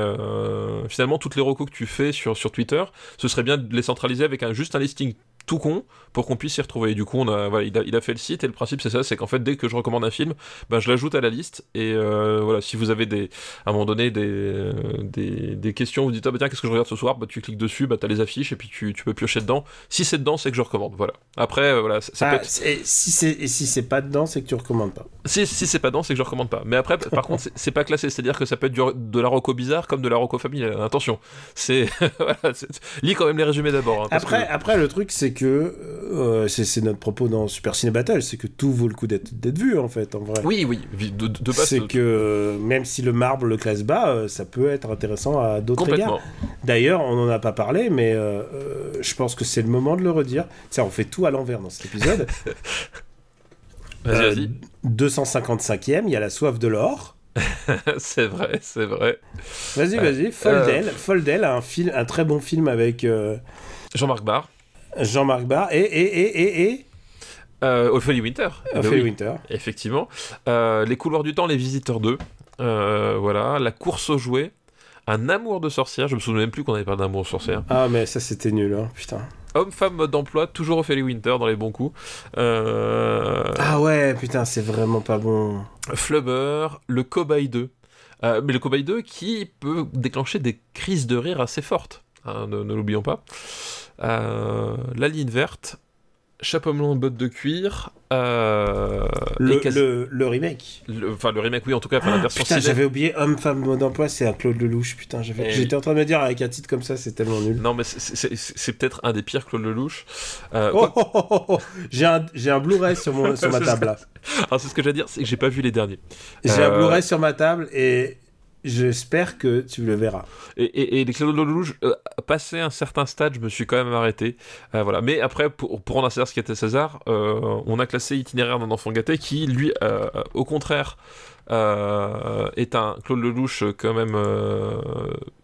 finalement, 0.89 1.17
toutes 1.17 1.35
les 1.35 1.41
recos 1.41 1.67
que 1.69 1.75
tu 1.75 1.85
fais 1.85 2.11
sur, 2.11 2.37
sur 2.37 2.51
Twitter, 2.51 2.83
ce 3.17 3.27
serait 3.27 3.43
bien 3.43 3.57
de 3.57 3.75
les 3.75 3.81
centraliser 3.81 4.23
avec 4.23 4.43
un, 4.43 4.53
juste 4.53 4.75
un 4.75 4.79
listing 4.79 5.13
tout 5.45 5.59
con 5.59 5.83
pour 6.13 6.27
qu'on 6.27 6.35
puisse 6.35 6.53
s'y 6.53 6.61
retrouver. 6.61 6.91
Et 6.91 6.95
du 6.95 7.05
coup, 7.05 7.17
on 7.17 7.27
a, 7.27 7.49
voilà, 7.49 7.65
il, 7.65 7.75
a, 7.77 7.81
il 7.83 7.95
a 7.95 8.01
fait 8.01 8.11
le 8.11 8.19
site 8.19 8.43
et 8.43 8.47
le 8.47 8.53
principe 8.53 8.81
c'est 8.81 8.91
ça, 8.91 9.01
c'est 9.03 9.15
qu'en 9.17 9.25
fait 9.27 9.39
dès 9.43 9.55
que 9.57 9.67
je 9.67 9.75
recommande 9.75 10.05
un 10.05 10.11
film, 10.11 10.33
ben, 10.69 10.79
je 10.79 10.89
l'ajoute 10.91 11.15
à 11.15 11.21
la 11.21 11.29
liste 11.29 11.65
et 11.73 11.91
euh, 11.93 12.41
voilà, 12.43 12.61
si 12.61 12.77
vous 12.77 12.91
avez 12.91 13.05
des, 13.07 13.29
à 13.65 13.71
un 13.71 13.73
moment 13.73 13.85
donné 13.85 14.11
des, 14.11 14.21
euh, 14.23 14.73
des, 15.01 15.55
des 15.55 15.73
questions, 15.73 16.03
vous 16.03 16.11
dites 16.11 16.25
ah 16.27 16.31
bah 16.31 16.37
tiens 16.37 16.49
qu'est-ce 16.49 16.61
que 16.61 16.67
je 16.67 16.71
regarde 16.71 16.87
ce 16.87 16.95
soir, 16.95 17.17
bah 17.17 17.25
tu 17.27 17.41
cliques 17.41 17.57
dessus, 17.57 17.87
bah 17.87 17.97
t'as 17.99 18.07
les 18.07 18.21
affiches 18.21 18.51
et 18.51 18.55
puis 18.55 18.69
tu, 18.69 18.93
tu 18.93 19.03
peux 19.03 19.13
piocher 19.15 19.41
dedans. 19.41 19.63
Si 19.89 20.05
c'est 20.05 20.19
dedans, 20.19 20.37
c'est 20.37 20.51
que 20.51 20.55
je 20.57 20.61
recommande. 20.61 20.93
Voilà. 20.95 21.13
Après 21.35 21.63
euh, 21.63 21.81
voilà, 21.81 21.99
ça, 21.99 22.11
ça 22.13 22.25
peut 22.29 22.35
Ah, 22.39 22.43
être- 22.43 22.45
c'est- 22.49 22.79
si 22.85 23.09
c'est 23.11 23.31
et 23.31 23.47
si 23.47 23.65
c'est 23.65 23.83
pas 23.89 24.01
dedans, 24.01 24.25
c'est 24.27 24.43
que 24.43 24.47
tu 24.47 24.55
recommandes 24.55 24.93
pas. 24.93 25.05
si, 25.25 25.47
si 25.47 25.65
c'est 25.65 25.79
pas 25.79 25.89
dedans, 25.89 26.03
c'est 26.03 26.13
que 26.13 26.17
je 26.19 26.23
recommande 26.23 26.49
pas. 26.49 26.61
Mais 26.65 26.75
après, 26.75 26.97
par 26.99 27.23
contre, 27.25 27.43
c'est- 27.55 27.71
pas 27.71 27.83
classé, 27.83 28.11
c'est-à-dire 28.11 28.37
que 28.37 28.45
ça 28.45 28.55
peut 28.55 28.67
être 28.67 28.73
du- 28.73 28.81
de 28.95 29.19
la 29.19 29.27
roco 29.27 29.55
bizarre 29.55 29.87
comme 29.87 30.03
de 30.03 30.09
la 30.09 30.17
roco 30.17 30.37
familiale. 30.37 30.79
Attention, 30.79 31.17
c'est 31.55 31.87
voilà, 32.19 32.37
lis 33.01 33.15
quand 33.15 33.25
même 33.25 33.37
les 33.39 33.43
résumés 33.43 33.71
d'abord. 33.71 34.03
hein, 34.03 34.07
Après, 34.11 34.45
que- 34.45 34.51
après, 34.53 34.77
le 34.77 34.87
truc, 34.87 35.11
c'est 35.11 35.32
que 35.33 35.75
euh, 36.11 36.47
c'est 36.47 36.63
c'est 36.63 36.81
notre 36.81 36.99
propos 36.99 37.27
dans 37.27 37.47
Super 37.47 37.75
Ciné 37.75 37.91
Battle, 37.91 38.21
c'est 38.21 38.37
que 38.37 38.47
tout 38.47 38.71
vaut 38.71 38.87
le 38.87 38.93
coup 38.93 39.07
d'être 39.07 39.57
vu 39.57 39.77
en 39.77 39.89
fait, 39.89 40.15
en 40.15 40.19
vrai. 40.19 40.41
oui, 40.43 40.65
oui, 40.65 40.79
de, 41.11 41.27
de, 41.27 41.51
c'est 41.51 41.87
que 41.87 41.99
euh, 41.99 42.57
même 42.57 42.85
si 42.85 43.01
le 43.01 43.13
marbre 43.13 43.45
le 43.45 43.57
classe 43.57 43.83
bas, 43.83 44.09
euh, 44.09 44.27
ça 44.27 44.45
peut 44.45 44.69
être 44.69 44.89
intéressant 44.89 45.39
à 45.39 45.61
d'autres 45.61 45.93
égards. 45.93 46.19
D'ailleurs, 46.63 47.01
on 47.01 47.15
n'en 47.15 47.29
a 47.29 47.39
pas 47.39 47.51
parlé, 47.51 47.89
mais 47.89 48.13
euh, 48.13 49.01
je 49.01 49.15
pense 49.15 49.35
que 49.35 49.43
c'est 49.43 49.61
le 49.61 49.67
moment 49.67 49.95
de 49.95 50.03
le 50.03 50.11
redire. 50.11 50.45
Ça, 50.69 50.83
on 50.83 50.89
fait 50.89 51.05
tout 51.05 51.25
à 51.25 51.31
l'envers 51.31 51.59
dans 51.59 51.69
cet 51.69 51.85
épisode. 51.87 52.27
Vas-y, 54.05 54.35
vas-y. 54.35 54.51
255e, 54.85 56.03
il 56.07 56.11
y 56.11 56.15
a 56.17 56.19
la 56.19 56.29
soif 56.29 56.59
de 56.59 56.67
l'or. 56.67 57.15
c'est 57.97 58.27
vrai, 58.27 58.59
c'est 58.61 58.85
vrai. 58.85 59.19
Vas-y, 59.75 59.97
vas-y. 59.97 60.31
Foldel, 60.31 60.89
Foldel 60.89 61.43
a 61.43 61.55
un, 61.55 61.61
film, 61.61 61.91
un 61.93 62.05
très 62.05 62.25
bon 62.25 62.39
film 62.39 62.67
avec 62.67 63.03
euh, 63.03 63.37
Jean-Marc 63.95 64.23
Barr. 64.23 64.49
Jean-Marc 64.99 65.43
Barr 65.43 65.71
et, 65.71 65.79
et, 65.79 66.19
et, 66.19 66.41
et, 66.41 66.63
et 66.71 66.85
Euh, 67.63 67.89
Ophélie 67.91 68.21
Winter. 68.21 68.49
Eh 68.73 68.79
Ophélie 68.79 68.95
oui, 68.97 69.01
Winter. 69.03 69.33
Effectivement. 69.49 70.07
Euh, 70.49 70.85
les 70.85 70.97
couloirs 70.97 71.23
du 71.23 71.33
temps, 71.33 71.45
les 71.45 71.55
visiteurs 71.57 71.99
2. 71.99 72.17
Euh, 72.59 73.17
voilà. 73.19 73.57
La 73.59 73.71
course 73.71 74.09
aux 74.09 74.17
jouets. 74.17 74.51
Un 75.07 75.27
amour 75.29 75.59
de 75.61 75.69
sorcière. 75.69 76.07
Je 76.07 76.15
me 76.15 76.19
souviens 76.19 76.41
même 76.41 76.51
plus 76.51 76.63
qu'on 76.63 76.73
avait 76.73 76.83
parlé 76.83 76.99
d'amour 76.99 77.23
de 77.23 77.27
sorcière. 77.27 77.63
Ah, 77.69 77.87
mais 77.89 78.05
ça, 78.05 78.19
c'était 78.19 78.51
nul, 78.51 78.73
hein, 78.73 78.89
putain. 78.95 79.19
Homme-femme 79.55 79.93
mode 79.95 80.11
d'emploi. 80.11 80.47
Toujours 80.47 80.77
Ophélie 80.79 81.03
Winter 81.03 81.35
dans 81.39 81.47
les 81.47 81.55
bons 81.55 81.71
coups. 81.71 81.97
Euh, 82.37 83.43
Ah 83.59 83.79
ouais, 83.79 84.13
putain, 84.15 84.45
c'est 84.45 84.61
vraiment 84.61 85.01
pas 85.01 85.17
bon. 85.17 85.61
Flubber. 85.93 86.67
Le 86.87 87.03
Cobaye 87.03 87.49
2. 87.49 87.69
Euh, 88.23 88.41
mais 88.43 88.53
le 88.53 88.59
Cobaye 88.59 88.83
2 88.83 89.01
qui 89.01 89.49
peut 89.59 89.85
déclencher 89.93 90.39
des 90.39 90.59
crises 90.73 91.07
de 91.07 91.17
rire 91.17 91.39
assez 91.41 91.61
fortes. 91.61 92.03
hein, 92.25 92.47
ne 92.47 92.63
ne 92.63 92.73
l'oublions 92.73 93.01
pas. 93.01 93.23
Euh, 94.01 94.75
la 94.95 95.07
ligne 95.07 95.29
verte. 95.29 95.77
Chapeau 96.41 96.73
melon, 96.73 96.97
bottes 96.97 97.15
de 97.15 97.27
cuir. 97.27 97.91
Euh, 98.11 99.05
Le, 99.39 99.55
quasi- 99.59 99.79
le, 99.79 100.09
le 100.11 100.27
remake. 100.27 100.83
le- 100.89 101.13
Enfin, 101.13 101.31
le 101.31 101.39
remake, 101.39 101.65
oui, 101.65 101.73
en 101.73 101.79
tout 101.79 101.87
cas, 101.87 101.99
enfin, 101.99 102.11
la 102.11 102.17
version 102.17 102.43
Putain, 102.43 102.59
j'avais 102.59 102.83
oublié 102.83 103.15
Homme-Femme 103.15 103.59
mode 103.59 103.79
d'emploi, 103.79 104.09
c'est 104.09 104.27
un 104.27 104.33
Claude 104.33 104.59
Lelouch. 104.61 104.97
Putain, 104.97 105.21
j'étais 105.21 105.75
en 105.75 105.79
train 105.79 105.93
de 105.93 105.99
me 105.99 106.05
dire 106.05 106.19
avec 106.19 106.41
un 106.41 106.49
titre 106.49 106.67
comme 106.67 106.83
ça, 106.83 106.97
c'est 106.97 107.13
tellement 107.13 107.39
nul. 107.39 107.55
Non, 107.61 107.73
mais 107.73 107.83
c'est- 107.85 108.73
peut-être 108.73 108.99
un 109.03 109.13
des 109.13 109.21
pires 109.23 109.45
Claude 109.45 109.63
Lelouch. 109.63 110.05
Euh, 110.53 110.71
Oh, 110.73 110.87
quoi- 110.89 110.93
oh, 110.97 111.11
oh, 111.13 111.27
oh, 111.29 111.45
oh. 111.47 111.59
J'ai 111.89 112.05
un, 112.05 112.59
Blu-ray 112.59 112.97
sur, 112.97 113.13
mon, 113.13 113.35
sur 113.37 113.49
ma 113.49 113.61
table 113.61 113.85
là. 113.85 113.95
Alors, 114.49 114.59
c'est 114.59 114.67
ce 114.67 114.73
que 114.75 114.83
j'allais 114.83 114.93
dire, 114.93 115.07
c'est 115.07 115.21
que 115.21 115.27
j'ai 115.27 115.37
pas 115.37 115.49
vu 115.49 115.61
les 115.61 115.71
derniers. 115.71 115.99
J'ai 116.43 116.51
Euh, 116.59 116.73
un 116.73 116.77
Blu-ray 116.77 117.01
sur 117.03 117.19
ma 117.19 117.31
table 117.31 117.69
et 117.71 118.17
j'espère 118.63 119.37
que 119.37 119.61
tu 119.61 119.83
le 119.83 119.95
verras. 119.95 120.25
Et, 120.57 120.63
et- 120.65 121.01
et 121.01 121.05
les 121.05 121.13
Claude 121.13 121.35
Lelouch, 121.35 121.73
euh, 121.83 121.93
passé 122.27 122.59
un 122.59 122.69
certain 122.69 123.05
stade, 123.05 123.35
je 123.35 123.39
me 123.39 123.49
suis 123.49 123.65
quand 123.65 123.83
même 123.83 123.93
arrêté. 123.93 124.37
Euh, 124.75 124.83
voilà. 124.83 125.01
Mais 125.01 125.19
après, 125.21 125.49
pour, 125.49 125.81
pour 125.81 125.95
rendre 125.95 126.07
à 126.07 126.09
César 126.09 126.27
ce 126.27 126.33
qui 126.33 126.39
était 126.39 126.55
César, 126.55 126.99
euh, 127.07 127.61
on 127.65 127.79
a 127.79 127.85
classé 127.85 128.15
Itinéraire 128.17 128.59
d'un 128.59 128.71
enfant 128.71 128.91
gâté 128.91 129.17
qui, 129.17 129.45
lui, 129.47 129.73
euh, 129.83 130.07
au 130.33 130.45
contraire, 130.45 130.97
euh, 131.51 132.49
est 132.55 132.73
un 132.75 132.95
Claude 133.03 133.19
Lelouch 133.19 133.63
quand 133.77 133.93
même 133.93 134.15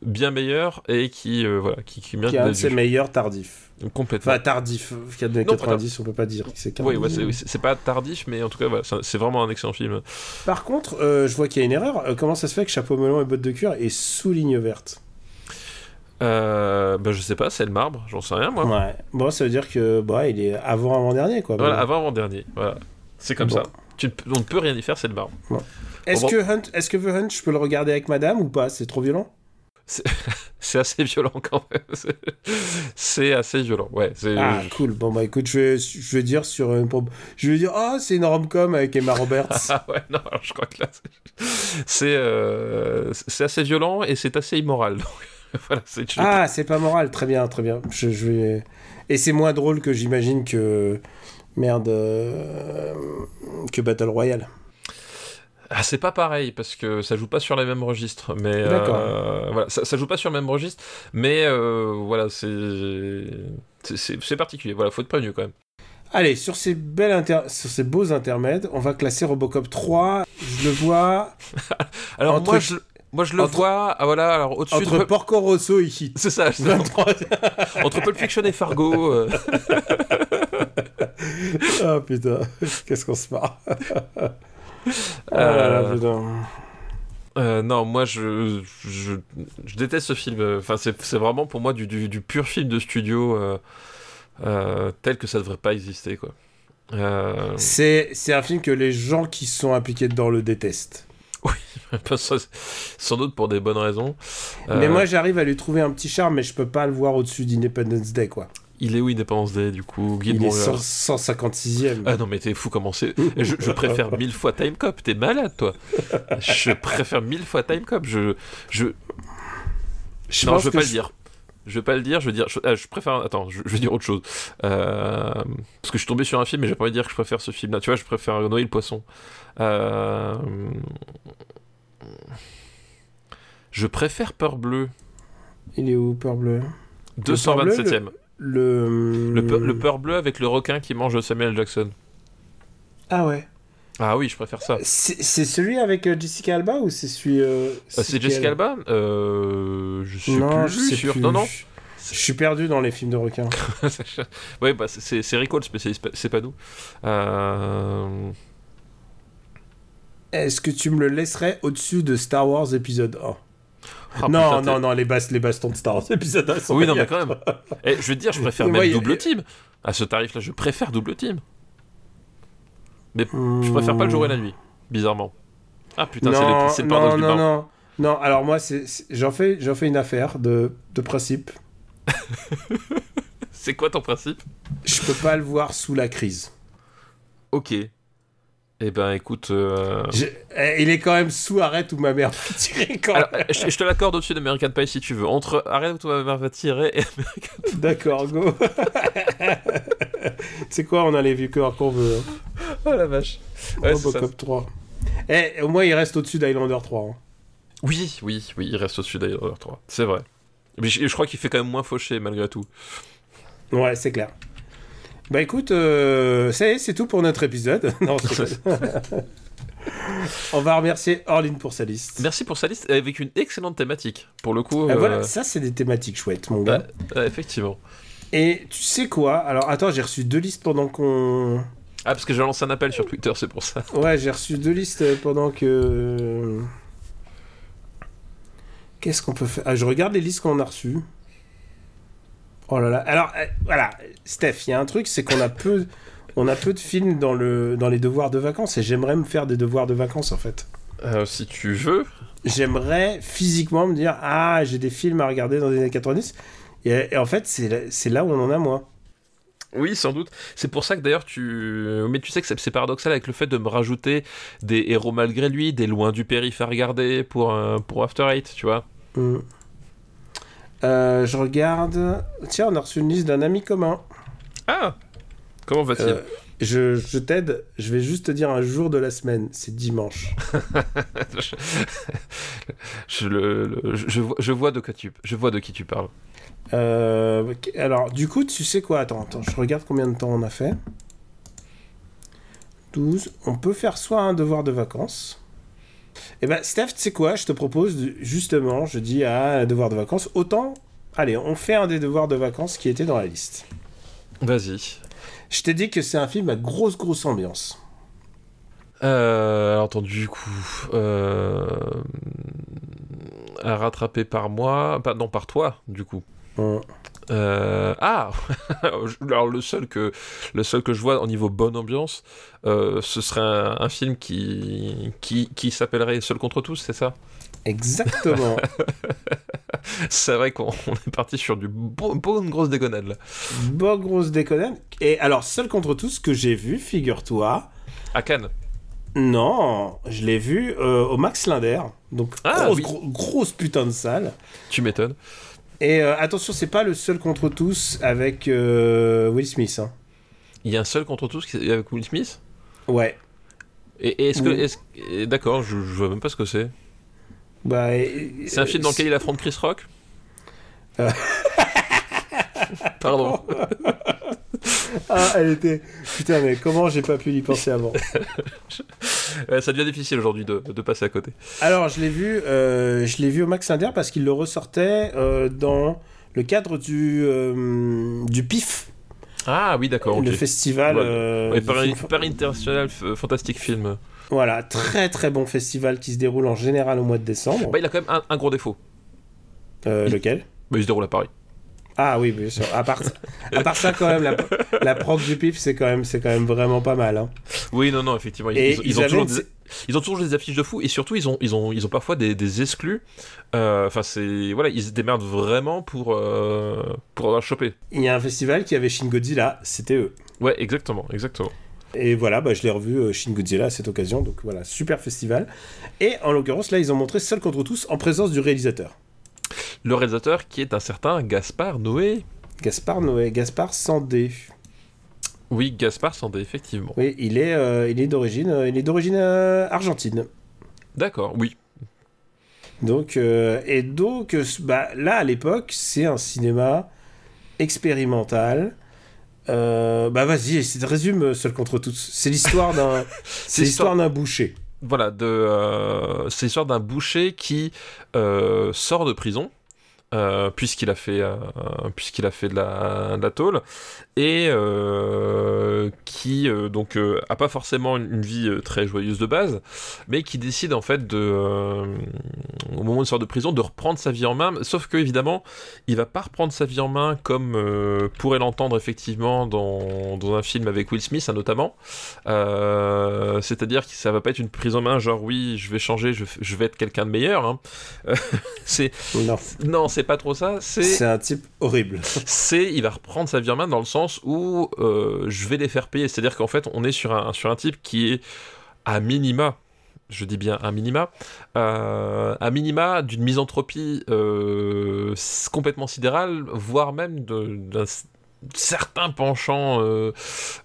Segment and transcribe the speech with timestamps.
[0.01, 3.68] bien meilleur et qui, voilà, qui, qui mérite Qui est un de ses meilleurs tardifs.
[3.93, 4.31] Complètement.
[4.33, 4.93] Enfin, tardif.
[5.21, 7.61] Donné Non, 90, on peut pas dire que c'est oui, ouais, c'est oui, c'est- c'est
[7.61, 10.01] pas tardif, mais en tout cas, voilà, c'est c'est vraiment un excellent film.
[10.45, 12.03] Par contre, euh, je vois qu'il y a une erreur.
[12.05, 14.57] Euh, comment ça se fait que Chapeau melon et bottes de cuir est sous ligne
[14.57, 15.01] verte?
[16.21, 18.65] Euh, bah, je sais pas, c'est le marbre, j'en sais rien moi.
[18.65, 18.95] Ouais.
[19.13, 21.55] Bon, ça veut dire que bah, il est avant avant-dernier, quoi.
[21.55, 22.45] Voilà, avant avant dernier.
[22.55, 22.75] Voilà,
[23.17, 23.55] c'est comme Bon.
[23.55, 23.63] ça.
[23.95, 25.31] Tu ne peux- on ne peut rien y faire, c'est le marbre.
[26.05, 26.27] Est-ce Bon.
[26.27, 28.67] que Hunt, est-ce que The Hunt, je peux le regarder avec madame ou pas?
[28.69, 29.31] C'est trop violent?
[30.61, 31.81] C'est assez violent quand même.
[32.95, 34.11] C'est- assez violent, ouais.
[34.37, 34.91] Ah, cool.
[34.91, 36.87] Bon, bah écoute, je vais, je vais dire sur une
[37.37, 39.47] Je vais dire, ah, c'est une rom-com avec Emma Roberts.
[39.69, 44.35] Ah ouais, non, alors je crois que là, c'est- c'est euh, assez violent et c'est
[44.37, 44.97] assez immoral.
[44.97, 45.07] Donc,
[45.67, 45.81] voilà,
[46.17, 47.09] ah, c'est pas moral.
[47.11, 47.81] Très bien, très bien.
[47.89, 48.63] Je, je vais...
[49.09, 50.99] Et c'est moins drôle que j'imagine que.
[51.57, 51.87] Merde.
[51.87, 52.93] euh,
[53.73, 54.47] Que Battle Royale.
[55.71, 59.49] Ah, c'est pas pareil parce que ça joue pas sur les mêmes registres, mais euh,
[59.51, 64.73] voilà, ça, ça joue pas sur le même registre, mais euh, voilà, c'est particulier.
[64.73, 65.51] Voilà, faut être prévenu quand même.
[66.11, 70.23] Allez, sur ces, belles inter- sur ces beaux intermèdes, on va classer Robocop 3.
[70.41, 71.35] Je le vois
[72.17, 72.73] Alors Entre- moi, je,
[73.13, 76.17] moi je le entre- vois, ah, voilà, alors au-dessus entre de Porco Rosso et Hit.
[76.17, 77.05] c'est ça, 23.
[77.83, 79.13] entre Pulp Fiction et Fargo.
[79.13, 79.29] euh,
[81.83, 82.39] Ah putain,
[82.87, 83.59] qu'est-ce qu'on se marre.
[85.31, 86.41] Ah Euh.
[87.37, 89.13] Euh, non, moi je, je,
[89.65, 90.57] je déteste ce film.
[90.57, 93.57] Enfin, c'est c'est vraiment pour moi du, du, du pur film de studio euh,
[94.45, 96.35] euh, tel que ça devrait pas exister, quoi.
[96.93, 101.07] Euh, C'est c'est un film que les gens qui sont impliqués dedans le détestent.
[102.17, 102.49] sans
[102.97, 104.15] sans doute pour des bonnes raisons.
[104.67, 106.93] Mais Euh, moi j'arrive à lui trouver un petit charme, mais je peux pas le
[106.93, 108.47] voir au-dessus d'Independence Day quoi.
[108.79, 110.77] Il est où Independence Day du coup Guy Il est Montréal.
[110.77, 112.03] 100 156e.
[112.05, 113.13] Ah non, mais t'es fou comment c'est.
[113.37, 115.73] Je, je préfère mille fois Time Cop, t'es malade toi.
[116.39, 118.05] Je préfère mille fois Time Cop.
[118.05, 118.35] Je,
[118.69, 118.87] je,
[120.29, 121.11] je non, je veux pas le dire.
[121.65, 122.47] Je vais pas le dire, je veux dire.
[122.47, 123.15] Je, ah, je préfère.
[123.15, 124.21] Attends, je, je vais dire autre chose.
[124.63, 125.31] Euh,
[125.81, 127.09] parce que je suis tombé sur un film et j'ai pas envie de dire que
[127.11, 127.79] je préfère ce film-là.
[127.79, 129.03] Tu vois, je préfère Noé le poisson.
[129.59, 130.35] Euh,
[133.71, 134.89] Je préfère Peur Bleue,
[135.77, 136.61] Il est où, Peur Bleu
[137.17, 138.09] Bleu, 227ème.
[138.39, 139.31] Le...
[139.33, 141.89] Le, Peur- le Peur Bleu avec le requin qui mange Samuel Jackson.
[143.09, 143.47] Ah ouais.
[143.99, 144.77] Ah oui, je préfère ça.
[144.81, 147.41] C'est c'est celui avec euh, Jessica Alba ou c'est celui...
[147.41, 151.11] euh, Ah, c'est Jessica Alba euh, Je suis Non, plus je sais sûr.
[151.13, 151.21] plus.
[151.21, 151.45] Non, non.
[152.11, 153.49] Je suis perdu dans les films de requins.
[154.61, 156.53] ouais, bah, c'est- c'est c'est Rico le spécialiste, c'est pas nous.
[157.03, 158.31] Euh...
[160.31, 163.35] Est-ce que tu me le laisserais au-dessus de Star Wars épisode 1
[164.15, 166.75] Ah, Non, putain, non, non, les, bas les bastons de Star Wars épisode 1 sont
[166.75, 167.37] Oui, non, mais quand même.
[167.83, 169.43] Eh, je te dire, je préfère même a- double team.
[169.83, 171.39] À ce tarif-là, je préfère double team.
[173.15, 173.73] Mais je Hmm.
[173.73, 174.53] préfère pas le jour et la nuit,
[174.91, 175.33] bizarrement.
[175.97, 177.65] Ah putain, c'est le, c'est le non, du non, non,
[177.97, 178.17] non.
[178.19, 178.57] Alors moi,
[179.09, 181.51] j'en fais, j'en fais une affaire de, de principe.
[183.51, 184.41] C'est quoi ton principe?
[184.85, 186.51] Je peux pas le voir sous la crise.
[187.51, 187.73] Ok.
[188.81, 189.51] Eh ben, écoute.
[189.51, 190.25] euh, Je-
[190.55, 193.43] eh, il est quand même sous arrête où ma mère va tirer quand Alors, même.
[193.49, 195.27] je, je te l'accorde au-dessus d'American Pie si tu veux.
[195.27, 197.03] Entre Arrête où toi mère va tirer et
[197.75, 198.55] D'accord, go.
[200.69, 202.17] c'est quoi, on a les vieux corps qu'on veut.
[202.17, 202.75] hein.
[202.85, 203.39] Oh la vache.
[203.81, 203.93] Ouais.
[203.93, 204.65] Robocop 3.
[205.27, 207.09] Eh, au moins, il reste au-dessus d'Highlander 3.
[207.09, 207.15] hein.
[207.83, 209.81] Oui, oui, oui, il reste au-dessus d'Highlander 3.
[209.87, 210.21] C'est vrai.
[210.77, 212.65] Mais je, je crois qu'il fait quand même moins fauché malgré tout.
[213.71, 214.29] Ouais, c'est clair.
[215.31, 217.93] Bah écoute, euh, ça y est, c'est tout pour notre épisode.
[218.01, 218.17] non.
[220.53, 222.19] On va remercier Orline pour sa liste.
[222.21, 224.27] Merci pour sa liste avec une excellente thématique.
[224.43, 224.87] Pour le coup.
[224.89, 226.83] Ah, euh, Voilà, ça c'est des thématiques chouettes, mon gars.
[227.15, 227.77] ouais, ouais, effectivement.
[228.31, 229.37] Et tu sais quoi?
[229.37, 231.63] Alors attends, j'ai reçu deux listes pendant qu'on.
[232.05, 233.83] Ah, parce que j'ai lancé un appel sur Twitter, c'est pour ça.
[233.93, 236.59] Ouais, j'ai reçu deux listes pendant que.
[238.99, 239.63] Qu'est-ce qu'on peut faire?
[239.65, 240.99] Ah, je regarde les listes qu'on a reçues.
[242.69, 242.97] Oh là là.
[242.99, 243.89] Alors, euh, voilà,
[244.25, 245.85] Steph, il y a un truc, c'est qu'on a peu.
[246.35, 249.23] On a peu de films dans, le, dans les devoirs de vacances et j'aimerais me
[249.23, 250.67] faire des devoirs de vacances en fait.
[251.03, 252.05] Euh, si tu veux.
[252.45, 256.35] J'aimerais physiquement me dire Ah, j'ai des films à regarder dans les années 90.
[256.85, 258.83] Et, et en fait, c'est là- où on en a moins.
[259.75, 260.29] Oui, sans doute.
[260.55, 261.41] C'est pour ça que d'ailleurs tu.
[262.09, 264.23] Mais tu sais que c'est- paradoxal avec le fait de me rajouter
[264.61, 268.51] des héros malgré lui, des loin du périph' à regarder pour, euh, pour After Eight,
[268.55, 268.85] tu vois.
[269.15, 269.39] Hmm.
[270.83, 272.23] Euh, je regarde.
[272.49, 274.01] Tiens, on a reçu une liste d'un ami commun.
[274.67, 274.95] Ah
[275.65, 276.21] Comment va-t-il Euh,
[276.61, 280.35] je je t'aide, je vais juste te dire un jour de la semaine, c'est dimanche.
[281.39, 281.55] je,
[283.07, 286.07] je le- le- je- je vois, de quoi tu, je vois de qui tu parles.
[286.73, 288.99] Euh, alors, du coup, tu sais quoi?
[288.99, 290.73] Attends, attends, je regarde combien de temps on a fait.
[292.93, 293.31] 12.
[293.45, 295.38] On peut faire soit un devoir de vacances.
[296.41, 297.35] Eh ben, Steph, tu sais quoi?
[297.35, 300.73] Je te propose, de- justement, je dis à devoir de vacances, autant.
[301.15, 303.65] Allez, on fait un des devoirs de vacances qui était dans la liste.
[304.41, 304.79] Vas-y.
[305.49, 307.81] Je t'ai dit que c'est un film à grosse, grosse ambiance.
[309.03, 310.49] Euh, alors attends, du coup,
[310.93, 311.65] euh,
[313.63, 316.21] à rattraper par moi, pas, non par toi, du coup.
[316.57, 316.81] Hum.
[317.31, 318.31] Euh, ah,
[319.21, 320.11] alors le seul que
[320.53, 322.23] le seul que je vois au niveau bonne ambiance,
[322.65, 327.13] euh, ce serait un, un film qui qui, qui s'appellerait Seul contre tous, c'est ça?
[327.65, 328.55] Exactement.
[330.09, 333.15] C'est vrai qu'on on est parti sur du bon, bonne grosse déconnade là.
[333.71, 334.75] Bonne grosse déconne.
[335.01, 337.69] Et alors, seul contre tous, que j'ai vu, figure-toi.
[338.13, 338.49] À Cannes?
[339.15, 341.81] Non, je l'ai vu euh, au Max Linder.
[342.11, 342.83] Donc, Ah, grosse, oui.
[342.83, 344.33] gro- grosse putain de salle.
[344.69, 345.15] Tu m'étonnes.
[345.81, 349.79] Et euh, attention, c'est pas le seul contre tous avec euh, Will Smith.
[349.79, 349.91] hein.
[350.65, 352.39] Il y a un seul contre tous qui- avec Will Smith?
[352.87, 353.17] Ouais.
[354.01, 354.67] Et, et est-ce que, Oui.
[355.09, 356.69] et d'accord, je, je vois même pas ce que c'est.
[357.65, 357.89] Bah,
[358.47, 359.85] C'est un film dans lequel il affronte Chris Rock?
[360.99, 361.09] Euh.
[362.99, 363.41] Pardon.
[365.09, 365.81] Ah, elle était.
[366.17, 367.93] Putain, mais comment j'ai pas pu y penser avant
[369.61, 371.31] ça devient difficile aujourd'hui de, de passer à côté.
[371.61, 375.11] Alors, je l'ai vu, euh, je l'ai vu au Max Linder parce qu'il le ressortait
[375.15, 376.01] euh, dans
[376.33, 378.91] le cadre du, euh, du PIF,
[379.47, 380.21] Ah oui, d'accord.
[380.21, 380.97] le festival.
[380.97, 381.61] Ouais.
[381.61, 383.97] Paris, film- Paris International Fantastic Film.
[384.31, 387.71] Voilà, très très bon festival qui se déroule en général au mois de décembre.
[387.71, 388.75] Bah, il a quand même un, un gros défaut.
[389.85, 390.45] Il- lequel?
[390.69, 391.29] Bah, il se déroule à Paris.
[392.01, 392.63] Ah oui, bien sûr.
[392.73, 393.01] À part,
[393.51, 394.37] à part ça, quand même, la,
[394.81, 397.17] la prog du PIF, c'est quand, même- quand même vraiment pas mal.
[397.17, 397.29] hein.
[397.73, 398.51] Oui, non, non, effectivement.
[398.51, 399.33] Ils, Et ils- ils ils ont toujours des,
[399.89, 401.89] ils ont toujours des affiches de fou et surtout, ils ont, ils ont, ils ont
[401.89, 403.01] parfois des, des exclus.
[403.53, 404.53] Euh, Enfin, c'est.
[404.53, 406.81] Voilà, ils se démerdent vraiment pour, euh,
[407.15, 407.73] pour avoir chopé.
[407.91, 410.15] Il y a un festival qui avait Shin Godzilla, c'était eux.
[410.39, 411.51] Ouais, exactement, exactement.
[411.95, 415.01] Et voilà, bah, je l'ai revu euh, Shin Godzilla à cette occasion, donc voilà, super
[415.01, 415.47] festival.
[415.99, 418.95] Et en l'occurrence, là, ils ont montré Seul contre tous en présence du réalisateur.
[419.83, 422.23] Le réalisateur qui est un certain Gaspard Noé.
[422.61, 424.31] Gaspard Noé, Gaspard Sandé.
[425.49, 426.93] Oui, Gaspard Sandé, effectivement.
[426.97, 430.25] Oui, il est, euh, il est d'origine, euh, il est d'origine euh, argentine.
[430.95, 431.55] D'accord, oui.
[432.81, 436.89] Donc, et donc, bah, là, à l'époque, c'est un cinéma
[437.57, 438.75] expérimental.
[439.47, 442.09] Bah vas-y, résume Seul contre tous.
[442.13, 444.55] C'est l'histoire d'un, c'est l'histoire d'un boucher.
[444.81, 447.73] Voilà, de, euh, c'est l'histoire d'un boucher qui
[448.15, 449.51] euh, sort de prison.
[450.11, 451.35] Euh, puisqu'il a fait euh,
[451.95, 453.61] puisqu'il a fait de la, de la tôle.
[454.15, 456.97] Et euh, qui donc
[457.29, 459.61] a pas forcément une, une vie très joyeuse de base
[460.07, 461.31] mais qui décide en fait de
[462.75, 464.53] au moment où il sort de prison de reprendre sa vie en main.
[464.63, 465.43] Sauf que évidemment
[465.87, 470.41] il va pas reprendre sa vie en main comme pourrait l'entendre effectivement dans, dans un
[470.41, 471.75] film avec Will Smith hein, notamment.
[472.25, 476.13] C'est-à-dire que ça va pas être une prise en main genre oui je vais changer
[476.13, 477.59] je, je vais être quelqu'un de meilleur hein.
[478.65, 481.99] C'est Non, non c'est pas trop ça c'est c'est un type horrible.
[482.03, 485.57] c'est il va reprendre sa vie en main dans le sens où euh, je vais
[485.57, 487.81] les faire payer c'est à dire qu'en fait on est sur un sur un type
[487.81, 488.21] qui est
[488.85, 489.57] à minima
[490.09, 491.11] je dis bien à minima,
[491.55, 495.13] euh, à minima d'une misanthropie euh,
[495.51, 497.83] complètement sidérale, voire même de- d'un
[498.53, 500.13] certain penchant euh,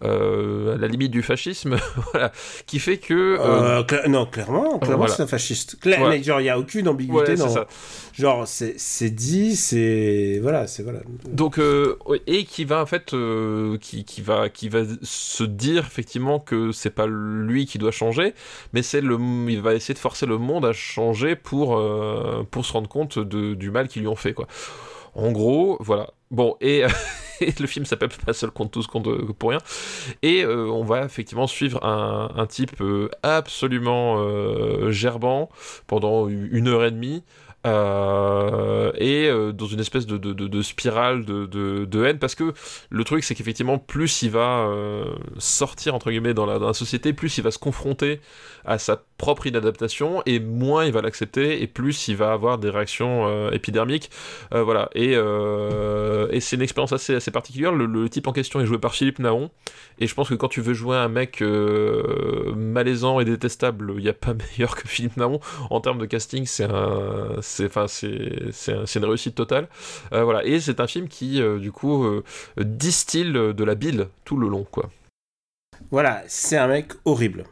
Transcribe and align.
euh, 0.04 0.74
à 0.74 0.78
la 0.78 0.88
limite 0.88 1.10
du 1.10 1.22
fascisme, 1.22 1.76
voilà, 2.12 2.32
qui 2.66 2.78
fait 2.78 2.98
que. 2.98 3.36
Euh, 3.40 3.82
non, 4.08 4.26
clairement, 4.26 4.78
clairement 4.78 5.08
c'est 5.08 5.22
un 5.22 5.26
fasciste. 5.26 5.76
il 5.84 6.20
n'y 6.20 6.48
a 6.48 6.58
aucune 6.58 6.88
ambiguïté 6.88 7.34
dans. 7.36 7.48
Ça. 7.48 7.66
Genre, 8.14 8.46
c'est 8.46 9.10
dit, 9.10 9.56
c'est. 9.56 10.38
Voilà, 10.40 10.66
c'est. 10.66 10.82
Voilà. 10.82 11.00
Donc, 11.28 11.60
et 12.26 12.44
qui 12.44 12.64
va, 12.64 12.82
en 12.82 12.86
fait, 12.86 13.14
qui, 13.80 14.04
qui, 14.04 14.22
va, 14.22 14.48
qui 14.48 14.68
va 14.68 14.82
se 15.02 15.44
dire, 15.44 15.84
effectivement, 15.86 16.38
que 16.38 16.72
c'est 16.72 16.90
pas 16.90 17.06
lui 17.06 17.66
qui 17.66 17.78
doit 17.78 17.92
changer, 17.92 18.34
mais 18.72 18.82
c'est 18.82 19.00
le. 19.00 19.18
Il 19.48 19.60
va 19.60 19.74
essayer 19.74 19.94
de 19.94 19.98
forcer 19.98 20.26
le 20.26 20.38
monde 20.38 20.64
à 20.64 20.72
changer 20.72 21.34
pour, 21.34 21.82
pour 22.50 22.66
se 22.66 22.72
rendre 22.72 22.88
compte 22.88 23.18
de, 23.18 23.54
du 23.54 23.70
mal 23.70 23.88
qu'ils 23.88 24.02
lui 24.02 24.08
ont 24.08 24.16
fait, 24.16 24.32
quoi. 24.32 24.46
En 25.14 25.30
gros, 25.30 25.76
voilà. 25.80 26.10
Bon, 26.30 26.56
et, 26.60 26.84
le 27.60 27.66
film 27.66 27.84
s'appelle 27.84 28.10
Pas 28.24 28.32
seul 28.32 28.50
contre 28.50 28.70
tous 28.70 28.86
pour 29.38 29.50
rien. 29.50 29.58
Et 30.22 30.44
euh, 30.44 30.66
on 30.66 30.84
va 30.84 31.04
effectivement 31.04 31.46
suivre 31.46 31.84
un, 31.84 32.46
type 32.46 32.80
euh, 32.80 33.08
absolument 33.22 34.16
euh, 34.18 34.90
gerbant 34.90 35.48
pendant 35.86 36.28
une 36.28 36.68
heure 36.68 36.84
et 36.84 36.90
demie. 36.90 37.22
Et 37.66 39.30
dans 39.54 39.66
une 39.66 39.80
espèce 39.80 40.06
de, 40.06 40.62
spirale 40.62 41.24
de, 41.24 42.04
haine 42.04 42.18
parce 42.18 42.34
que 42.34 42.52
le 42.90 43.04
truc 43.04 43.24
c'est 43.24 43.34
qu'effectivement 43.34 43.78
plus 43.78 44.20
il 44.20 44.30
va 44.30 44.68
sortir 45.38 45.94
entre 45.94 46.10
guillemets 46.10 46.34
dans 46.34 46.44
la, 46.44 46.74
société 46.74 47.14
plus 47.14 47.38
il 47.38 47.42
va 47.42 47.50
se 47.50 47.58
confronter 47.58 48.20
à 48.64 48.78
sa 48.78 49.02
propre 49.18 49.46
inadaptation 49.46 50.22
et 50.26 50.40
moins 50.40 50.84
il 50.84 50.92
va 50.92 51.00
l'accepter 51.00 51.62
et 51.62 51.66
plus 51.66 52.08
il 52.08 52.16
va 52.16 52.32
avoir 52.32 52.58
des 52.58 52.70
réactions 52.70 53.50
épidermiques. 53.50 54.10
Voilà. 54.50 54.90
Et, 54.94 55.12
et 55.12 56.40
c'est 56.40 56.56
une 56.56 56.62
expérience 56.62 56.92
assez, 56.92 57.14
assez 57.14 57.30
particulière. 57.30 57.72
Le, 57.72 58.08
type 58.08 58.26
en 58.26 58.32
question 58.32 58.60
est 58.60 58.66
joué 58.66 58.78
par 58.78 58.94
Philippe 58.94 59.18
Naon. 59.18 59.50
Et 59.98 60.06
je 60.06 60.14
pense 60.14 60.28
que 60.28 60.34
quand 60.34 60.48
tu 60.48 60.60
veux 60.60 60.74
jouer 60.74 60.96
un 60.96 61.08
mec 61.08 61.42
malaisant 62.56 63.20
et 63.20 63.24
détestable 63.24 63.94
il 63.96 64.02
n'y 64.02 64.08
a 64.08 64.14
pas 64.14 64.34
meilleur 64.58 64.76
que 64.76 64.88
Philippe 64.88 65.16
Naon. 65.16 65.40
En 65.70 65.80
termes 65.80 65.98
de 65.98 66.06
casting 66.06 66.44
c'est 66.46 66.64
un 66.64 67.40
c'est 67.40 68.94
une 68.96 69.04
réussite 69.04 69.34
totale. 69.34 69.68
Euh, 70.12 70.24
voilà. 70.24 70.44
Et 70.44 70.60
c'est 70.60 70.80
un 70.80 70.86
film 70.86 71.08
qui 71.08 71.40
euh, 71.40 71.58
du 71.58 71.72
coup 71.72 72.04
euh, 72.04 72.22
distille 72.58 73.32
de 73.32 73.64
la 73.64 73.74
bile 73.74 74.08
tout 74.24 74.36
le 74.36 74.48
long 74.48 74.66
quoi. 74.70 74.90
Voilà, 75.90 76.22
c'est 76.26 76.56
un 76.56 76.68
mec 76.68 76.92
horrible. 77.04 77.44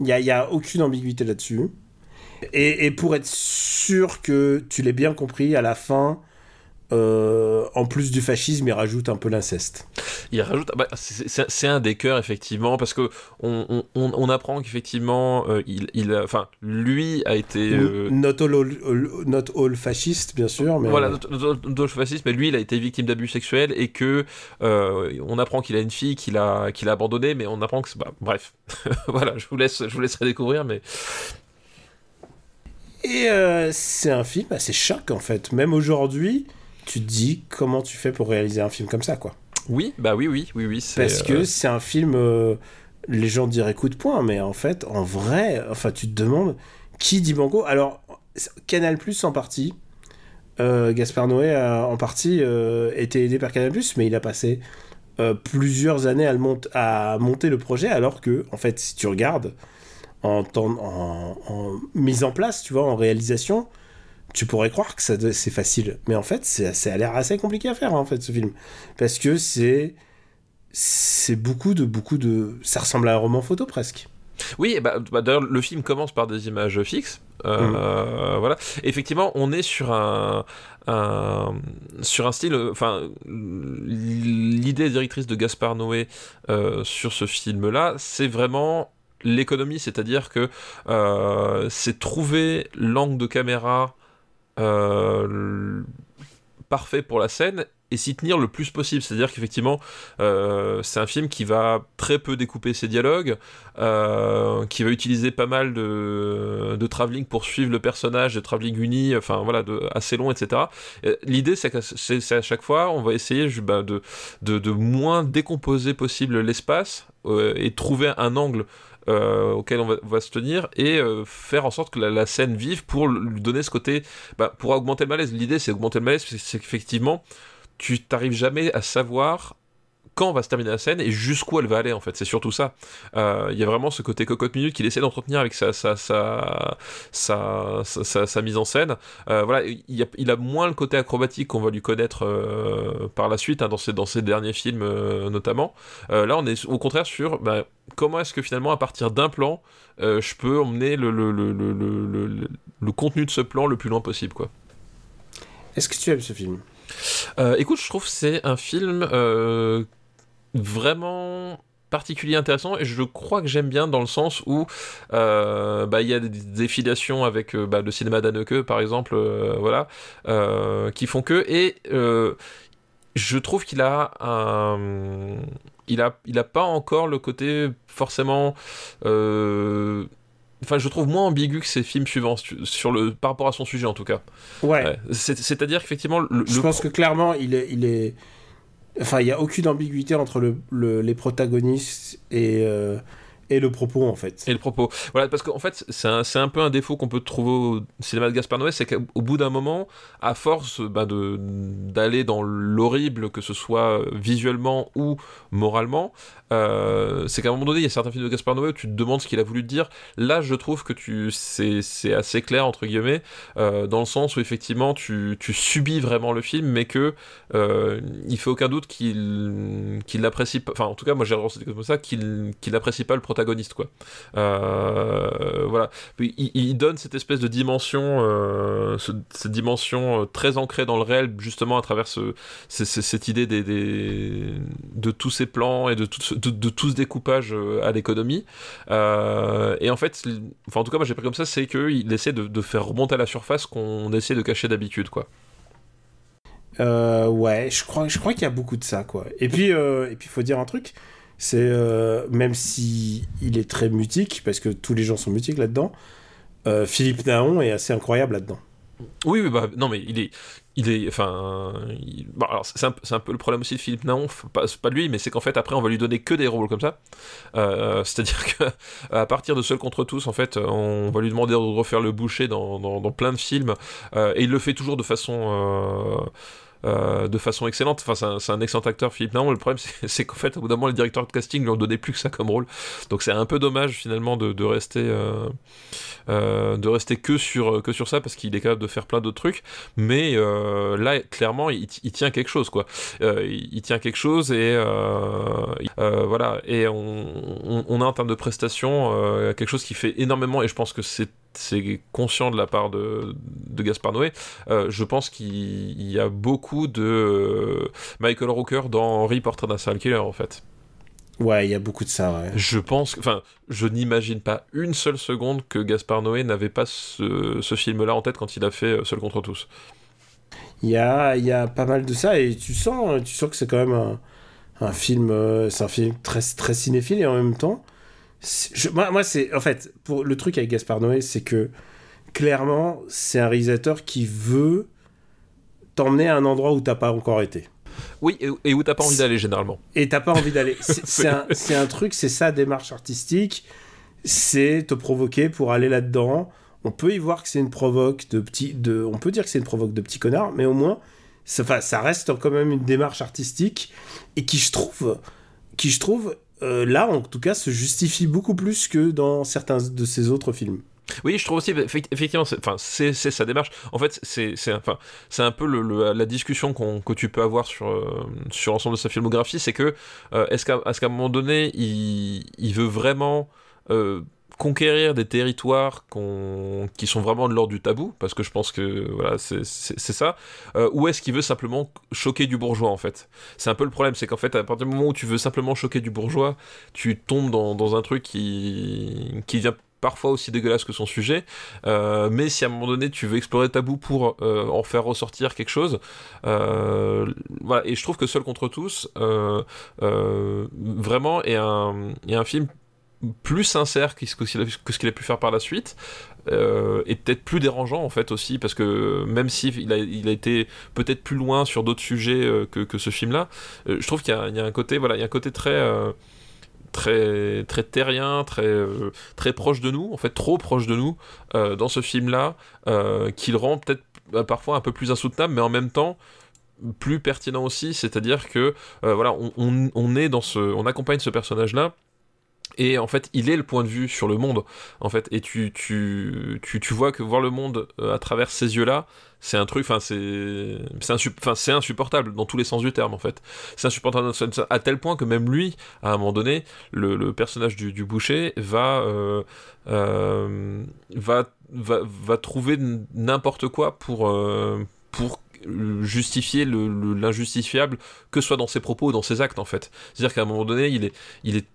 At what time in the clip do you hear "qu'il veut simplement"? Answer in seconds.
381.22-381.90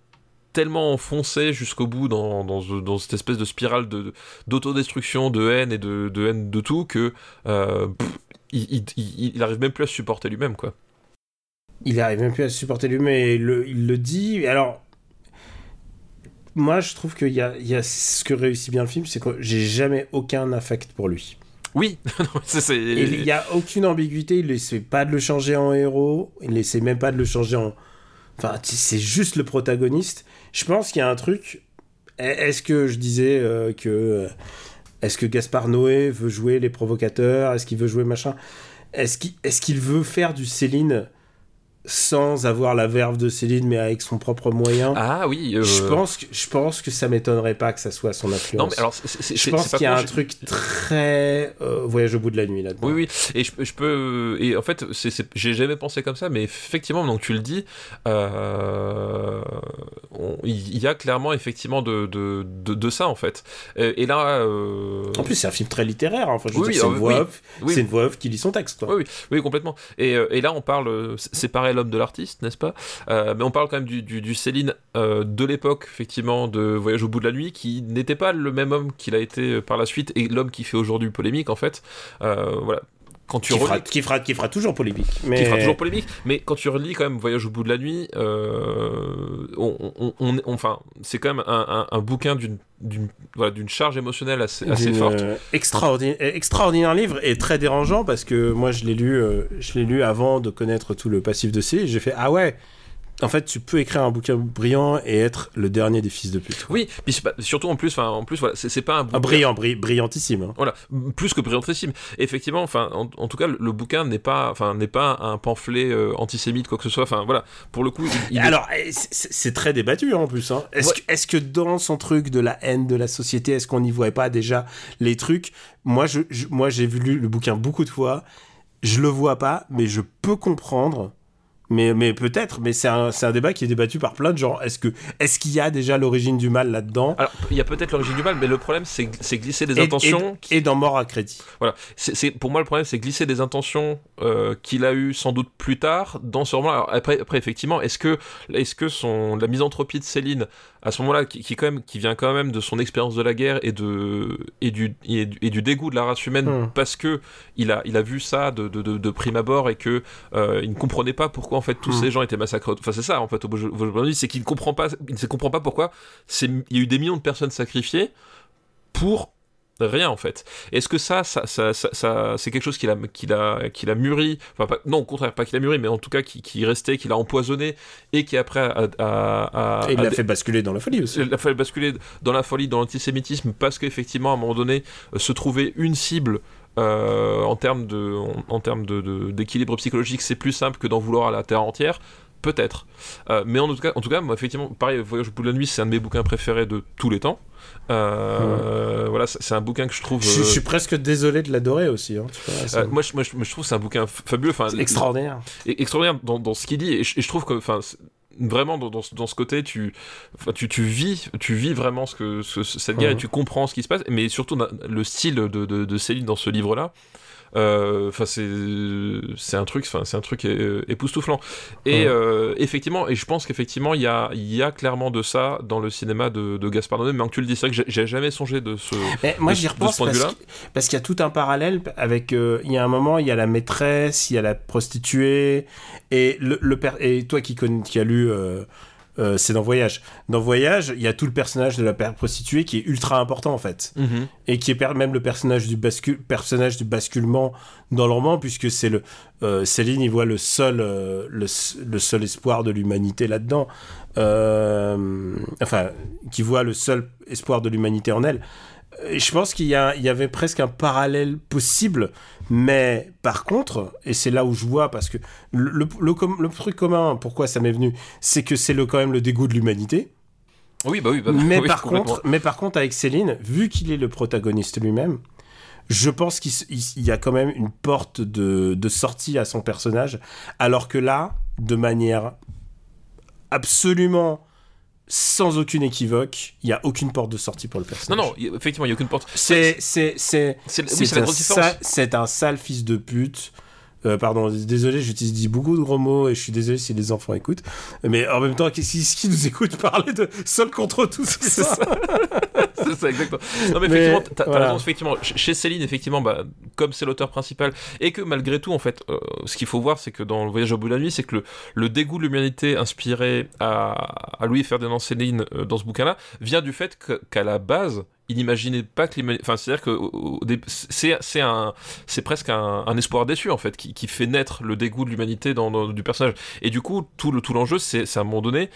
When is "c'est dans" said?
239.38-239.62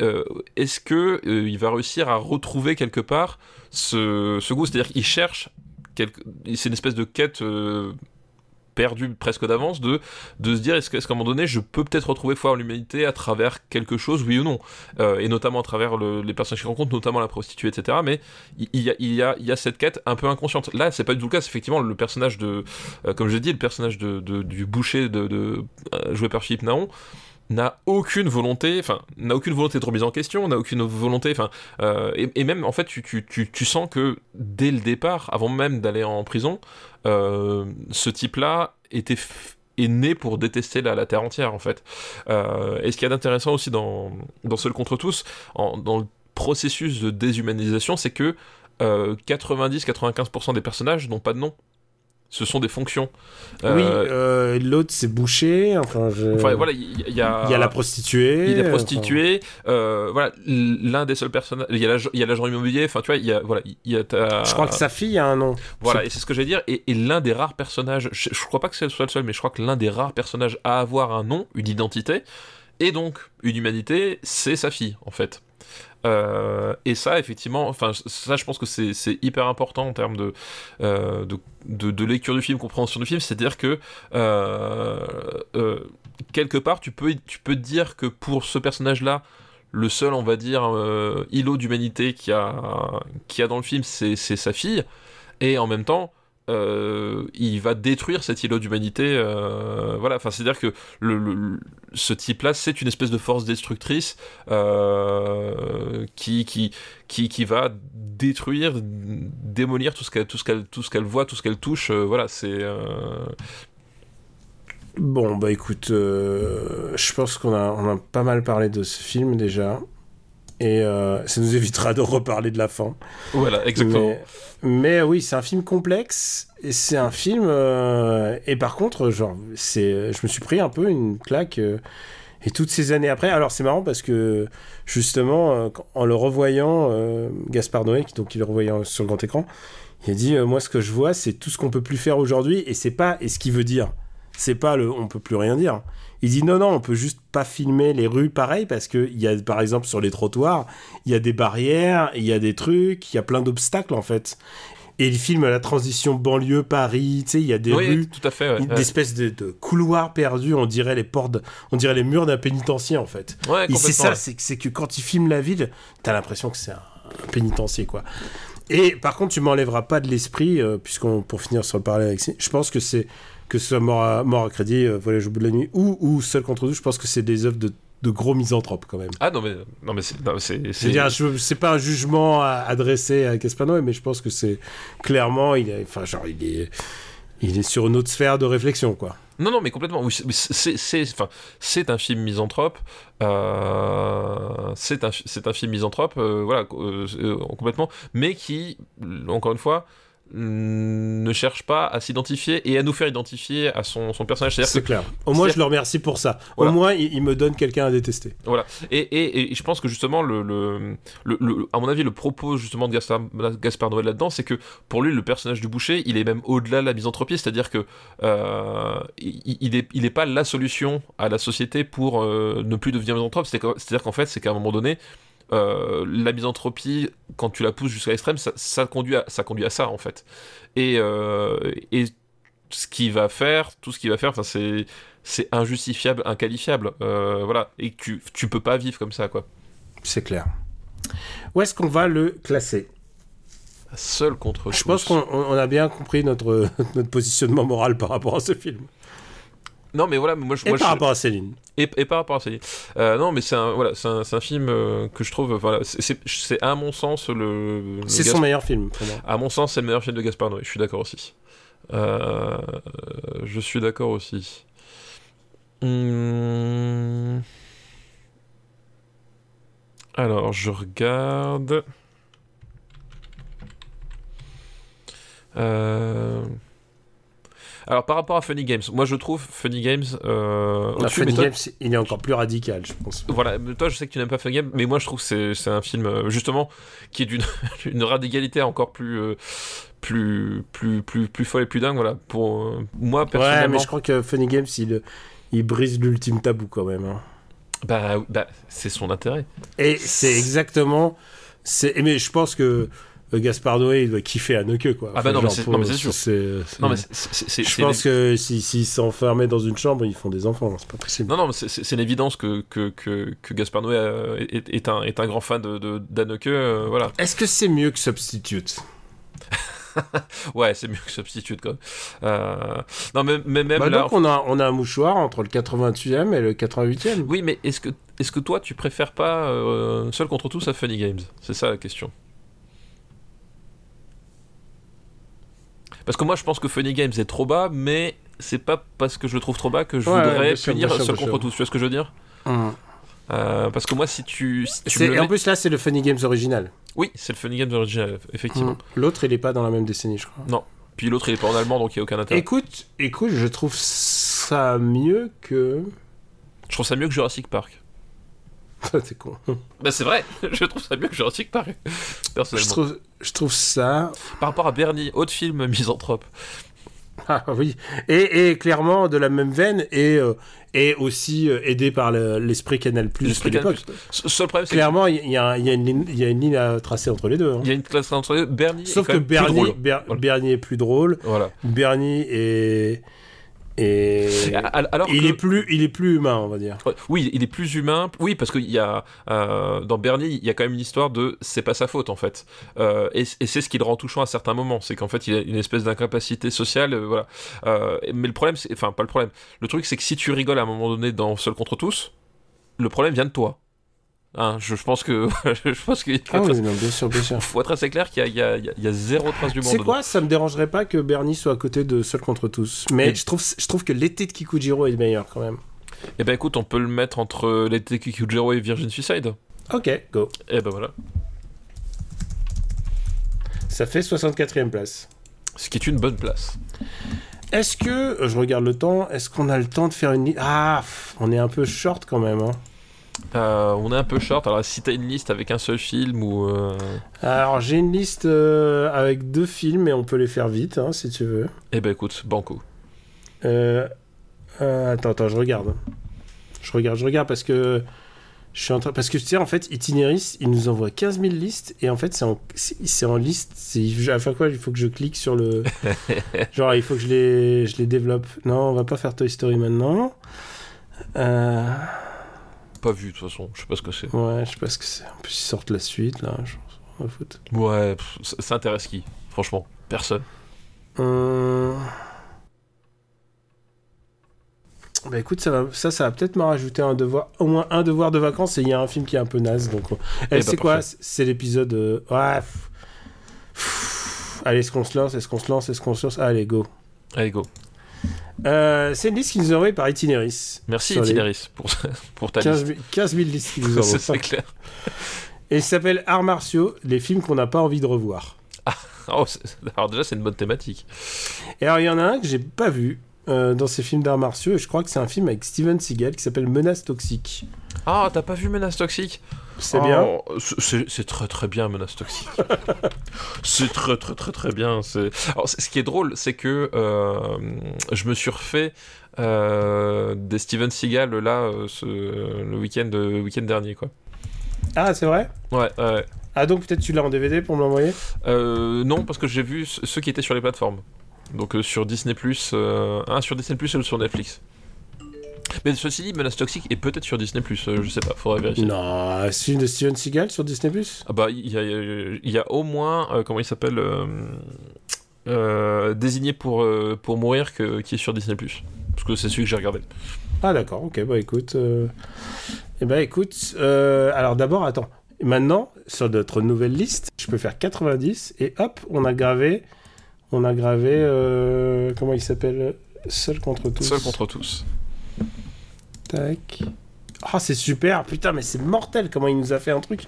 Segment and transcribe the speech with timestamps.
[0.00, 0.24] euh,
[0.56, 3.38] est-ce que euh, il va réussir à retrouver quelque part
[3.70, 4.66] ce, ce goût?
[4.66, 5.50] C'est-à-dire qu'il cherche
[5.96, 7.92] c'est une espèce de quête euh,
[8.74, 10.00] perdu presque d'avance de,
[10.40, 13.06] de se dire est-ce qu'à un moment donné je peux peut-être retrouver foi en l'humanité
[13.06, 14.58] à travers quelque chose, oui ou non,
[15.00, 17.98] euh, et notamment à travers les personnages qu'il rencontre, notamment la prostituée, etc.
[18.04, 18.20] Mais
[18.58, 20.72] il y, a, il, y a, il y a cette quête un peu inconsciente.
[20.74, 22.64] Là, c'est pas du tout le cas, c'est effectivement le personnage de,
[23.06, 25.64] euh, comme je dit, le personnage de, du boucher de, de
[25.94, 26.88] euh, joué par Philippe Naon
[27.50, 31.50] n'a aucune volonté, enfin, n'a aucune volonté de remise en question, n'a aucune volonté, enfin,
[31.80, 35.48] euh, et, même en fait, tu, tu, tu, tu, sens que dès le départ, avant
[35.48, 36.60] même d'aller en prison,
[37.06, 39.16] euh, ce type-là était
[39.76, 41.82] est né pour détester la, terre entière en fait.
[42.28, 44.12] Euh, et ce qu'il y a d'intéressant aussi dans,
[44.44, 45.24] dans Seul contre tous,
[45.56, 46.06] dans le
[46.36, 48.36] processus de déshumanisation, c'est que
[48.80, 51.54] 90-95% des personnages n'ont pas de nom
[52.34, 53.10] ce sont des fonctions.
[53.62, 55.78] Oui, euh, euh, l'autre c'est boucher.
[55.78, 57.44] Enfin, voilà, il y, a.
[57.46, 58.50] Il y a la prostituée.
[58.50, 59.38] Il y a la prostituée.
[59.68, 61.68] Euh, voilà, l'un des seuls personnages.
[61.70, 62.86] Il y a l'agent immobilier.
[62.86, 65.16] Enfin, tu vois, il y a voilà, il y a Je crois que sa fille
[65.16, 65.54] a un nom.
[65.80, 66.62] Voilà, et c'est ce que j'allais dire.
[66.66, 68.08] Et, l'un des rares personnages.
[68.10, 69.88] Je, je crois pas que c'est soit le seul, mais je crois que l'un des
[69.88, 72.24] rares personnages à avoir un nom, une identité,
[72.80, 75.40] et donc une humanité, c'est sa fille en fait.
[76.04, 80.32] Euh, et ça, effectivement, enfin, ça, je pense que c'est hyper important en termes de,
[80.82, 81.24] euh,
[81.64, 83.20] de, lecture du film, compréhension du film.
[83.20, 83.78] C'est-à-dire que
[84.14, 85.00] euh,
[86.32, 89.22] quelque part, tu peux, tu peux dire que pour ce personnage-là,
[89.72, 90.62] le seul, on va dire,
[91.32, 94.84] îlot d'humanité qu'il y, a, qui a dans le film, c'est sa fille.
[95.40, 96.12] Et en même temps,
[96.50, 99.16] euh, il va détruire cet îlot d'humanité.
[99.16, 100.74] Euh, voilà, enfin, c'est-à-dire que
[101.94, 104.16] ce type-là, c'est une espèce de force destructrice
[104.50, 106.72] euh, qui, qui,
[107.08, 111.24] qui, qui, va détruire, démolir tout ce qu'elle, tout ce qu'elle, tout ce qu'elle voit,
[111.24, 111.90] tout ce qu'elle touche.
[111.90, 112.58] voilà, c'est.
[114.96, 119.36] Bon, bah écoute, je pense qu'on a, on a pas mal parlé de ce film
[119.36, 119.80] déjà.
[120.66, 120.82] Et
[121.26, 122.94] ça nous évitera de reparler de la fin.
[123.34, 124.14] Voilà, exactement.
[124.64, 126.48] Mais oui, c'est un film complexe.
[126.62, 127.44] Et c'est un film.
[127.46, 131.58] Euh, et par contre, genre, c'est, je me suis pris un peu une claque.
[131.58, 131.78] Euh,
[132.46, 133.28] et toutes ces années après.
[133.28, 134.48] Alors, c'est marrant parce que,
[134.86, 136.90] justement, euh, en le revoyant,
[137.48, 139.46] Gaspard Noé, donc il le revoyait sur le grand écran,
[140.06, 142.18] il a dit Moi, ce que je vois, c'est tout ce qu'on peut plus faire
[142.18, 142.62] aujourd'hui.
[142.66, 143.18] Et c'est pas.
[143.20, 143.92] Et ce qu'il veut dire,
[144.36, 144.90] c'est pas le.
[144.90, 145.82] On peut plus rien dire.
[146.22, 149.26] Il dit non, non, on peut juste pas filmer les rues pareil parce qu'il y
[149.26, 150.66] a, par exemple, sur les trottoirs,
[151.06, 153.94] il y a des barrières, il y a des trucs, il y a plein d'obstacles
[153.94, 154.38] en fait.
[155.00, 158.30] Et il filme la transition banlieue-Paris, tu sais, il y a des rues, tout à
[158.30, 161.38] fait, ouais, espèces de, couloirs perdus, on dirait les portes,
[161.72, 163.36] on dirait les murs d'un pénitencier en fait.
[163.48, 165.70] Ouais, et c'est ça, c'est que quand il filme la ville,
[166.04, 166.82] t'as l'impression que c'est un,
[167.32, 168.04] pénitencier quoi.
[168.70, 172.06] Et par contre, tu m'enlèveras pas de l'esprit, euh, puisqu'on pour finir sur le parler
[172.06, 173.06] avec, je pense que c'est
[173.48, 175.70] que ce soit Mort à, mort à crédit, euh, Voyage au bout de la nuit,
[175.72, 177.72] ou, ou Seul contre nous, je pense que c'est des œuvres de,
[178.02, 179.10] de gros misanthropes quand même.
[179.20, 180.16] Ah non mais non mais c'est
[181.38, 184.58] c'est pas un jugement adressé à Caspano mais je pense que c'est
[185.02, 186.70] clairement il est enfin genre il est
[187.40, 189.16] il est sur une autre sphère de réflexion quoi.
[189.38, 192.78] Non non mais complètement c'est c'est enfin c'est un film misanthrope
[193.22, 198.78] euh, c'est un c'est un film misanthrope euh, voilà euh, complètement mais qui
[199.28, 199.86] encore une fois
[200.36, 204.56] ne cherche pas à s'identifier et à nous faire identifier à son, son personnage.
[204.56, 205.04] C'est clair.
[205.26, 206.38] Au moins, je le remercie pour ça.
[206.56, 208.34] Au moins, il, me donne quelqu'un à détester.
[208.44, 208.66] Voilà.
[208.90, 212.56] Et, et, et, je pense que justement, le, le, le, à mon avis, le propos
[212.56, 213.20] justement de Gaspard,
[213.60, 214.58] Gaspard Noël là-dedans, c'est que
[214.88, 217.86] pour lui, le personnage du boucher, il est même au-delà de la misanthropie, c'est-à-dire que
[218.22, 222.76] euh, il, il, est, il est pas la solution à la société pour euh, ne
[222.76, 223.46] plus devenir misanthrope.
[223.46, 224.98] C'est-à-dire qu'en fait, c'est qu'à un moment donné,
[225.52, 229.70] euh, la misanthropie, quand tu la pousses jusqu'à l'extrême, ça, conduit à, ça conduit à
[229.70, 230.24] ça en fait.
[230.76, 231.58] Et, euh,
[231.92, 232.06] et
[232.70, 234.86] ce qu'il va faire, tout ce qu'il va faire, c'est
[235.22, 237.70] c'est injustifiable, inqualifiable, euh, voilà.
[237.78, 239.46] Et tu tu peux pas vivre comme ça quoi.
[240.02, 240.46] C'est clair.
[241.54, 242.88] Où est-ce qu'on va le classer?
[243.94, 244.72] Seul contre.
[244.72, 248.80] Je pense qu'on a bien compris notre notre positionnement moral par rapport à ce film.
[249.94, 251.54] Non, mais voilà, moi, je, et par rapport à Céline.
[251.76, 252.58] Et, par rapport à Céline.
[252.96, 255.80] Euh, non, mais c'est un, voilà, c'est un, un, film euh, que je trouve, voilà,
[255.84, 258.00] c'est à mon sens le.
[258.08, 258.90] c'est son meilleur film.
[258.90, 259.16] Pour moi.
[259.24, 260.60] À mon sens, c'est le meilleur film de Gaspard Noé.
[260.62, 261.34] Je suis d'accord aussi.
[261.92, 262.58] Euh,
[263.44, 264.64] je suis d'accord aussi.
[265.80, 267.42] Hum...
[270.16, 271.84] Alors, je regarde.
[275.56, 276.42] Euh...
[277.86, 280.04] Alors par rapport à Funny Games, moi je trouve Funny Games.
[280.24, 283.24] Euh, Ah, au-dessus, Funny toi- Games, il est encore plus radical, je pense.
[283.28, 285.52] Voilà, toi je sais que tu n'aimes pas Funny Games, mais moi je trouve que
[285.54, 286.70] c'est, un film euh, justement
[287.12, 287.42] qui est d'une
[287.84, 289.34] une radicalité encore plus, euh,
[290.00, 291.96] plus, plus, plus, plus folle et plus dingue.
[291.96, 293.68] Voilà, pour euh, moi Ouais, personnellement.
[293.76, 295.02] mais je crois que Funny Games, il,
[295.52, 297.04] il brise l'ultime tabou quand même.
[297.04, 297.20] hein.
[297.86, 299.44] bah, bah, c'est son intérêt.
[299.78, 301.16] Et c'est exactement.
[301.64, 302.88] c'est- Mais je pense que
[303.38, 304.64] Gaspard Noé, il doit kiffer à
[304.98, 305.12] quoi.
[305.14, 306.12] Ah bah non, mais c'est- c'est sûr.
[306.12, 309.76] c'est- c'est- c'est, c'est, c'est- Je c'est pense que s'ils si, s'ils s'enfermaient dans une
[309.76, 311.28] chambre, ils font des enfants, c'est pas possible.
[311.28, 315.02] Non, non, c'est- c'est c'est l'évidence que, que, que, Gaspard Noé euh, est, est un,
[315.02, 317.12] est un grand fan de, de, d'Anneke, euh, voilà.
[317.18, 318.76] Est-ce que c'est mieux que Substitute?
[320.54, 321.76] Ouais, c'est mieux que Substitute, quoi.
[322.24, 322.56] Euh,
[323.14, 324.02] non, mais, mais même Bah là...
[324.02, 327.24] donc on a, on a un mouchoir entre le 88e et le 88e.
[327.28, 330.72] Oui, mais est-ce que, est-ce que toi, tu préfères pas euh, Seul contre tous à
[330.72, 331.20] Funny Games?
[331.40, 332.10] C'est ça la question.
[336.06, 339.16] Parce que moi, je pense que Funny Games est trop bas, mais c'est pas parce
[339.16, 341.16] que je le trouve trop bas que je Ouais, voudrais sûr, punir bien sûr, Seul
[341.16, 341.50] contre tous.
[341.50, 342.12] Tu vois ce que je veux dire
[342.46, 342.74] Hum.
[343.32, 344.66] Euh, Parce que moi, si tu...
[344.66, 346.70] si tu C'est- me et en mets- plus là, c'est le Funny Games original.
[346.94, 348.72] Oui, c'est le Funny Games original, effectivement.
[348.72, 348.76] Hum.
[348.96, 350.66] L'autre, il est pas dans la même décennie, je crois.
[350.96, 352.38] Puis l'autre, il est pas en allemand, donc il n'y a aucun intérêt.
[352.38, 355.82] Écoute, écoute, je trouve ça mieux que.
[356.68, 357.82] Je trouve ça mieux que Jurassic Park.
[359.04, 359.36] C'est con.
[359.82, 362.70] Bah c'est vrai, je trouve ça mieux que Jurassic Park, Je personnellement.
[362.70, 364.12] trouve, je trouve ça.
[364.40, 366.24] Par rapport à Bernie, autre film misanthrope.
[367.28, 367.76] Ah oui.
[368.08, 370.34] Et, et clairement de la même veine et, euh,
[370.74, 373.76] et aussi euh, aidé par le- l'esprit Canal Plus de l'époque.
[374.10, 376.40] Seul problème, Clairement, il y, a, il y a une ligne- il y a une
[376.40, 377.52] ligne à tracer entre les deux.
[377.52, 377.58] hein.
[377.60, 378.46] qu'il y a une classe entre les deux.
[378.46, 379.72] Bernie Sauf est quand que même plus Bernie, drôle.
[379.78, 380.20] Ber- Voilà.
[380.20, 381.18] Bernie est plus drôle.
[381.22, 381.50] Voilà.
[381.62, 383.02] Bernie est.
[383.76, 386.78] Alors il, que- est plus, il est plus humain, on va dire.
[387.08, 388.10] Oui, il est plus humain.
[388.20, 391.10] Oui, parce qu'il y a euh, dans Bernie, il y a quand même une histoire
[391.10, 392.46] de c'est pas sa faute en fait,
[392.78, 395.26] Euh, et, et c'est ce qui le rend touchant à certains moments, c'est qu'en fait
[395.26, 397.26] il a une espèce d'incapacité sociale, euh, voilà.
[398.12, 399.30] Mais le problème, enfin pas le problème,
[399.60, 402.12] le truc c'est que si tu rigoles à un moment donné dans Seul contre tous,
[402.78, 403.58] le problème vient de toi.
[404.36, 405.28] Hein, je, je pense que
[405.64, 407.40] je pense qu'il Ah oui, bien sûr, bien sûr.
[407.42, 409.70] faut être assez clair qu'il y a, y y zéro trace du monde.
[409.70, 412.86] C'est quoi Ça me dérangerait pas que Bernie soit à côté de Seul contre tous.
[412.92, 415.58] Mais Et- je, trouve, je trouve que l'été de Kikujiro est meilleur quand même.
[416.18, 419.34] Eh ben écoute, on peut le mettre entre l'été Kikujiro et Virgin Suicide.
[419.72, 420.28] Ok, go.
[420.48, 420.90] Eh ben voilà.
[423.68, 425.08] Ça fait 64e place.
[425.56, 426.58] Ce qui est une bonne place.
[427.52, 430.82] Est-ce que, je regarde le temps, est-ce qu'on a le temps de faire une Ah,
[431.20, 432.40] on est un peu short quand même.
[432.42, 432.50] hein.
[433.34, 434.46] Euh, on est un peu short.
[434.46, 436.48] Alors, si t'as une liste avec un seul film ou.
[436.48, 436.76] euh,
[437.22, 440.92] Alors, j'ai une liste euh, avec deux films et on peut les faire vite, hein,
[440.92, 441.48] si tu veux.
[441.72, 442.60] Eh ben écoute, Banco.
[443.42, 445.74] Attends, attends, je regarde.
[446.62, 447.82] Je regarde, je regarde parce que
[448.52, 451.20] je suis en train parce que tu sais en fait Itineris, il nous envoie 15
[451.20, 453.52] 000 listes et en fait c'est en c'est en liste.
[453.56, 455.64] C'est à faire quoi Il faut que je clique sur le
[456.52, 458.26] genre il faut que je les je les développe.
[458.44, 460.14] Non, on va pas faire Toy Story maintenant.
[461.16, 461.64] Euh,
[462.84, 464.14] Pas vu de toute façon, je sais pas ce que c'est.
[464.14, 465.04] ouais, je sais pas ce que c'est.
[465.04, 466.36] En plus ils sortent la suite là.
[466.44, 467.40] Je foutre.
[467.52, 470.22] Ouais, pff, ça intéresse qui Franchement, personne.
[470.98, 471.76] Hum.
[475.10, 477.82] Bah écoute, ça, va, ça, ça va peut-être me rajouter un devoir, au moins un
[477.82, 478.56] devoir de vacances.
[478.58, 479.68] Et il y a un film qui est un peu naze.
[479.70, 479.98] Donc, on-
[480.30, 480.80] Eh, bah, c'est quoi?
[480.82, 481.74] C'est l'épisode.
[481.74, 482.36] euh, Ouais.
[482.40, 482.70] pff.
[483.54, 484.42] Pff.
[484.46, 486.18] Allez, est-ce qu'on se lance Est-ce qu'on se lance Est-ce qu'on se lance?
[486.18, 486.66] Allez, go.
[487.16, 487.42] Allez, go.
[488.46, 490.60] Euh, c'est une liste qui nous est envoyée par Itineris.
[490.68, 491.66] Merci les Itineris pour,
[492.14, 492.66] pour ta 15 liste.
[492.74, 493.98] 000, 15 000 listes qui nous Ça, envoient.
[493.98, 494.42] c'est clair.
[495.50, 498.36] Et il s'appelle Arts martiaux, les films qu'on n'a pas envie de revoir.
[499.08, 499.40] Oh, c'est-
[499.76, 500.86] alors déjà, c'est une bonne thématique.
[501.60, 504.02] Et alors, il y en a un que j'ai pas vu euh, dans ces films
[504.02, 504.54] d'arts martiaux.
[504.54, 507.44] Et je crois que c'est un film avec Steven Seagal qui s'appelle Menace toxique.
[507.86, 509.20] Ah, t'as pas vu Menace Toxique?
[509.58, 510.06] C'est Oh, bien.
[510.38, 512.28] c'est- C'est très très bien Menace Toxique.
[513.42, 514.82] c'est très très très très bien.
[514.82, 517.38] c'est- Alors, ce qui est drôle, c'est que euh,
[517.92, 518.72] je me suis refait
[519.18, 522.90] euh, des Steven Seagal là euh, ce, le week-end
[523.22, 523.88] week-end dernier quoi.
[524.76, 525.30] Ah, c'est vrai?
[525.52, 525.70] Ouais.
[525.78, 526.04] ouais.
[526.34, 527.92] Ah, donc peut-être tu l'as en DVD pour me l'envoyer?
[528.26, 530.78] Euh, non, parce que j'ai vu ce- ceux qui étaient sur les plateformes.
[531.32, 532.14] Donc sur Disney
[533.06, 534.40] un sur Disney et l'autre sur Netflix.
[535.64, 538.64] Mais ceci dit, Menace Toxique est peut-être sur Disney euh, je sais pas, faudrait vérifier.
[538.64, 542.38] Non, c'est une de Steven Seagal sur Disney Ah bah il y a, il y
[542.38, 544.06] a au moins euh, comment il s'appelle euh,
[545.28, 546.66] euh, désigné pour
[547.02, 549.80] pour mourir que, qui est sur Disney parce que c'est celui que j'ai regardé.
[550.42, 551.56] Ah, d'accord, ok, bah écoute.
[552.80, 554.88] Eh bah écoute, alors d'abord, attends.
[555.22, 559.62] Maintenant, sur notre nouvelle liste, je peux faire 90 et hop, on a gravé.
[560.32, 560.98] On a gravé.
[561.98, 562.74] Comment il s'appelle?
[563.08, 563.84] Seul contre tous.
[563.84, 564.64] Seul contre tous.
[566.14, 566.62] Tac.
[567.32, 570.02] Ah, c'est super, putain, mais c'est mortel comment il nous a fait un truc.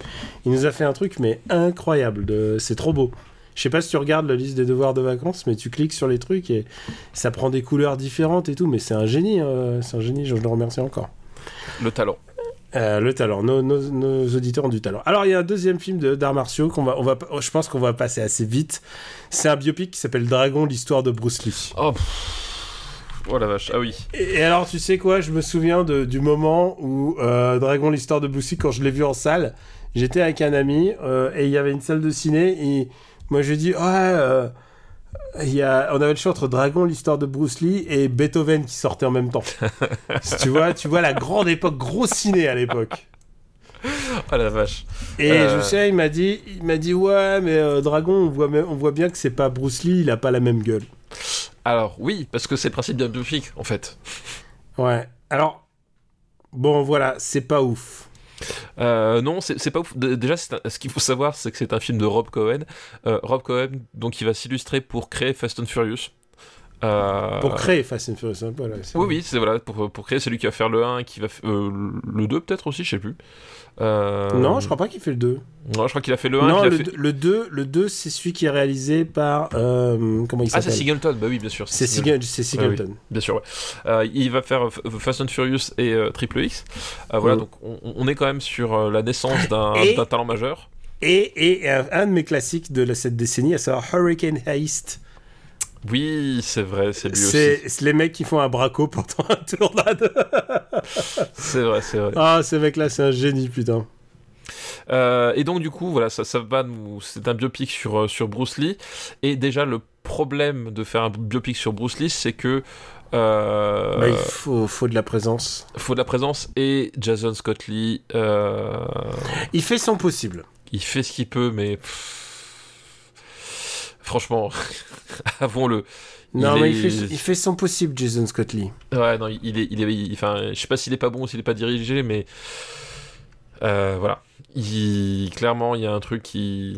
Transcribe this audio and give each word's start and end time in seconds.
Il 0.45 0.51
nous 0.51 0.65
a 0.65 0.71
fait 0.71 0.83
un 0.83 0.93
truc, 0.93 1.19
mais 1.19 1.39
incroyable. 1.49 2.25
De... 2.25 2.57
C'est 2.59 2.75
trop 2.75 2.93
beau. 2.93 3.11
Je 3.55 3.63
sais 3.63 3.71
pas 3.71 3.81
si 3.81 3.89
tu 3.89 3.97
regardes 3.97 4.27
la 4.27 4.35
liste 4.35 4.55
des 4.55 4.65
devoirs 4.65 4.93
de 4.93 5.01
vacances, 5.01 5.47
mais 5.47 5.55
tu 5.55 5.71
cliques 5.71 5.93
sur 5.93 6.07
les 6.07 6.19
trucs 6.19 6.51
et 6.51 6.65
ça 7.13 7.31
prend 7.31 7.49
des 7.49 7.63
couleurs 7.63 7.97
différentes 7.97 8.49
et 8.49 8.55
tout. 8.55 8.67
Mais 8.67 8.77
c'est 8.77 8.93
un 8.93 9.07
génie, 9.07 9.41
euh, 9.41 9.81
c'est 9.81 9.97
un 9.97 9.99
génie. 9.99 10.27
Je 10.27 10.35
le 10.35 10.47
remercie 10.47 10.79
encore. 10.79 11.09
Le 11.81 11.89
talent. 11.89 12.17
Euh, 12.75 12.99
le 12.99 13.13
talent, 13.13 13.41
nos, 13.41 13.61
nos- 13.63 13.89
nos 13.89 14.27
auditeurs 14.35 14.65
ont 14.65 14.69
du 14.69 14.81
talent. 14.81 15.01
Alors 15.05 15.25
il 15.25 15.31
y 15.31 15.33
a 15.33 15.39
un 15.39 15.43
deuxième 15.43 15.79
film 15.79 15.97
de- 15.97 16.13
d'arts 16.15 16.33
martiaux 16.35 16.67
qu'on 16.67 16.83
va, 16.83 16.99
on 16.99 17.01
va, 17.01 17.17
je 17.39 17.49
pense 17.49 17.67
qu'on 17.69 17.79
va 17.79 17.93
passer 17.93 18.21
assez 18.21 18.45
vite. 18.45 18.81
C'est 19.31 19.47
un 19.47 19.55
biopic 19.55 19.89
qui 19.91 19.99
s'appelle 19.99 20.27
Dragon, 20.27 20.65
l'histoire 20.65 21.01
de 21.01 21.09
Bruce 21.09 21.43
Lee. 21.45 21.71
Oh, 21.77 21.93
pff. 21.93 22.43
Oh 23.29 23.37
la 23.37 23.47
vache, 23.47 23.71
ah 23.73 23.79
oui. 23.79 23.95
Et, 24.13 24.35
et 24.35 24.43
alors 24.43 24.67
tu 24.67 24.79
sais 24.79 24.97
quoi, 24.97 25.21
je 25.21 25.31
me 25.31 25.41
souviens 25.41 25.83
de- 25.83 26.05
du 26.05 26.19
moment 26.19 26.77
où 26.79 27.15
euh, 27.19 27.59
Dragon, 27.59 27.89
l'histoire 27.89 28.21
de 28.21 28.27
Bruce 28.27 28.51
Lee, 28.51 28.57
quand 28.57 28.71
je 28.71 28.83
l'ai 28.83 28.91
vu 28.91 29.03
en 29.03 29.13
salle, 29.13 29.53
j'étais 29.95 30.21
avec 30.21 30.41
un 30.41 30.53
ami 30.53 30.91
euh, 31.03 31.31
et 31.35 31.45
il 31.45 31.51
y 31.51 31.57
avait 31.57 31.71
une 31.71 31.81
salle 31.81 32.01
de 32.01 32.09
ciné 32.09 32.49
et 32.79 32.87
moi 33.29 33.41
je 33.41 33.47
lui 33.49 33.53
ai 33.55 33.57
dit 33.57 33.71
ouais. 33.71 33.77
euh, 33.81 34.47
il 35.41 35.53
y 35.53 35.61
a, 35.61 35.89
on 35.93 36.01
avait 36.01 36.11
le 36.13 36.15
choix 36.15 36.31
entre 36.31 36.47
Dragon, 36.47 36.83
l'histoire 36.85 37.17
de 37.17 37.25
Bruce 37.25 37.61
Lee 37.61 37.85
et 37.89 38.07
Beethoven 38.07 38.65
qui 38.65 38.73
sortait 38.73 39.05
en 39.05 39.11
même 39.11 39.29
temps. 39.29 39.43
tu 40.41 40.49
vois, 40.49 40.73
tu 40.73 40.87
vois 40.87 41.01
la 41.01 41.13
grande 41.13 41.47
époque, 41.47 41.77
gros 41.77 42.07
ciné 42.07 42.47
à 42.47 42.55
l'époque. 42.55 43.07
Ah 44.31 44.37
la 44.37 44.49
vache. 44.49 44.85
Et 45.19 45.31
Euh. 45.31 45.57
je 45.59 45.63
sais, 45.63 45.89
il 45.89 45.95
m'a 45.95 46.09
dit, 46.09 46.41
il 46.47 46.63
m'a 46.63 46.77
dit 46.77 46.93
ouais, 46.93 47.39
mais 47.41 47.55
euh, 47.57 47.81
Dragon, 47.81 48.13
on 48.13 48.29
voit, 48.29 48.47
on 48.67 48.75
voit 48.75 48.91
bien 48.91 49.09
que 49.09 49.17
c'est 49.17 49.29
pas 49.29 49.49
Bruce 49.49 49.83
Lee, 49.83 50.01
il 50.01 50.09
a 50.11 50.17
pas 50.17 50.31
la 50.31 50.39
même 50.39 50.61
gueule. 50.63 50.83
Alors 51.67 51.95
oui, 51.99 52.27
parce 52.31 52.47
que 52.47 52.55
c'est 52.55 52.69
le 52.69 52.73
principe 52.73 52.97
d'un 52.97 53.09
biopic 53.09 53.51
en 53.57 53.63
fait. 53.63 53.97
Ouais. 54.77 55.07
Alors, 55.29 55.67
bon, 56.53 56.81
voilà, 56.83 57.15
c'est 57.17 57.41
pas 57.41 57.61
ouf. 57.61 58.09
Euh, 58.79 59.21
non, 59.21 59.41
c'est 59.41 59.71
pas 59.71 59.79
ouf. 59.79 59.97
Déjà, 59.97 60.35
un- 60.35 60.69
ce 60.69 60.79
qu'il 60.79 60.91
faut 60.91 60.99
savoir, 60.99 61.35
c'est 61.35 61.51
que 61.51 61.57
c'est 61.57 61.73
un 61.73 61.79
film 61.79 61.97
de 61.97 62.05
Rob 62.05 62.29
Cohen. 62.29 62.59
Euh, 63.05 63.19
Rob 63.23 63.41
Cohen, 63.41 63.69
donc, 63.93 64.21
il 64.21 64.25
va 64.25 64.33
s'illustrer 64.33 64.79
pour 64.79 65.09
créer 65.09 65.33
Fast 65.33 65.59
and 65.59 65.65
Furious. 65.65 66.11
Euh, 66.83 67.39
Pour 67.39 67.55
créer 67.55 67.81
Fast 67.83 68.09
and 68.09 68.15
Furious, 68.15 68.43
hein, 68.45 68.53
voilà. 68.55 68.75
Oui, 68.93 69.05
oui, 69.07 69.21
c'est 69.23 69.39
voilà, 69.39 69.59
pour, 69.59 69.91
pour 69.91 70.05
créer 70.05 70.19
celui 70.19 70.37
qui 70.37 70.45
va 70.45 70.51
faire 70.51 70.69
le 70.69 70.85
1 70.85 70.99
et 70.99 71.03
qui 71.05 71.19
va 71.19 71.27
euh, 71.43 71.71
le 72.13 72.27
2 72.27 72.39
peut-être 72.39 72.67
aussi, 72.67 72.83
je 72.83 72.91
sais 72.91 72.99
plus. 72.99 73.15
Euh, 73.79 74.31
Non, 74.33 74.59
je 74.59 74.65
crois 74.65 74.77
pas 74.77 74.87
qu'il 74.87 74.99
fait 74.99 75.11
le 75.11 75.17
2. 75.17 75.39
Non, 75.75 75.83
je 75.83 75.89
crois 75.89 76.01
qu'il 76.01 76.13
a 76.13 76.17
fait 76.17 76.29
le 76.29 76.41
1. 76.41 76.47
non, 76.47 76.63
le, 76.63 76.71
fait- 76.71 76.95
le 76.95 77.13
2, 77.13 77.47
le 77.51 77.65
2 77.65 77.89
c'est 77.89 78.09
celui 78.09 78.31
qui 78.33 78.45
est 78.45 78.49
réalisé 78.49 79.03
par. 79.05 79.49
euh, 79.53 80.25
comment 80.27 80.43
il 80.43 80.47
Ah, 80.47 80.61
s'appelle 80.61 80.71
c'est 80.71 80.77
Singleton, 80.79 81.15
bah 81.19 81.27
oui, 81.29 81.39
bien 81.39 81.49
sûr. 81.49 81.67
C'est 81.69 81.85
Singleton. 81.87 82.21
Singleton. 82.21 82.95
Bien 83.11 83.21
sûr, 83.21 83.35
ouais. 83.35 83.41
Euh, 83.85 84.07
il 84.13 84.31
va 84.31 84.41
faire 84.41 84.69
Fast 84.99 85.21
and 85.21 85.27
Furious 85.27 85.71
et 85.77 85.95
Triple 86.13 86.39
X. 86.45 86.63
Voilà, 87.13 87.35
Mm. 87.35 87.39
donc 87.39 87.49
on, 87.61 87.77
on 87.95 88.07
est 88.07 88.15
quand 88.15 88.25
même 88.25 88.41
sur 88.41 88.89
la 88.89 89.01
naissance 89.03 89.47
d'un 89.49 89.73
Et- 89.83 89.95
talent 90.09 90.25
majeur. 90.25 90.69
Et, 91.01 91.61
et 91.65 91.69
un, 91.69 92.07
de 92.07 92.11
mes 92.11 92.23
classiques 92.23 92.71
de 92.71 92.91
cette 92.95 93.15
décennie, 93.15 93.53
à 93.53 93.59
savoir 93.59 93.83
Hurricane 93.93 94.39
Heist. 94.47 95.01
Oui, 95.91 96.39
c'est 96.43 96.61
vrai, 96.63 96.93
c'est 96.93 97.09
lui 97.09 97.21
aussi. 97.23 97.31
C'est 97.31 97.81
les 97.81 97.93
mecs 97.93 98.13
qui 98.13 98.23
font 98.23 98.39
un 98.39 98.49
braco 98.49 98.87
pendant 98.87 99.29
un 99.29 99.35
tournade. 99.35 100.11
C'est 101.33 101.61
vrai, 101.61 101.81
c'est 101.81 101.97
vrai. 101.97 102.11
ah, 102.15 102.41
ce 102.43 102.55
mec-là, 102.55 102.89
c'est 102.89 103.03
un 103.03 103.11
génie, 103.11 103.49
putain. 103.49 103.85
Euh, 104.89 105.33
et 105.35 105.43
donc 105.43 105.59
du 105.59 105.69
coup, 105.69 105.91
voilà, 105.91 106.09
ça, 106.09 106.23
ça 106.23 106.39
va 106.39 106.63
nous. 106.63 107.01
C'est 107.01 107.27
un 107.27 107.33
biopic 107.33 107.69
sur, 107.69 107.99
euh, 107.99 108.07
sur 108.07 108.27
Bruce 108.27 108.57
Lee. 108.57 108.77
Et 109.21 109.35
déjà, 109.35 109.65
le 109.65 109.81
problème 110.03 110.71
de 110.71 110.83
faire 110.83 111.03
un 111.03 111.09
biopic 111.09 111.57
sur 111.57 111.73
Bruce 111.73 111.99
Lee, 111.99 112.09
c'est 112.09 112.33
que. 112.33 112.63
euh, 113.13 113.97
Bah, 113.99 114.07
il 114.09 114.15
faut, 114.15 114.67
faut 114.67 114.87
de 114.87 114.95
la 114.95 115.03
présence. 115.03 115.67
faut 115.77 115.93
de 115.93 115.99
la 115.99 116.05
présence 116.05 116.49
et 116.55 116.91
Jason 116.97 117.33
Scott 117.33 117.67
Lee, 117.67 118.01
euh, 118.15 118.77
Il 119.53 119.61
fait 119.61 119.77
son 119.77 119.97
possible. 119.97 120.45
il 120.71 120.81
fait 120.81 121.03
ce 121.03 121.11
qu'il 121.11 121.27
peut, 121.27 121.51
mais 121.53 121.75
pff, 121.77 123.93
franchement, 124.01 124.49
avouons-le. 125.39 125.83
Non, 126.33 126.55
il 126.57 126.61
mais 126.61 126.69
est- 126.69 126.73
il 126.73 126.91
fait, 126.91 127.05
il 127.13 127.17
fait 127.17 127.35
son 127.35 127.55
possible, 127.55 127.97
Jason 127.97 128.25
Scott 128.27 128.53
Lee. 128.53 128.69
Ouais, 128.93 129.17
non, 129.17 129.27
il 129.27 129.57
est, 129.59 129.67
il 129.71 129.81
est, 129.81 129.93
il- 129.93 130.13
enfin, 130.13 130.49
je 130.53 130.59
sais 130.59 130.67
pas 130.67 130.77
s'il 130.77 130.93
est 130.93 130.97
pas 130.97 131.09
bon 131.09 131.23
ou 131.23 131.27
s'il 131.27 131.39
est 131.39 131.43
pas 131.43 131.53
dirigé, 131.53 132.03
mais 132.03 132.25
euh, 133.63 133.97
voilà. 133.99 134.21
Il, 134.55 135.29
clairement, 135.35 135.75
il 135.75 135.81
y 135.81 135.85
a 135.85 135.91
un 135.93 135.99
truc 135.99 136.23
qui, 136.23 136.75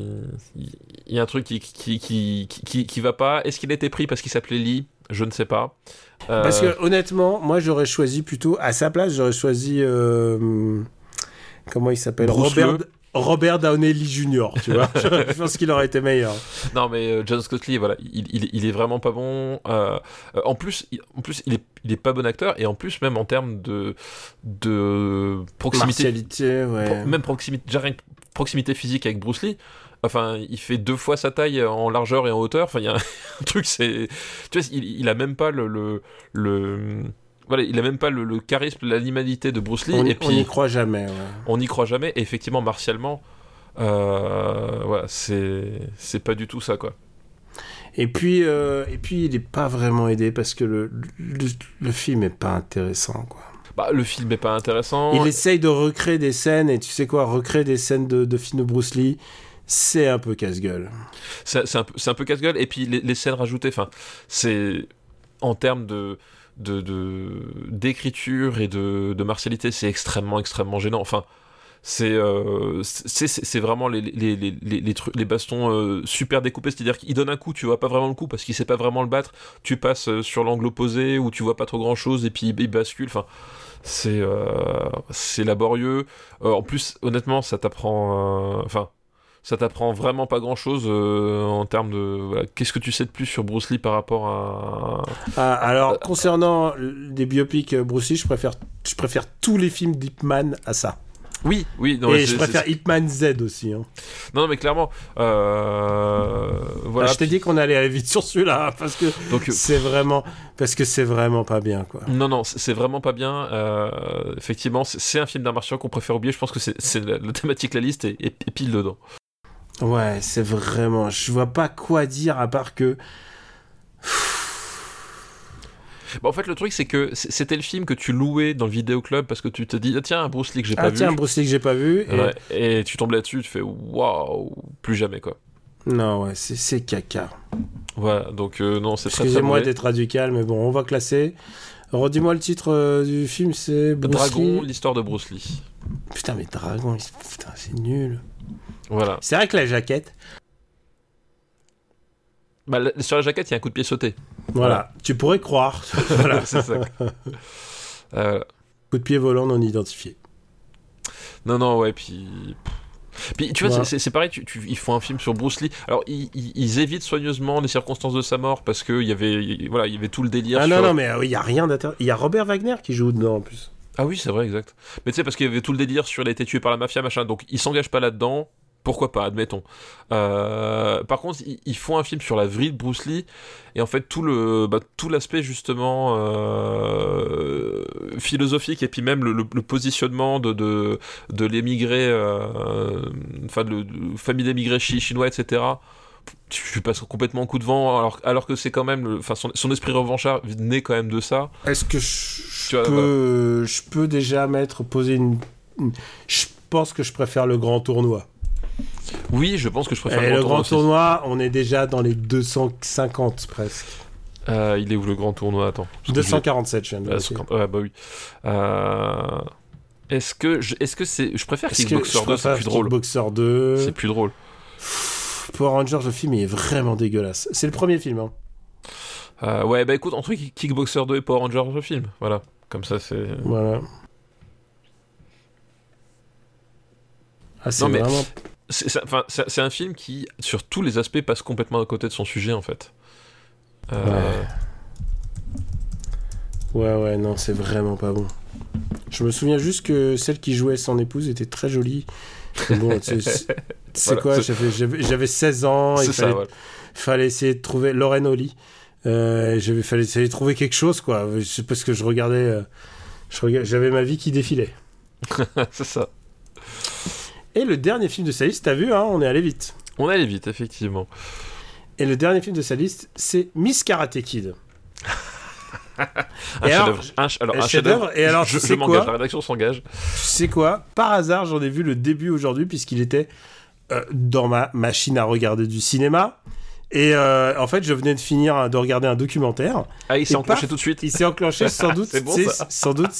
il 0.56 1.16
y 1.16 1.20
a 1.20 1.22
un 1.22 1.26
truc 1.26 1.46
qui, 1.46 1.60
qui, 1.60 2.00
qui, 2.00 2.48
qui, 2.50 2.62
qui- 2.66 2.86
qui 2.86 3.00
va 3.02 3.14
pas. 3.14 3.42
Est-ce 3.44 3.60
qu'il 3.60 3.72
a 3.72 3.74
été 3.76 3.90
pris 3.90 4.06
parce 4.08 4.22
qu'il 4.22 4.32
s'appelait 4.32 4.58
Lee? 4.58 4.88
Je 5.10 5.24
ne 5.26 5.32
sais 5.32 5.46
pas. 5.46 5.76
Euh, 6.30 6.44
Parce 6.44 6.62
que 6.62 6.78
honnêtement, 6.82 7.40
moi 7.40 7.60
j'aurais 7.60 7.86
choisi 7.88 8.22
plutôt 8.22 8.58
à 8.60 8.74
sa 8.74 8.92
place, 8.92 9.14
j'aurais 9.14 9.32
choisi 9.32 9.78
euh, 9.82 10.82
comment 11.72 11.90
il 11.90 11.98
s'appelle? 11.98 12.30
Robert 12.30 12.74
Lee. 12.74 12.84
Robert 13.14 13.60
Downey 13.60 13.94
Jr. 13.94 14.50
Tu 14.64 14.74
vois, 14.74 14.90
je 14.96 15.34
pense 15.34 15.58
qu'il 15.58 15.72
aurait 15.72 15.88
été 15.88 16.00
meilleur. 16.02 16.36
Non, 16.76 16.90
mais 16.90 17.12
euh, 17.12 17.24
John 17.26 17.42
Scott 17.42 17.66
Lee, 17.68 17.78
voilà, 17.78 17.96
il, 18.00 18.28
il, 18.34 18.50
il 18.54 18.66
est 18.66 18.72
vraiment 18.72 19.00
pas 19.00 19.12
bon. 19.12 19.60
Euh, 19.68 19.98
euh, 20.36 20.42
en 20.46 20.54
plus, 20.56 20.86
il, 20.92 21.00
en 21.18 21.22
plus, 21.22 21.42
il 21.46 21.56
est, 21.56 21.64
il 21.84 21.92
est 21.92 21.98
pas 21.98 22.14
bon 22.14 22.26
acteur 22.26 22.60
et 22.60 22.66
en 22.66 22.76
plus 22.76 23.02
même 23.02 23.18
en 23.18 23.26
termes 23.26 23.62
de 23.62 23.96
de 24.44 25.44
proximité, 25.58 26.04
Martialité, 26.04 26.66
ouais. 26.66 26.86
pro- 26.86 27.06
même 27.06 27.22
proximité, 27.22 27.64
déjà 27.66 27.80
rien 27.80 27.94
que 27.94 28.02
proximité 28.34 28.74
physique 28.74 29.06
avec 29.06 29.20
Bruce 29.20 29.42
Lee. 29.42 29.58
Enfin, 30.02 30.38
il 30.50 30.58
fait 30.60 30.78
deux 30.78 30.96
fois 30.96 31.18
sa 31.18 31.30
taille 31.30 31.62
en 31.66 31.90
largeur 31.90 32.26
et 32.28 32.32
en 32.32 32.40
hauteur. 32.40 32.66
Enfin, 32.66 32.80
il 32.80 32.86
y 32.86 32.88
a 32.88 32.96
un 33.42 33.44
truc, 33.46 33.66
c'est, 33.66 34.08
tu 34.50 34.60
vois, 34.60 34.68
il, 34.72 34.84
il 34.84 35.10
a 35.10 35.14
même 35.14 35.36
pas 35.36 35.52
le, 35.52 35.68
le, 35.68 36.02
le- 36.34 37.04
voilà, 37.50 37.64
il 37.64 37.78
a 37.78 37.82
même 37.82 37.98
pas 37.98 38.10
le, 38.10 38.24
le 38.24 38.40
charisme, 38.40 38.80
l'animalité 38.88 39.52
de 39.52 39.60
Bruce 39.60 39.88
Lee. 39.88 39.96
on, 39.98 40.06
et 40.06 40.12
y- 40.12 40.16
puis, 40.16 40.28
on 40.30 40.32
n'y 40.32 40.46
croit 40.46 40.68
jamais. 40.70 41.06
ouais. 41.06 41.12
on 41.48 41.58
n'y 41.58 41.66
croit 41.68 41.86
jamais. 41.86 42.14
Et 42.16 42.22
effectivement, 42.22 42.62
martialement, 42.62 43.22
euh, 43.80 44.82
voilà, 44.86 45.06
c'est, 45.08 46.20
pas 46.24 46.36
du 46.36 46.48
tout 46.48 46.62
ça, 46.62 46.78
quoi. 46.78 46.94
Et 47.96 48.08
puis, 48.08 48.44
euh, 48.44 48.86
et 48.92 48.98
puis 48.98 49.26
il 49.26 49.32
n'est 49.32 49.40
pas 49.40 49.68
vraiment 49.68 50.08
aidé 50.08 50.32
parce 50.32 50.54
que 50.54 50.64
le, 50.64 50.92
le, 51.18 51.48
le 51.82 51.92
film 51.92 52.24
est 52.24 52.30
pas 52.30 52.52
intéressant, 52.52 53.26
quoi. 53.28 53.42
Bah, 53.76 53.90
le 53.94 54.04
film 54.04 54.32
est 54.32 54.38
pas 54.38 54.54
intéressant. 54.56 55.14
Il 55.14 55.26
essaye 55.28 55.60
de 55.60 55.68
recréer 55.68 56.18
des 56.18 56.32
scènes 56.34 56.70
et 56.70 56.80
tu 56.80 56.90
sais 56.90 57.08
quoi, 57.08 57.26
recréer 57.26 57.64
des 57.64 57.78
scènes 57.78 58.08
de, 58.08 58.26
de 58.26 58.38
films 58.38 58.60
de 58.60 58.68
Bruce 58.68 58.94
Lee, 58.96 59.18
c'est 59.66 60.08
un 60.08 60.20
peu 60.20 60.36
casse-gueule. 60.36 60.90
C'est 61.46 61.66
c'est 61.68 61.78
un, 61.78 61.84
peu- 61.84 61.94
c'est 61.96 62.10
un 62.10 62.14
peu 62.14 62.26
casse-gueule. 62.26 62.58
Et 62.58 62.68
puis 62.68 62.86
les, 62.86 63.00
les 63.02 63.16
scènes 63.16 63.36
rajoutées, 63.36 63.70
enfin, 63.70 63.90
c'est 64.28 64.86
en 65.42 65.56
termes 65.56 65.86
de 65.86 66.18
de- 66.60 67.54
d'écriture 67.70 68.60
et 68.60 68.68
de, 68.68 69.14
de 69.18 69.24
martialité, 69.24 69.72
c'est 69.72 69.88
extrêmement 69.90 70.40
extrêmement 70.40 70.80
gênant. 70.80 71.00
Enfin, 71.02 71.24
c'est 71.82 72.12
euh, 72.12 72.84
vraiment 73.56 73.88
les 73.88 74.02
les, 74.02 74.36
les, 74.36 74.52
les, 74.62 74.94
trucs 74.94 75.16
les 75.16 75.26
bastons 75.26 75.72
euh, 75.72 76.02
super 76.06 76.42
découpés, 76.42 76.72
c'est-à-dire 76.72 76.98
qu'il 76.98 77.14
donne 77.14 77.30
un 77.30 77.38
coup, 77.38 77.54
tu 77.54 77.66
vois 77.66 77.80
pas 77.80 77.88
vraiment 77.88 78.10
le 78.10 78.14
coup 78.16 78.28
parce 78.28 78.44
qu'il 78.44 78.56
sait 78.56 78.66
pas 78.66 78.76
vraiment 78.76 79.02
le 79.02 79.08
battre. 79.10 79.32
Tu 79.64 79.78
passes 79.78 80.10
euh, 80.10 80.22
sur 80.24 80.44
l'angle 80.44 80.66
opposé 80.68 81.18
où 81.20 81.32
tu 81.32 81.44
vois 81.44 81.56
pas 81.58 81.66
trop 81.66 81.80
grand-chose 81.80 82.26
et 82.26 82.30
puis 82.32 82.48
il, 82.58 82.68
bascule. 82.68 83.08
Enfin. 83.08 83.26
C'est 83.84 84.20
euh, 84.20 84.90
laborieux. 85.46 86.06
Euh, 86.44 86.52
en 86.52 86.62
plus, 86.64 86.98
honnêtement, 87.02 87.42
ça 87.42 87.58
t'apprend. 87.58 88.62
Enfin, 88.66 88.90
ça 89.44 89.58
t'apprend 89.58 89.92
vraiment 89.94 90.28
pas 90.28 90.40
grand 90.40 90.56
chose 90.56 90.86
en 90.88 91.66
termes 91.66 91.92
de. 91.92 92.20
voilà, 92.22 92.46
Qu'est-ce 92.56 92.74
que 92.74 92.80
tu 92.80 92.92
sais 92.92 93.06
de 93.06 93.10
plus 93.12 93.26
sur 93.26 93.44
Bruce 93.44 93.70
Lee 93.70 93.78
par 93.80 93.94
rapport 93.94 94.28
à. 94.28 95.04
Ah, 95.38 95.54
alors, 95.56 96.00
concernant 96.00 96.74
des 96.78 97.26
biopics 97.26 97.74
euh, 97.74 97.84
Bruce 97.84 98.10
Lee, 98.10 98.16
je 98.18 98.26
préfère, 98.28 98.52
je 98.88 98.96
préfère 98.96 99.24
tous 99.42 99.58
les 99.58 99.70
films 99.70 99.96
d'Ip 99.96 100.24
Man 100.24 100.56
à 100.66 100.74
ça. 100.74 100.98
Oui, 101.46 101.66
oui, 101.80 101.98
non, 101.98 102.14
et 102.14 102.26
je 102.26 102.36
préfère 102.36 102.64
c'est- 102.66 102.72
Ip 102.72 102.86
Man 102.86 103.08
Z 103.08 103.42
aussi. 103.42 103.72
hein. 103.72 103.84
Non, 104.34 104.50
mais 104.50 104.58
clairement. 104.58 104.90
euh, 105.20 106.50
Voilà. 106.86 107.10
Ah, 107.10 107.14
je 107.14 107.18
t'ai 107.18 107.28
dit 107.28 107.40
qu'on 107.40 107.56
allait 107.58 107.76
aller 107.78 107.88
vite 107.90 108.08
sur 108.08 108.24
celui-là 108.24 108.68
hein, 108.68 108.72
parce 108.78 108.96
que 108.96 109.06
euh, 109.06 109.40
c'est 109.50 109.78
vraiment, 109.78 110.24
parce 110.58 110.76
que 110.76 110.84
c'est 110.84 111.04
vraiment 111.06 111.44
pas 111.46 111.62
bien, 111.62 111.86
quoi. 111.86 112.02
Non, 112.10 112.28
non, 112.28 112.44
c'est 112.44 112.74
vraiment 112.74 113.00
pas 113.02 113.14
bien. 113.14 113.48
euh, 113.54 113.90
effectivement, 114.38 114.84
c'est- 114.84 115.20
un 115.20 115.26
film 115.26 115.44
d'un 115.44 115.52
martien 115.52 115.78
qu'on 115.78 115.90
préfère 115.90 116.16
oublier. 116.16 116.32
Je 116.34 116.38
pense 116.38 116.52
que 116.52 116.60
c'est 116.60 116.76
c'est 116.80 117.04
la, 117.06 117.18
la 117.20 117.32
thématique, 117.32 117.74
la 117.74 117.82
liste 117.82 118.06
est, 118.06 118.18
est- 118.20 118.48
est 118.48 118.52
pile 118.52 118.72
dedans. 118.72 118.98
Ouais, 119.82 120.20
c'est 120.22 120.42
vraiment. 120.44 121.10
Je 121.10 121.32
vois 121.32 121.48
pas 121.48 121.70
quoi 121.70 122.06
dire 122.06 122.38
à 122.40 122.48
part 122.48 122.76
que. 122.76 122.98
Bon, 126.24 126.30
en 126.30 126.32
fait, 126.32 126.48
le 126.48 126.56
truc, 126.56 126.74
c'est 126.74 126.86
que 126.86 127.12
c'était 127.14 127.56
le 127.56 127.62
film 127.62 127.86
que 127.86 127.94
tu 127.94 128.12
louais 128.12 128.54
dans 128.56 128.66
le 128.66 128.72
vidéoclub 128.72 129.26
parce 129.28 129.42
que 129.42 129.48
tu 129.48 129.68
te 129.68 129.78
dis, 129.78 129.94
ah, 129.96 130.02
tiens, 130.02 130.22
un 130.24 130.30
Bruce 130.30 130.56
Lee 130.56 130.64
que 130.64 130.68
j'ai 130.68 130.76
Ah 130.78 130.84
pas 130.84 130.92
tiens, 130.92 131.12
vu. 131.12 131.16
Bruce 131.16 131.38
Lee 131.38 131.44
que 131.44 131.50
j'ai 131.50 131.60
pas 131.60 131.76
vu. 131.76 132.06
Et... 132.10 132.20
Ouais, 132.20 132.34
et 132.50 132.84
tu 132.84 132.98
tombes 132.98 133.12
là-dessus, 133.12 133.42
tu 133.44 133.50
fais, 133.50 133.62
waouh, 133.62 134.52
plus 134.82 134.96
jamais, 134.96 135.20
quoi. 135.20 135.38
Non, 135.86 136.24
ouais, 136.24 136.36
c'est 136.36 136.56
c'est 136.56 136.82
caca. 136.82 137.30
Voilà, 137.96 138.32
donc 138.32 138.60
euh, 138.60 138.80
non, 138.80 138.96
c'est 138.96 139.10
très 139.10 139.24
Excusez-moi 139.24 139.62
d'être 139.62 139.84
radical, 139.84 140.32
mais 140.32 140.44
bon, 140.44 140.56
on 140.56 140.72
va 140.72 140.84
classer. 140.84 141.36
Redis-moi 141.92 142.34
le 142.34 142.40
titre 142.40 142.72
euh, 142.72 143.04
du 143.04 143.28
film, 143.28 143.54
c'est 143.54 143.96
Bruce 143.96 144.12
Dragon, 144.16 144.62
Lee. 144.62 144.68
l'histoire 144.68 144.94
de 144.94 145.02
Bruce 145.02 145.30
Lee. 145.30 145.62
Putain, 146.14 146.36
mais 146.36 146.46
Dragon, 146.52 146.98
putain, 146.98 147.52
c'est 147.56 147.74
nul. 147.80 148.20
Voilà. 148.90 149.18
C'est 149.22 149.36
vrai 149.36 149.48
que 149.48 149.56
la 149.58 149.66
jaquette, 149.66 150.14
Bah, 152.68 152.80
sur 153.00 153.16
la 153.16 153.22
jaquette, 153.24 153.50
il 153.50 153.52
y 153.52 153.54
a 153.56 153.58
un 153.58 153.60
coup 153.60 153.70
de 153.70 153.74
pied 153.74 153.84
sauté. 153.84 154.16
voilà, 154.54 154.92
tu 155.04 155.16
pourrais 155.16 155.40
croire. 155.40 155.84
voilà, 156.10 156.46
c'est 156.46 156.62
ça. 156.62 156.82
Euh, 158.16 158.40
coup 158.92 158.98
de 159.00 159.04
pied 159.04 159.18
volant 159.18 159.48
non 159.48 159.60
identifié. 159.62 160.16
non, 161.46 161.58
non, 161.58 161.78
ouais, 161.80 161.94
puis. 161.94 162.56
Puis 163.38 163.52
tu 163.54 163.66
vois, 163.68 163.80
Ouais. 163.80 163.84
c'est- 163.86 164.12
pareil, 164.12 164.30
tu, 164.30 164.46
tu- 164.46 164.64
ils 164.68 164.78
font 164.78 164.96
un 164.96 165.02
film 165.02 165.20
sur 165.20 165.34
Bruce 165.34 165.60
Lee. 165.60 165.70
Alors 165.90 166.04
ils, 166.08 166.30
ils- 166.34 166.54
ils 166.56 166.80
évitent 166.80 167.04
soigneusement 167.04 167.60
les 167.60 167.68
circonstances 167.68 168.14
de 168.14 168.22
sa 168.22 168.38
mort 168.38 168.64
parce 168.64 168.82
qu'il 168.82 169.02
y 169.02 169.12
avait, 169.12 169.44
il- 169.44 169.70
voilà, 169.70 169.88
il 169.88 169.94
y 169.94 169.98
avait 169.98 170.08
tout 170.08 170.24
le 170.24 170.30
délire. 170.30 170.60
Ah 170.62 170.68
sur- 170.68 170.76
non, 170.78 170.82
non, 170.90 170.94
mais 170.94 171.10
euh, 171.10 171.26
il 171.26 171.30
y 171.32 171.36
a 171.36 171.42
rien 171.42 171.68
d'intéressant. 171.68 171.98
Il 172.00 172.06
y 172.06 172.12
a 172.12 172.16
Robert 172.16 172.46
Wagner 172.46 172.76
qui 172.82 172.94
joue 172.94 173.12
dedans 173.12 173.36
en 173.38 173.42
plus. 173.42 173.72
Ah 173.98 174.06
oui, 174.06 174.16
c'est 174.16 174.30
vrai, 174.32 174.46
exact. 174.46 174.74
Mais 175.06 175.12
tu 175.12 175.18
sais, 175.18 175.24
parce 175.26 175.36
qu'il 175.36 175.46
y 175.48 175.50
avait 175.50 175.60
tout 175.60 175.74
le 175.74 175.78
délire 175.78 176.08
sur 176.08 176.24
il 176.24 176.30
a 176.30 176.32
été 176.32 176.46
tué 176.46 176.62
par 176.62 176.72
la 176.72 176.78
mafia, 176.78 177.02
machin. 177.02 177.26
Donc 177.26 177.44
ils 177.50 177.60
s'engagent 177.60 177.90
pas 177.90 178.00
là-dedans. 178.00 178.48
Pourquoi 178.84 179.12
pas, 179.12 179.26
admettons. 179.26 179.62
Euh, 180.12 181.04
par 181.04 181.20
contre, 181.20 181.40
ils, 181.46 181.60
ils 181.66 181.76
font 181.78 181.98
un 181.98 182.04
film 182.04 182.22
sur 182.22 182.36
la 182.36 182.46
vie 182.48 182.72
de 182.72 182.78
Bruce 182.78 183.06
Lee 183.06 183.26
et 183.76 183.82
en 183.82 183.86
fait 183.86 184.08
tout 184.10 184.22
le, 184.24 184.68
bah, 184.68 184.80
tout 184.98 185.10
l'aspect 185.10 185.44
justement 185.44 186.16
euh, 186.18 187.84
philosophique 188.18 188.84
et 188.84 188.88
puis 188.88 189.02
même 189.02 189.24
le, 189.24 189.34
le- 189.34 189.46
le 189.54 189.62
positionnement 189.62 190.40
de 190.40 190.54
de, 190.54 191.00
de 191.32 191.46
l'émigré, 191.46 192.08
euh, 192.08 193.02
enfin 193.46 193.64
de, 193.64 193.84
de 193.84 194.18
famille 194.18 194.46
d'émigrés 194.46 194.80
chi- 194.80 195.00
chinois, 195.00 195.28
etc. 195.28 195.62
Je 196.52 196.80
passe 196.80 197.00
complètement 197.02 197.42
en 197.42 197.46
coup 197.46 197.60
de 197.60 197.64
vent 197.64 197.98
alors, 198.00 198.20
alors 198.24 198.46
que 198.46 198.56
c'est 198.56 198.72
quand 198.72 198.84
même, 198.84 199.18
enfin 199.20 199.36
son, 199.36 199.52
son 199.54 199.72
esprit 199.72 199.92
revanchard 199.92 200.42
naît 200.58 200.82
quand 200.82 200.94
même 200.94 201.10
de 201.10 201.20
ça. 201.22 201.50
Est-ce 201.66 201.86
que 201.86 202.00
je, 202.00 202.78
peux, 202.84 203.66
je 203.66 203.82
peux 203.90 204.08
déjà 204.08 204.48
mettre, 204.48 204.84
poser 204.84 205.16
une- 205.16 205.40
Je 206.28 206.46
pense 206.70 206.94
que 206.94 207.04
je 207.04 207.14
préfère 207.14 207.46
le 207.48 207.58
grand 207.58 207.80
tournoi. 207.80 208.26
Oui, 209.32 209.58
je 209.58 209.70
pense 209.70 209.88
que 209.88 209.96
je 209.96 210.02
préfère 210.02 210.24
Et 210.24 210.32
le 210.34 210.42
grand 210.44 210.64
tournoi, 210.64 211.22
on 211.26 211.40
est 211.40 211.50
déjà 211.50 211.86
dans 211.88 212.02
les 212.02 212.14
250 212.16 213.48
presque. 213.48 213.86
Euh, 214.48 214.78
il 214.80 214.92
est 214.92 214.96
où 214.96 215.04
le 215.04 215.16
grand 215.16 215.34
tournoi? 215.34 215.68
Attends. 215.68 215.88
parce 215.92 216.08
que 216.08 216.08
je- 216.08 216.14
247, 216.14 216.86
je 216.86 216.90
viens 216.92 217.02
de 217.02 217.08
vérifier. 217.10 217.36
50 217.38 217.52
ouais, 217.52 217.68
bah 217.68 217.80
oui. 217.80 217.92
Euh, 218.46 219.42
Est-ce 220.10 220.34
que 220.34 220.60
je... 220.62 220.76
est-ce 220.80 220.96
que 220.96 221.06
c'est 221.06 221.38
je 221.38 221.46
préfère 221.46 221.72
Est-ce 221.72 221.84
que 221.84 221.88
Kickboxer 221.90 222.20
je 222.22 222.26
2 222.26 222.38
c'est 222.38 222.54
plus 222.56 222.64
drôle. 222.66 222.86
Kickboxer 222.86 223.32
2. 223.32 223.78
C'est 223.78 223.92
plus 223.92 224.08
drôle. 224.08 224.32
Power 225.54 225.70
Rangers, 225.70 226.00
le 226.06 226.12
film 226.12 226.34
il 226.34 226.44
est 226.44 226.48
vraiment 226.48 226.96
dégueulasse. 226.96 227.48
C'est 227.52 227.68
le 227.68 227.72
premier 227.74 228.00
film. 228.00 228.20
Hein. 228.20 228.32
Euh, 229.44 229.64
ouais, 229.66 229.86
bah 229.86 229.94
écoute, 229.94 230.14
entre 230.14 230.34
Kick- 230.34 230.54
Kickboxer 230.56 231.06
2 231.06 231.18
et 231.18 231.22
Power 231.22 231.40
Rangers 231.42 231.64
le 231.74 231.82
film, 231.82 232.04
voilà. 232.20 232.42
Comme 232.70 232.84
ça 232.84 232.98
c'est 233.00 233.28
Voilà. 233.44 233.82
Ah, 237.64 237.72
c'est 237.72 237.84
Non, 237.84 237.90
mais- 237.90 238.00
vraiment. 238.00 238.24
C'est 238.70 239.62
un 239.62 239.70
film 239.70 239.94
qui 239.96 240.28
sur 240.40 240.64
tous 240.64 240.82
les 240.82 240.98
aspects 240.98 241.22
passe 241.22 241.42
complètement 241.42 241.82
à 241.82 241.86
côté 241.86 242.08
de 242.08 242.14
son 242.14 242.26
sujet 242.26 242.54
en 242.54 242.62
fait. 242.62 242.92
Euh, 243.94 244.44
Ouais, 246.74 246.94
ouais, 246.96 247.18
non, 247.18 247.36
c'est 247.36 247.54
vraiment 247.54 247.96
pas 247.98 248.12
bon. 248.12 248.28
Je 249.10 249.24
me 249.24 249.32
souviens 249.32 249.58
juste 249.58 249.84
que 249.86 250.16
celle 250.18 250.40
qui 250.40 250.54
jouait 250.56 250.78
son 250.78 251.00
épouse 251.00 251.28
était 251.28 251.48
très 251.48 251.68
jolie. 251.68 252.06
Bon, 252.70 253.00
c'est 253.02 253.18
Voilà, 254.06 254.22
quoi 254.22 254.40
J'avais 254.40 254.70
j'avais- 254.70 255.02
j'avais 255.02 255.26
16 255.28 255.66
ans, 255.66 256.00
il 256.00 256.14
ça, 256.14 256.32
fallait, 256.94 257.26
essayer 257.26 257.56
de 257.56 257.62
trouver 257.62 257.92
Lorraine 257.94 258.28
Oli. 258.28 258.56
Euh, 259.08 259.58
j'avais 259.60 259.82
fallait 259.82 260.04
essayer 260.04 260.28
de 260.28 260.32
trouver 260.32 260.54
quelque 260.54 260.76
chose, 260.76 261.02
quoi. 261.02 261.28
Parce 261.68 261.84
que 261.84 261.94
je 261.94 262.04
regardais. 262.04 262.36
euh, 262.36 262.62
je 263.32 263.42
regardais- 263.42 263.66
J'avais 263.66 263.90
ma 263.90 264.04
vie 264.04 264.18
qui 264.18 264.32
défilait. 264.32 264.70
c'est 265.72 265.86
ça. 265.86 266.10
Et 267.56 267.66
le 267.66 267.78
dernier 267.78 268.10
film 268.10 268.26
de 268.28 268.32
sa 268.32 268.46
liste, 268.46 268.66
t'as 268.66 268.74
vu, 268.74 268.94
hein, 268.94 269.04
on 269.04 269.22
est 269.22 269.28
allé 269.28 269.42
vite. 269.42 269.76
On 269.98 270.08
allait 270.08 270.26
vite 270.26 270.48
effectivement. 270.48 271.08
Et 271.98 272.06
le 272.06 272.16
dernier 272.16 272.42
film 272.42 272.56
de 272.56 272.62
sa 272.62 272.76
liste, 272.76 273.10
c'est 273.16 273.50
Miss 273.56 273.84
Karate 273.84 274.22
Kid. 274.22 274.56
Un 276.62 276.70
chef-d'œuvre. 276.70 277.04
Un, 277.18 277.28
alors, 277.42 277.68
chef-d'œuvre, 277.68 278.18
et 278.18 278.26
alors, 278.26 278.46
je, 278.46 278.52
tu 278.52 278.62
je 278.62 278.68
sais 278.68 278.78
m'engage, 278.78 279.00
quoi 279.00 279.06
la 279.06 279.12
rédaction 279.14 279.42
s'engage. 279.42 279.84
Tu 279.84 280.22
sais 280.22 280.48
quoi 280.48 280.86
Par 280.96 281.12
hasard, 281.12 281.46
j'en 281.46 281.62
ai 281.62 281.70
vu 281.70 281.84
le 281.84 281.96
début 281.96 282.30
aujourd'hui, 282.30 282.66
puisqu'il 282.66 283.02
était 283.02 283.28
euh, 283.92 284.04
dans 284.12 284.48
ma 284.48 284.70
machine 284.74 285.18
à 285.18 285.26
regarder 285.26 285.68
du 285.68 285.82
cinéma. 285.82 286.40
Et 286.92 287.14
euh, 287.14 287.60
en 287.60 287.68
fait, 287.68 287.84
je 287.84 287.94
venais 287.94 288.16
de 288.16 288.20
finir 288.20 288.70
de 288.70 288.78
regarder 288.78 289.08
un 289.08 289.16
documentaire. 289.16 289.84
Ah, 290.08 290.18
il 290.18 290.26
s'est 290.26 290.36
enclenché 290.36 290.62
paf, 290.62 290.70
tout 290.70 290.76
de 290.76 290.80
suite. 290.80 291.04
Il 291.04 291.12
s'est 291.12 291.26
enclenché 291.26 291.68
sans 291.70 291.90
doute. 291.94 292.08
C'est 292.10 292.22
bon, 292.22 292.32
sais. 292.32 292.48
Sans 292.70 292.94
doute, 292.94 293.12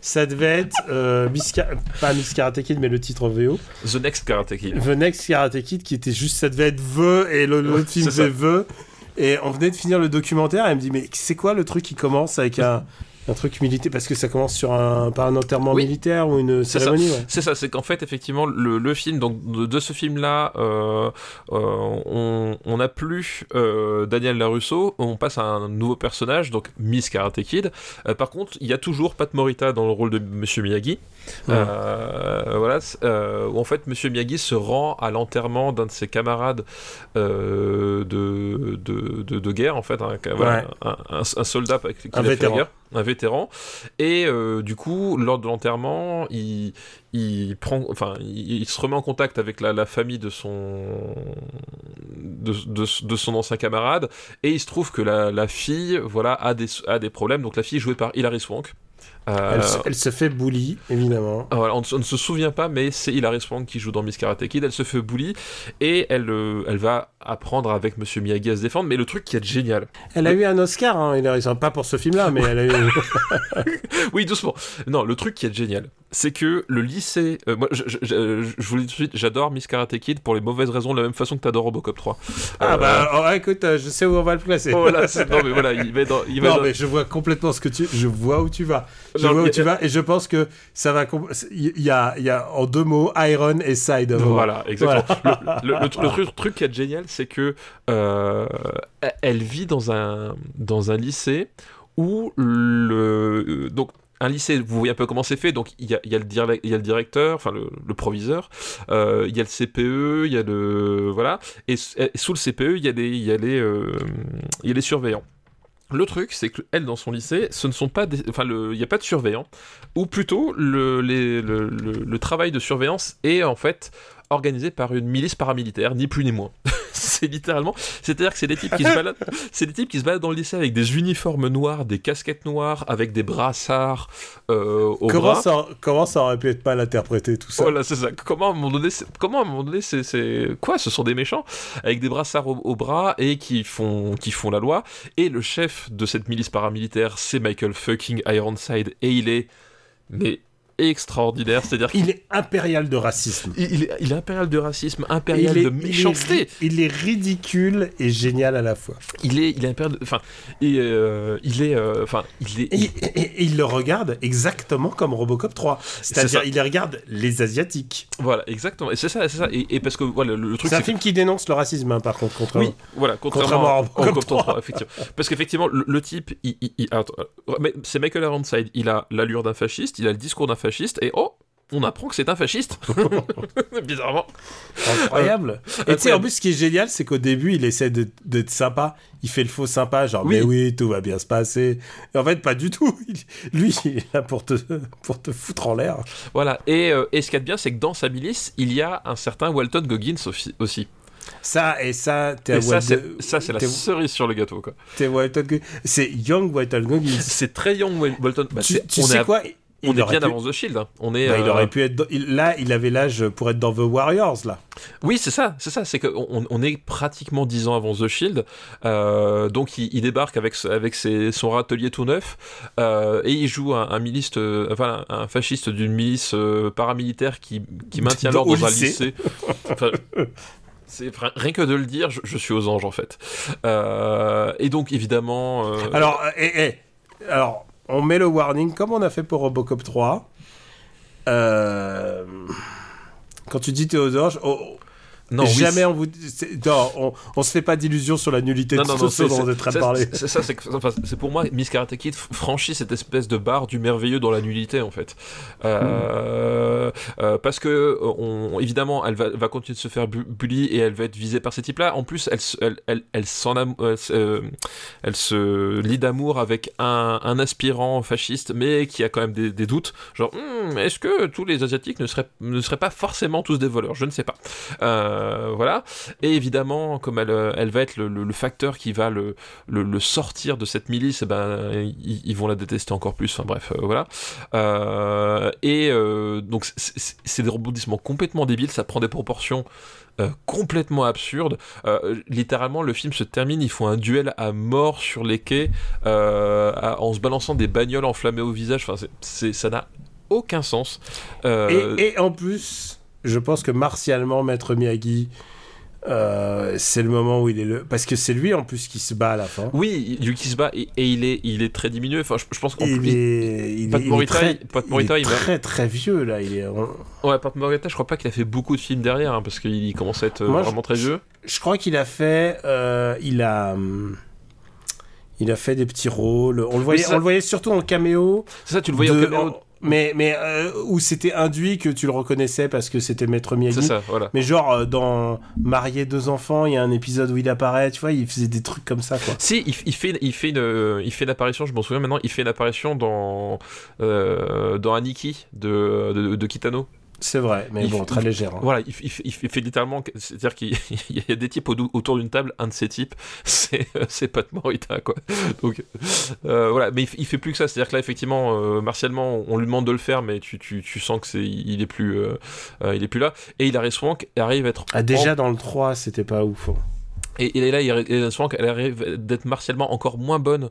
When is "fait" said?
17.82-18.02, 33.64-33.86, 39.82-39.96, 42.22-42.28, 60.10-60.28, 64.84-65.02, 105.36-105.52, 123.54-123.92, 189.28-189.42, 192.24-192.36, 232.90-233.18, 239.10-239.22, 247.50-247.62, 254.90-255.16, 318.30-318.44, 322.04-322.58, 325.56-325.74, 339.94-340.18, 340.32-340.50, 341.12-341.24, 342.30-342.42, 349.48-349.60, 357.26-357.38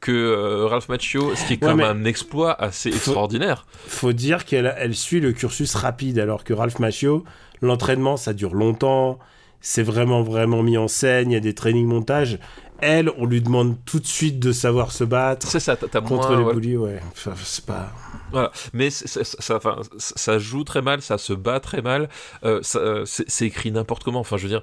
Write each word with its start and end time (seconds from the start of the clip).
que 0.00 0.12
euh, 0.12 0.66
Ralph 0.66 0.88
Macchio, 0.88 1.34
ce 1.34 1.46
qui 1.46 1.54
est 1.54 1.56
quand 1.56 1.68
Ouais, 1.68 1.74
même 1.86 2.02
un 2.02 2.04
exploit 2.04 2.52
assez 2.60 2.90
Faut- 2.90 2.96
extraordinaire. 2.96 3.66
Faut 3.86 4.12
dire 4.12 4.44
qu'elle 4.44 4.74
elle 4.78 4.94
suit 4.94 5.20
le 5.20 5.32
cursus 5.32 5.74
rapide, 5.74 6.18
alors 6.18 6.44
que 6.44 6.52
Ralph 6.52 6.78
Macchio, 6.78 7.24
l'entraînement, 7.62 8.16
ça 8.16 8.32
dure 8.32 8.54
longtemps. 8.54 9.18
C'est 9.60 9.82
vraiment, 9.82 10.22
vraiment 10.22 10.62
mis 10.62 10.76
en 10.78 10.86
scène. 10.86 11.30
Il 11.30 11.34
y 11.34 11.36
a 11.36 11.40
des 11.40 11.54
trainings 11.54 11.86
montages. 11.86 12.38
Elle, 12.80 13.10
on 13.16 13.24
lui 13.24 13.40
demande 13.40 13.74
tout 13.86 13.98
de 13.98 14.06
suite 14.06 14.38
de 14.38 14.52
savoir 14.52 14.92
se 14.92 15.02
battre 15.02 15.46
C'est 15.48 15.60
ça, 15.60 15.76
t'as 15.76 15.88
t'as 15.88 16.02
contre 16.02 16.36
moins, 16.36 16.46
les 16.48 16.54
bullies, 16.54 16.76
ouais. 16.76 17.00
Enfin, 17.10 17.32
c'est 17.42 17.64
pas. 17.64 17.90
Voilà, 18.32 18.50
mais 18.72 18.90
ça, 18.90 20.38
joue 20.38 20.64
très 20.64 20.82
mal, 20.82 21.00
ça 21.00 21.16
se 21.16 21.32
bat 21.32 21.60
très 21.60 21.80
mal, 21.80 22.08
euh, 22.44 22.60
euh, 22.74 23.04
c'est 23.06 23.46
écrit 23.46 23.70
n'importe 23.70 24.04
comment. 24.04 24.20
Enfin, 24.20 24.36
je 24.36 24.46
veux 24.46 24.48
dire, 24.48 24.62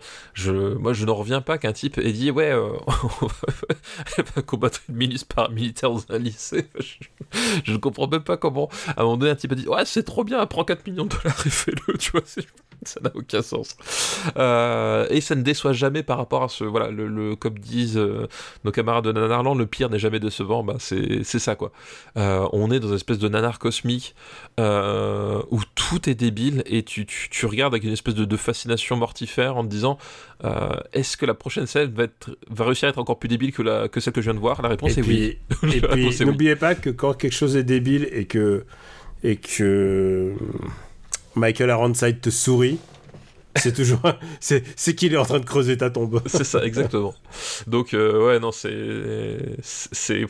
moi, 0.80 0.94
je 0.94 1.06
n'en 1.06 1.16
reviens 1.16 1.42
pas 1.42 1.58
qu'un 1.58 1.72
type 1.72 1.98
ait 1.98 2.12
dit 2.12 2.30
ouais, 2.30 2.52
euh, 2.52 2.70
on 3.22 3.28
va- 3.28 4.42
combattre 4.46 4.82
une 4.90 4.96
milice 4.96 5.24
paramilitaire 5.24 5.92
dans 5.92 6.04
un 6.10 6.18
lycée. 6.18 6.68
Je, 7.64 7.72
ne 7.72 7.78
comprends 7.78 8.08
même 8.08 8.24
pas 8.24 8.38
comment. 8.38 8.70
À 8.88 9.02
un 9.02 9.04
moment 9.04 9.18
donné, 9.18 9.32
un 9.32 9.36
type 9.36 9.52
a 9.54 9.56
dit 9.56 9.68
ouais, 9.68 9.86
c'est 9.86 10.04
trop 10.04 10.24
bien, 10.24 10.46
prends 10.46 10.64
4 10.64 10.86
millions 10.86 11.06
de 11.06 11.10
dollars 11.10 11.48
et 11.48 11.50
fais-le. 11.50 11.98
Tu 11.98 12.12
vois, 12.12 12.22
ça 12.88 13.00
n'a 13.04 13.12
aucun 13.16 13.42
sens. 13.42 13.76
Euh, 14.38 15.06
et 15.10 15.22
ça 15.22 15.36
ne 15.36 15.42
déçoit 15.42 15.74
jamais 15.74 16.04
par 16.04 16.18
rapport 16.18 16.44
à 16.44 16.50
ce 16.50 16.64
voilà, 16.64 16.90
le, 16.90 17.08
le- 17.08 17.36
comme 17.36 17.58
disent 17.60 17.98
euh, 17.98 18.28
nos 18.64 18.72
camarades 18.72 19.06
de 19.06 19.12
Nanarland, 19.12 19.56
le 19.56 19.66
pire 19.66 19.90
n'est 19.90 20.00
jamais 20.00 20.20
décevant. 20.20 20.64
Bah, 20.64 20.76
c'est 20.80 21.24
ça 21.24 21.56
quoi. 21.56 21.72
Euh, 22.18 22.48
on 22.54 22.72
est 22.72 22.80
dans 22.80 22.90
une 22.90 22.96
espèce 22.96 23.20
de 23.20 23.28
nanar 23.30 23.60
cosmique 23.60 24.16
où 24.60 25.60
tout 25.76 26.10
est 26.10 26.16
débile 26.16 26.64
et 26.66 26.84
tu, 26.84 27.06
tu, 27.06 27.30
tu 27.30 27.46
regardes 27.46 27.74
avec 27.74 27.84
une 27.84 27.92
espèce 27.94 28.16
de, 28.16 28.26
de 28.26 28.38
fascination 28.38 28.96
mortifère 28.96 29.58
en 29.58 29.64
te 29.64 29.70
disant 29.70 29.98
est-ce 30.94 31.16
que 31.18 31.26
la 31.26 31.34
prochaine 31.34 31.68
scène 31.68 31.92
va, 31.94 32.04
être, 32.04 32.38
va 32.50 32.66
réussir 32.66 32.88
à 32.88 32.90
être 32.90 33.00
encore 33.00 33.18
plus 33.20 33.30
débile 33.30 33.54
que, 33.54 33.62
la, 33.62 33.88
que 33.88 34.00
celle 34.00 34.14
que 34.14 34.22
je 34.22 34.26
viens 34.30 34.34
de 34.34 34.40
voir? 34.40 34.62
La 34.62 34.70
réponse 34.70 34.98
et 34.98 35.00
est 35.00 35.04
oui. 35.04 35.38
puis, 35.62 35.70
et 35.78 35.80
La 35.80 35.88
puis 35.88 36.02
réponse 36.02 36.20
est 36.20 36.26
oui. 36.26 36.32
n'oubliez 36.32 36.56
pas 36.56 36.76
que 36.76 36.90
quand 36.90 37.14
quelque 37.14 37.32
chose 37.34 37.56
est 37.56 37.64
débile 37.64 38.08
et 38.12 38.26
que, 38.26 38.66
et 39.24 39.38
que 39.38 40.34
Michael 41.36 41.70
Ironside 41.70 42.22
te 42.22 42.30
sourit, 42.30 42.78
c'est 43.56 43.74
toujours. 43.74 44.02
c'est 44.40 44.96
qu'il 44.96 45.14
est 45.14 45.18
en 45.18 45.26
train 45.26 45.40
de 45.40 45.46
creuser 45.46 45.78
ta 45.78 45.90
tombe. 45.90 46.22
C'est 46.28 46.44
ça, 46.44 46.64
exactement. 46.64 47.14
Donc, 47.68 47.94
euh, 47.94 48.26
ouais, 48.28 48.40
non, 48.40 48.52
c'est. 48.52 48.76
C'est. 49.62 50.26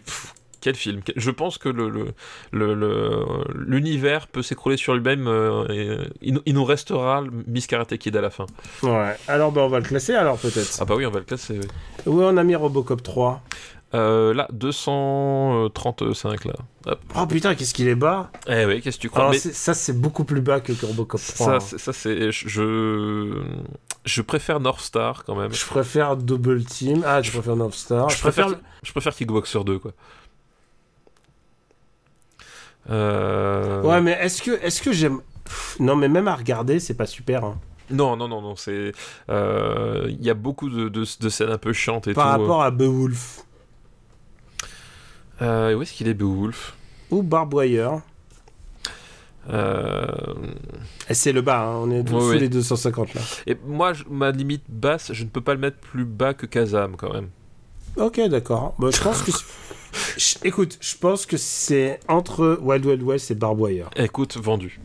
quel 0.62 0.76
film 0.76 1.02
Je 1.16 1.32
pense 1.32 1.58
que 1.58 1.68
le, 1.70 1.90
le, 1.90 2.06
le- 2.52 2.74
le- 2.74 3.26
l'univers 3.54 4.28
peut 4.28 4.42
s'écrouler 4.42 4.78
sur 4.78 4.94
lui-même. 4.94 5.28
euh, 5.28 5.66
et 5.70 5.98
il, 6.22 6.40
il 6.46 6.54
nous 6.54 6.64
restera 6.66 7.24
Miss 7.48 7.68
Karate 7.68 7.98
Kid 7.98 8.16
à 8.16 8.22
la 8.22 8.30
fin. 8.30 8.46
Ouais. 8.82 9.16
Alors, 9.28 9.52
bah, 9.52 9.62
on 9.62 9.68
va 9.70 9.80
le 9.80 9.86
classer 9.86 10.14
alors 10.16 10.38
peut-être. 10.38 10.78
Ah 10.80 10.86
bah 10.86 10.96
oui, 10.96 11.06
on 11.06 11.12
va 11.12 11.20
le 11.20 11.26
classer. 11.26 11.60
oui. 11.60 11.68
Où 12.06 12.22
on 12.22 12.36
a 12.38 12.44
mis 12.44 12.56
Robocop 12.56 13.02
3 13.04 13.42
Euh, 13.96 14.34
là, 14.34 14.48
235 14.52 16.46
là. 16.46 16.54
Hop. 16.88 17.00
Oh 17.16 17.28
putain, 17.28 17.54
qu'est-ce 17.54 17.74
qu'il 17.76 17.88
est 17.88 17.94
bas 17.96 18.32
Eh 18.48 18.66
oui, 18.66 18.82
qu'est-ce 18.82 18.98
que 18.98 19.02
tu 19.04 19.10
crois? 19.10 19.22
Alors, 19.22 19.32
Mais 19.34 19.38
c'est- 19.38 19.54
Ça, 19.54 19.74
c'est 19.76 19.94
beaucoup 19.94 20.24
plus 20.24 20.42
bas 20.42 20.60
que, 20.62 20.74
Robocop 20.84 21.22
3. 21.22 21.46
ça, 21.46 21.54
hein. 21.56 21.60
c'est- 21.60 21.78
ça 21.78 21.94
c'est 21.94 22.32
je 22.32 23.42
je 24.06 24.22
préfère 24.22 24.60
North 24.60 24.82
Star 24.82 25.24
quand 25.26 25.36
même. 25.36 25.54
Je 25.54 25.66
préfère 25.66 26.18
Double 26.18 26.64
Team. 26.66 27.04
Ah, 27.06 27.22
je 27.22 27.32
préfère 27.32 27.56
North 27.56 27.76
Star. 27.76 28.10
Je 28.10 28.20
préfère, 28.20 28.50
je 28.82 28.92
préfère 28.92 29.14
Kickboxer 29.16 29.64
2 29.64 29.78
quoi. 29.80 29.92
Euh... 32.90 33.82
Ouais, 33.84 34.02
mais 34.02 34.12
est-ce 34.20 34.42
que, 34.42 34.52
est-ce 34.64 34.82
que 34.82 34.92
j'aime? 34.92 35.20
Non, 35.80 35.96
mais 35.96 36.10
même 36.10 36.28
à 36.28 36.36
regarder, 36.36 36.80
c'est 36.80 36.96
pas 36.96 37.06
super. 37.06 37.44
hein. 37.46 37.58
Non, 37.90 38.16
non, 38.16 38.28
non, 38.28 38.42
non, 38.42 38.56
c'est. 38.56 38.92
euh, 39.30 40.08
Il 40.10 40.24
y 40.26 40.30
a 40.30 40.34
beaucoup 40.34 40.70
de, 40.70 40.90
de, 40.90 41.06
de 41.20 41.30
scènes 41.30 41.50
un 41.52 41.58
peu 41.58 41.74
chiantes 41.74 42.08
et 42.08 42.14
Par 42.14 42.36
tout. 42.36 42.42
rapport 42.42 42.64
à 42.64 42.72
Beowulf 42.72 43.42
Euh, 45.44 45.76
où 45.76 45.82
est-ce 45.82 45.94
qu'il 45.94 46.08
est, 46.08 46.14
Beowulf? 46.14 46.76
Ou 47.12 47.22
Barbwire. 47.22 48.02
euh... 49.50 50.06
Et 51.10 51.14
c'est 51.14 51.34
le 51.34 51.42
bas, 51.42 51.64
hein, 51.66 51.76
on 51.84 51.92
est 51.92 52.00
Ouais, 52.10 52.20
sous 52.20 52.30
ouais. 52.30 52.40
les 52.40 52.50
250 52.50 53.14
là. 53.14 53.22
Et 53.46 53.58
moi, 53.66 53.94
je- 53.94 54.04
ma 54.10 54.32
limite 54.32 54.64
basse, 54.70 55.12
je 55.14 55.24
ne 55.24 55.30
peux 55.30 55.42
pas 55.42 55.54
le 55.54 55.60
mettre 55.60 55.78
plus 55.78 56.06
bas 56.06 56.34
que 56.34 56.46
Kazam 56.46 56.96
quand 56.96 57.12
même. 57.14 57.30
Ok, 57.98 58.20
d'accord. 58.30 58.74
Bah, 58.80 58.88
je 58.94 59.02
pense 59.02 59.22
que. 59.22 59.32
Je- 60.18 60.38
Écoute, 60.44 60.80
je 60.82 60.96
pense 60.98 61.28
que 61.28 61.38
c'est 61.38 62.00
entre 62.08 62.58
Wild 62.64 62.84
Wild 62.84 63.04
West 63.04 63.30
et 63.30 63.36
Barbwire. 63.36 63.92
Écoute, 63.96 64.38
vendu. 64.38 64.80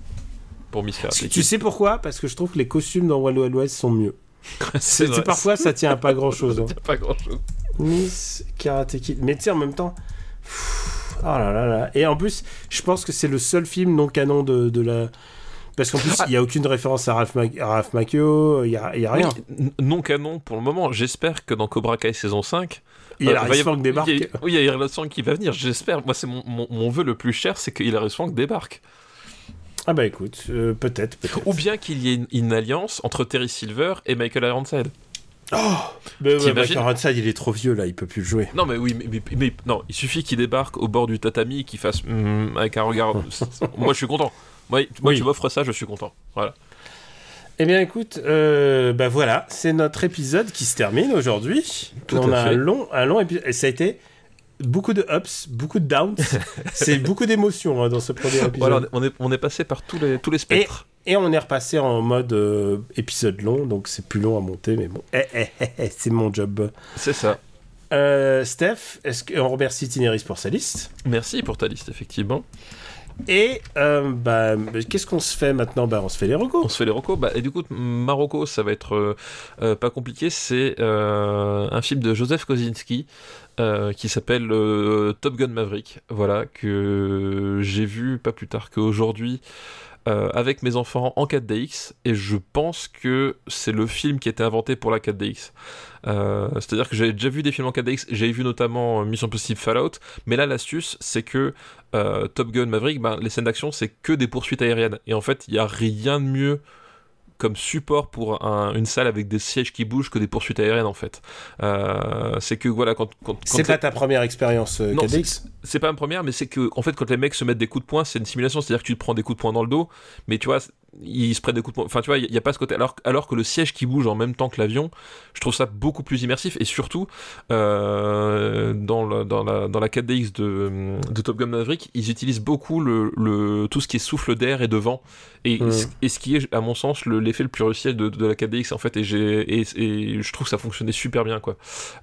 Pour 0.70 0.82
Miss 0.84 0.98
Karate 0.98 1.30
Tu 1.30 1.42
sais 1.42 1.56
pourquoi? 1.56 1.96
Parce 1.96 2.20
que 2.20 2.28
je 2.28 2.36
trouve 2.36 2.50
que 2.50 2.58
les 2.58 2.68
costumes 2.68 3.06
dans 3.08 3.18
Wild 3.18 3.38
Wild 3.38 3.54
West 3.54 3.74
sont 3.76 3.90
mieux. 3.90 4.14
c'est 4.78 5.24
parfois 5.24 5.56
ça 5.56 5.72
tient 5.72 5.90
à 5.92 5.96
pas 5.96 6.12
grand 6.14 6.30
chose. 6.30 6.56
ça 6.58 6.64
tient 6.64 6.82
pas 6.84 6.96
grand 6.98 7.16
chose. 7.16 7.38
Miss 7.78 8.44
Karate 8.58 8.98
Kid. 9.00 9.20
Mais 9.22 9.34
tu 9.36 9.44
sais, 9.44 9.50
en 9.50 9.56
même 9.56 9.72
temps. 9.74 9.94
Oh 11.22 11.26
là 11.26 11.52
là 11.52 11.66
là. 11.66 11.90
Et 11.94 12.06
en 12.06 12.16
plus, 12.16 12.44
je 12.70 12.80
pense 12.82 13.04
que 13.04 13.12
c'est 13.12 13.28
le 13.28 13.38
seul 13.38 13.66
film 13.66 13.94
non 13.96 14.08
canon 14.08 14.42
de, 14.42 14.68
de 14.68 14.80
la. 14.80 15.08
Parce 15.76 15.90
qu'en 15.92 15.98
plus, 15.98 16.12
il 16.26 16.30
n'y 16.30 16.36
a 16.36 16.42
aucune 16.42 16.66
référence 16.66 17.06
à 17.08 17.14
Ralph, 17.14 17.34
Mac- 17.36 17.56
à 17.58 17.66
Ralph 17.66 17.92
Macchio, 17.92 18.64
il 18.64 18.70
n'y 18.70 18.76
a, 18.76 18.90
rien. 19.12 19.28
Non 19.80 20.02
canon 20.02 20.38
pour 20.40 20.56
le 20.56 20.62
moment. 20.62 20.90
J'espère 20.92 21.44
que 21.44 21.54
dans 21.54 21.68
Cobra 21.68 21.96
Kai 21.96 22.12
saison 22.12 22.42
5, 22.42 22.82
Il 23.20 23.26
y 23.26 23.32
a 23.32 23.42
euh, 23.44 23.46
va 23.46 23.56
y 23.56 23.62
Fang 23.62 23.76
débarque. 23.76 24.08
il 24.08 24.20
y 24.20 24.24
a- 24.24 24.28
Oui, 24.42 24.52
il 24.52 24.54
y 24.54 24.58
a 24.58 24.62
Hilary 24.62 24.88
Swank 24.88 25.08
qui 25.10 25.22
va 25.22 25.34
venir. 25.34 25.52
J'espère. 25.52 26.04
Moi, 26.04 26.14
c'est 26.14 26.26
mon, 26.26 26.42
mon, 26.46 26.66
mon 26.70 26.90
vœu 26.90 27.04
le 27.04 27.14
plus 27.14 27.32
cher, 27.32 27.58
c'est 27.58 27.70
que 27.70 27.82
Hilary 27.84 28.10
Swank 28.10 28.34
débarque. 28.34 28.80
Ah 29.86 29.94
bah 29.94 30.04
écoute, 30.04 30.44
euh, 30.50 30.74
peut-être, 30.74 31.16
peut-être. 31.16 31.40
Ou 31.46 31.54
bien 31.54 31.76
qu'il 31.78 31.98
y 31.98 32.10
ait 32.10 32.14
une, 32.14 32.26
une 32.32 32.52
alliance 32.52 33.00
entre 33.04 33.24
Terry 33.24 33.48
Silver 33.48 33.94
et 34.04 34.14
Michael 34.16 34.44
Ironside. 34.44 34.88
Mais 36.20 36.34
ouais, 36.34 37.12
il 37.14 37.28
est 37.28 37.36
trop 37.36 37.52
vieux 37.52 37.72
là, 37.72 37.86
il 37.86 37.94
peut 37.94 38.06
plus 38.06 38.22
le 38.22 38.26
jouer. 38.26 38.48
Non, 38.54 38.66
mais 38.66 38.76
oui, 38.76 38.94
mais, 38.94 39.06
mais- 39.10 39.36
mais- 39.36 39.52
non, 39.66 39.82
il 39.88 39.94
suffit 39.94 40.22
qu'il 40.22 40.38
débarque 40.38 40.76
au 40.76 40.88
bord 40.88 41.06
du 41.06 41.18
tatami, 41.18 41.64
qu'il 41.64 41.78
fasse 41.78 42.02
hmm, 42.04 42.56
avec 42.56 42.76
un 42.76 42.82
regard. 42.82 43.14
moi, 43.78 43.92
je 43.92 43.98
suis 43.98 44.06
content. 44.06 44.32
Moi, 44.68 44.80
moi 45.02 45.12
Oui. 45.12 45.16
tu 45.16 45.24
m'offres 45.24 45.48
ça, 45.48 45.64
je 45.64 45.72
suis 45.72 45.86
content. 45.86 46.12
Voilà. 46.34 46.54
Eh 47.60 47.64
bien 47.64 47.80
écoute, 47.80 48.20
euh, 48.24 48.92
bah 48.92 49.08
voilà, 49.08 49.44
c'est 49.48 49.72
notre 49.72 50.04
épisode 50.04 50.52
qui 50.52 50.64
se 50.64 50.76
termine 50.76 51.12
aujourd'hui. 51.12 51.92
On 52.12 52.30
a 52.30 52.44
fait. 52.44 52.50
un 52.50 52.52
long, 52.52 52.88
un 52.92 53.04
long 53.04 53.18
épisode. 53.18 53.42
Et 53.46 53.52
ça 53.52 53.66
a 53.66 53.70
été 53.70 53.98
beaucoup 54.60 54.92
de 54.94 55.06
ups, 55.14 55.48
beaucoup 55.48 55.78
de 55.80 55.86
downs. 55.86 56.16
c'est 56.72 56.98
beaucoup 56.98 57.26
d'émotions 57.26 57.82
hein, 57.82 57.88
dans 57.88 58.00
ce 58.00 58.12
premier 58.12 58.38
épisode. 58.38 58.56
Voilà, 58.58 58.80
on 58.92 59.02
est, 59.02 59.12
on 59.18 59.32
est 59.32 59.38
passé 59.38 59.64
par 59.64 59.82
tous 59.82 59.98
les, 59.98 60.18
tous 60.18 60.30
les 60.30 60.38
spectres. 60.38 60.86
Et 61.06 61.16
on 61.16 61.32
est 61.32 61.38
repassé 61.38 61.78
en 61.78 62.02
mode 62.02 62.32
euh, 62.34 62.78
épisode 62.96 63.40
long, 63.40 63.64
donc 63.64 63.88
c'est 63.88 64.06
plus 64.06 64.20
long 64.20 64.36
à 64.36 64.40
monter, 64.40 64.76
mais 64.76 64.88
bon, 64.88 65.02
Eh, 65.14 65.24
eh, 65.34 65.46
eh, 65.78 65.90
c'est 65.96 66.10
mon 66.10 66.32
job. 66.32 66.70
C'est 66.96 67.14
ça. 67.14 67.38
Euh, 67.94 68.44
Steph, 68.44 68.98
est-ce 69.04 69.24
qu'on 69.24 69.48
remercie 69.48 69.88
Tineris 69.88 70.22
pour 70.26 70.36
sa 70.36 70.50
liste 70.50 70.90
Merci 71.06 71.42
pour 71.42 71.56
ta 71.56 71.66
liste, 71.66 71.88
effectivement. 71.88 72.44
Et 73.26 73.62
euh, 73.76 74.12
bah, 74.12 74.54
qu'est-ce 74.88 75.06
qu'on 75.06 75.18
se 75.18 75.36
fait 75.36 75.52
maintenant? 75.52 75.86
Bah, 75.88 76.00
On 76.04 76.08
se 76.08 76.16
fait 76.18 76.26
les 76.28 76.36
On 76.36 76.40
recos. 76.40 76.70
se 76.70 76.76
fait 76.76 76.84
les 76.84 76.90
recos. 76.92 77.18
Bah, 77.18 77.30
et 77.34 77.40
du 77.42 77.50
coup, 77.50 77.62
Marocco, 77.70 78.46
ça 78.46 78.62
va 78.62 78.70
être 78.72 79.16
euh, 79.62 79.74
pas 79.74 79.90
compliqué. 79.90 80.30
C'est 80.30 80.76
euh, 80.78 81.66
un 81.70 81.82
film 81.82 82.00
de 82.00 82.14
Joseph 82.14 82.44
Kosinski 82.44 83.06
euh, 83.60 83.92
qui 83.92 84.08
s'appelle 84.08 84.50
euh, 84.52 85.12
Top 85.12 85.36
Gun 85.36 85.48
Maverick. 85.48 86.00
Voilà, 86.08 86.46
que 86.46 87.58
j'ai 87.62 87.84
vu 87.84 88.18
pas 88.18 88.32
plus 88.32 88.48
tard 88.48 88.70
qu'aujourd'hui 88.70 89.40
euh, 90.06 90.28
avec 90.32 90.62
mes 90.62 90.76
enfants 90.76 91.12
en 91.16 91.26
4DX. 91.26 91.92
Et 92.04 92.14
je 92.14 92.36
pense 92.52 92.88
que 92.88 93.36
c'est 93.46 93.72
le 93.72 93.86
film 93.86 94.18
qui 94.20 94.28
a 94.28 94.30
été 94.30 94.42
inventé 94.42 94.76
pour 94.76 94.90
la 94.90 94.98
4DX. 95.00 95.52
Euh, 96.06 96.48
C'est-à-dire 96.54 96.88
que 96.88 96.96
j'avais 96.96 97.12
déjà 97.12 97.28
vu 97.28 97.42
des 97.42 97.52
films 97.52 97.66
en 97.66 97.72
4DX. 97.72 98.06
J'avais 98.10 98.32
vu 98.32 98.44
notamment 98.44 99.04
Mission 99.04 99.26
Impossible 99.26 99.58
Fallout. 99.58 99.92
Mais 100.26 100.36
là, 100.36 100.46
l'astuce, 100.46 100.96
c'est 101.00 101.22
que 101.22 101.52
Top 101.92 102.52
Gun 102.52 102.66
Maverick, 102.66 103.00
ben, 103.00 103.18
les 103.20 103.28
scènes 103.30 103.44
d'action, 103.44 103.72
c'est 103.72 103.88
que 103.88 104.12
des 104.12 104.28
poursuites 104.28 104.62
aériennes. 104.62 104.98
Et 105.06 105.14
en 105.14 105.20
fait, 105.20 105.46
il 105.48 105.54
n'y 105.54 105.60
a 105.60 105.66
rien 105.66 106.20
de 106.20 106.26
mieux 106.26 106.60
comme 107.38 107.56
support 107.56 108.10
pour 108.10 108.44
un- 108.44 108.74
une 108.74 108.84
salle 108.86 109.06
avec 109.06 109.28
des 109.28 109.38
sièges 109.38 109.72
qui 109.72 109.84
bougent 109.84 110.10
que 110.10 110.18
des 110.18 110.26
poursuites 110.26 110.58
aériennes 110.60 110.86
en 110.86 110.92
fait. 110.92 111.22
Euh, 111.62 112.34
c'est 112.40 112.56
que 112.56 112.68
voilà 112.68 112.94
quand, 112.94 113.10
quand, 113.24 113.34
quand 113.34 113.38
C'est 113.44 113.66
pas 113.66 113.78
ta 113.78 113.90
première 113.90 114.22
expérience 114.22 114.80
euh, 114.80 114.92
Non, 114.92 115.04
4DX 115.04 115.42
c'est 115.64 115.78
pas 115.80 115.88
une 115.90 115.96
première, 115.96 116.22
mais 116.24 116.32
c'est 116.32 116.46
que 116.46 116.68
en 116.76 116.82
fait 116.82 116.94
quand 116.94 117.08
les 117.10 117.16
mecs 117.16 117.34
se 117.34 117.44
mettent 117.44 117.58
des 117.58 117.66
coups 117.66 117.84
de 117.84 117.88
poing, 117.88 118.04
c'est 118.04 118.18
une 118.18 118.24
simulation, 118.26 118.60
c'est-à-dire 118.60 118.82
que 118.82 118.86
tu 118.86 118.94
te 118.94 118.98
prends 118.98 119.14
des 119.14 119.22
coups 119.22 119.36
de 119.36 119.40
poing 119.40 119.52
dans 119.52 119.62
le 119.62 119.68
dos, 119.68 119.88
mais 120.28 120.38
tu 120.38 120.46
vois 120.46 120.58
ils 121.02 121.34
se 121.34 121.40
prennent 121.40 121.54
des 121.54 121.62
coups 121.62 121.72
de 121.74 121.76
poing. 121.76 121.84
Enfin 121.84 122.00
tu 122.00 122.06
vois 122.06 122.18
il 122.18 122.32
y, 122.32 122.36
a 122.38 122.40
pas 122.40 122.52
ce 122.52 122.58
côté 122.58 122.74
alors 122.74 122.96
alors 123.04 123.28
que 123.28 123.34
le 123.34 123.44
siège 123.44 123.72
qui 123.74 123.86
bouge 123.86 124.06
en 124.06 124.14
même 124.14 124.34
temps 124.34 124.48
que 124.48 124.60
l'avion, 124.60 124.90
je 125.34 125.40
trouve 125.40 125.54
ça 125.54 125.66
beaucoup 125.66 126.02
plus 126.02 126.22
immersif 126.22 126.56
et 126.60 126.64
surtout 126.64 127.06
euh, 127.52 128.72
dans, 128.74 129.04
le- 129.04 129.24
dans 129.24 129.44
la 129.44 129.68
dans 129.68 129.80
la 129.80 129.88
4DX 129.88 130.32
de, 130.34 130.98
de 131.12 131.22
Top 131.22 131.36
Gun 131.36 131.46
Maverick, 131.46 131.90
ils 131.94 132.10
utilisent 132.10 132.40
beaucoup 132.40 132.80
le, 132.80 133.12
le 133.16 133.68
tout 133.68 133.80
ce 133.80 133.88
qui 133.88 133.96
est 133.96 134.00
souffle 134.00 134.34
d'air 134.34 134.62
et 134.62 134.68
de 134.68 134.76
vent 134.76 135.02
et, 135.44 135.60
et 136.02 136.08
ce 136.08 136.18
qui 136.18 136.36
est 136.36 136.52
à 136.54 136.60
mon 136.60 136.74
sens 136.74 137.04
le- 137.06 137.20
l'effet 137.20 137.42
le 137.42 137.48
plus 137.48 137.64
réussi 137.64 137.94
de, 137.94 138.08
de 138.08 138.26
la 138.26 138.34
4DX 138.34 138.72
en 138.74 138.78
fait 138.78 138.96
et 138.96 139.04
j'ai 139.04 139.60
et, 139.60 139.66
et 139.76 140.22
je 140.22 140.32
trouve 140.32 140.46
que 140.46 140.50
ça 140.50 140.58
fonctionnait 140.58 140.92
super 140.92 141.24
bien 141.24 141.40
quoi. 141.40 141.56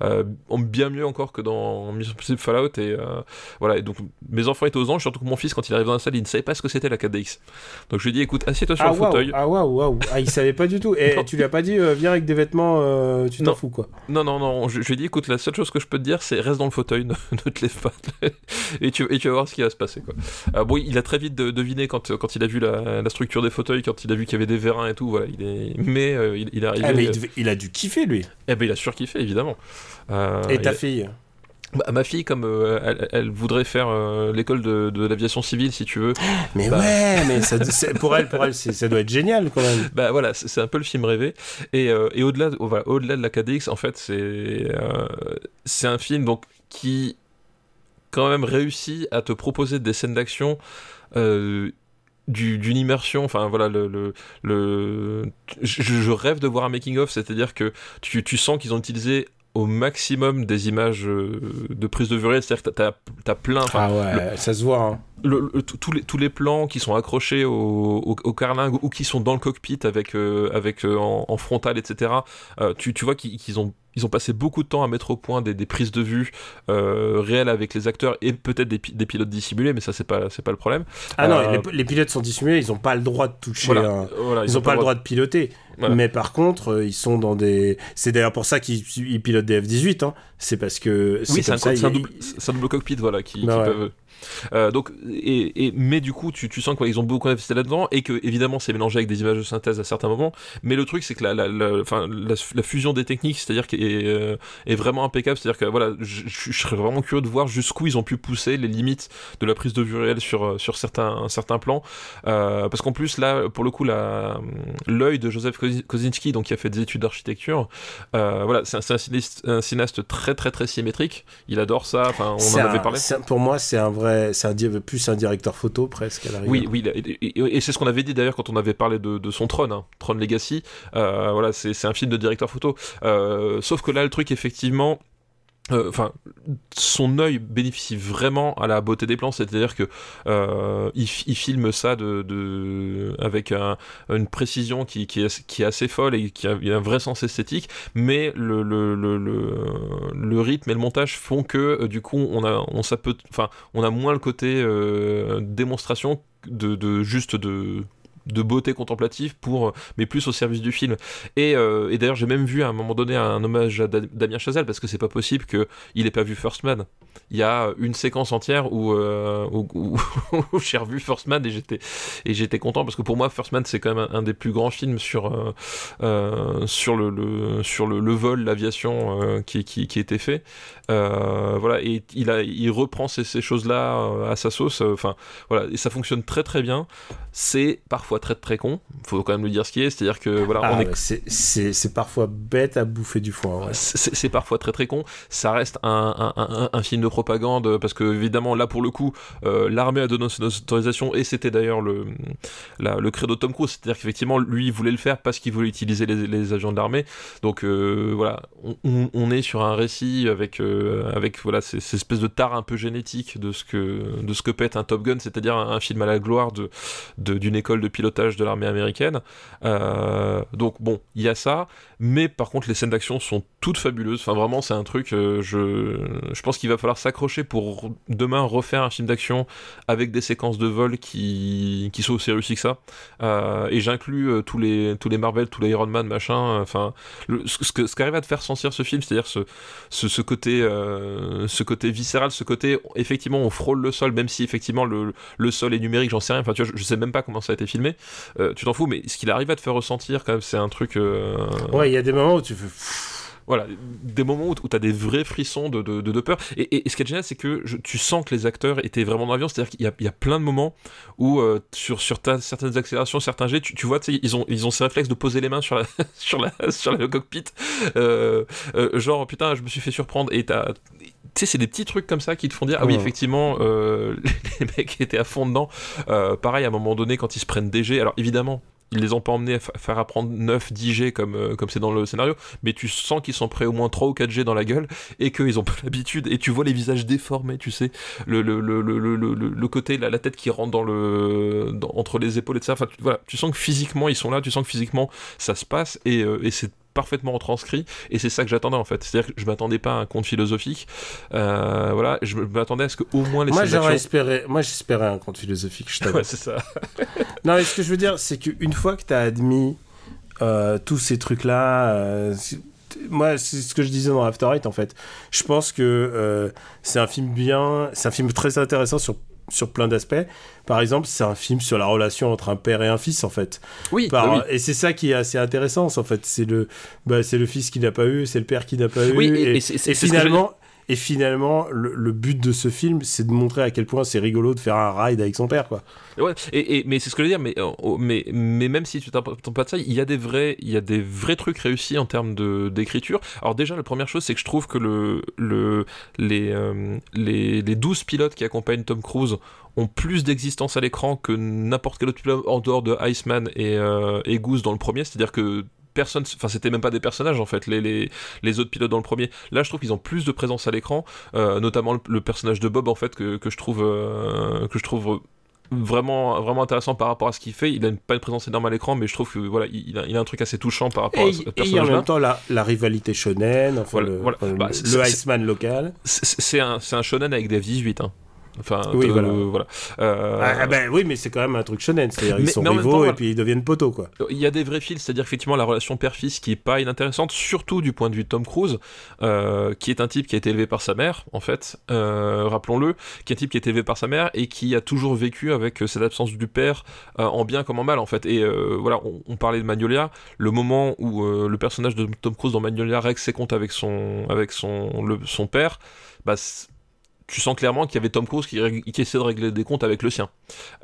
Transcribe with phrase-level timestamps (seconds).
[0.03, 0.23] Euh,
[0.57, 3.21] bien mieux encore que dans Mission Impossible Fallout et euh,
[3.59, 3.97] voilà, et donc
[4.29, 6.15] mes enfants étaient aux anges, surtout que mon fils, quand il arrive dans la salle,
[6.15, 7.39] il ne savait pas ce que c'était la 4DX.
[7.89, 9.31] Donc je lui ai dit, écoute, assieds-toi sur Ah le waouh, fauteuil.
[9.33, 9.99] ah waouh, waouh.
[10.11, 10.95] Ah, il savait pas du tout.
[10.95, 13.69] Et tu lui as pas dit, euh, viens avec des vêtements, euh, tu t'en fous
[13.69, 13.87] quoi.
[14.09, 15.97] Non, non, non, je, je lui ai dit, écoute, la seule chose que je peux
[15.97, 17.91] te dire, c'est reste dans le fauteuil, ne, ne te lève pas.
[18.81, 20.01] et, tu, et tu vas voir ce qui va se passer.
[20.01, 20.13] Quoi.
[20.55, 23.09] Euh, bon, il a très vite de- deviné quand, quand il a vu la, la
[23.09, 25.25] structure des fauteuils, quand il a vu qu'il y avait des vérins et tout, voilà,
[25.27, 25.73] il est...
[25.77, 26.85] mais il, il est arrivé.
[26.87, 28.25] Ah, mais il, devait- il a dû kiffer lui.
[28.47, 29.55] eh ben, il a surkiffé, évidemment.
[30.11, 31.09] Euh, Et ta il fille?
[31.73, 35.71] Bah, ma fille, comme euh, elle, elle voudrait faire euh, l'école de, de l'aviation civile,
[35.73, 36.13] si tu veux,
[36.55, 36.79] Mais Bah.
[36.79, 37.57] ouais, mais ça,
[37.99, 39.89] pour elle, pour elle, c'est- ça doit être génial quand même.
[39.93, 41.33] Bah voilà, c'est un peu le film rêvé.
[41.73, 44.67] Et, euh, et au-delà de, voilà, au-delà de la KDX, en fait, c'est
[45.65, 47.17] c'est un film donc qui
[48.11, 50.57] quand même réussit à te proposer des scènes d'action.
[52.27, 55.21] du- d'une immersion, enfin voilà, le, le, le-
[55.61, 57.71] je, je rêve de voir un making of, c'est-à-dire que
[58.01, 62.27] tu, tu sens qu'ils ont utilisé au maximum des images euh, de prise de vue
[62.27, 62.91] réelle, c'est-à-dire que t'as,
[63.23, 64.81] t'as- plein, Ah ouais, ça se voit.
[64.81, 64.99] hein.
[65.23, 67.51] le- le- tous les, tous les plans qui sont accrochés au,
[68.05, 71.37] au, au carlingue ou qui sont dans le cockpit avec, euh, avec euh, en, en
[71.37, 72.11] frontal, etc.
[72.61, 75.11] euh, tu, tu vois qu'ils qu'ils ont ils ont passé beaucoup de temps à mettre
[75.11, 76.31] au point des, des prises de vue
[76.69, 80.03] euh, réelles avec les acteurs et peut-être des, pi- des pilotes dissimulés, mais ça c'est
[80.03, 80.83] pas c'est pas le problème.
[81.17, 83.67] Ah non, Euh, les, les pilotes sont dissimulés, ils n'ont pas le droit de toucher.
[83.73, 85.49] Voilà, un- voilà, Ils n'ont pas le droit de piloter.
[85.77, 85.93] Voilà.
[85.95, 87.77] Mais par contre, euh, ils sont dans des.
[87.95, 90.05] C'est d'ailleurs pour ça qu'ils ils pilotent des F-18.
[90.05, 90.13] Hein.
[90.37, 91.21] C'est parce que.
[91.29, 93.65] Oui, c'est un, ça, double, c'est un double cockpit, voilà, qui, Bah qui ouais.
[93.75, 93.91] peuvent.
[94.53, 97.87] Euh, donc, et, et- mais du coup, tu, tu sens qu'ils ont beaucoup investi là-dedans
[97.91, 100.31] et que évidemment c'est mélangé avec des images de synthèse à certains moments.
[100.63, 104.37] Mais le truc, c'est que la, la, la, la, fusion des techniques, c'est-à-dire est, euh,
[104.65, 105.37] est vraiment impeccable.
[105.37, 108.67] C'est-à-dire que voilà, je, serais vraiment curieux de voir jusqu'où ils ont pu pousser les
[108.67, 109.09] limites
[109.39, 111.83] de la prise de vue réelle sur euh, sur certains certains plans.
[112.27, 116.57] Euh, parce qu'en plus là, pour le coup, l'œil de Joseph Kosinski, donc qui a
[116.57, 117.69] fait des études d'architecture,
[118.15, 121.25] euh, voilà, c'est un, cinéaste, très très très symétrique.
[121.47, 122.07] Il adore ça.
[122.09, 122.99] Enfin, on en avait parlé.
[123.27, 124.04] Pour moi, c'est un vrai.
[124.33, 126.83] C'est un, plus un directeur photo presque à la Oui, oui,
[127.21, 129.71] et, c'est ce qu'on avait dit d'ailleurs quand on avait parlé de, de son trône,
[129.71, 130.63] hein, Tron Legacy.
[130.95, 132.75] Euh, voilà, c'est c'est un film de directeur photo.
[133.03, 134.99] Euh, sauf que là, le truc, effectivement.
[135.71, 136.11] Euh, Enfin,
[136.77, 139.89] son œil bénéficie vraiment à la beauté des plans, c'est-à-dire que
[140.27, 143.77] euh, il, fi- il filme ça de, avec un-
[144.09, 148.61] une précision qui, est, assez folle et qui a, un vrai sens esthétique, mais le,
[150.39, 152.83] rythme et le montage font que euh, du coup on a on
[153.73, 154.63] on a moins le côté
[155.41, 156.21] démonstration
[156.75, 157.83] de juste de
[158.25, 160.95] de beauté contemplative pour mais plus au service du film.
[161.35, 163.99] Et, euh, et d'ailleurs j'ai même vu à un moment donné un hommage à Da-
[163.99, 166.85] Damien Chazelle parce que c'est pas possible que il ait pas vu First Man.
[167.31, 169.97] Il y a une séquence entière où, euh, où,
[170.59, 171.79] j'ai revu First Man et j'étais
[172.25, 174.51] et j'étais content parce que pour moi First Man c'est quand même un, des plus
[174.51, 175.53] grands films sur euh,
[176.03, 180.43] euh, sur le, sur le, vol l'aviation euh, qui, qui qui était fait.
[180.91, 183.97] Euh, voilà et il reprend ces, ces choses là
[184.29, 185.15] à sa sauce enfin
[185.49, 186.87] voilà et ça fonctionne très très bien.
[187.31, 190.07] C'est parfois très très con faut quand même le dire ce qui est c'est à
[190.07, 193.31] dire que voilà Ah, on est ouais, c'est- c'est c'est parfois bête à bouffer du
[193.31, 193.65] foin.
[193.67, 193.73] ouais.
[193.73, 195.03] c'est c'est parfois très très con.
[195.29, 198.89] Ça reste un, un, un, un film de propagande parce que évidemment là pour le
[198.91, 199.13] coup
[199.45, 202.05] euh, l'armée a donné son autorisation et c'était d'ailleurs le
[202.79, 205.51] la- le credo de Tom Cruise, c'est-à-dire qu'effectivement lui il voulait le faire parce qu'il
[205.53, 207.05] voulait utiliser les, les avions de l'armée.
[207.41, 208.41] Donc euh, voilà,
[208.83, 212.61] on, est sur un récit avec euh, avec voilà ces, ces espèces de tare un
[212.61, 215.79] peu génétique de ce que de ce que pète un Top Gun, c'est-à-dire un, un
[215.79, 216.69] film à la gloire de
[217.17, 219.21] de- d'une école de pilotage de l'armée américaine.
[219.63, 221.67] Euh, donc bon, il y a ça,
[221.99, 224.21] mais par contre les scènes d'action sont toutes fabuleuses.
[224.21, 225.97] Enfin vraiment c'est un truc, euh, je,
[226.33, 229.47] je pense qu'il va falloir s'accrocher pour demain refaire un film d'action
[229.87, 232.77] avec des séquences de vol qui, qui sont aussi réussies que ça.
[233.23, 236.59] Euh, et j'inclus tous les tous les Marvel, tous les Iron Man, machin.
[236.61, 236.93] Enfin
[237.45, 239.39] ce, que ce qu'arrive à te faire sentir ce film, c'est-à-dire ce,
[239.89, 244.43] ce, ce côté ce côté viscéral, ce côté effectivement on frôle le sol, même si
[244.43, 246.41] effectivement le, le sol est numérique, j'en sais rien.
[246.41, 247.94] Enfin tu vois, je sais même pas comment ça a été filmé.
[248.39, 250.57] Euh, tu t'en fous, mais ce qu'il arrive à te faire ressentir quand même, c'est
[250.57, 250.97] un truc.
[250.97, 251.35] euh,
[251.71, 252.67] Ouais, il y a des moments où tu fais.
[253.47, 253.67] voilà,
[254.03, 256.37] des moments où, tu as des vrais frissons de, de, de, peur.
[256.57, 258.83] Et, et- et ce qui est génial, c'est que je- tu sens que les acteurs
[258.83, 259.47] étaient vraiment dans l'avion.
[259.47, 260.73] C'est-à-dire qu'il y y a plein de moments
[261.19, 264.65] où, euh, sur, sur ta- certaines accélérations, certains jets, tu, tu vois, ils ont, ils
[264.65, 265.83] ont ces réflexes de poser les mains sur, la,
[266.15, 267.43] sur, la, sur le cockpit.
[267.95, 268.45] Euh,
[268.75, 270.33] euh, genre, putain, je me suis fait surprendre.
[270.33, 270.73] Et t'as.
[271.41, 274.15] Sais, c'est des petits trucs comme ça qui te font dire, ah oui, effectivement, euh,
[274.59, 275.69] les mecs étaient à fond dedans.
[276.09, 278.99] Euh, pareil, à un moment donné, quand ils se prennent des jets, alors évidemment, ils
[278.99, 281.79] les ont pas emmenés à fa- faire apprendre 9, 10 G comme euh, comme c'est
[281.79, 284.43] dans le scénario, mais tu sens qu'ils sont prêts au moins 3 ou 4 G
[284.43, 284.87] dans la gueule
[285.19, 287.91] et qu'ils ont pas l'habitude et tu vois les visages déformés, tu sais,
[288.27, 291.71] le, le, le, le, le, le- le côté, la, la tête qui rentre dans le
[291.73, 292.73] dans- entre les épaules et tout ça.
[292.73, 295.09] Enfin, tu, voilà, tu sens que physiquement ils sont là, tu sens que physiquement
[295.39, 298.85] ça se passe et, euh, et c'est parfaitement retranscrit et c'est ça que j'attendais en
[298.85, 300.87] fait c'est à dire que je m'attendais pas à un conte philosophique
[301.33, 304.43] euh, voilà je m'attendais à ce que au moins les Moi, j'aurais espéré.
[304.47, 305.87] Moi, j'espérais un conte philosophique.
[305.91, 306.55] Je ouais c'est ça
[307.43, 309.77] Non, mais ce que je veux dire, c'est qu'une fois que tu as admis
[310.41, 312.59] euh, tous ces trucs-là, euh, c'est-
[313.09, 314.95] moi, c'est ce que je disais dans After Eight, en fait.
[315.31, 316.49] Je pense que euh,
[316.81, 319.15] c'est un film bien, c'est un film très intéressant sur
[319.49, 320.15] sur plein d'aspects.
[320.65, 323.29] Par exemple, c'est un film sur la relation entre un père et un fils, en
[323.29, 323.61] fait.
[323.91, 324.53] oui, Par- bah oui.
[324.55, 326.25] Et c'est ça qui est assez intéressant, en fait.
[326.25, 326.67] C'est le,
[327.05, 329.11] bah, c'est le fils qui n'a pas eu, c'est le père qui n'a pas eu.
[329.15, 330.53] Oui, et- et, et et c'est ce que finalement,
[330.87, 334.53] et finalement, le, but de ce film, c'est de montrer à quel point c'est rigolo
[334.53, 335.81] de faire un ride avec son père, quoi.
[336.17, 338.69] Ouais, et, et- mais c'est ce que je veux dire, mais, euh, oh, mais, mais
[338.69, 340.81] même si tu t'attends pas de ça, il y a des vrais, il y a
[340.81, 342.35] des vrais trucs réussis en termes
[342.69, 343.19] d'écriture.
[343.41, 345.85] Alors déjà, la première chose, c'est que je trouve que le, le,
[346.17, 349.37] les, euh, les, les 12 pilotes qui accompagnent Tom Cruise
[349.77, 353.75] ont plus d'existence à l'écran que n'importe quel autre pilote en dehors de Iceman et,
[353.77, 355.03] euh, et Goose dans le premier.
[355.03, 358.11] C'est-à-dire que personne, enfin c'était même pas des personnages en fait, les, les,
[358.43, 359.31] les autres pilotes dans le premier.
[359.51, 361.03] Là, je trouve qu'ils ont plus de présence à l'écran,
[361.33, 364.77] euh, notamment le, le personnage de Bob en fait que, que je trouve euh, que
[364.77, 365.21] je trouve
[365.71, 367.71] vraiment, vraiment intéressant par rapport à ce qu'il fait.
[367.73, 369.97] Il a une, pas une présence énorme à l'écran, mais je trouve que voilà, il
[369.97, 371.89] a, il a un truc assez touchant par rapport Et à ce et personnage.
[371.89, 374.37] en même temps la, la rivalité shonen, enfin Voilà, le, voilà.
[374.41, 375.93] Bah, le- Iceman local.
[376.03, 378.03] C'est un, c'est un shonen avec des F18.
[378.03, 378.11] Hein.
[378.59, 379.29] Enfin, Oui, voilà.
[379.29, 379.67] voilà.
[379.99, 382.61] Euh, Ah, ah ben oui, mais c'est quand même un truc shonen, c'est-à-dire ils sont
[382.63, 384.09] rivaux temps, et puis ils deviennent poteaux quoi.
[384.29, 387.31] Il y a des vrais fils, c'est-à-dire effectivement la relation père-fils qui est pas inintéressante,
[387.31, 388.79] surtout du point de vue de Tom Cruise,
[389.21, 392.47] euh, qui est un type qui a été élevé par sa mère, en fait, euh,
[392.47, 392.95] rappelons-le,
[393.25, 395.15] qui est un type qui a été élevé par sa mère et qui a toujours
[395.15, 396.83] vécu avec cette absence du père,
[397.17, 398.25] en bien comme en mal, en fait.
[398.25, 398.45] Et
[398.79, 402.61] voilà, on, on parlait de Magnolia, le moment où le personnage de Tom Cruise dans
[402.61, 405.79] Magnolia règle ses comptes avec son, avec son, le- son père,
[406.25, 406.35] bah,
[407.27, 408.59] tu sens clairement qu'il y avait Tom Cruise qui,
[408.91, 410.29] qui essaie de régler des comptes avec le sien.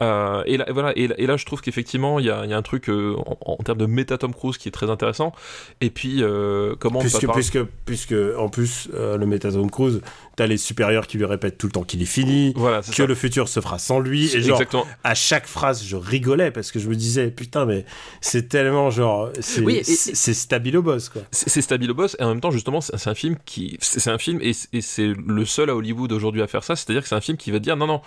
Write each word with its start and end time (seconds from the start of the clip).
Euh, 0.01 0.41
et, 0.47 0.57
là, 0.57 0.65
voilà, 0.71 0.91
et, 0.95 1.07
là- 1.07 1.15
et 1.19 1.27
là, 1.27 1.37
je 1.37 1.45
trouve 1.45 1.61
qu'effectivement, 1.61 2.17
il 2.19 2.25
y 2.25 2.31
a, 2.31 2.45
y 2.47 2.53
a 2.53 2.57
un 2.57 2.61
truc 2.63 2.89
euh, 2.89 3.15
en, 3.27 3.37
en 3.45 3.57
termes 3.57 3.77
de 3.77 3.85
méta 3.85 4.17
Tom 4.17 4.33
Cruise 4.33 4.57
qui 4.57 4.67
est 4.67 4.71
très 4.71 4.89
intéressant. 4.89 5.33
Et 5.81 5.91
puis, 5.91 6.23
euh, 6.23 6.75
comment 6.79 6.99
Puisque, 6.99 7.25
parler- 7.27 7.33
puisque, 7.41 7.63
puisque, 7.85 8.15
en 8.37 8.49
plus, 8.49 8.89
euh, 8.95 9.17
le 9.17 9.25
Métatome 9.27 9.69
Cruise, 9.69 10.01
t'as 10.35 10.47
les 10.47 10.57
supérieurs 10.57 11.07
qui 11.07 11.17
lui 11.17 11.25
répètent 11.25 11.57
tout 11.57 11.67
le 11.67 11.71
temps 11.73 11.83
qu'il 11.83 12.01
est 12.01 12.05
fini, 12.05 12.53
Voilà, 12.55 12.79
que 12.81 12.93
ça. 12.93 13.05
le 13.05 13.15
futur 13.15 13.47
se 13.49 13.59
fera 13.59 13.77
sans 13.79 13.99
lui. 13.99 14.25
Et 14.35 14.41
genre, 14.41 14.59
Exactement. 14.59 14.85
à 15.03 15.13
chaque 15.13 15.45
phrase, 15.47 15.83
je 15.83 15.95
rigolais 15.95 16.51
parce 16.51 16.71
que 16.71 16.79
je 16.79 16.87
me 16.89 16.95
disais, 16.95 17.31
putain, 17.31 17.65
mais 17.65 17.85
c'est 18.21 18.47
tellement 18.49 18.89
genre, 18.89 19.29
c'est 19.39 19.61
Oui, 19.61 19.81
Stabilo 19.83 20.81
Boss, 20.81 21.09
quoi. 21.09 21.21
C'est 21.31 21.61
Stabilo 21.61 21.93
Boss, 21.93 22.15
et 22.19 22.23
en 22.23 22.29
même 22.29 22.41
temps, 22.41 22.51
justement, 22.51 22.81
c'est 22.81 23.07
un 23.07 23.15
film 23.15 23.35
qui. 23.45 23.77
C'est 23.81 24.09
un 24.09 24.17
film, 24.17 24.39
et 24.41 24.53
c'est 24.81 25.13
le 25.27 25.45
seul 25.45 25.69
à 25.69 25.75
Hollywood 25.75 26.11
aujourd'hui 26.11 26.41
à 26.41 26.47
faire 26.47 26.63
ça, 26.63 26.75
c'est-à-dire 26.75 27.01
que 27.03 27.07
c'est 27.09 27.15
un 27.15 27.21
film 27.21 27.37
qui 27.37 27.51
va 27.51 27.59
dire 27.59 27.75
non, 27.77 27.87
non, 27.87 28.01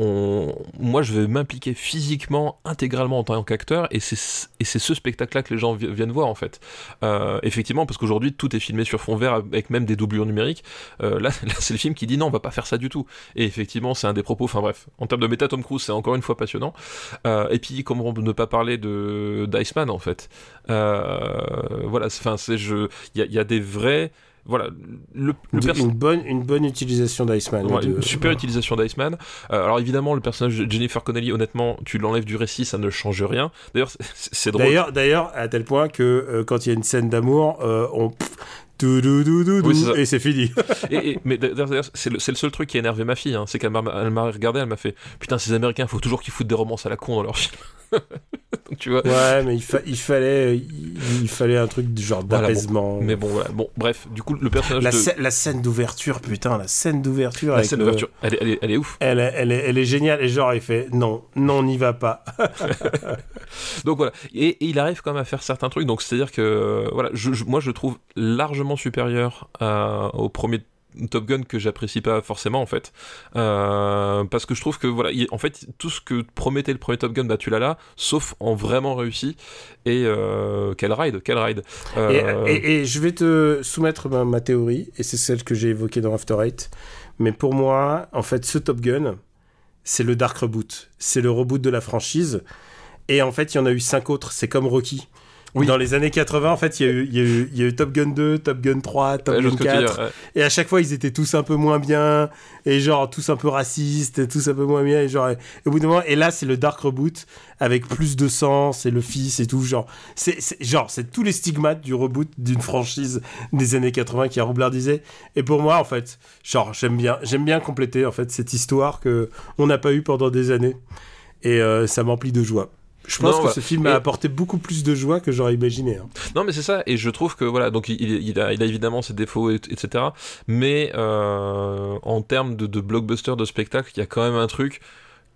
on, 0.00 0.54
moi 0.78 1.02
je 1.02 1.12
vais 1.12 1.26
m'impliquer 1.28 1.74
physiquement, 1.74 2.58
intégralement 2.64 3.18
en 3.18 3.24
tant 3.24 3.42
qu'acteur, 3.44 3.86
et 3.90 4.00
c'est 4.00 4.16
ce 4.16 4.94
spectacle-là 4.94 5.42
que 5.42 5.52
les 5.52 5.60
gens 5.60 5.74
vi- 5.74 5.92
viennent 5.92 6.10
voir 6.10 6.26
en 6.26 6.34
fait. 6.34 6.58
Euh, 7.04 7.38
effectivement, 7.42 7.84
parce 7.84 7.98
qu'aujourd'hui 7.98 8.32
tout 8.32 8.56
est 8.56 8.60
filmé 8.60 8.84
sur 8.84 8.98
fond 8.98 9.14
vert 9.16 9.34
avec 9.34 9.68
même 9.68 9.84
des 9.84 9.96
doublures 9.96 10.24
numériques. 10.24 10.64
Euh, 11.02 11.20
là, 11.20 11.30
c'est 11.30 11.74
le 11.74 11.78
film 11.78 11.92
qui 11.94 12.06
dit 12.06 12.16
non, 12.16 12.26
on 12.26 12.30
va 12.30 12.40
pas 12.40 12.50
faire 12.50 12.66
ça 12.66 12.78
du 12.78 12.88
tout. 12.88 13.06
Et 13.36 13.44
effectivement, 13.44 13.92
c'est 13.92 14.06
un 14.06 14.14
des 14.14 14.22
propos. 14.22 14.44
Enfin 14.44 14.62
bref, 14.62 14.86
en 14.98 15.06
termes 15.06 15.20
de 15.20 15.26
méta, 15.26 15.48
Tom 15.48 15.62
Cruise, 15.62 15.82
c'est 15.82 15.92
encore 15.92 16.14
une 16.14 16.22
fois 16.22 16.36
passionnant. 16.36 16.72
Euh, 17.26 17.48
et 17.50 17.58
puis, 17.58 17.84
comment 17.84 18.10
ne 18.12 18.32
pas 18.32 18.46
parler 18.46 18.78
de 18.78 19.46
d'Iceman 19.52 19.90
en 19.90 19.98
fait. 19.98 20.30
Voilà, 20.68 22.06
enfin, 22.06 22.36
il 23.14 23.26
y 23.30 23.38
a 23.38 23.44
des 23.44 23.60
vrais. 23.60 24.12
Voilà, 24.46 24.68
le, 25.14 25.34
le 25.52 25.60
perso- 25.60 25.82
Une 25.84 25.90
bonne, 25.92 26.22
une 26.26 26.42
bonne 26.42 26.64
utilisation 26.64 27.24
d'Iceman. 27.26 27.66
Ouais, 27.66 27.82
de- 27.82 27.96
une 27.96 28.02
super 28.02 28.30
utilisation 28.32 28.74
d'Iceman. 28.76 29.16
Euh, 29.52 29.64
alors 29.64 29.78
évidemment, 29.78 30.14
le 30.14 30.20
personnage 30.20 30.56
de 30.58 30.70
Jennifer 30.70 31.02
Connelly, 31.04 31.30
honnêtement, 31.32 31.76
tu 31.84 31.98
l'enlèves 31.98 32.24
du 32.24 32.36
récit, 32.36 32.64
ça 32.64 32.78
ne 32.78 32.90
change 32.90 33.22
rien. 33.22 33.50
D'ailleurs, 33.74 33.90
c'est- 34.14 34.50
drôle. 34.50 34.64
D'ailleurs, 34.64 34.92
d'ailleurs, 34.92 35.32
à 35.34 35.46
tel 35.48 35.64
point 35.64 35.88
que 35.88 36.02
euh, 36.02 36.44
quand 36.44 36.66
il 36.66 36.70
y 36.70 36.72
a 36.72 36.74
une 36.74 36.82
scène 36.82 37.08
d'amour, 37.10 37.58
euh, 37.62 37.86
on. 37.92 38.10
tout, 38.78 39.00
tout, 39.02 39.22
tout, 39.24 39.60
Oui, 39.62 39.84
et 39.96 40.06
c'est 40.06 40.18
fini. 40.18 40.50
Et, 40.90 41.10
et- 41.10 41.18
mais 41.26 41.36
d'ailleurs, 41.36 41.84
c'est 41.92 42.08
le, 42.10 42.14
le 42.14 42.34
seul 42.34 42.50
truc 42.50 42.68
qui 42.70 42.78
a 42.78 42.80
énervé 42.80 43.04
ma 43.04 43.14
fille, 43.14 43.34
hein, 43.34 43.44
c'est 43.46 43.58
qu'elle 43.58 43.70
m'a 43.70 43.80
regardé, 43.82 44.60
elle 44.60 44.66
m'a 44.66 44.76
fait 44.76 44.94
Putain, 45.18 45.36
ces 45.38 45.52
Américains, 45.52 45.86
faut 45.86 46.00
toujours 46.00 46.22
qu'ils 46.22 46.32
foutent 46.32 46.46
des 46.46 46.54
romances 46.54 46.86
à 46.86 46.88
la 46.88 46.96
con 46.96 47.16
dans 47.16 47.22
leurs 47.24 47.36
films. 47.36 47.60
Donc 48.68 48.78
tu 48.78 48.90
vois. 48.90 49.04
Ouais, 49.06 49.42
mais 49.44 49.54
il, 49.56 49.62
fa- 49.62 49.80
il 49.86 49.96
fallait, 49.96 50.56
il, 50.56 51.22
il 51.22 51.28
fallait 51.28 51.56
un 51.56 51.66
truc 51.66 51.92
du 51.92 52.02
genre 52.02 52.22
Voilà, 52.28 52.42
bon. 52.42 52.48
d'apaisement. 52.48 52.98
Mais 53.00 53.16
bon, 53.16 53.28
voilà. 53.28 53.48
Bon, 53.50 53.68
bref, 53.76 54.06
du 54.14 54.22
coup, 54.22 54.34
le 54.34 54.48
personnage 54.50 54.82
la, 54.84 54.90
de. 54.90 54.96
scè- 54.96 55.18
la 55.18 55.30
scène 55.30 55.60
d'ouverture, 55.62 56.20
putain, 56.20 56.56
la 56.58 56.68
scène 56.68 57.02
d'ouverture. 57.02 57.56
La 57.56 57.64
scène 57.64 57.78
le- 57.80 57.84
d'ouverture, 57.86 58.08
elle, 58.22 58.34
est- 58.34 58.38
elle, 58.40 58.58
elle 58.62 58.70
est 58.70 58.76
ouf. 58.76 58.96
Elle, 59.00 59.18
est- 59.20 59.32
elle, 59.36 59.52
est, 59.52 59.64
elle 59.68 59.78
est 59.78 59.84
géniale. 59.84 60.22
Et 60.22 60.28
genre, 60.28 60.54
il 60.54 60.60
fait 60.60 60.88
non, 60.92 61.22
non, 61.36 61.58
on 61.58 61.62
n'y 61.64 61.78
va 61.78 61.92
pas. 61.92 62.24
Donc 63.84 63.96
voilà, 63.98 64.12
et, 64.34 64.48
et 64.48 64.64
il 64.66 64.78
arrive 64.78 65.00
quand 65.02 65.12
même 65.12 65.22
à 65.22 65.24
faire 65.24 65.42
certains 65.42 65.68
trucs. 65.68 65.86
Donc 65.86 66.02
c'est-à-dire 66.02 66.30
que 66.32 66.88
voilà, 66.92 67.10
je, 67.12 67.32
je- 67.32 67.44
moi 67.44 67.60
je 67.60 67.68
le 67.68 67.72
trouve 67.72 67.98
largement 68.16 68.76
supérieur 68.76 69.48
à- 69.58 70.10
au 70.14 70.28
premier 70.28 70.60
Top 71.10 71.26
Gun 71.26 71.42
que 71.42 71.58
j'apprécie 71.58 72.00
pas 72.00 72.20
forcément 72.22 72.60
en 72.60 72.66
fait, 72.66 72.92
Euh, 73.36 74.24
parce 74.24 74.46
que 74.46 74.54
je 74.54 74.60
trouve 74.60 74.78
que 74.78 74.86
voilà, 74.86 75.10
il- 75.12 75.28
en 75.30 75.38
fait 75.38 75.66
tout 75.78 75.90
ce 75.90 76.00
que 76.00 76.22
promettait 76.34 76.72
le 76.72 76.78
premier 76.78 76.98
Top 76.98 77.12
Gun, 77.12 77.24
bah 77.24 77.36
tu 77.36 77.50
l'as 77.50 77.58
là, 77.58 77.78
sauf 77.96 78.34
en 78.40 78.54
vraiment 78.54 78.94
réussi. 78.94 79.36
Et 79.86 80.04
euh, 80.04 80.74
quel 80.76 80.92
ride, 80.92 81.22
quel 81.22 81.38
ride. 81.38 81.62
Et, 81.96 81.98
Euh, 81.98 82.44
et- 82.46 82.80
et 82.80 82.84
je 82.84 83.00
vais 83.00 83.12
te 83.12 83.60
soumettre 83.62 84.08
ma, 84.08 84.24
ma 84.24 84.40
théorie, 84.40 84.90
et 84.96 85.02
c'est 85.02 85.16
celle 85.16 85.44
que 85.44 85.54
j'ai 85.54 85.68
évoquée 85.68 86.00
dans 86.00 86.14
After 86.14 86.36
Eight. 86.44 86.70
Mais 87.18 87.32
pour 87.32 87.54
moi, 87.54 88.08
en 88.12 88.22
fait, 88.22 88.44
ce 88.44 88.58
Top 88.58 88.80
Gun, 88.80 89.16
c'est 89.84 90.04
le 90.04 90.16
Dark 90.16 90.36
Reboot. 90.38 90.88
C'est 90.98 91.20
le 91.20 91.30
reboot 91.30 91.60
de 91.60 91.70
la 91.70 91.80
franchise. 91.80 92.42
Et 93.08 93.22
en 93.22 93.32
fait, 93.32 93.54
il 93.54 93.56
y 93.58 93.60
en 93.60 93.66
a 93.66 93.72
eu 93.72 93.80
cinq 93.80 94.08
autres. 94.10 94.32
C'est 94.32 94.48
comme 94.48 94.66
Rocky. 94.66 95.08
Oui. 95.54 95.66
Dans 95.66 95.76
les 95.76 95.94
années 95.94 96.10
80, 96.10 96.52
en 96.52 96.56
fait, 96.56 96.78
il 96.78 96.86
y, 96.86 96.88
a 96.88 96.92
eu, 96.92 97.08
il, 97.10 97.14
y 97.16 97.20
a 97.20 97.24
eu, 97.24 97.50
il 97.52 97.58
y 97.58 97.62
a 97.64 97.66
eu 97.66 97.74
Top 97.74 97.90
Gun 97.92 98.10
2, 98.10 98.38
Top 98.38 98.60
Gun 98.60 98.78
3, 98.80 99.18
Top 99.18 99.34
ouais, 99.34 99.42
Gun 99.42 99.48
vois 99.48 99.58
ce 99.58 99.62
que 99.64 99.68
tu 99.68 99.68
veux 99.76 99.82
4. 99.86 99.94
dire, 99.96 100.04
ouais. 100.04 100.10
Et 100.36 100.42
à 100.44 100.48
chaque 100.48 100.68
fois, 100.68 100.80
ils 100.80 100.92
étaient 100.92 101.10
tous 101.10 101.34
un 101.34 101.42
peu 101.42 101.56
moins 101.56 101.80
bien, 101.80 102.30
et 102.66 102.78
genre 102.78 103.10
tous 103.10 103.28
un 103.30 103.36
peu 103.36 103.48
racistes, 103.48 104.20
et 104.20 104.28
tous 104.28 104.46
un 104.48 104.54
peu 104.54 104.64
moins 104.64 104.84
bien, 104.84 105.00
et 105.00 105.08
genre, 105.08 105.28
et 105.30 105.36
au 105.66 105.70
bout 105.72 105.80
d'un 105.80 105.88
moment, 105.88 106.02
et 106.06 106.14
là, 106.14 106.30
c'est 106.30 106.46
le 106.46 106.56
dark 106.56 106.78
reboot 106.78 107.26
avec 107.58 107.86
plus 107.88 108.14
de 108.16 108.28
sang, 108.28 108.72
c'est 108.72 108.90
le 108.92 109.00
fils 109.00 109.40
et 109.40 109.46
tout, 109.46 109.62
genre, 109.62 109.86
c'est 110.14 110.40
c'est- 110.40 110.62
genre, 110.62 110.88
c'est 110.88 111.10
tous 111.10 111.24
les 111.24 111.32
stigmates 111.32 111.80
du 111.80 111.94
reboot 111.94 112.28
d'une 112.38 112.60
franchise 112.60 113.20
des 113.52 113.74
années 113.74 113.92
80 113.92 114.28
qui 114.28 114.38
a 114.38 114.44
roublardisé. 114.44 115.02
Et 115.34 115.42
pour 115.42 115.60
moi, 115.60 115.78
en 115.78 115.84
fait, 115.84 116.18
genre, 116.44 116.72
j'aime 116.74 116.96
bien, 116.96 117.18
j'aime 117.22 117.44
bien 117.44 117.58
compléter 117.58 118.06
en 118.06 118.12
fait 118.12 118.30
cette 118.30 118.52
histoire 118.52 119.00
que 119.00 119.28
on 119.58 119.66
n'a 119.66 119.78
pas 119.78 119.92
eu 119.92 120.02
pendant 120.02 120.30
des 120.30 120.52
années, 120.52 120.76
et 121.42 121.60
euh, 121.60 121.86
ça 121.88 122.04
m'emplit 122.04 122.30
de 122.32 122.42
joie. 122.44 122.70
Je 123.06 123.16
pense 123.18 123.30
Non, 123.32 123.36
que 123.38 123.42
voilà. 123.42 123.54
ce 123.54 123.60
film 123.60 123.86
Et- 123.86 123.90
a 123.90 123.94
apporté 123.96 124.28
beaucoup 124.28 124.58
plus 124.58 124.84
de 124.84 124.94
joie 124.94 125.20
que 125.20 125.32
j'aurais 125.32 125.54
imaginé. 125.54 125.96
hein. 125.96 126.08
Non, 126.36 126.44
mais 126.44 126.52
c'est 126.52 126.62
ça, 126.62 126.82
et 126.86 126.96
je 126.96 127.10
trouve 127.10 127.34
que 127.34 127.44
voilà, 127.44 127.70
donc 127.70 127.88
il, 127.88 128.00
il- 128.00 128.28
il 128.28 128.38
a, 128.40 128.52
il 128.52 128.62
a 128.62 128.66
évidemment 128.66 129.02
ses 129.02 129.14
défauts, 129.14 129.50
et- 129.50 129.54
etc. 129.70 130.04
Mais 130.46 130.92
euh, 130.94 131.98
en 132.02 132.22
termes 132.22 132.56
de, 132.56 132.66
de 132.66 132.80
blockbuster, 132.80 133.34
de 133.36 133.44
spectacle, 133.44 133.90
il 133.96 134.00
y 134.00 134.02
a 134.02 134.06
quand 134.06 134.22
même 134.22 134.36
un 134.38 134.46
truc 134.46 134.80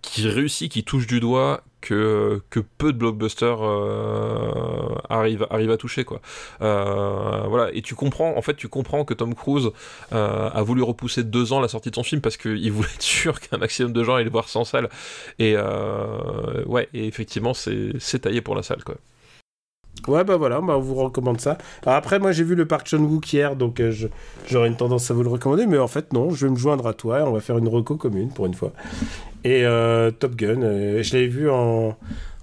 qui 0.03 0.29
réussit, 0.29 0.71
qui 0.71 0.85
touche 0.85 1.07
du 1.07 1.19
doigt 1.21 1.63
que, 1.85 2.43
peu 2.79 2.93
de 2.93 2.99
blockbusters 2.99 3.59
euh, 3.63 4.95
arrivent, 5.09 5.47
à 5.51 5.77
toucher 5.77 6.05
quoi. 6.05 6.21
Euh, 6.63 7.43
voilà, 7.49 7.71
et 7.73 7.83
tu 7.83 7.95
comprends, 7.95 8.37
en 8.37 8.43
fait, 8.43 8.55
tu 8.55 8.69
comprends 8.69 9.05
que 9.05 9.15
Tom 9.15 9.35
Cruise 9.35 9.71
euh, 10.13 10.51
a 10.51 10.63
voulu 10.63 10.83
repousser 10.83 11.23
de 11.23 11.29
deux 11.29 11.53
ans 11.53 11.61
la 11.61 11.69
sortie 11.69 11.91
de 11.91 11.95
son 11.95 12.03
film 12.03 12.21
parce 12.21 12.37
qu'il 12.37 12.73
voulait 12.73 12.89
être 12.95 13.03
sûr 13.03 13.41
qu'un 13.41 13.59
maximum 13.59 13.93
de 13.93 14.03
gens 14.03 14.15
allaient 14.15 14.25
le 14.25 14.31
voir 14.31 14.49
sans 14.49 14.65
salle. 14.65 14.89
Et 15.39 15.57
ouais, 16.67 16.89
et 16.95 17.07
effectivement, 17.07 17.53
c'est 17.55 18.19
taillé 18.21 18.41
pour 18.41 18.55
la 18.55 18.63
salle 18.63 18.83
quoi. 18.85 18.97
Ouais, 20.09 20.25
bah 20.25 20.37
voilà, 20.37 20.61
bah 20.61 20.77
on 20.77 20.81
vous 20.81 20.97
recommande 20.97 21.41
ça. 21.41 21.57
Après, 21.87 22.19
moi 22.19 22.33
j'ai 22.33 22.45
vu 22.45 22.55
le 22.55 22.67
Park 22.67 22.87
Chan-wook 22.89 23.33
hier, 23.33 23.57
donc 23.57 23.81
j'aurais 24.47 24.69
une 24.69 24.77
tendance 24.77 25.11
à 25.11 25.15
vous 25.15 25.23
le 25.23 25.29
recommander, 25.29 25.67
mais 25.67 25.79
en 25.79 25.87
fait, 25.87 26.13
non, 26.13 26.31
je 26.31 26.47
vais 26.47 26.53
me 26.53 26.57
joindre 26.57 26.87
à 26.87 26.95
toi 26.95 27.21
et 27.21 27.23
on 27.23 27.33
va 27.33 27.41
faire 27.41 27.59
une 27.59 27.69
reco 27.69 27.97
commune 27.97 28.31
pour 28.31 28.47
une 28.47 28.55
fois. 28.55 28.73
Et 29.45 29.65
euh, 29.65 30.11
Top 30.11 30.37
Gun, 30.37 30.63
euh, 30.63 31.03
je 31.03 31.13
l'avais 31.15 31.27
vu 31.29 31.51
en, 31.51 31.97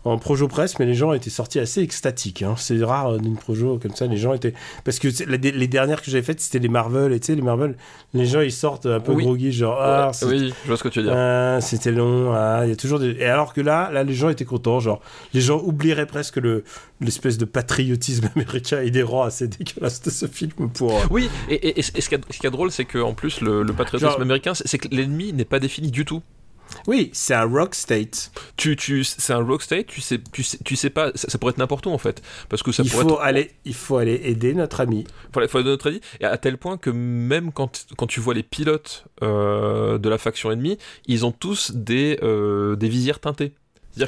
en 0.03 0.17
Projo 0.19 0.47
Presse, 0.47 0.77
mais 0.77 0.85
les 0.85 0.93
gens 0.93 1.13
étaient 1.13 1.31
sortis 1.31 1.57
assez 1.59 1.81
extatiques. 1.81 2.43
hein. 2.43 2.53
C'est 2.57 2.83
rare 2.83 3.13
euh, 3.13 3.17
d'une 3.17 3.37
Projo 3.37 3.79
comme 3.79 3.95
ça, 3.95 4.05
les 4.05 4.17
gens 4.17 4.33
étaient. 4.35 4.53
Parce 4.83 4.99
que 4.99 5.07
la- 5.27 5.37
les 5.37 5.67
dernières 5.67 6.03
que 6.03 6.11
j'avais 6.11 6.21
faites, 6.23 6.39
c'était 6.39 6.59
les 6.59 6.67
Marvel, 6.69 7.11
et 7.11 7.19
tu 7.19 7.27
sais, 7.27 7.35
les 7.35 7.41
Marvel, 7.41 7.75
les 8.13 8.25
gens 8.27 8.41
ils 8.41 8.51
sortent 8.51 8.85
un 8.85 8.99
peu 8.99 9.13
Oui. 9.13 9.23
groggy, 9.23 9.51
genre, 9.51 9.77
ah, 9.81 10.11
Ouais, 10.21 10.27
oui, 10.27 10.53
je 10.63 10.67
vois 10.67 10.77
ce 10.77 10.83
que 10.83 10.89
tu 10.89 10.99
veux 10.99 11.05
dire. 11.07 11.15
ah, 11.17 11.59
c'était 11.59 11.91
long, 11.91 12.31
ah, 12.35 12.61
il 12.65 12.69
y 12.69 12.71
a 12.71 12.75
toujours 12.75 12.99
des... 12.99 13.11
Et 13.19 13.25
alors 13.25 13.53
que 13.53 13.61
là, 13.61 13.89
là, 13.91 14.03
les 14.03 14.13
gens 14.13 14.29
étaient 14.29 14.45
contents, 14.45 14.79
genre, 14.79 15.01
les 15.33 15.41
gens 15.41 15.59
oublieraient 15.59 16.05
presque 16.05 16.37
le 16.37 16.63
l'espèce 16.99 17.39
de 17.39 17.45
patriotisme 17.45 18.29
américain 18.35 18.81
et 18.83 18.91
des 18.91 19.01
rangs 19.01 19.23
assez 19.23 19.47
dégueulasses 19.47 20.03
de 20.03 20.11
ce 20.11 20.27
film 20.27 20.51
pour... 20.71 20.93
Oui, 21.09 21.29
et, 21.49 21.55
et- 21.69 21.79
et 21.79 21.81
ce 21.81 22.11
y 22.11 22.15
a 22.15 22.17
de 22.19 22.49
drôle, 22.49 22.69
c'est 22.71 22.85
qu'en 22.85 23.13
plus, 23.15 23.41
le, 23.41 23.63
le 23.63 23.73
patriotisme 23.73 24.11
Genre- 24.11 24.21
américain, 24.21 24.53
c'est 24.53 24.77
que 24.77 24.87
l'ennemi 24.91 25.33
n'est 25.33 25.45
pas 25.45 25.57
défini 25.59 25.89
du 25.89 26.05
tout. 26.05 26.21
Oui, 26.87 27.09
c'est 27.13 27.33
un 27.33 27.45
rock 27.45 27.75
state. 27.75 28.31
Tu, 28.57 28.75
tu, 28.75 29.03
c'est 29.03 29.33
un 29.33 29.43
rogue 29.43 29.61
state, 29.61 29.87
tu 29.87 30.01
sais, 30.01 30.19
tu 30.31 30.43
sais, 30.43 30.57
tu 30.63 30.75
sais 30.75 30.89
pas, 30.89 31.11
ça, 31.15 31.29
ça 31.29 31.37
pourrait 31.37 31.51
être 31.51 31.57
n'importe 31.57 31.85
où 31.85 31.91
en 31.91 31.97
fait. 31.97 32.21
Parce 32.49 32.63
que 32.63 32.71
ça 32.71 32.83
il, 32.83 32.89
pourrait 32.89 33.03
faut 33.03 33.13
être. 33.15 33.21
aller, 33.21 33.51
il 33.65 33.73
faut 33.73 33.97
aller 33.97 34.21
aider 34.23 34.53
notre 34.53 34.81
ami. 34.81 35.05
Il 35.35 35.47
faut 35.47 35.59
être 35.59 35.65
de 35.65 35.69
notre 35.69 35.87
avis. 35.87 36.01
Et 36.19 36.25
à 36.25 36.37
tel 36.37 36.57
point 36.57 36.77
que 36.77 36.89
même 36.89 37.51
quand, 37.51 37.85
quand 37.97 38.07
tu 38.07 38.19
vois 38.19 38.33
les 38.33 38.43
pilotes 38.43 39.05
euh, 39.23 39.97
de 39.97 40.09
la 40.09 40.17
faction 40.17 40.51
ennemie, 40.51 40.77
ils 41.07 41.25
ont 41.25 41.31
tous 41.31 41.71
des, 41.71 42.19
euh, 42.23 42.75
des 42.75 42.89
visières 42.89 43.19
teintées. 43.19 43.53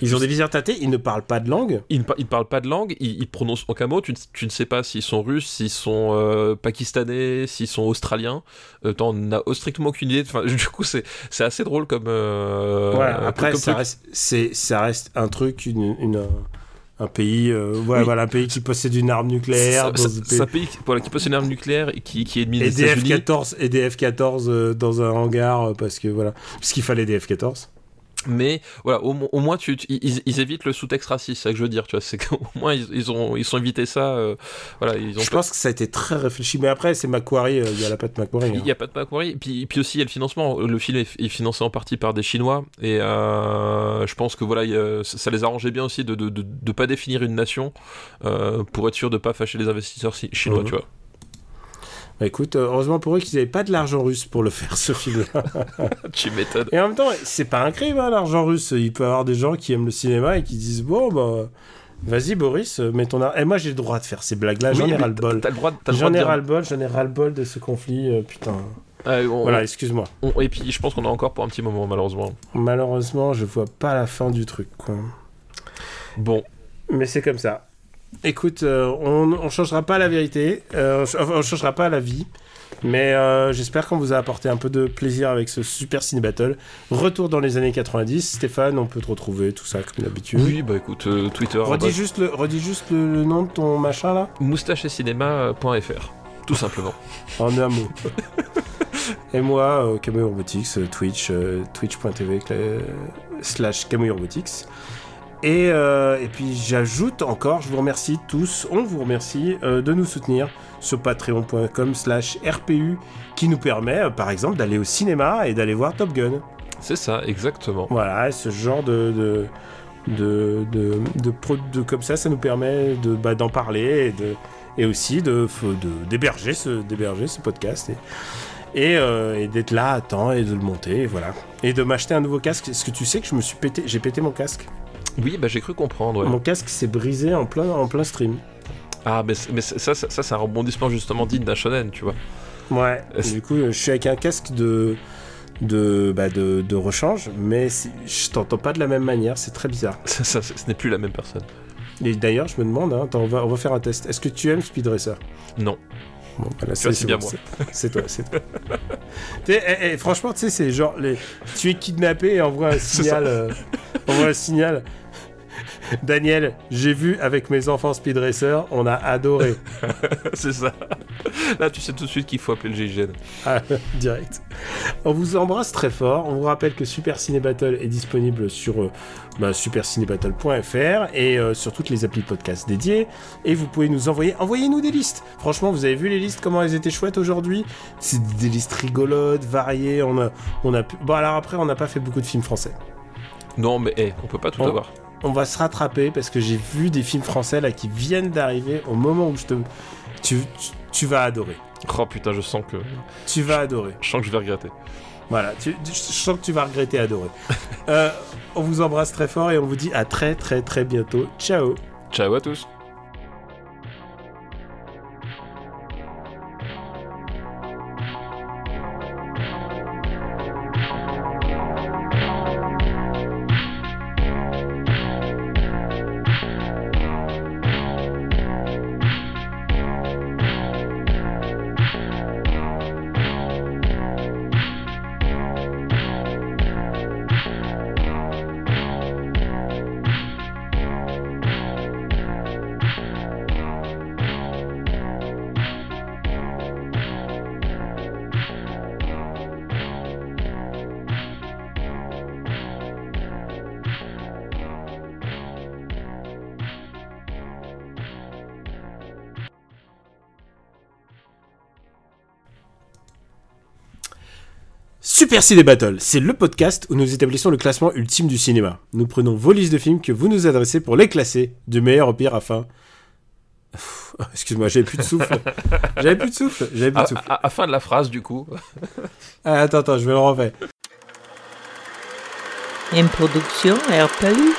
Ils 0.02 0.16
ont 0.16 0.20
des 0.20 0.28
visières 0.28 0.50
teintées, 0.50 0.78
ils 0.82 0.90
ne 0.90 0.98
parlent 0.98 1.24
pas 1.26 1.40
de 1.40 1.50
langue. 1.50 1.82
Ils 1.90 2.00
ne, 2.00 2.06
ils 2.18 2.26
parlent 2.26 2.48
pas 2.48 2.62
de 2.62 2.68
langue, 2.70 2.96
ils, 3.00 3.18
ils 3.22 3.28
prononcent 3.28 3.66
aucun 3.68 3.88
mot. 3.88 4.00
Tu, 4.02 4.12
ne- 4.14 4.18
tu 4.34 4.46
ne 4.46 4.50
sais 4.50 4.66
pas 4.66 4.82
s'ils 4.84 5.02
sont 5.02 5.22
russes, 5.22 5.48
s'ils 5.50 5.70
sont 5.70 6.12
euh, 6.14 6.56
pakistanais, 6.56 7.46
s'ils 7.48 7.68
sont 7.68 7.84
australiens. 7.84 8.44
Euh, 8.86 8.94
T'en 8.94 9.14
as 9.32 9.42
strictement 9.54 9.90
aucune 9.90 10.10
idée. 10.12 10.22
Enfin, 10.26 10.46
du 10.46 10.68
coup, 10.68 10.84
c'est 10.84 11.04
assez 11.40 11.64
drôle 11.64 11.86
comme. 11.88 12.06
euh, 12.08 12.92
Voilà, 12.96 13.28
après, 13.28 13.52
comme 13.52 13.60
ça 13.60 13.76
reste, 13.76 14.02
c'est, 14.14 14.54
ça 14.54 14.82
reste 14.82 15.12
un 15.16 15.28
truc, 15.28 15.66
une, 15.66 15.96
une- 16.00 16.28
un 17.00 17.08
pays, 17.08 17.50
euh, 17.50 17.74
ouais, 17.88 17.98
Oui. 17.98 18.04
voilà, 18.04 18.22
un 18.22 18.28
pays 18.28 18.48
qui 18.48 18.60
possède 18.62 18.94
une 18.94 19.10
arme 19.10 19.28
nucléaire. 19.28 19.86
Ça- 19.86 19.92
dans 19.92 20.06
un 20.06 20.22
C'est 20.26 20.42
un 20.42 20.46
pays- 20.46 20.68
qui, 20.68 20.78
voilà, 20.86 21.02
qui 21.02 21.10
possède 21.10 21.30
une 21.30 21.34
arme 21.34 21.48
nucléaire 21.48 21.90
et 21.90 22.00
qui, 22.02 22.24
qui 22.24 22.40
est 22.40 22.44
ennemi 22.44 22.58
et 22.58 22.70
des 22.70 22.70
des 22.70 22.84
États-Unis. 22.84 23.10
F-14 23.16 23.56
et 23.60 23.68
des 23.68 23.90
F-14 23.90 24.46
euh, 24.48 24.74
dans 24.76 25.02
un 25.02 25.10
hangar 25.10 25.74
parce 25.74 25.98
que 26.00 26.08
voilà, 26.08 26.34
parce 26.60 26.72
qu'il 26.72 26.84
fallait 26.84 27.06
des 27.08 27.20
F-14. 27.20 27.68
Mais 28.28 28.62
voilà, 28.84 29.02
au, 29.04 29.14
mo- 29.14 29.30
au 29.32 29.40
moins 29.40 29.58
tu, 29.58 29.76
tu- 29.78 29.88
ils, 29.90 30.22
ils 30.26 30.40
évitent 30.40 30.66
le 30.66 30.74
sous-texte 30.74 31.10
raciste, 31.10 31.42
c'est 31.42 31.50
ça 31.50 31.52
que 31.54 31.58
je 31.58 31.64
veux 31.64 31.70
dire, 31.70 31.88
tu 31.88 31.96
vois, 31.96 32.02
c'est 32.02 32.18
qu'au 32.18 32.40
moins 32.56 32.74
ils, 32.74 32.88
ils 32.92 33.12
ont 33.12 33.36
ils 33.36 33.56
ont 33.56 33.58
évité 33.58 33.86
ça, 33.86 34.16
euh, 34.16 34.36
voilà, 34.80 34.98
ils 34.98 35.18
ont 35.18 35.22
Je 35.22 35.30
pense 35.30 35.50
que 35.50 35.56
ça 35.56 35.68
a 35.68 35.72
été 35.72 35.90
très 35.90 36.16
réfléchi, 36.16 36.58
mais 36.60 36.68
après 36.68 36.94
c'est 36.94 37.08
Macquarie, 37.08 37.60
euh, 37.60 37.66
il 37.72 37.82
y 37.82 37.86
a 37.86 37.90
la 37.90 37.98
patte 37.98 38.18
Macquarie. 38.18 38.50
Il 38.54 38.58
hein. 38.58 38.62
n'y 38.64 38.72
a 38.72 38.76
pas 38.76 38.88
de 38.88 38.92
Macquarie. 38.96 39.36
Puis, 39.36 39.66
puis 39.66 39.80
aussi, 39.80 39.98
il 39.98 40.00
y 40.00 40.04
a 40.04 40.06
le 40.06 40.10
financement. 40.12 40.60
Le 40.60 40.80
film 40.80 40.98
est, 40.98 41.08
est 41.20 41.30
financé 41.30 41.64
en 41.64 41.70
partie 41.70 41.98
par 41.98 42.14
des 42.14 42.24
Chinois. 42.24 42.66
Et 42.82 43.00
euh, 43.02 44.06
je 44.08 44.16
pense 44.16 44.36
que 44.36 44.44
voilà, 44.44 44.64
y 44.66 44.76
a- 44.76 45.04
ça 45.04 45.30
les 45.32 45.44
arrangeait 45.44 45.72
bien 45.72 45.84
aussi 45.84 46.04
de 46.04 46.12
ne 46.16 46.30
de, 46.30 46.30
de, 46.30 46.44
de 46.46 46.72
pas 46.72 46.88
définir 46.88 47.24
une 47.24 47.36
nation 47.36 47.74
pour 48.72 48.88
être 48.88 48.96
sûr 48.96 49.10
de 49.10 49.18
pas 49.18 49.34
fâcher 49.34 49.58
les 49.58 49.68
investisseurs 49.68 50.14
chi- 50.16 50.30
chinois, 50.34 50.60
Mhm. 50.60 50.66
tu 50.66 50.72
vois. 50.72 50.86
Bah, 52.24 52.28
écoute, 52.28 52.56
euh, 52.56 52.68
heureusement 52.68 53.00
pour 53.00 53.18
eux 53.18 53.20
qu'ils 53.20 53.38
n'avaient 53.38 53.52
pas 53.52 53.66
de 53.66 53.72
l'argent 53.74 54.02
russe 54.02 54.24
pour 54.24 54.44
le 54.44 54.50
faire 54.50 54.78
ce 54.78 54.94
film-là. 54.94 55.44
tu 56.14 56.32
m'étonnes. 56.32 56.70
et 56.72 56.80
en 56.80 56.88
même 56.88 56.96
temps, 56.96 57.10
c'est 57.26 57.44
pas 57.44 57.66
un 57.66 57.72
crime 57.72 58.00
hein, 58.00 58.10
l'argent 58.10 58.46
russe. 58.46 58.72
Il 58.72 58.94
peut 58.94 59.04
y 59.04 59.08
avoir 59.08 59.26
des 59.26 59.36
gens 59.36 59.56
qui 59.58 59.74
aiment 59.74 59.84
le 59.84 59.92
cinéma 59.92 60.38
et 60.38 60.44
qui 60.44 60.56
disent 60.56 60.84
bon 60.84 61.10
bah. 61.10 61.50
Vas-y 62.06 62.36
Boris, 62.36 62.80
euh, 62.80 62.92
mets 62.94 63.06
ton 63.08 63.22
argent. 63.22 63.38
Et 63.38 63.44
moi 63.44 63.58
j'ai 63.58 63.70
le 63.70 63.76
droit 63.76 64.00
de 64.00 64.06
faire 64.06 64.24
ces 64.24 64.38
blagues-là, 64.38 64.72
j'en 64.72 64.86
ai 64.88 64.92
mais 64.92 64.96
ras-le-bol. 64.98 65.42
T'as 65.42 65.50
le 65.50 65.56
droit, 65.56 65.72
t'as 65.84 65.92
le 65.92 65.98
droit 65.98 66.08
J'en 66.10 66.14
ai 66.62 66.64
j'en 66.64 66.80
ai 66.80 66.86
ras-le-bol 66.86 67.34
de 67.34 67.44
ce 67.44 67.60
conflit, 67.60 68.10
euh, 68.10 68.22
putain. 68.22 68.56
Euh, 69.06 69.28
on- 69.28 69.44
Voilà, 69.44 69.62
excuse-moi. 69.62 70.06
et 70.40 70.48
puis, 70.50 70.72
je 70.72 70.80
pense 70.80 70.94
qu'on 70.94 71.04
a 71.04 71.10
encore 71.10 71.34
pour 71.34 71.44
un 71.44 71.50
petit 71.50 71.62
moment, 71.62 71.88
malheureusement. 71.88 72.32
Malheureusement, 72.54 73.34
je 73.34 73.44
vois 73.44 73.66
pas 73.80 73.96
la 73.96 74.08
fin 74.08 74.32
du 74.32 74.46
truc, 74.46 74.70
quoi. 74.78 74.96
Bon, 76.18 76.42
Mais 76.90 77.06
c'est 77.06 77.22
comme 77.22 77.38
ça. 77.38 77.68
Écoute, 78.24 78.64
euh, 78.64 78.88
on, 79.02 79.34
on 79.34 79.50
changera 79.50 79.82
pas 79.82 79.98
la 79.98 80.08
vérité, 80.08 80.64
euh, 80.74 81.06
on 81.20 81.32
on 81.32 81.42
changera 81.42 81.74
pas 81.74 81.90
la 81.90 82.00
vie, 82.00 82.26
mais 82.84 83.14
euh, 83.14 83.52
j'espère 83.52 83.88
qu'on 83.88 83.98
vous 83.98 84.14
a 84.14 84.18
apporté 84.18 84.50
un 84.50 84.56
peu 84.58 84.70
de 84.70 84.86
plaisir 84.86 85.30
avec 85.30 85.50
ce 85.50 85.62
super 85.64 86.04
ciné 86.04 86.22
battle. 86.22 86.58
Retour 86.90 87.28
dans 87.30 87.40
les 87.40 87.58
années 87.58 87.72
90, 87.72 88.36
Stéphane, 88.36 88.80
on 88.80 88.86
peut 88.86 89.02
te 89.02 89.08
retrouver, 89.08 89.52
tout 89.52 89.66
ça 89.66 89.80
comme 89.82 90.06
d'habitude. 90.06 90.40
oui, 90.42 90.62
bah 90.62 90.76
écoute, 90.78 91.08
Twitter, 91.34 91.58
Redis 91.60 91.86
bah, 91.86 91.92
juste, 91.92 92.18
le, 92.18 92.28
redis 92.30 92.60
juste 92.60 92.86
le, 92.92 93.12
le 93.14 93.24
nom 93.24 93.44
de 93.44 93.52
ton 93.52 93.78
machin 93.78 94.14
là, 94.14 94.30
moustacheetcinéma.fr, 94.40 96.14
tout 96.48 96.56
simplement. 96.56 96.94
en 97.40 97.58
un 97.58 97.70
mot. 97.70 97.90
Et 99.34 99.42
moi, 99.42 99.98
Camouille 100.02 100.24
Robotics, 100.24 100.90
Twitch, 100.92 101.32
twitch.tv 101.74 102.40
slash 103.42 103.90
Camouille 103.90 104.12
Robotics. 104.12 104.66
Et, 105.44 105.70
euh, 105.70 106.22
et 106.22 106.28
puis 106.30 106.56
j'ajoute 106.56 107.22
encore, 107.22 107.62
je 107.62 107.68
vous 107.68 107.76
remercie 107.78 108.18
tous, 108.30 108.66
on 108.72 108.84
vous 108.84 109.00
remercie 109.00 109.58
euh, 109.62 109.82
de 109.82 109.94
nous 109.94 110.06
soutenir 110.06 110.48
sur 110.80 111.00
patreon.com 111.02 111.94
slash 111.94 112.38
RPU 112.48 112.98
qui 113.36 113.50
nous 113.50 113.58
permet 113.58 114.00
euh, 114.06 114.10
par 114.10 114.30
exemple 114.30 114.56
d'aller 114.56 114.78
au 114.78 114.86
cinéma 114.86 115.46
et 115.48 115.54
d'aller 115.54 115.74
voir 115.74 115.94
Top 115.96 116.14
Gun. 116.14 116.42
C'est 116.80 116.96
ça, 116.96 117.22
exactement. 117.28 117.88
Voilà, 117.90 118.32
ce 118.32 118.50
genre 118.50 118.84
de... 118.84 119.12
de 119.16 119.46
de, 120.06 120.66
de, 120.74 121.02
de, 121.72 121.82
comme 121.82 122.02
ça, 122.02 122.18
ça 122.18 122.28
nous 122.28 122.36
permet 122.36 122.96
de, 123.02 123.16
bah, 123.16 123.36
d'en 123.36 123.48
parler 123.48 124.08
et, 124.08 124.12
de, 124.12 124.36
et 124.78 124.84
aussi 124.86 125.22
de, 125.22 125.48
de- 125.64 126.06
d'héberger, 126.10 126.52
ce, 126.54 126.82
d'héberger 126.82 127.28
ce 127.28 127.40
podcast 127.40 127.90
et, 127.90 127.94
et, 128.76 128.98
euh, 128.98 129.40
et 129.40 129.48
d'être 129.48 129.72
là 129.72 129.92
à 129.94 130.02
temps 130.02 130.34
et 130.34 130.44
de 130.44 130.52
le 130.52 130.60
monter, 130.60 131.04
et 131.04 131.06
voilà. 131.06 131.28
Et 131.64 131.72
de 131.72 131.84
m'acheter 131.84 132.14
un 132.16 132.20
nouveau 132.20 132.40
casque. 132.42 132.68
Est-ce 132.68 132.84
que 132.84 132.92
tu 132.92 133.06
sais 133.06 133.22
que 133.22 133.28
je 133.28 133.34
me 133.36 133.40
suis 133.40 133.56
pété, 133.56 133.84
j'ai 133.86 134.00
pété 134.00 134.20
mon 134.20 134.32
casque? 134.32 134.68
Oui, 135.22 135.38
bah 135.38 135.48
j'ai 135.48 135.62
cru 135.62 135.74
comprendre. 135.74 136.24
ouais. 136.24 136.30
Mon 136.30 136.40
casque 136.40 136.70
s'est 136.70 136.88
brisé 136.88 137.34
en 137.36 137.46
plein, 137.46 137.70
en 137.70 137.88
plein 137.88 138.04
stream. 138.04 138.38
Ah, 139.06 139.24
mais, 139.26 139.34
mais 139.54 139.62
ça, 139.62 139.78
ça, 139.78 139.94
ça, 140.10 140.24
c'est 140.24 140.34
un 140.34 140.38
rebondissement 140.38 140.90
justement 140.90 141.26
digne 141.26 141.44
d'un 141.44 141.56
shonen, 141.56 141.92
tu 141.92 142.04
vois. 142.06 142.16
Ouais. 142.72 143.04
Du 143.32 143.42
coup, 143.42 143.56
je 143.58 143.72
suis 143.72 143.92
avec 143.92 144.06
un 144.06 144.16
casque 144.16 144.52
de 144.54 144.96
de, 145.62 146.12
bah, 146.16 146.30
de, 146.30 146.62
de 146.68 146.76
rechange, 146.76 147.30
mais 147.38 147.68
je 147.70 148.30
t'entends 148.32 148.58
pas 148.58 148.74
de 148.74 148.80
la 148.80 148.88
même 148.88 149.04
manière, 149.04 149.38
c'est 149.38 149.52
très 149.52 149.70
bizarre. 149.70 150.00
Ça, 150.06 150.24
ça, 150.24 150.42
ce 150.42 150.54
n'est 150.68 150.74
plus 150.74 150.90
la 150.90 150.98
même 150.98 151.12
personne. 151.12 151.44
Et 152.04 152.16
d'ailleurs, 152.16 152.48
je 152.48 152.56
me 152.60 152.66
demande, 152.66 152.92
hein, 152.94 153.02
attends, 153.04 153.22
on, 153.22 153.28
va, 153.28 153.46
on 153.46 153.48
va 153.48 153.56
faire 153.58 153.72
un 153.74 153.80
test. 153.80 154.08
Est-ce 154.08 154.20
que 154.20 154.30
tu 154.30 154.50
aimes 154.50 154.62
Speed 154.64 154.88
Racer? 154.88 155.16
Non. 155.60 155.78
Bon, 156.40 156.50
voilà, 156.58 156.74
vois, 156.74 156.92
c'est 156.94 157.06
bien 157.06 157.18
moi. 157.20 157.30
c'est- 157.72 157.90
toi, 157.92 158.02
c'est 158.08 158.30
toi. 158.30 158.40
Eh, 159.48 159.60
eh, 159.82 159.98
franchement, 159.98 160.34
tu 160.34 160.40
sais, 160.40 160.50
c'est 160.50 160.72
genre, 160.72 160.96
les... 160.98 161.18
tu 161.56 161.70
es 161.70 161.76
kidnappé 161.76 162.36
et 162.36 162.42
envoie 162.42 162.70
un 162.70 162.78
signal. 162.80 163.24
euh, 163.28 163.52
envoie 164.08 164.28
un 164.28 164.34
signal. 164.34 164.84
Daniel, 166.04 166.56
j'ai 166.72 166.94
vu 166.94 167.18
avec 167.20 167.50
mes 167.50 167.70
enfants 167.70 167.94
Speed 167.94 168.18
Racer, 168.18 168.66
on 168.72 168.86
a 168.86 168.94
adoré. 168.94 169.56
c'est 170.34 170.54
ça. 170.54 170.74
Là, 171.60 171.70
tu 171.70 171.82
sais 171.82 171.94
tout 171.94 172.06
de 172.06 172.10
suite 172.10 172.26
qu'il 172.26 172.40
faut 172.40 172.54
appeler 172.54 172.70
le 172.70 172.76
GIGN. 172.76 173.12
Ah, 173.46 173.62
direct. 173.96 174.42
On 175.06 175.14
vous 175.14 175.36
embrasse 175.36 175.72
très 175.72 175.90
fort. 175.90 176.28
On 176.28 176.36
vous 176.36 176.44
rappelle 176.44 176.74
que 176.74 176.86
Super 176.86 177.20
Ciné 177.20 177.40
Battle 177.40 177.78
est 177.82 177.88
disponible 177.88 178.50
sur 178.50 178.82
euh, 178.82 178.92
bah, 179.40 179.54
supercinébattle.fr 179.54 181.14
et 181.14 181.38
euh, 181.38 181.54
sur 181.54 181.74
toutes 181.74 181.90
les 181.90 182.06
applis 182.06 182.22
de 182.22 182.28
podcast 182.28 182.68
dédiées. 182.68 183.08
Et 183.46 183.56
vous 183.56 183.68
pouvez 183.68 183.90
nous 183.90 184.10
envoyer, 184.10 184.36
envoyez-nous 184.40 184.82
des 184.82 184.92
listes. 184.92 185.24
Franchement, 185.40 185.72
vous 185.72 185.86
avez 185.86 185.96
vu 185.96 186.10
les 186.10 186.20
listes 186.20 186.40
comment 186.42 186.62
elles 186.62 186.76
étaient 186.76 186.92
chouettes 186.92 187.18
aujourd'hui? 187.18 187.66
C'est 188.00 188.22
des 188.38 188.50
listes 188.50 188.74
rigolotes, 188.74 189.44
variées. 189.44 190.04
On 190.04 190.20
a, 190.20 190.32
on 190.64 190.74
a. 190.74 190.84
Bon 190.84 191.14
alors 191.14 191.36
après, 191.36 191.58
on 191.58 191.66
n'a 191.66 191.76
pas 191.76 191.88
fait 191.88 192.00
beaucoup 192.00 192.22
de 192.22 192.26
films 192.26 192.44
français. 192.44 192.72
Non, 193.58 193.80
mais 193.80 193.94
hey, 193.98 194.14
on 194.24 194.28
peut 194.28 194.40
pas 194.40 194.52
tout 194.52 194.64
avoir. 194.64 194.92
On 195.24 195.32
va 195.32 195.46
se 195.46 195.58
rattraper 195.58 196.12
parce 196.12 196.30
que 196.30 196.40
j'ai 196.40 196.60
vu 196.74 196.90
des 196.90 197.02
films 197.04 197.24
français 197.24 197.62
là 197.62 197.72
qui 197.72 197.88
viennent 197.88 198.30
d'arriver 198.30 198.82
au 198.88 198.94
moment 198.96 199.30
où 199.30 199.38
je 199.38 199.46
te, 199.46 199.54
tu, 200.22 200.40
tu, 200.60 200.72
tu 200.92 201.06
vas 201.06 201.24
adorer. 201.24 201.58
Oh 201.98 202.06
putain, 202.06 202.34
je 202.34 202.42
sens 202.42 202.64
que, 202.70 202.78
Tu 203.26 203.42
vas 203.42 203.60
adorer. 203.60 203.96
je 204.02 204.10
sens 204.10 204.22
que 204.22 204.28
je 204.28 204.32
vais 204.32 204.38
regretter. 204.38 204.70
Voilà, 205.30 205.54
tu- 205.60 205.76
je 205.86 205.92
sens 205.94 206.38
que 206.38 206.44
tu 206.46 206.52
vas 206.52 206.66
regretter 206.66 207.00
adorer. 207.00 207.30
Euh, 207.90 208.10
on 208.56 208.62
vous 208.62 208.80
embrasse 208.80 209.12
très 209.12 209.28
fort 209.28 209.52
et 209.52 209.58
on 209.58 209.66
vous 209.66 209.76
dit 209.76 209.92
à 209.94 210.06
très 210.06 210.36
très 210.36 210.62
très 210.62 210.86
bientôt. 210.86 211.28
Ciao 211.38 211.76
Ciao 212.12 212.34
à 212.34 212.40
tous. 212.40 212.66
Super 265.16 265.44
Ciné 265.44 265.62
Battle, 265.62 265.98
c'est 266.00 266.20
le 266.20 266.34
podcast 266.34 266.88
où 266.90 266.96
nous 266.96 267.14
établissons 267.14 267.52
le 267.52 267.58
classement 267.58 267.94
ultime 267.94 268.26
du 268.26 268.40
cinéma. 268.40 268.80
Nous 268.94 269.06
prenons 269.06 269.36
vos 269.36 269.52
listes 269.52 269.72
de 269.72 269.78
films 269.78 270.02
que 270.02 270.12
vous 270.12 270.28
nous 270.28 270.48
adressez 270.48 270.80
pour 270.80 270.98
les 270.98 271.08
classer 271.08 271.54
du 271.68 271.82
meilleur 271.82 272.08
au 272.08 272.14
pire 272.16 272.34
afin. 272.34 272.66
Excuse-moi, 274.34 274.70
j'avais 274.70 274.86
plus 274.86 274.98
de 274.98 275.04
souffle. 275.04 275.38
J'avais 275.98 276.16
plus 276.16 276.32
de 276.32 276.36
souffle. 276.36 276.68
J'avais 276.74 276.92
plus 276.92 277.00
À, 277.00 277.04
de 277.04 277.08
souffle. 277.10 277.24
à- 277.30 277.46
à 277.46 277.50
fin 277.52 277.68
de 277.68 277.72
la 277.72 277.80
phrase, 277.80 278.10
du 278.10 278.22
coup. 278.24 278.48
Ah, 279.46 279.60
attends, 279.62 279.80
attends, 279.80 279.98
je 280.00 280.06
vais 280.06 280.14
le 280.14 280.18
refaire. 280.18 280.52
Une 282.94 283.08
production 283.10 283.76
RPU. 283.76 284.54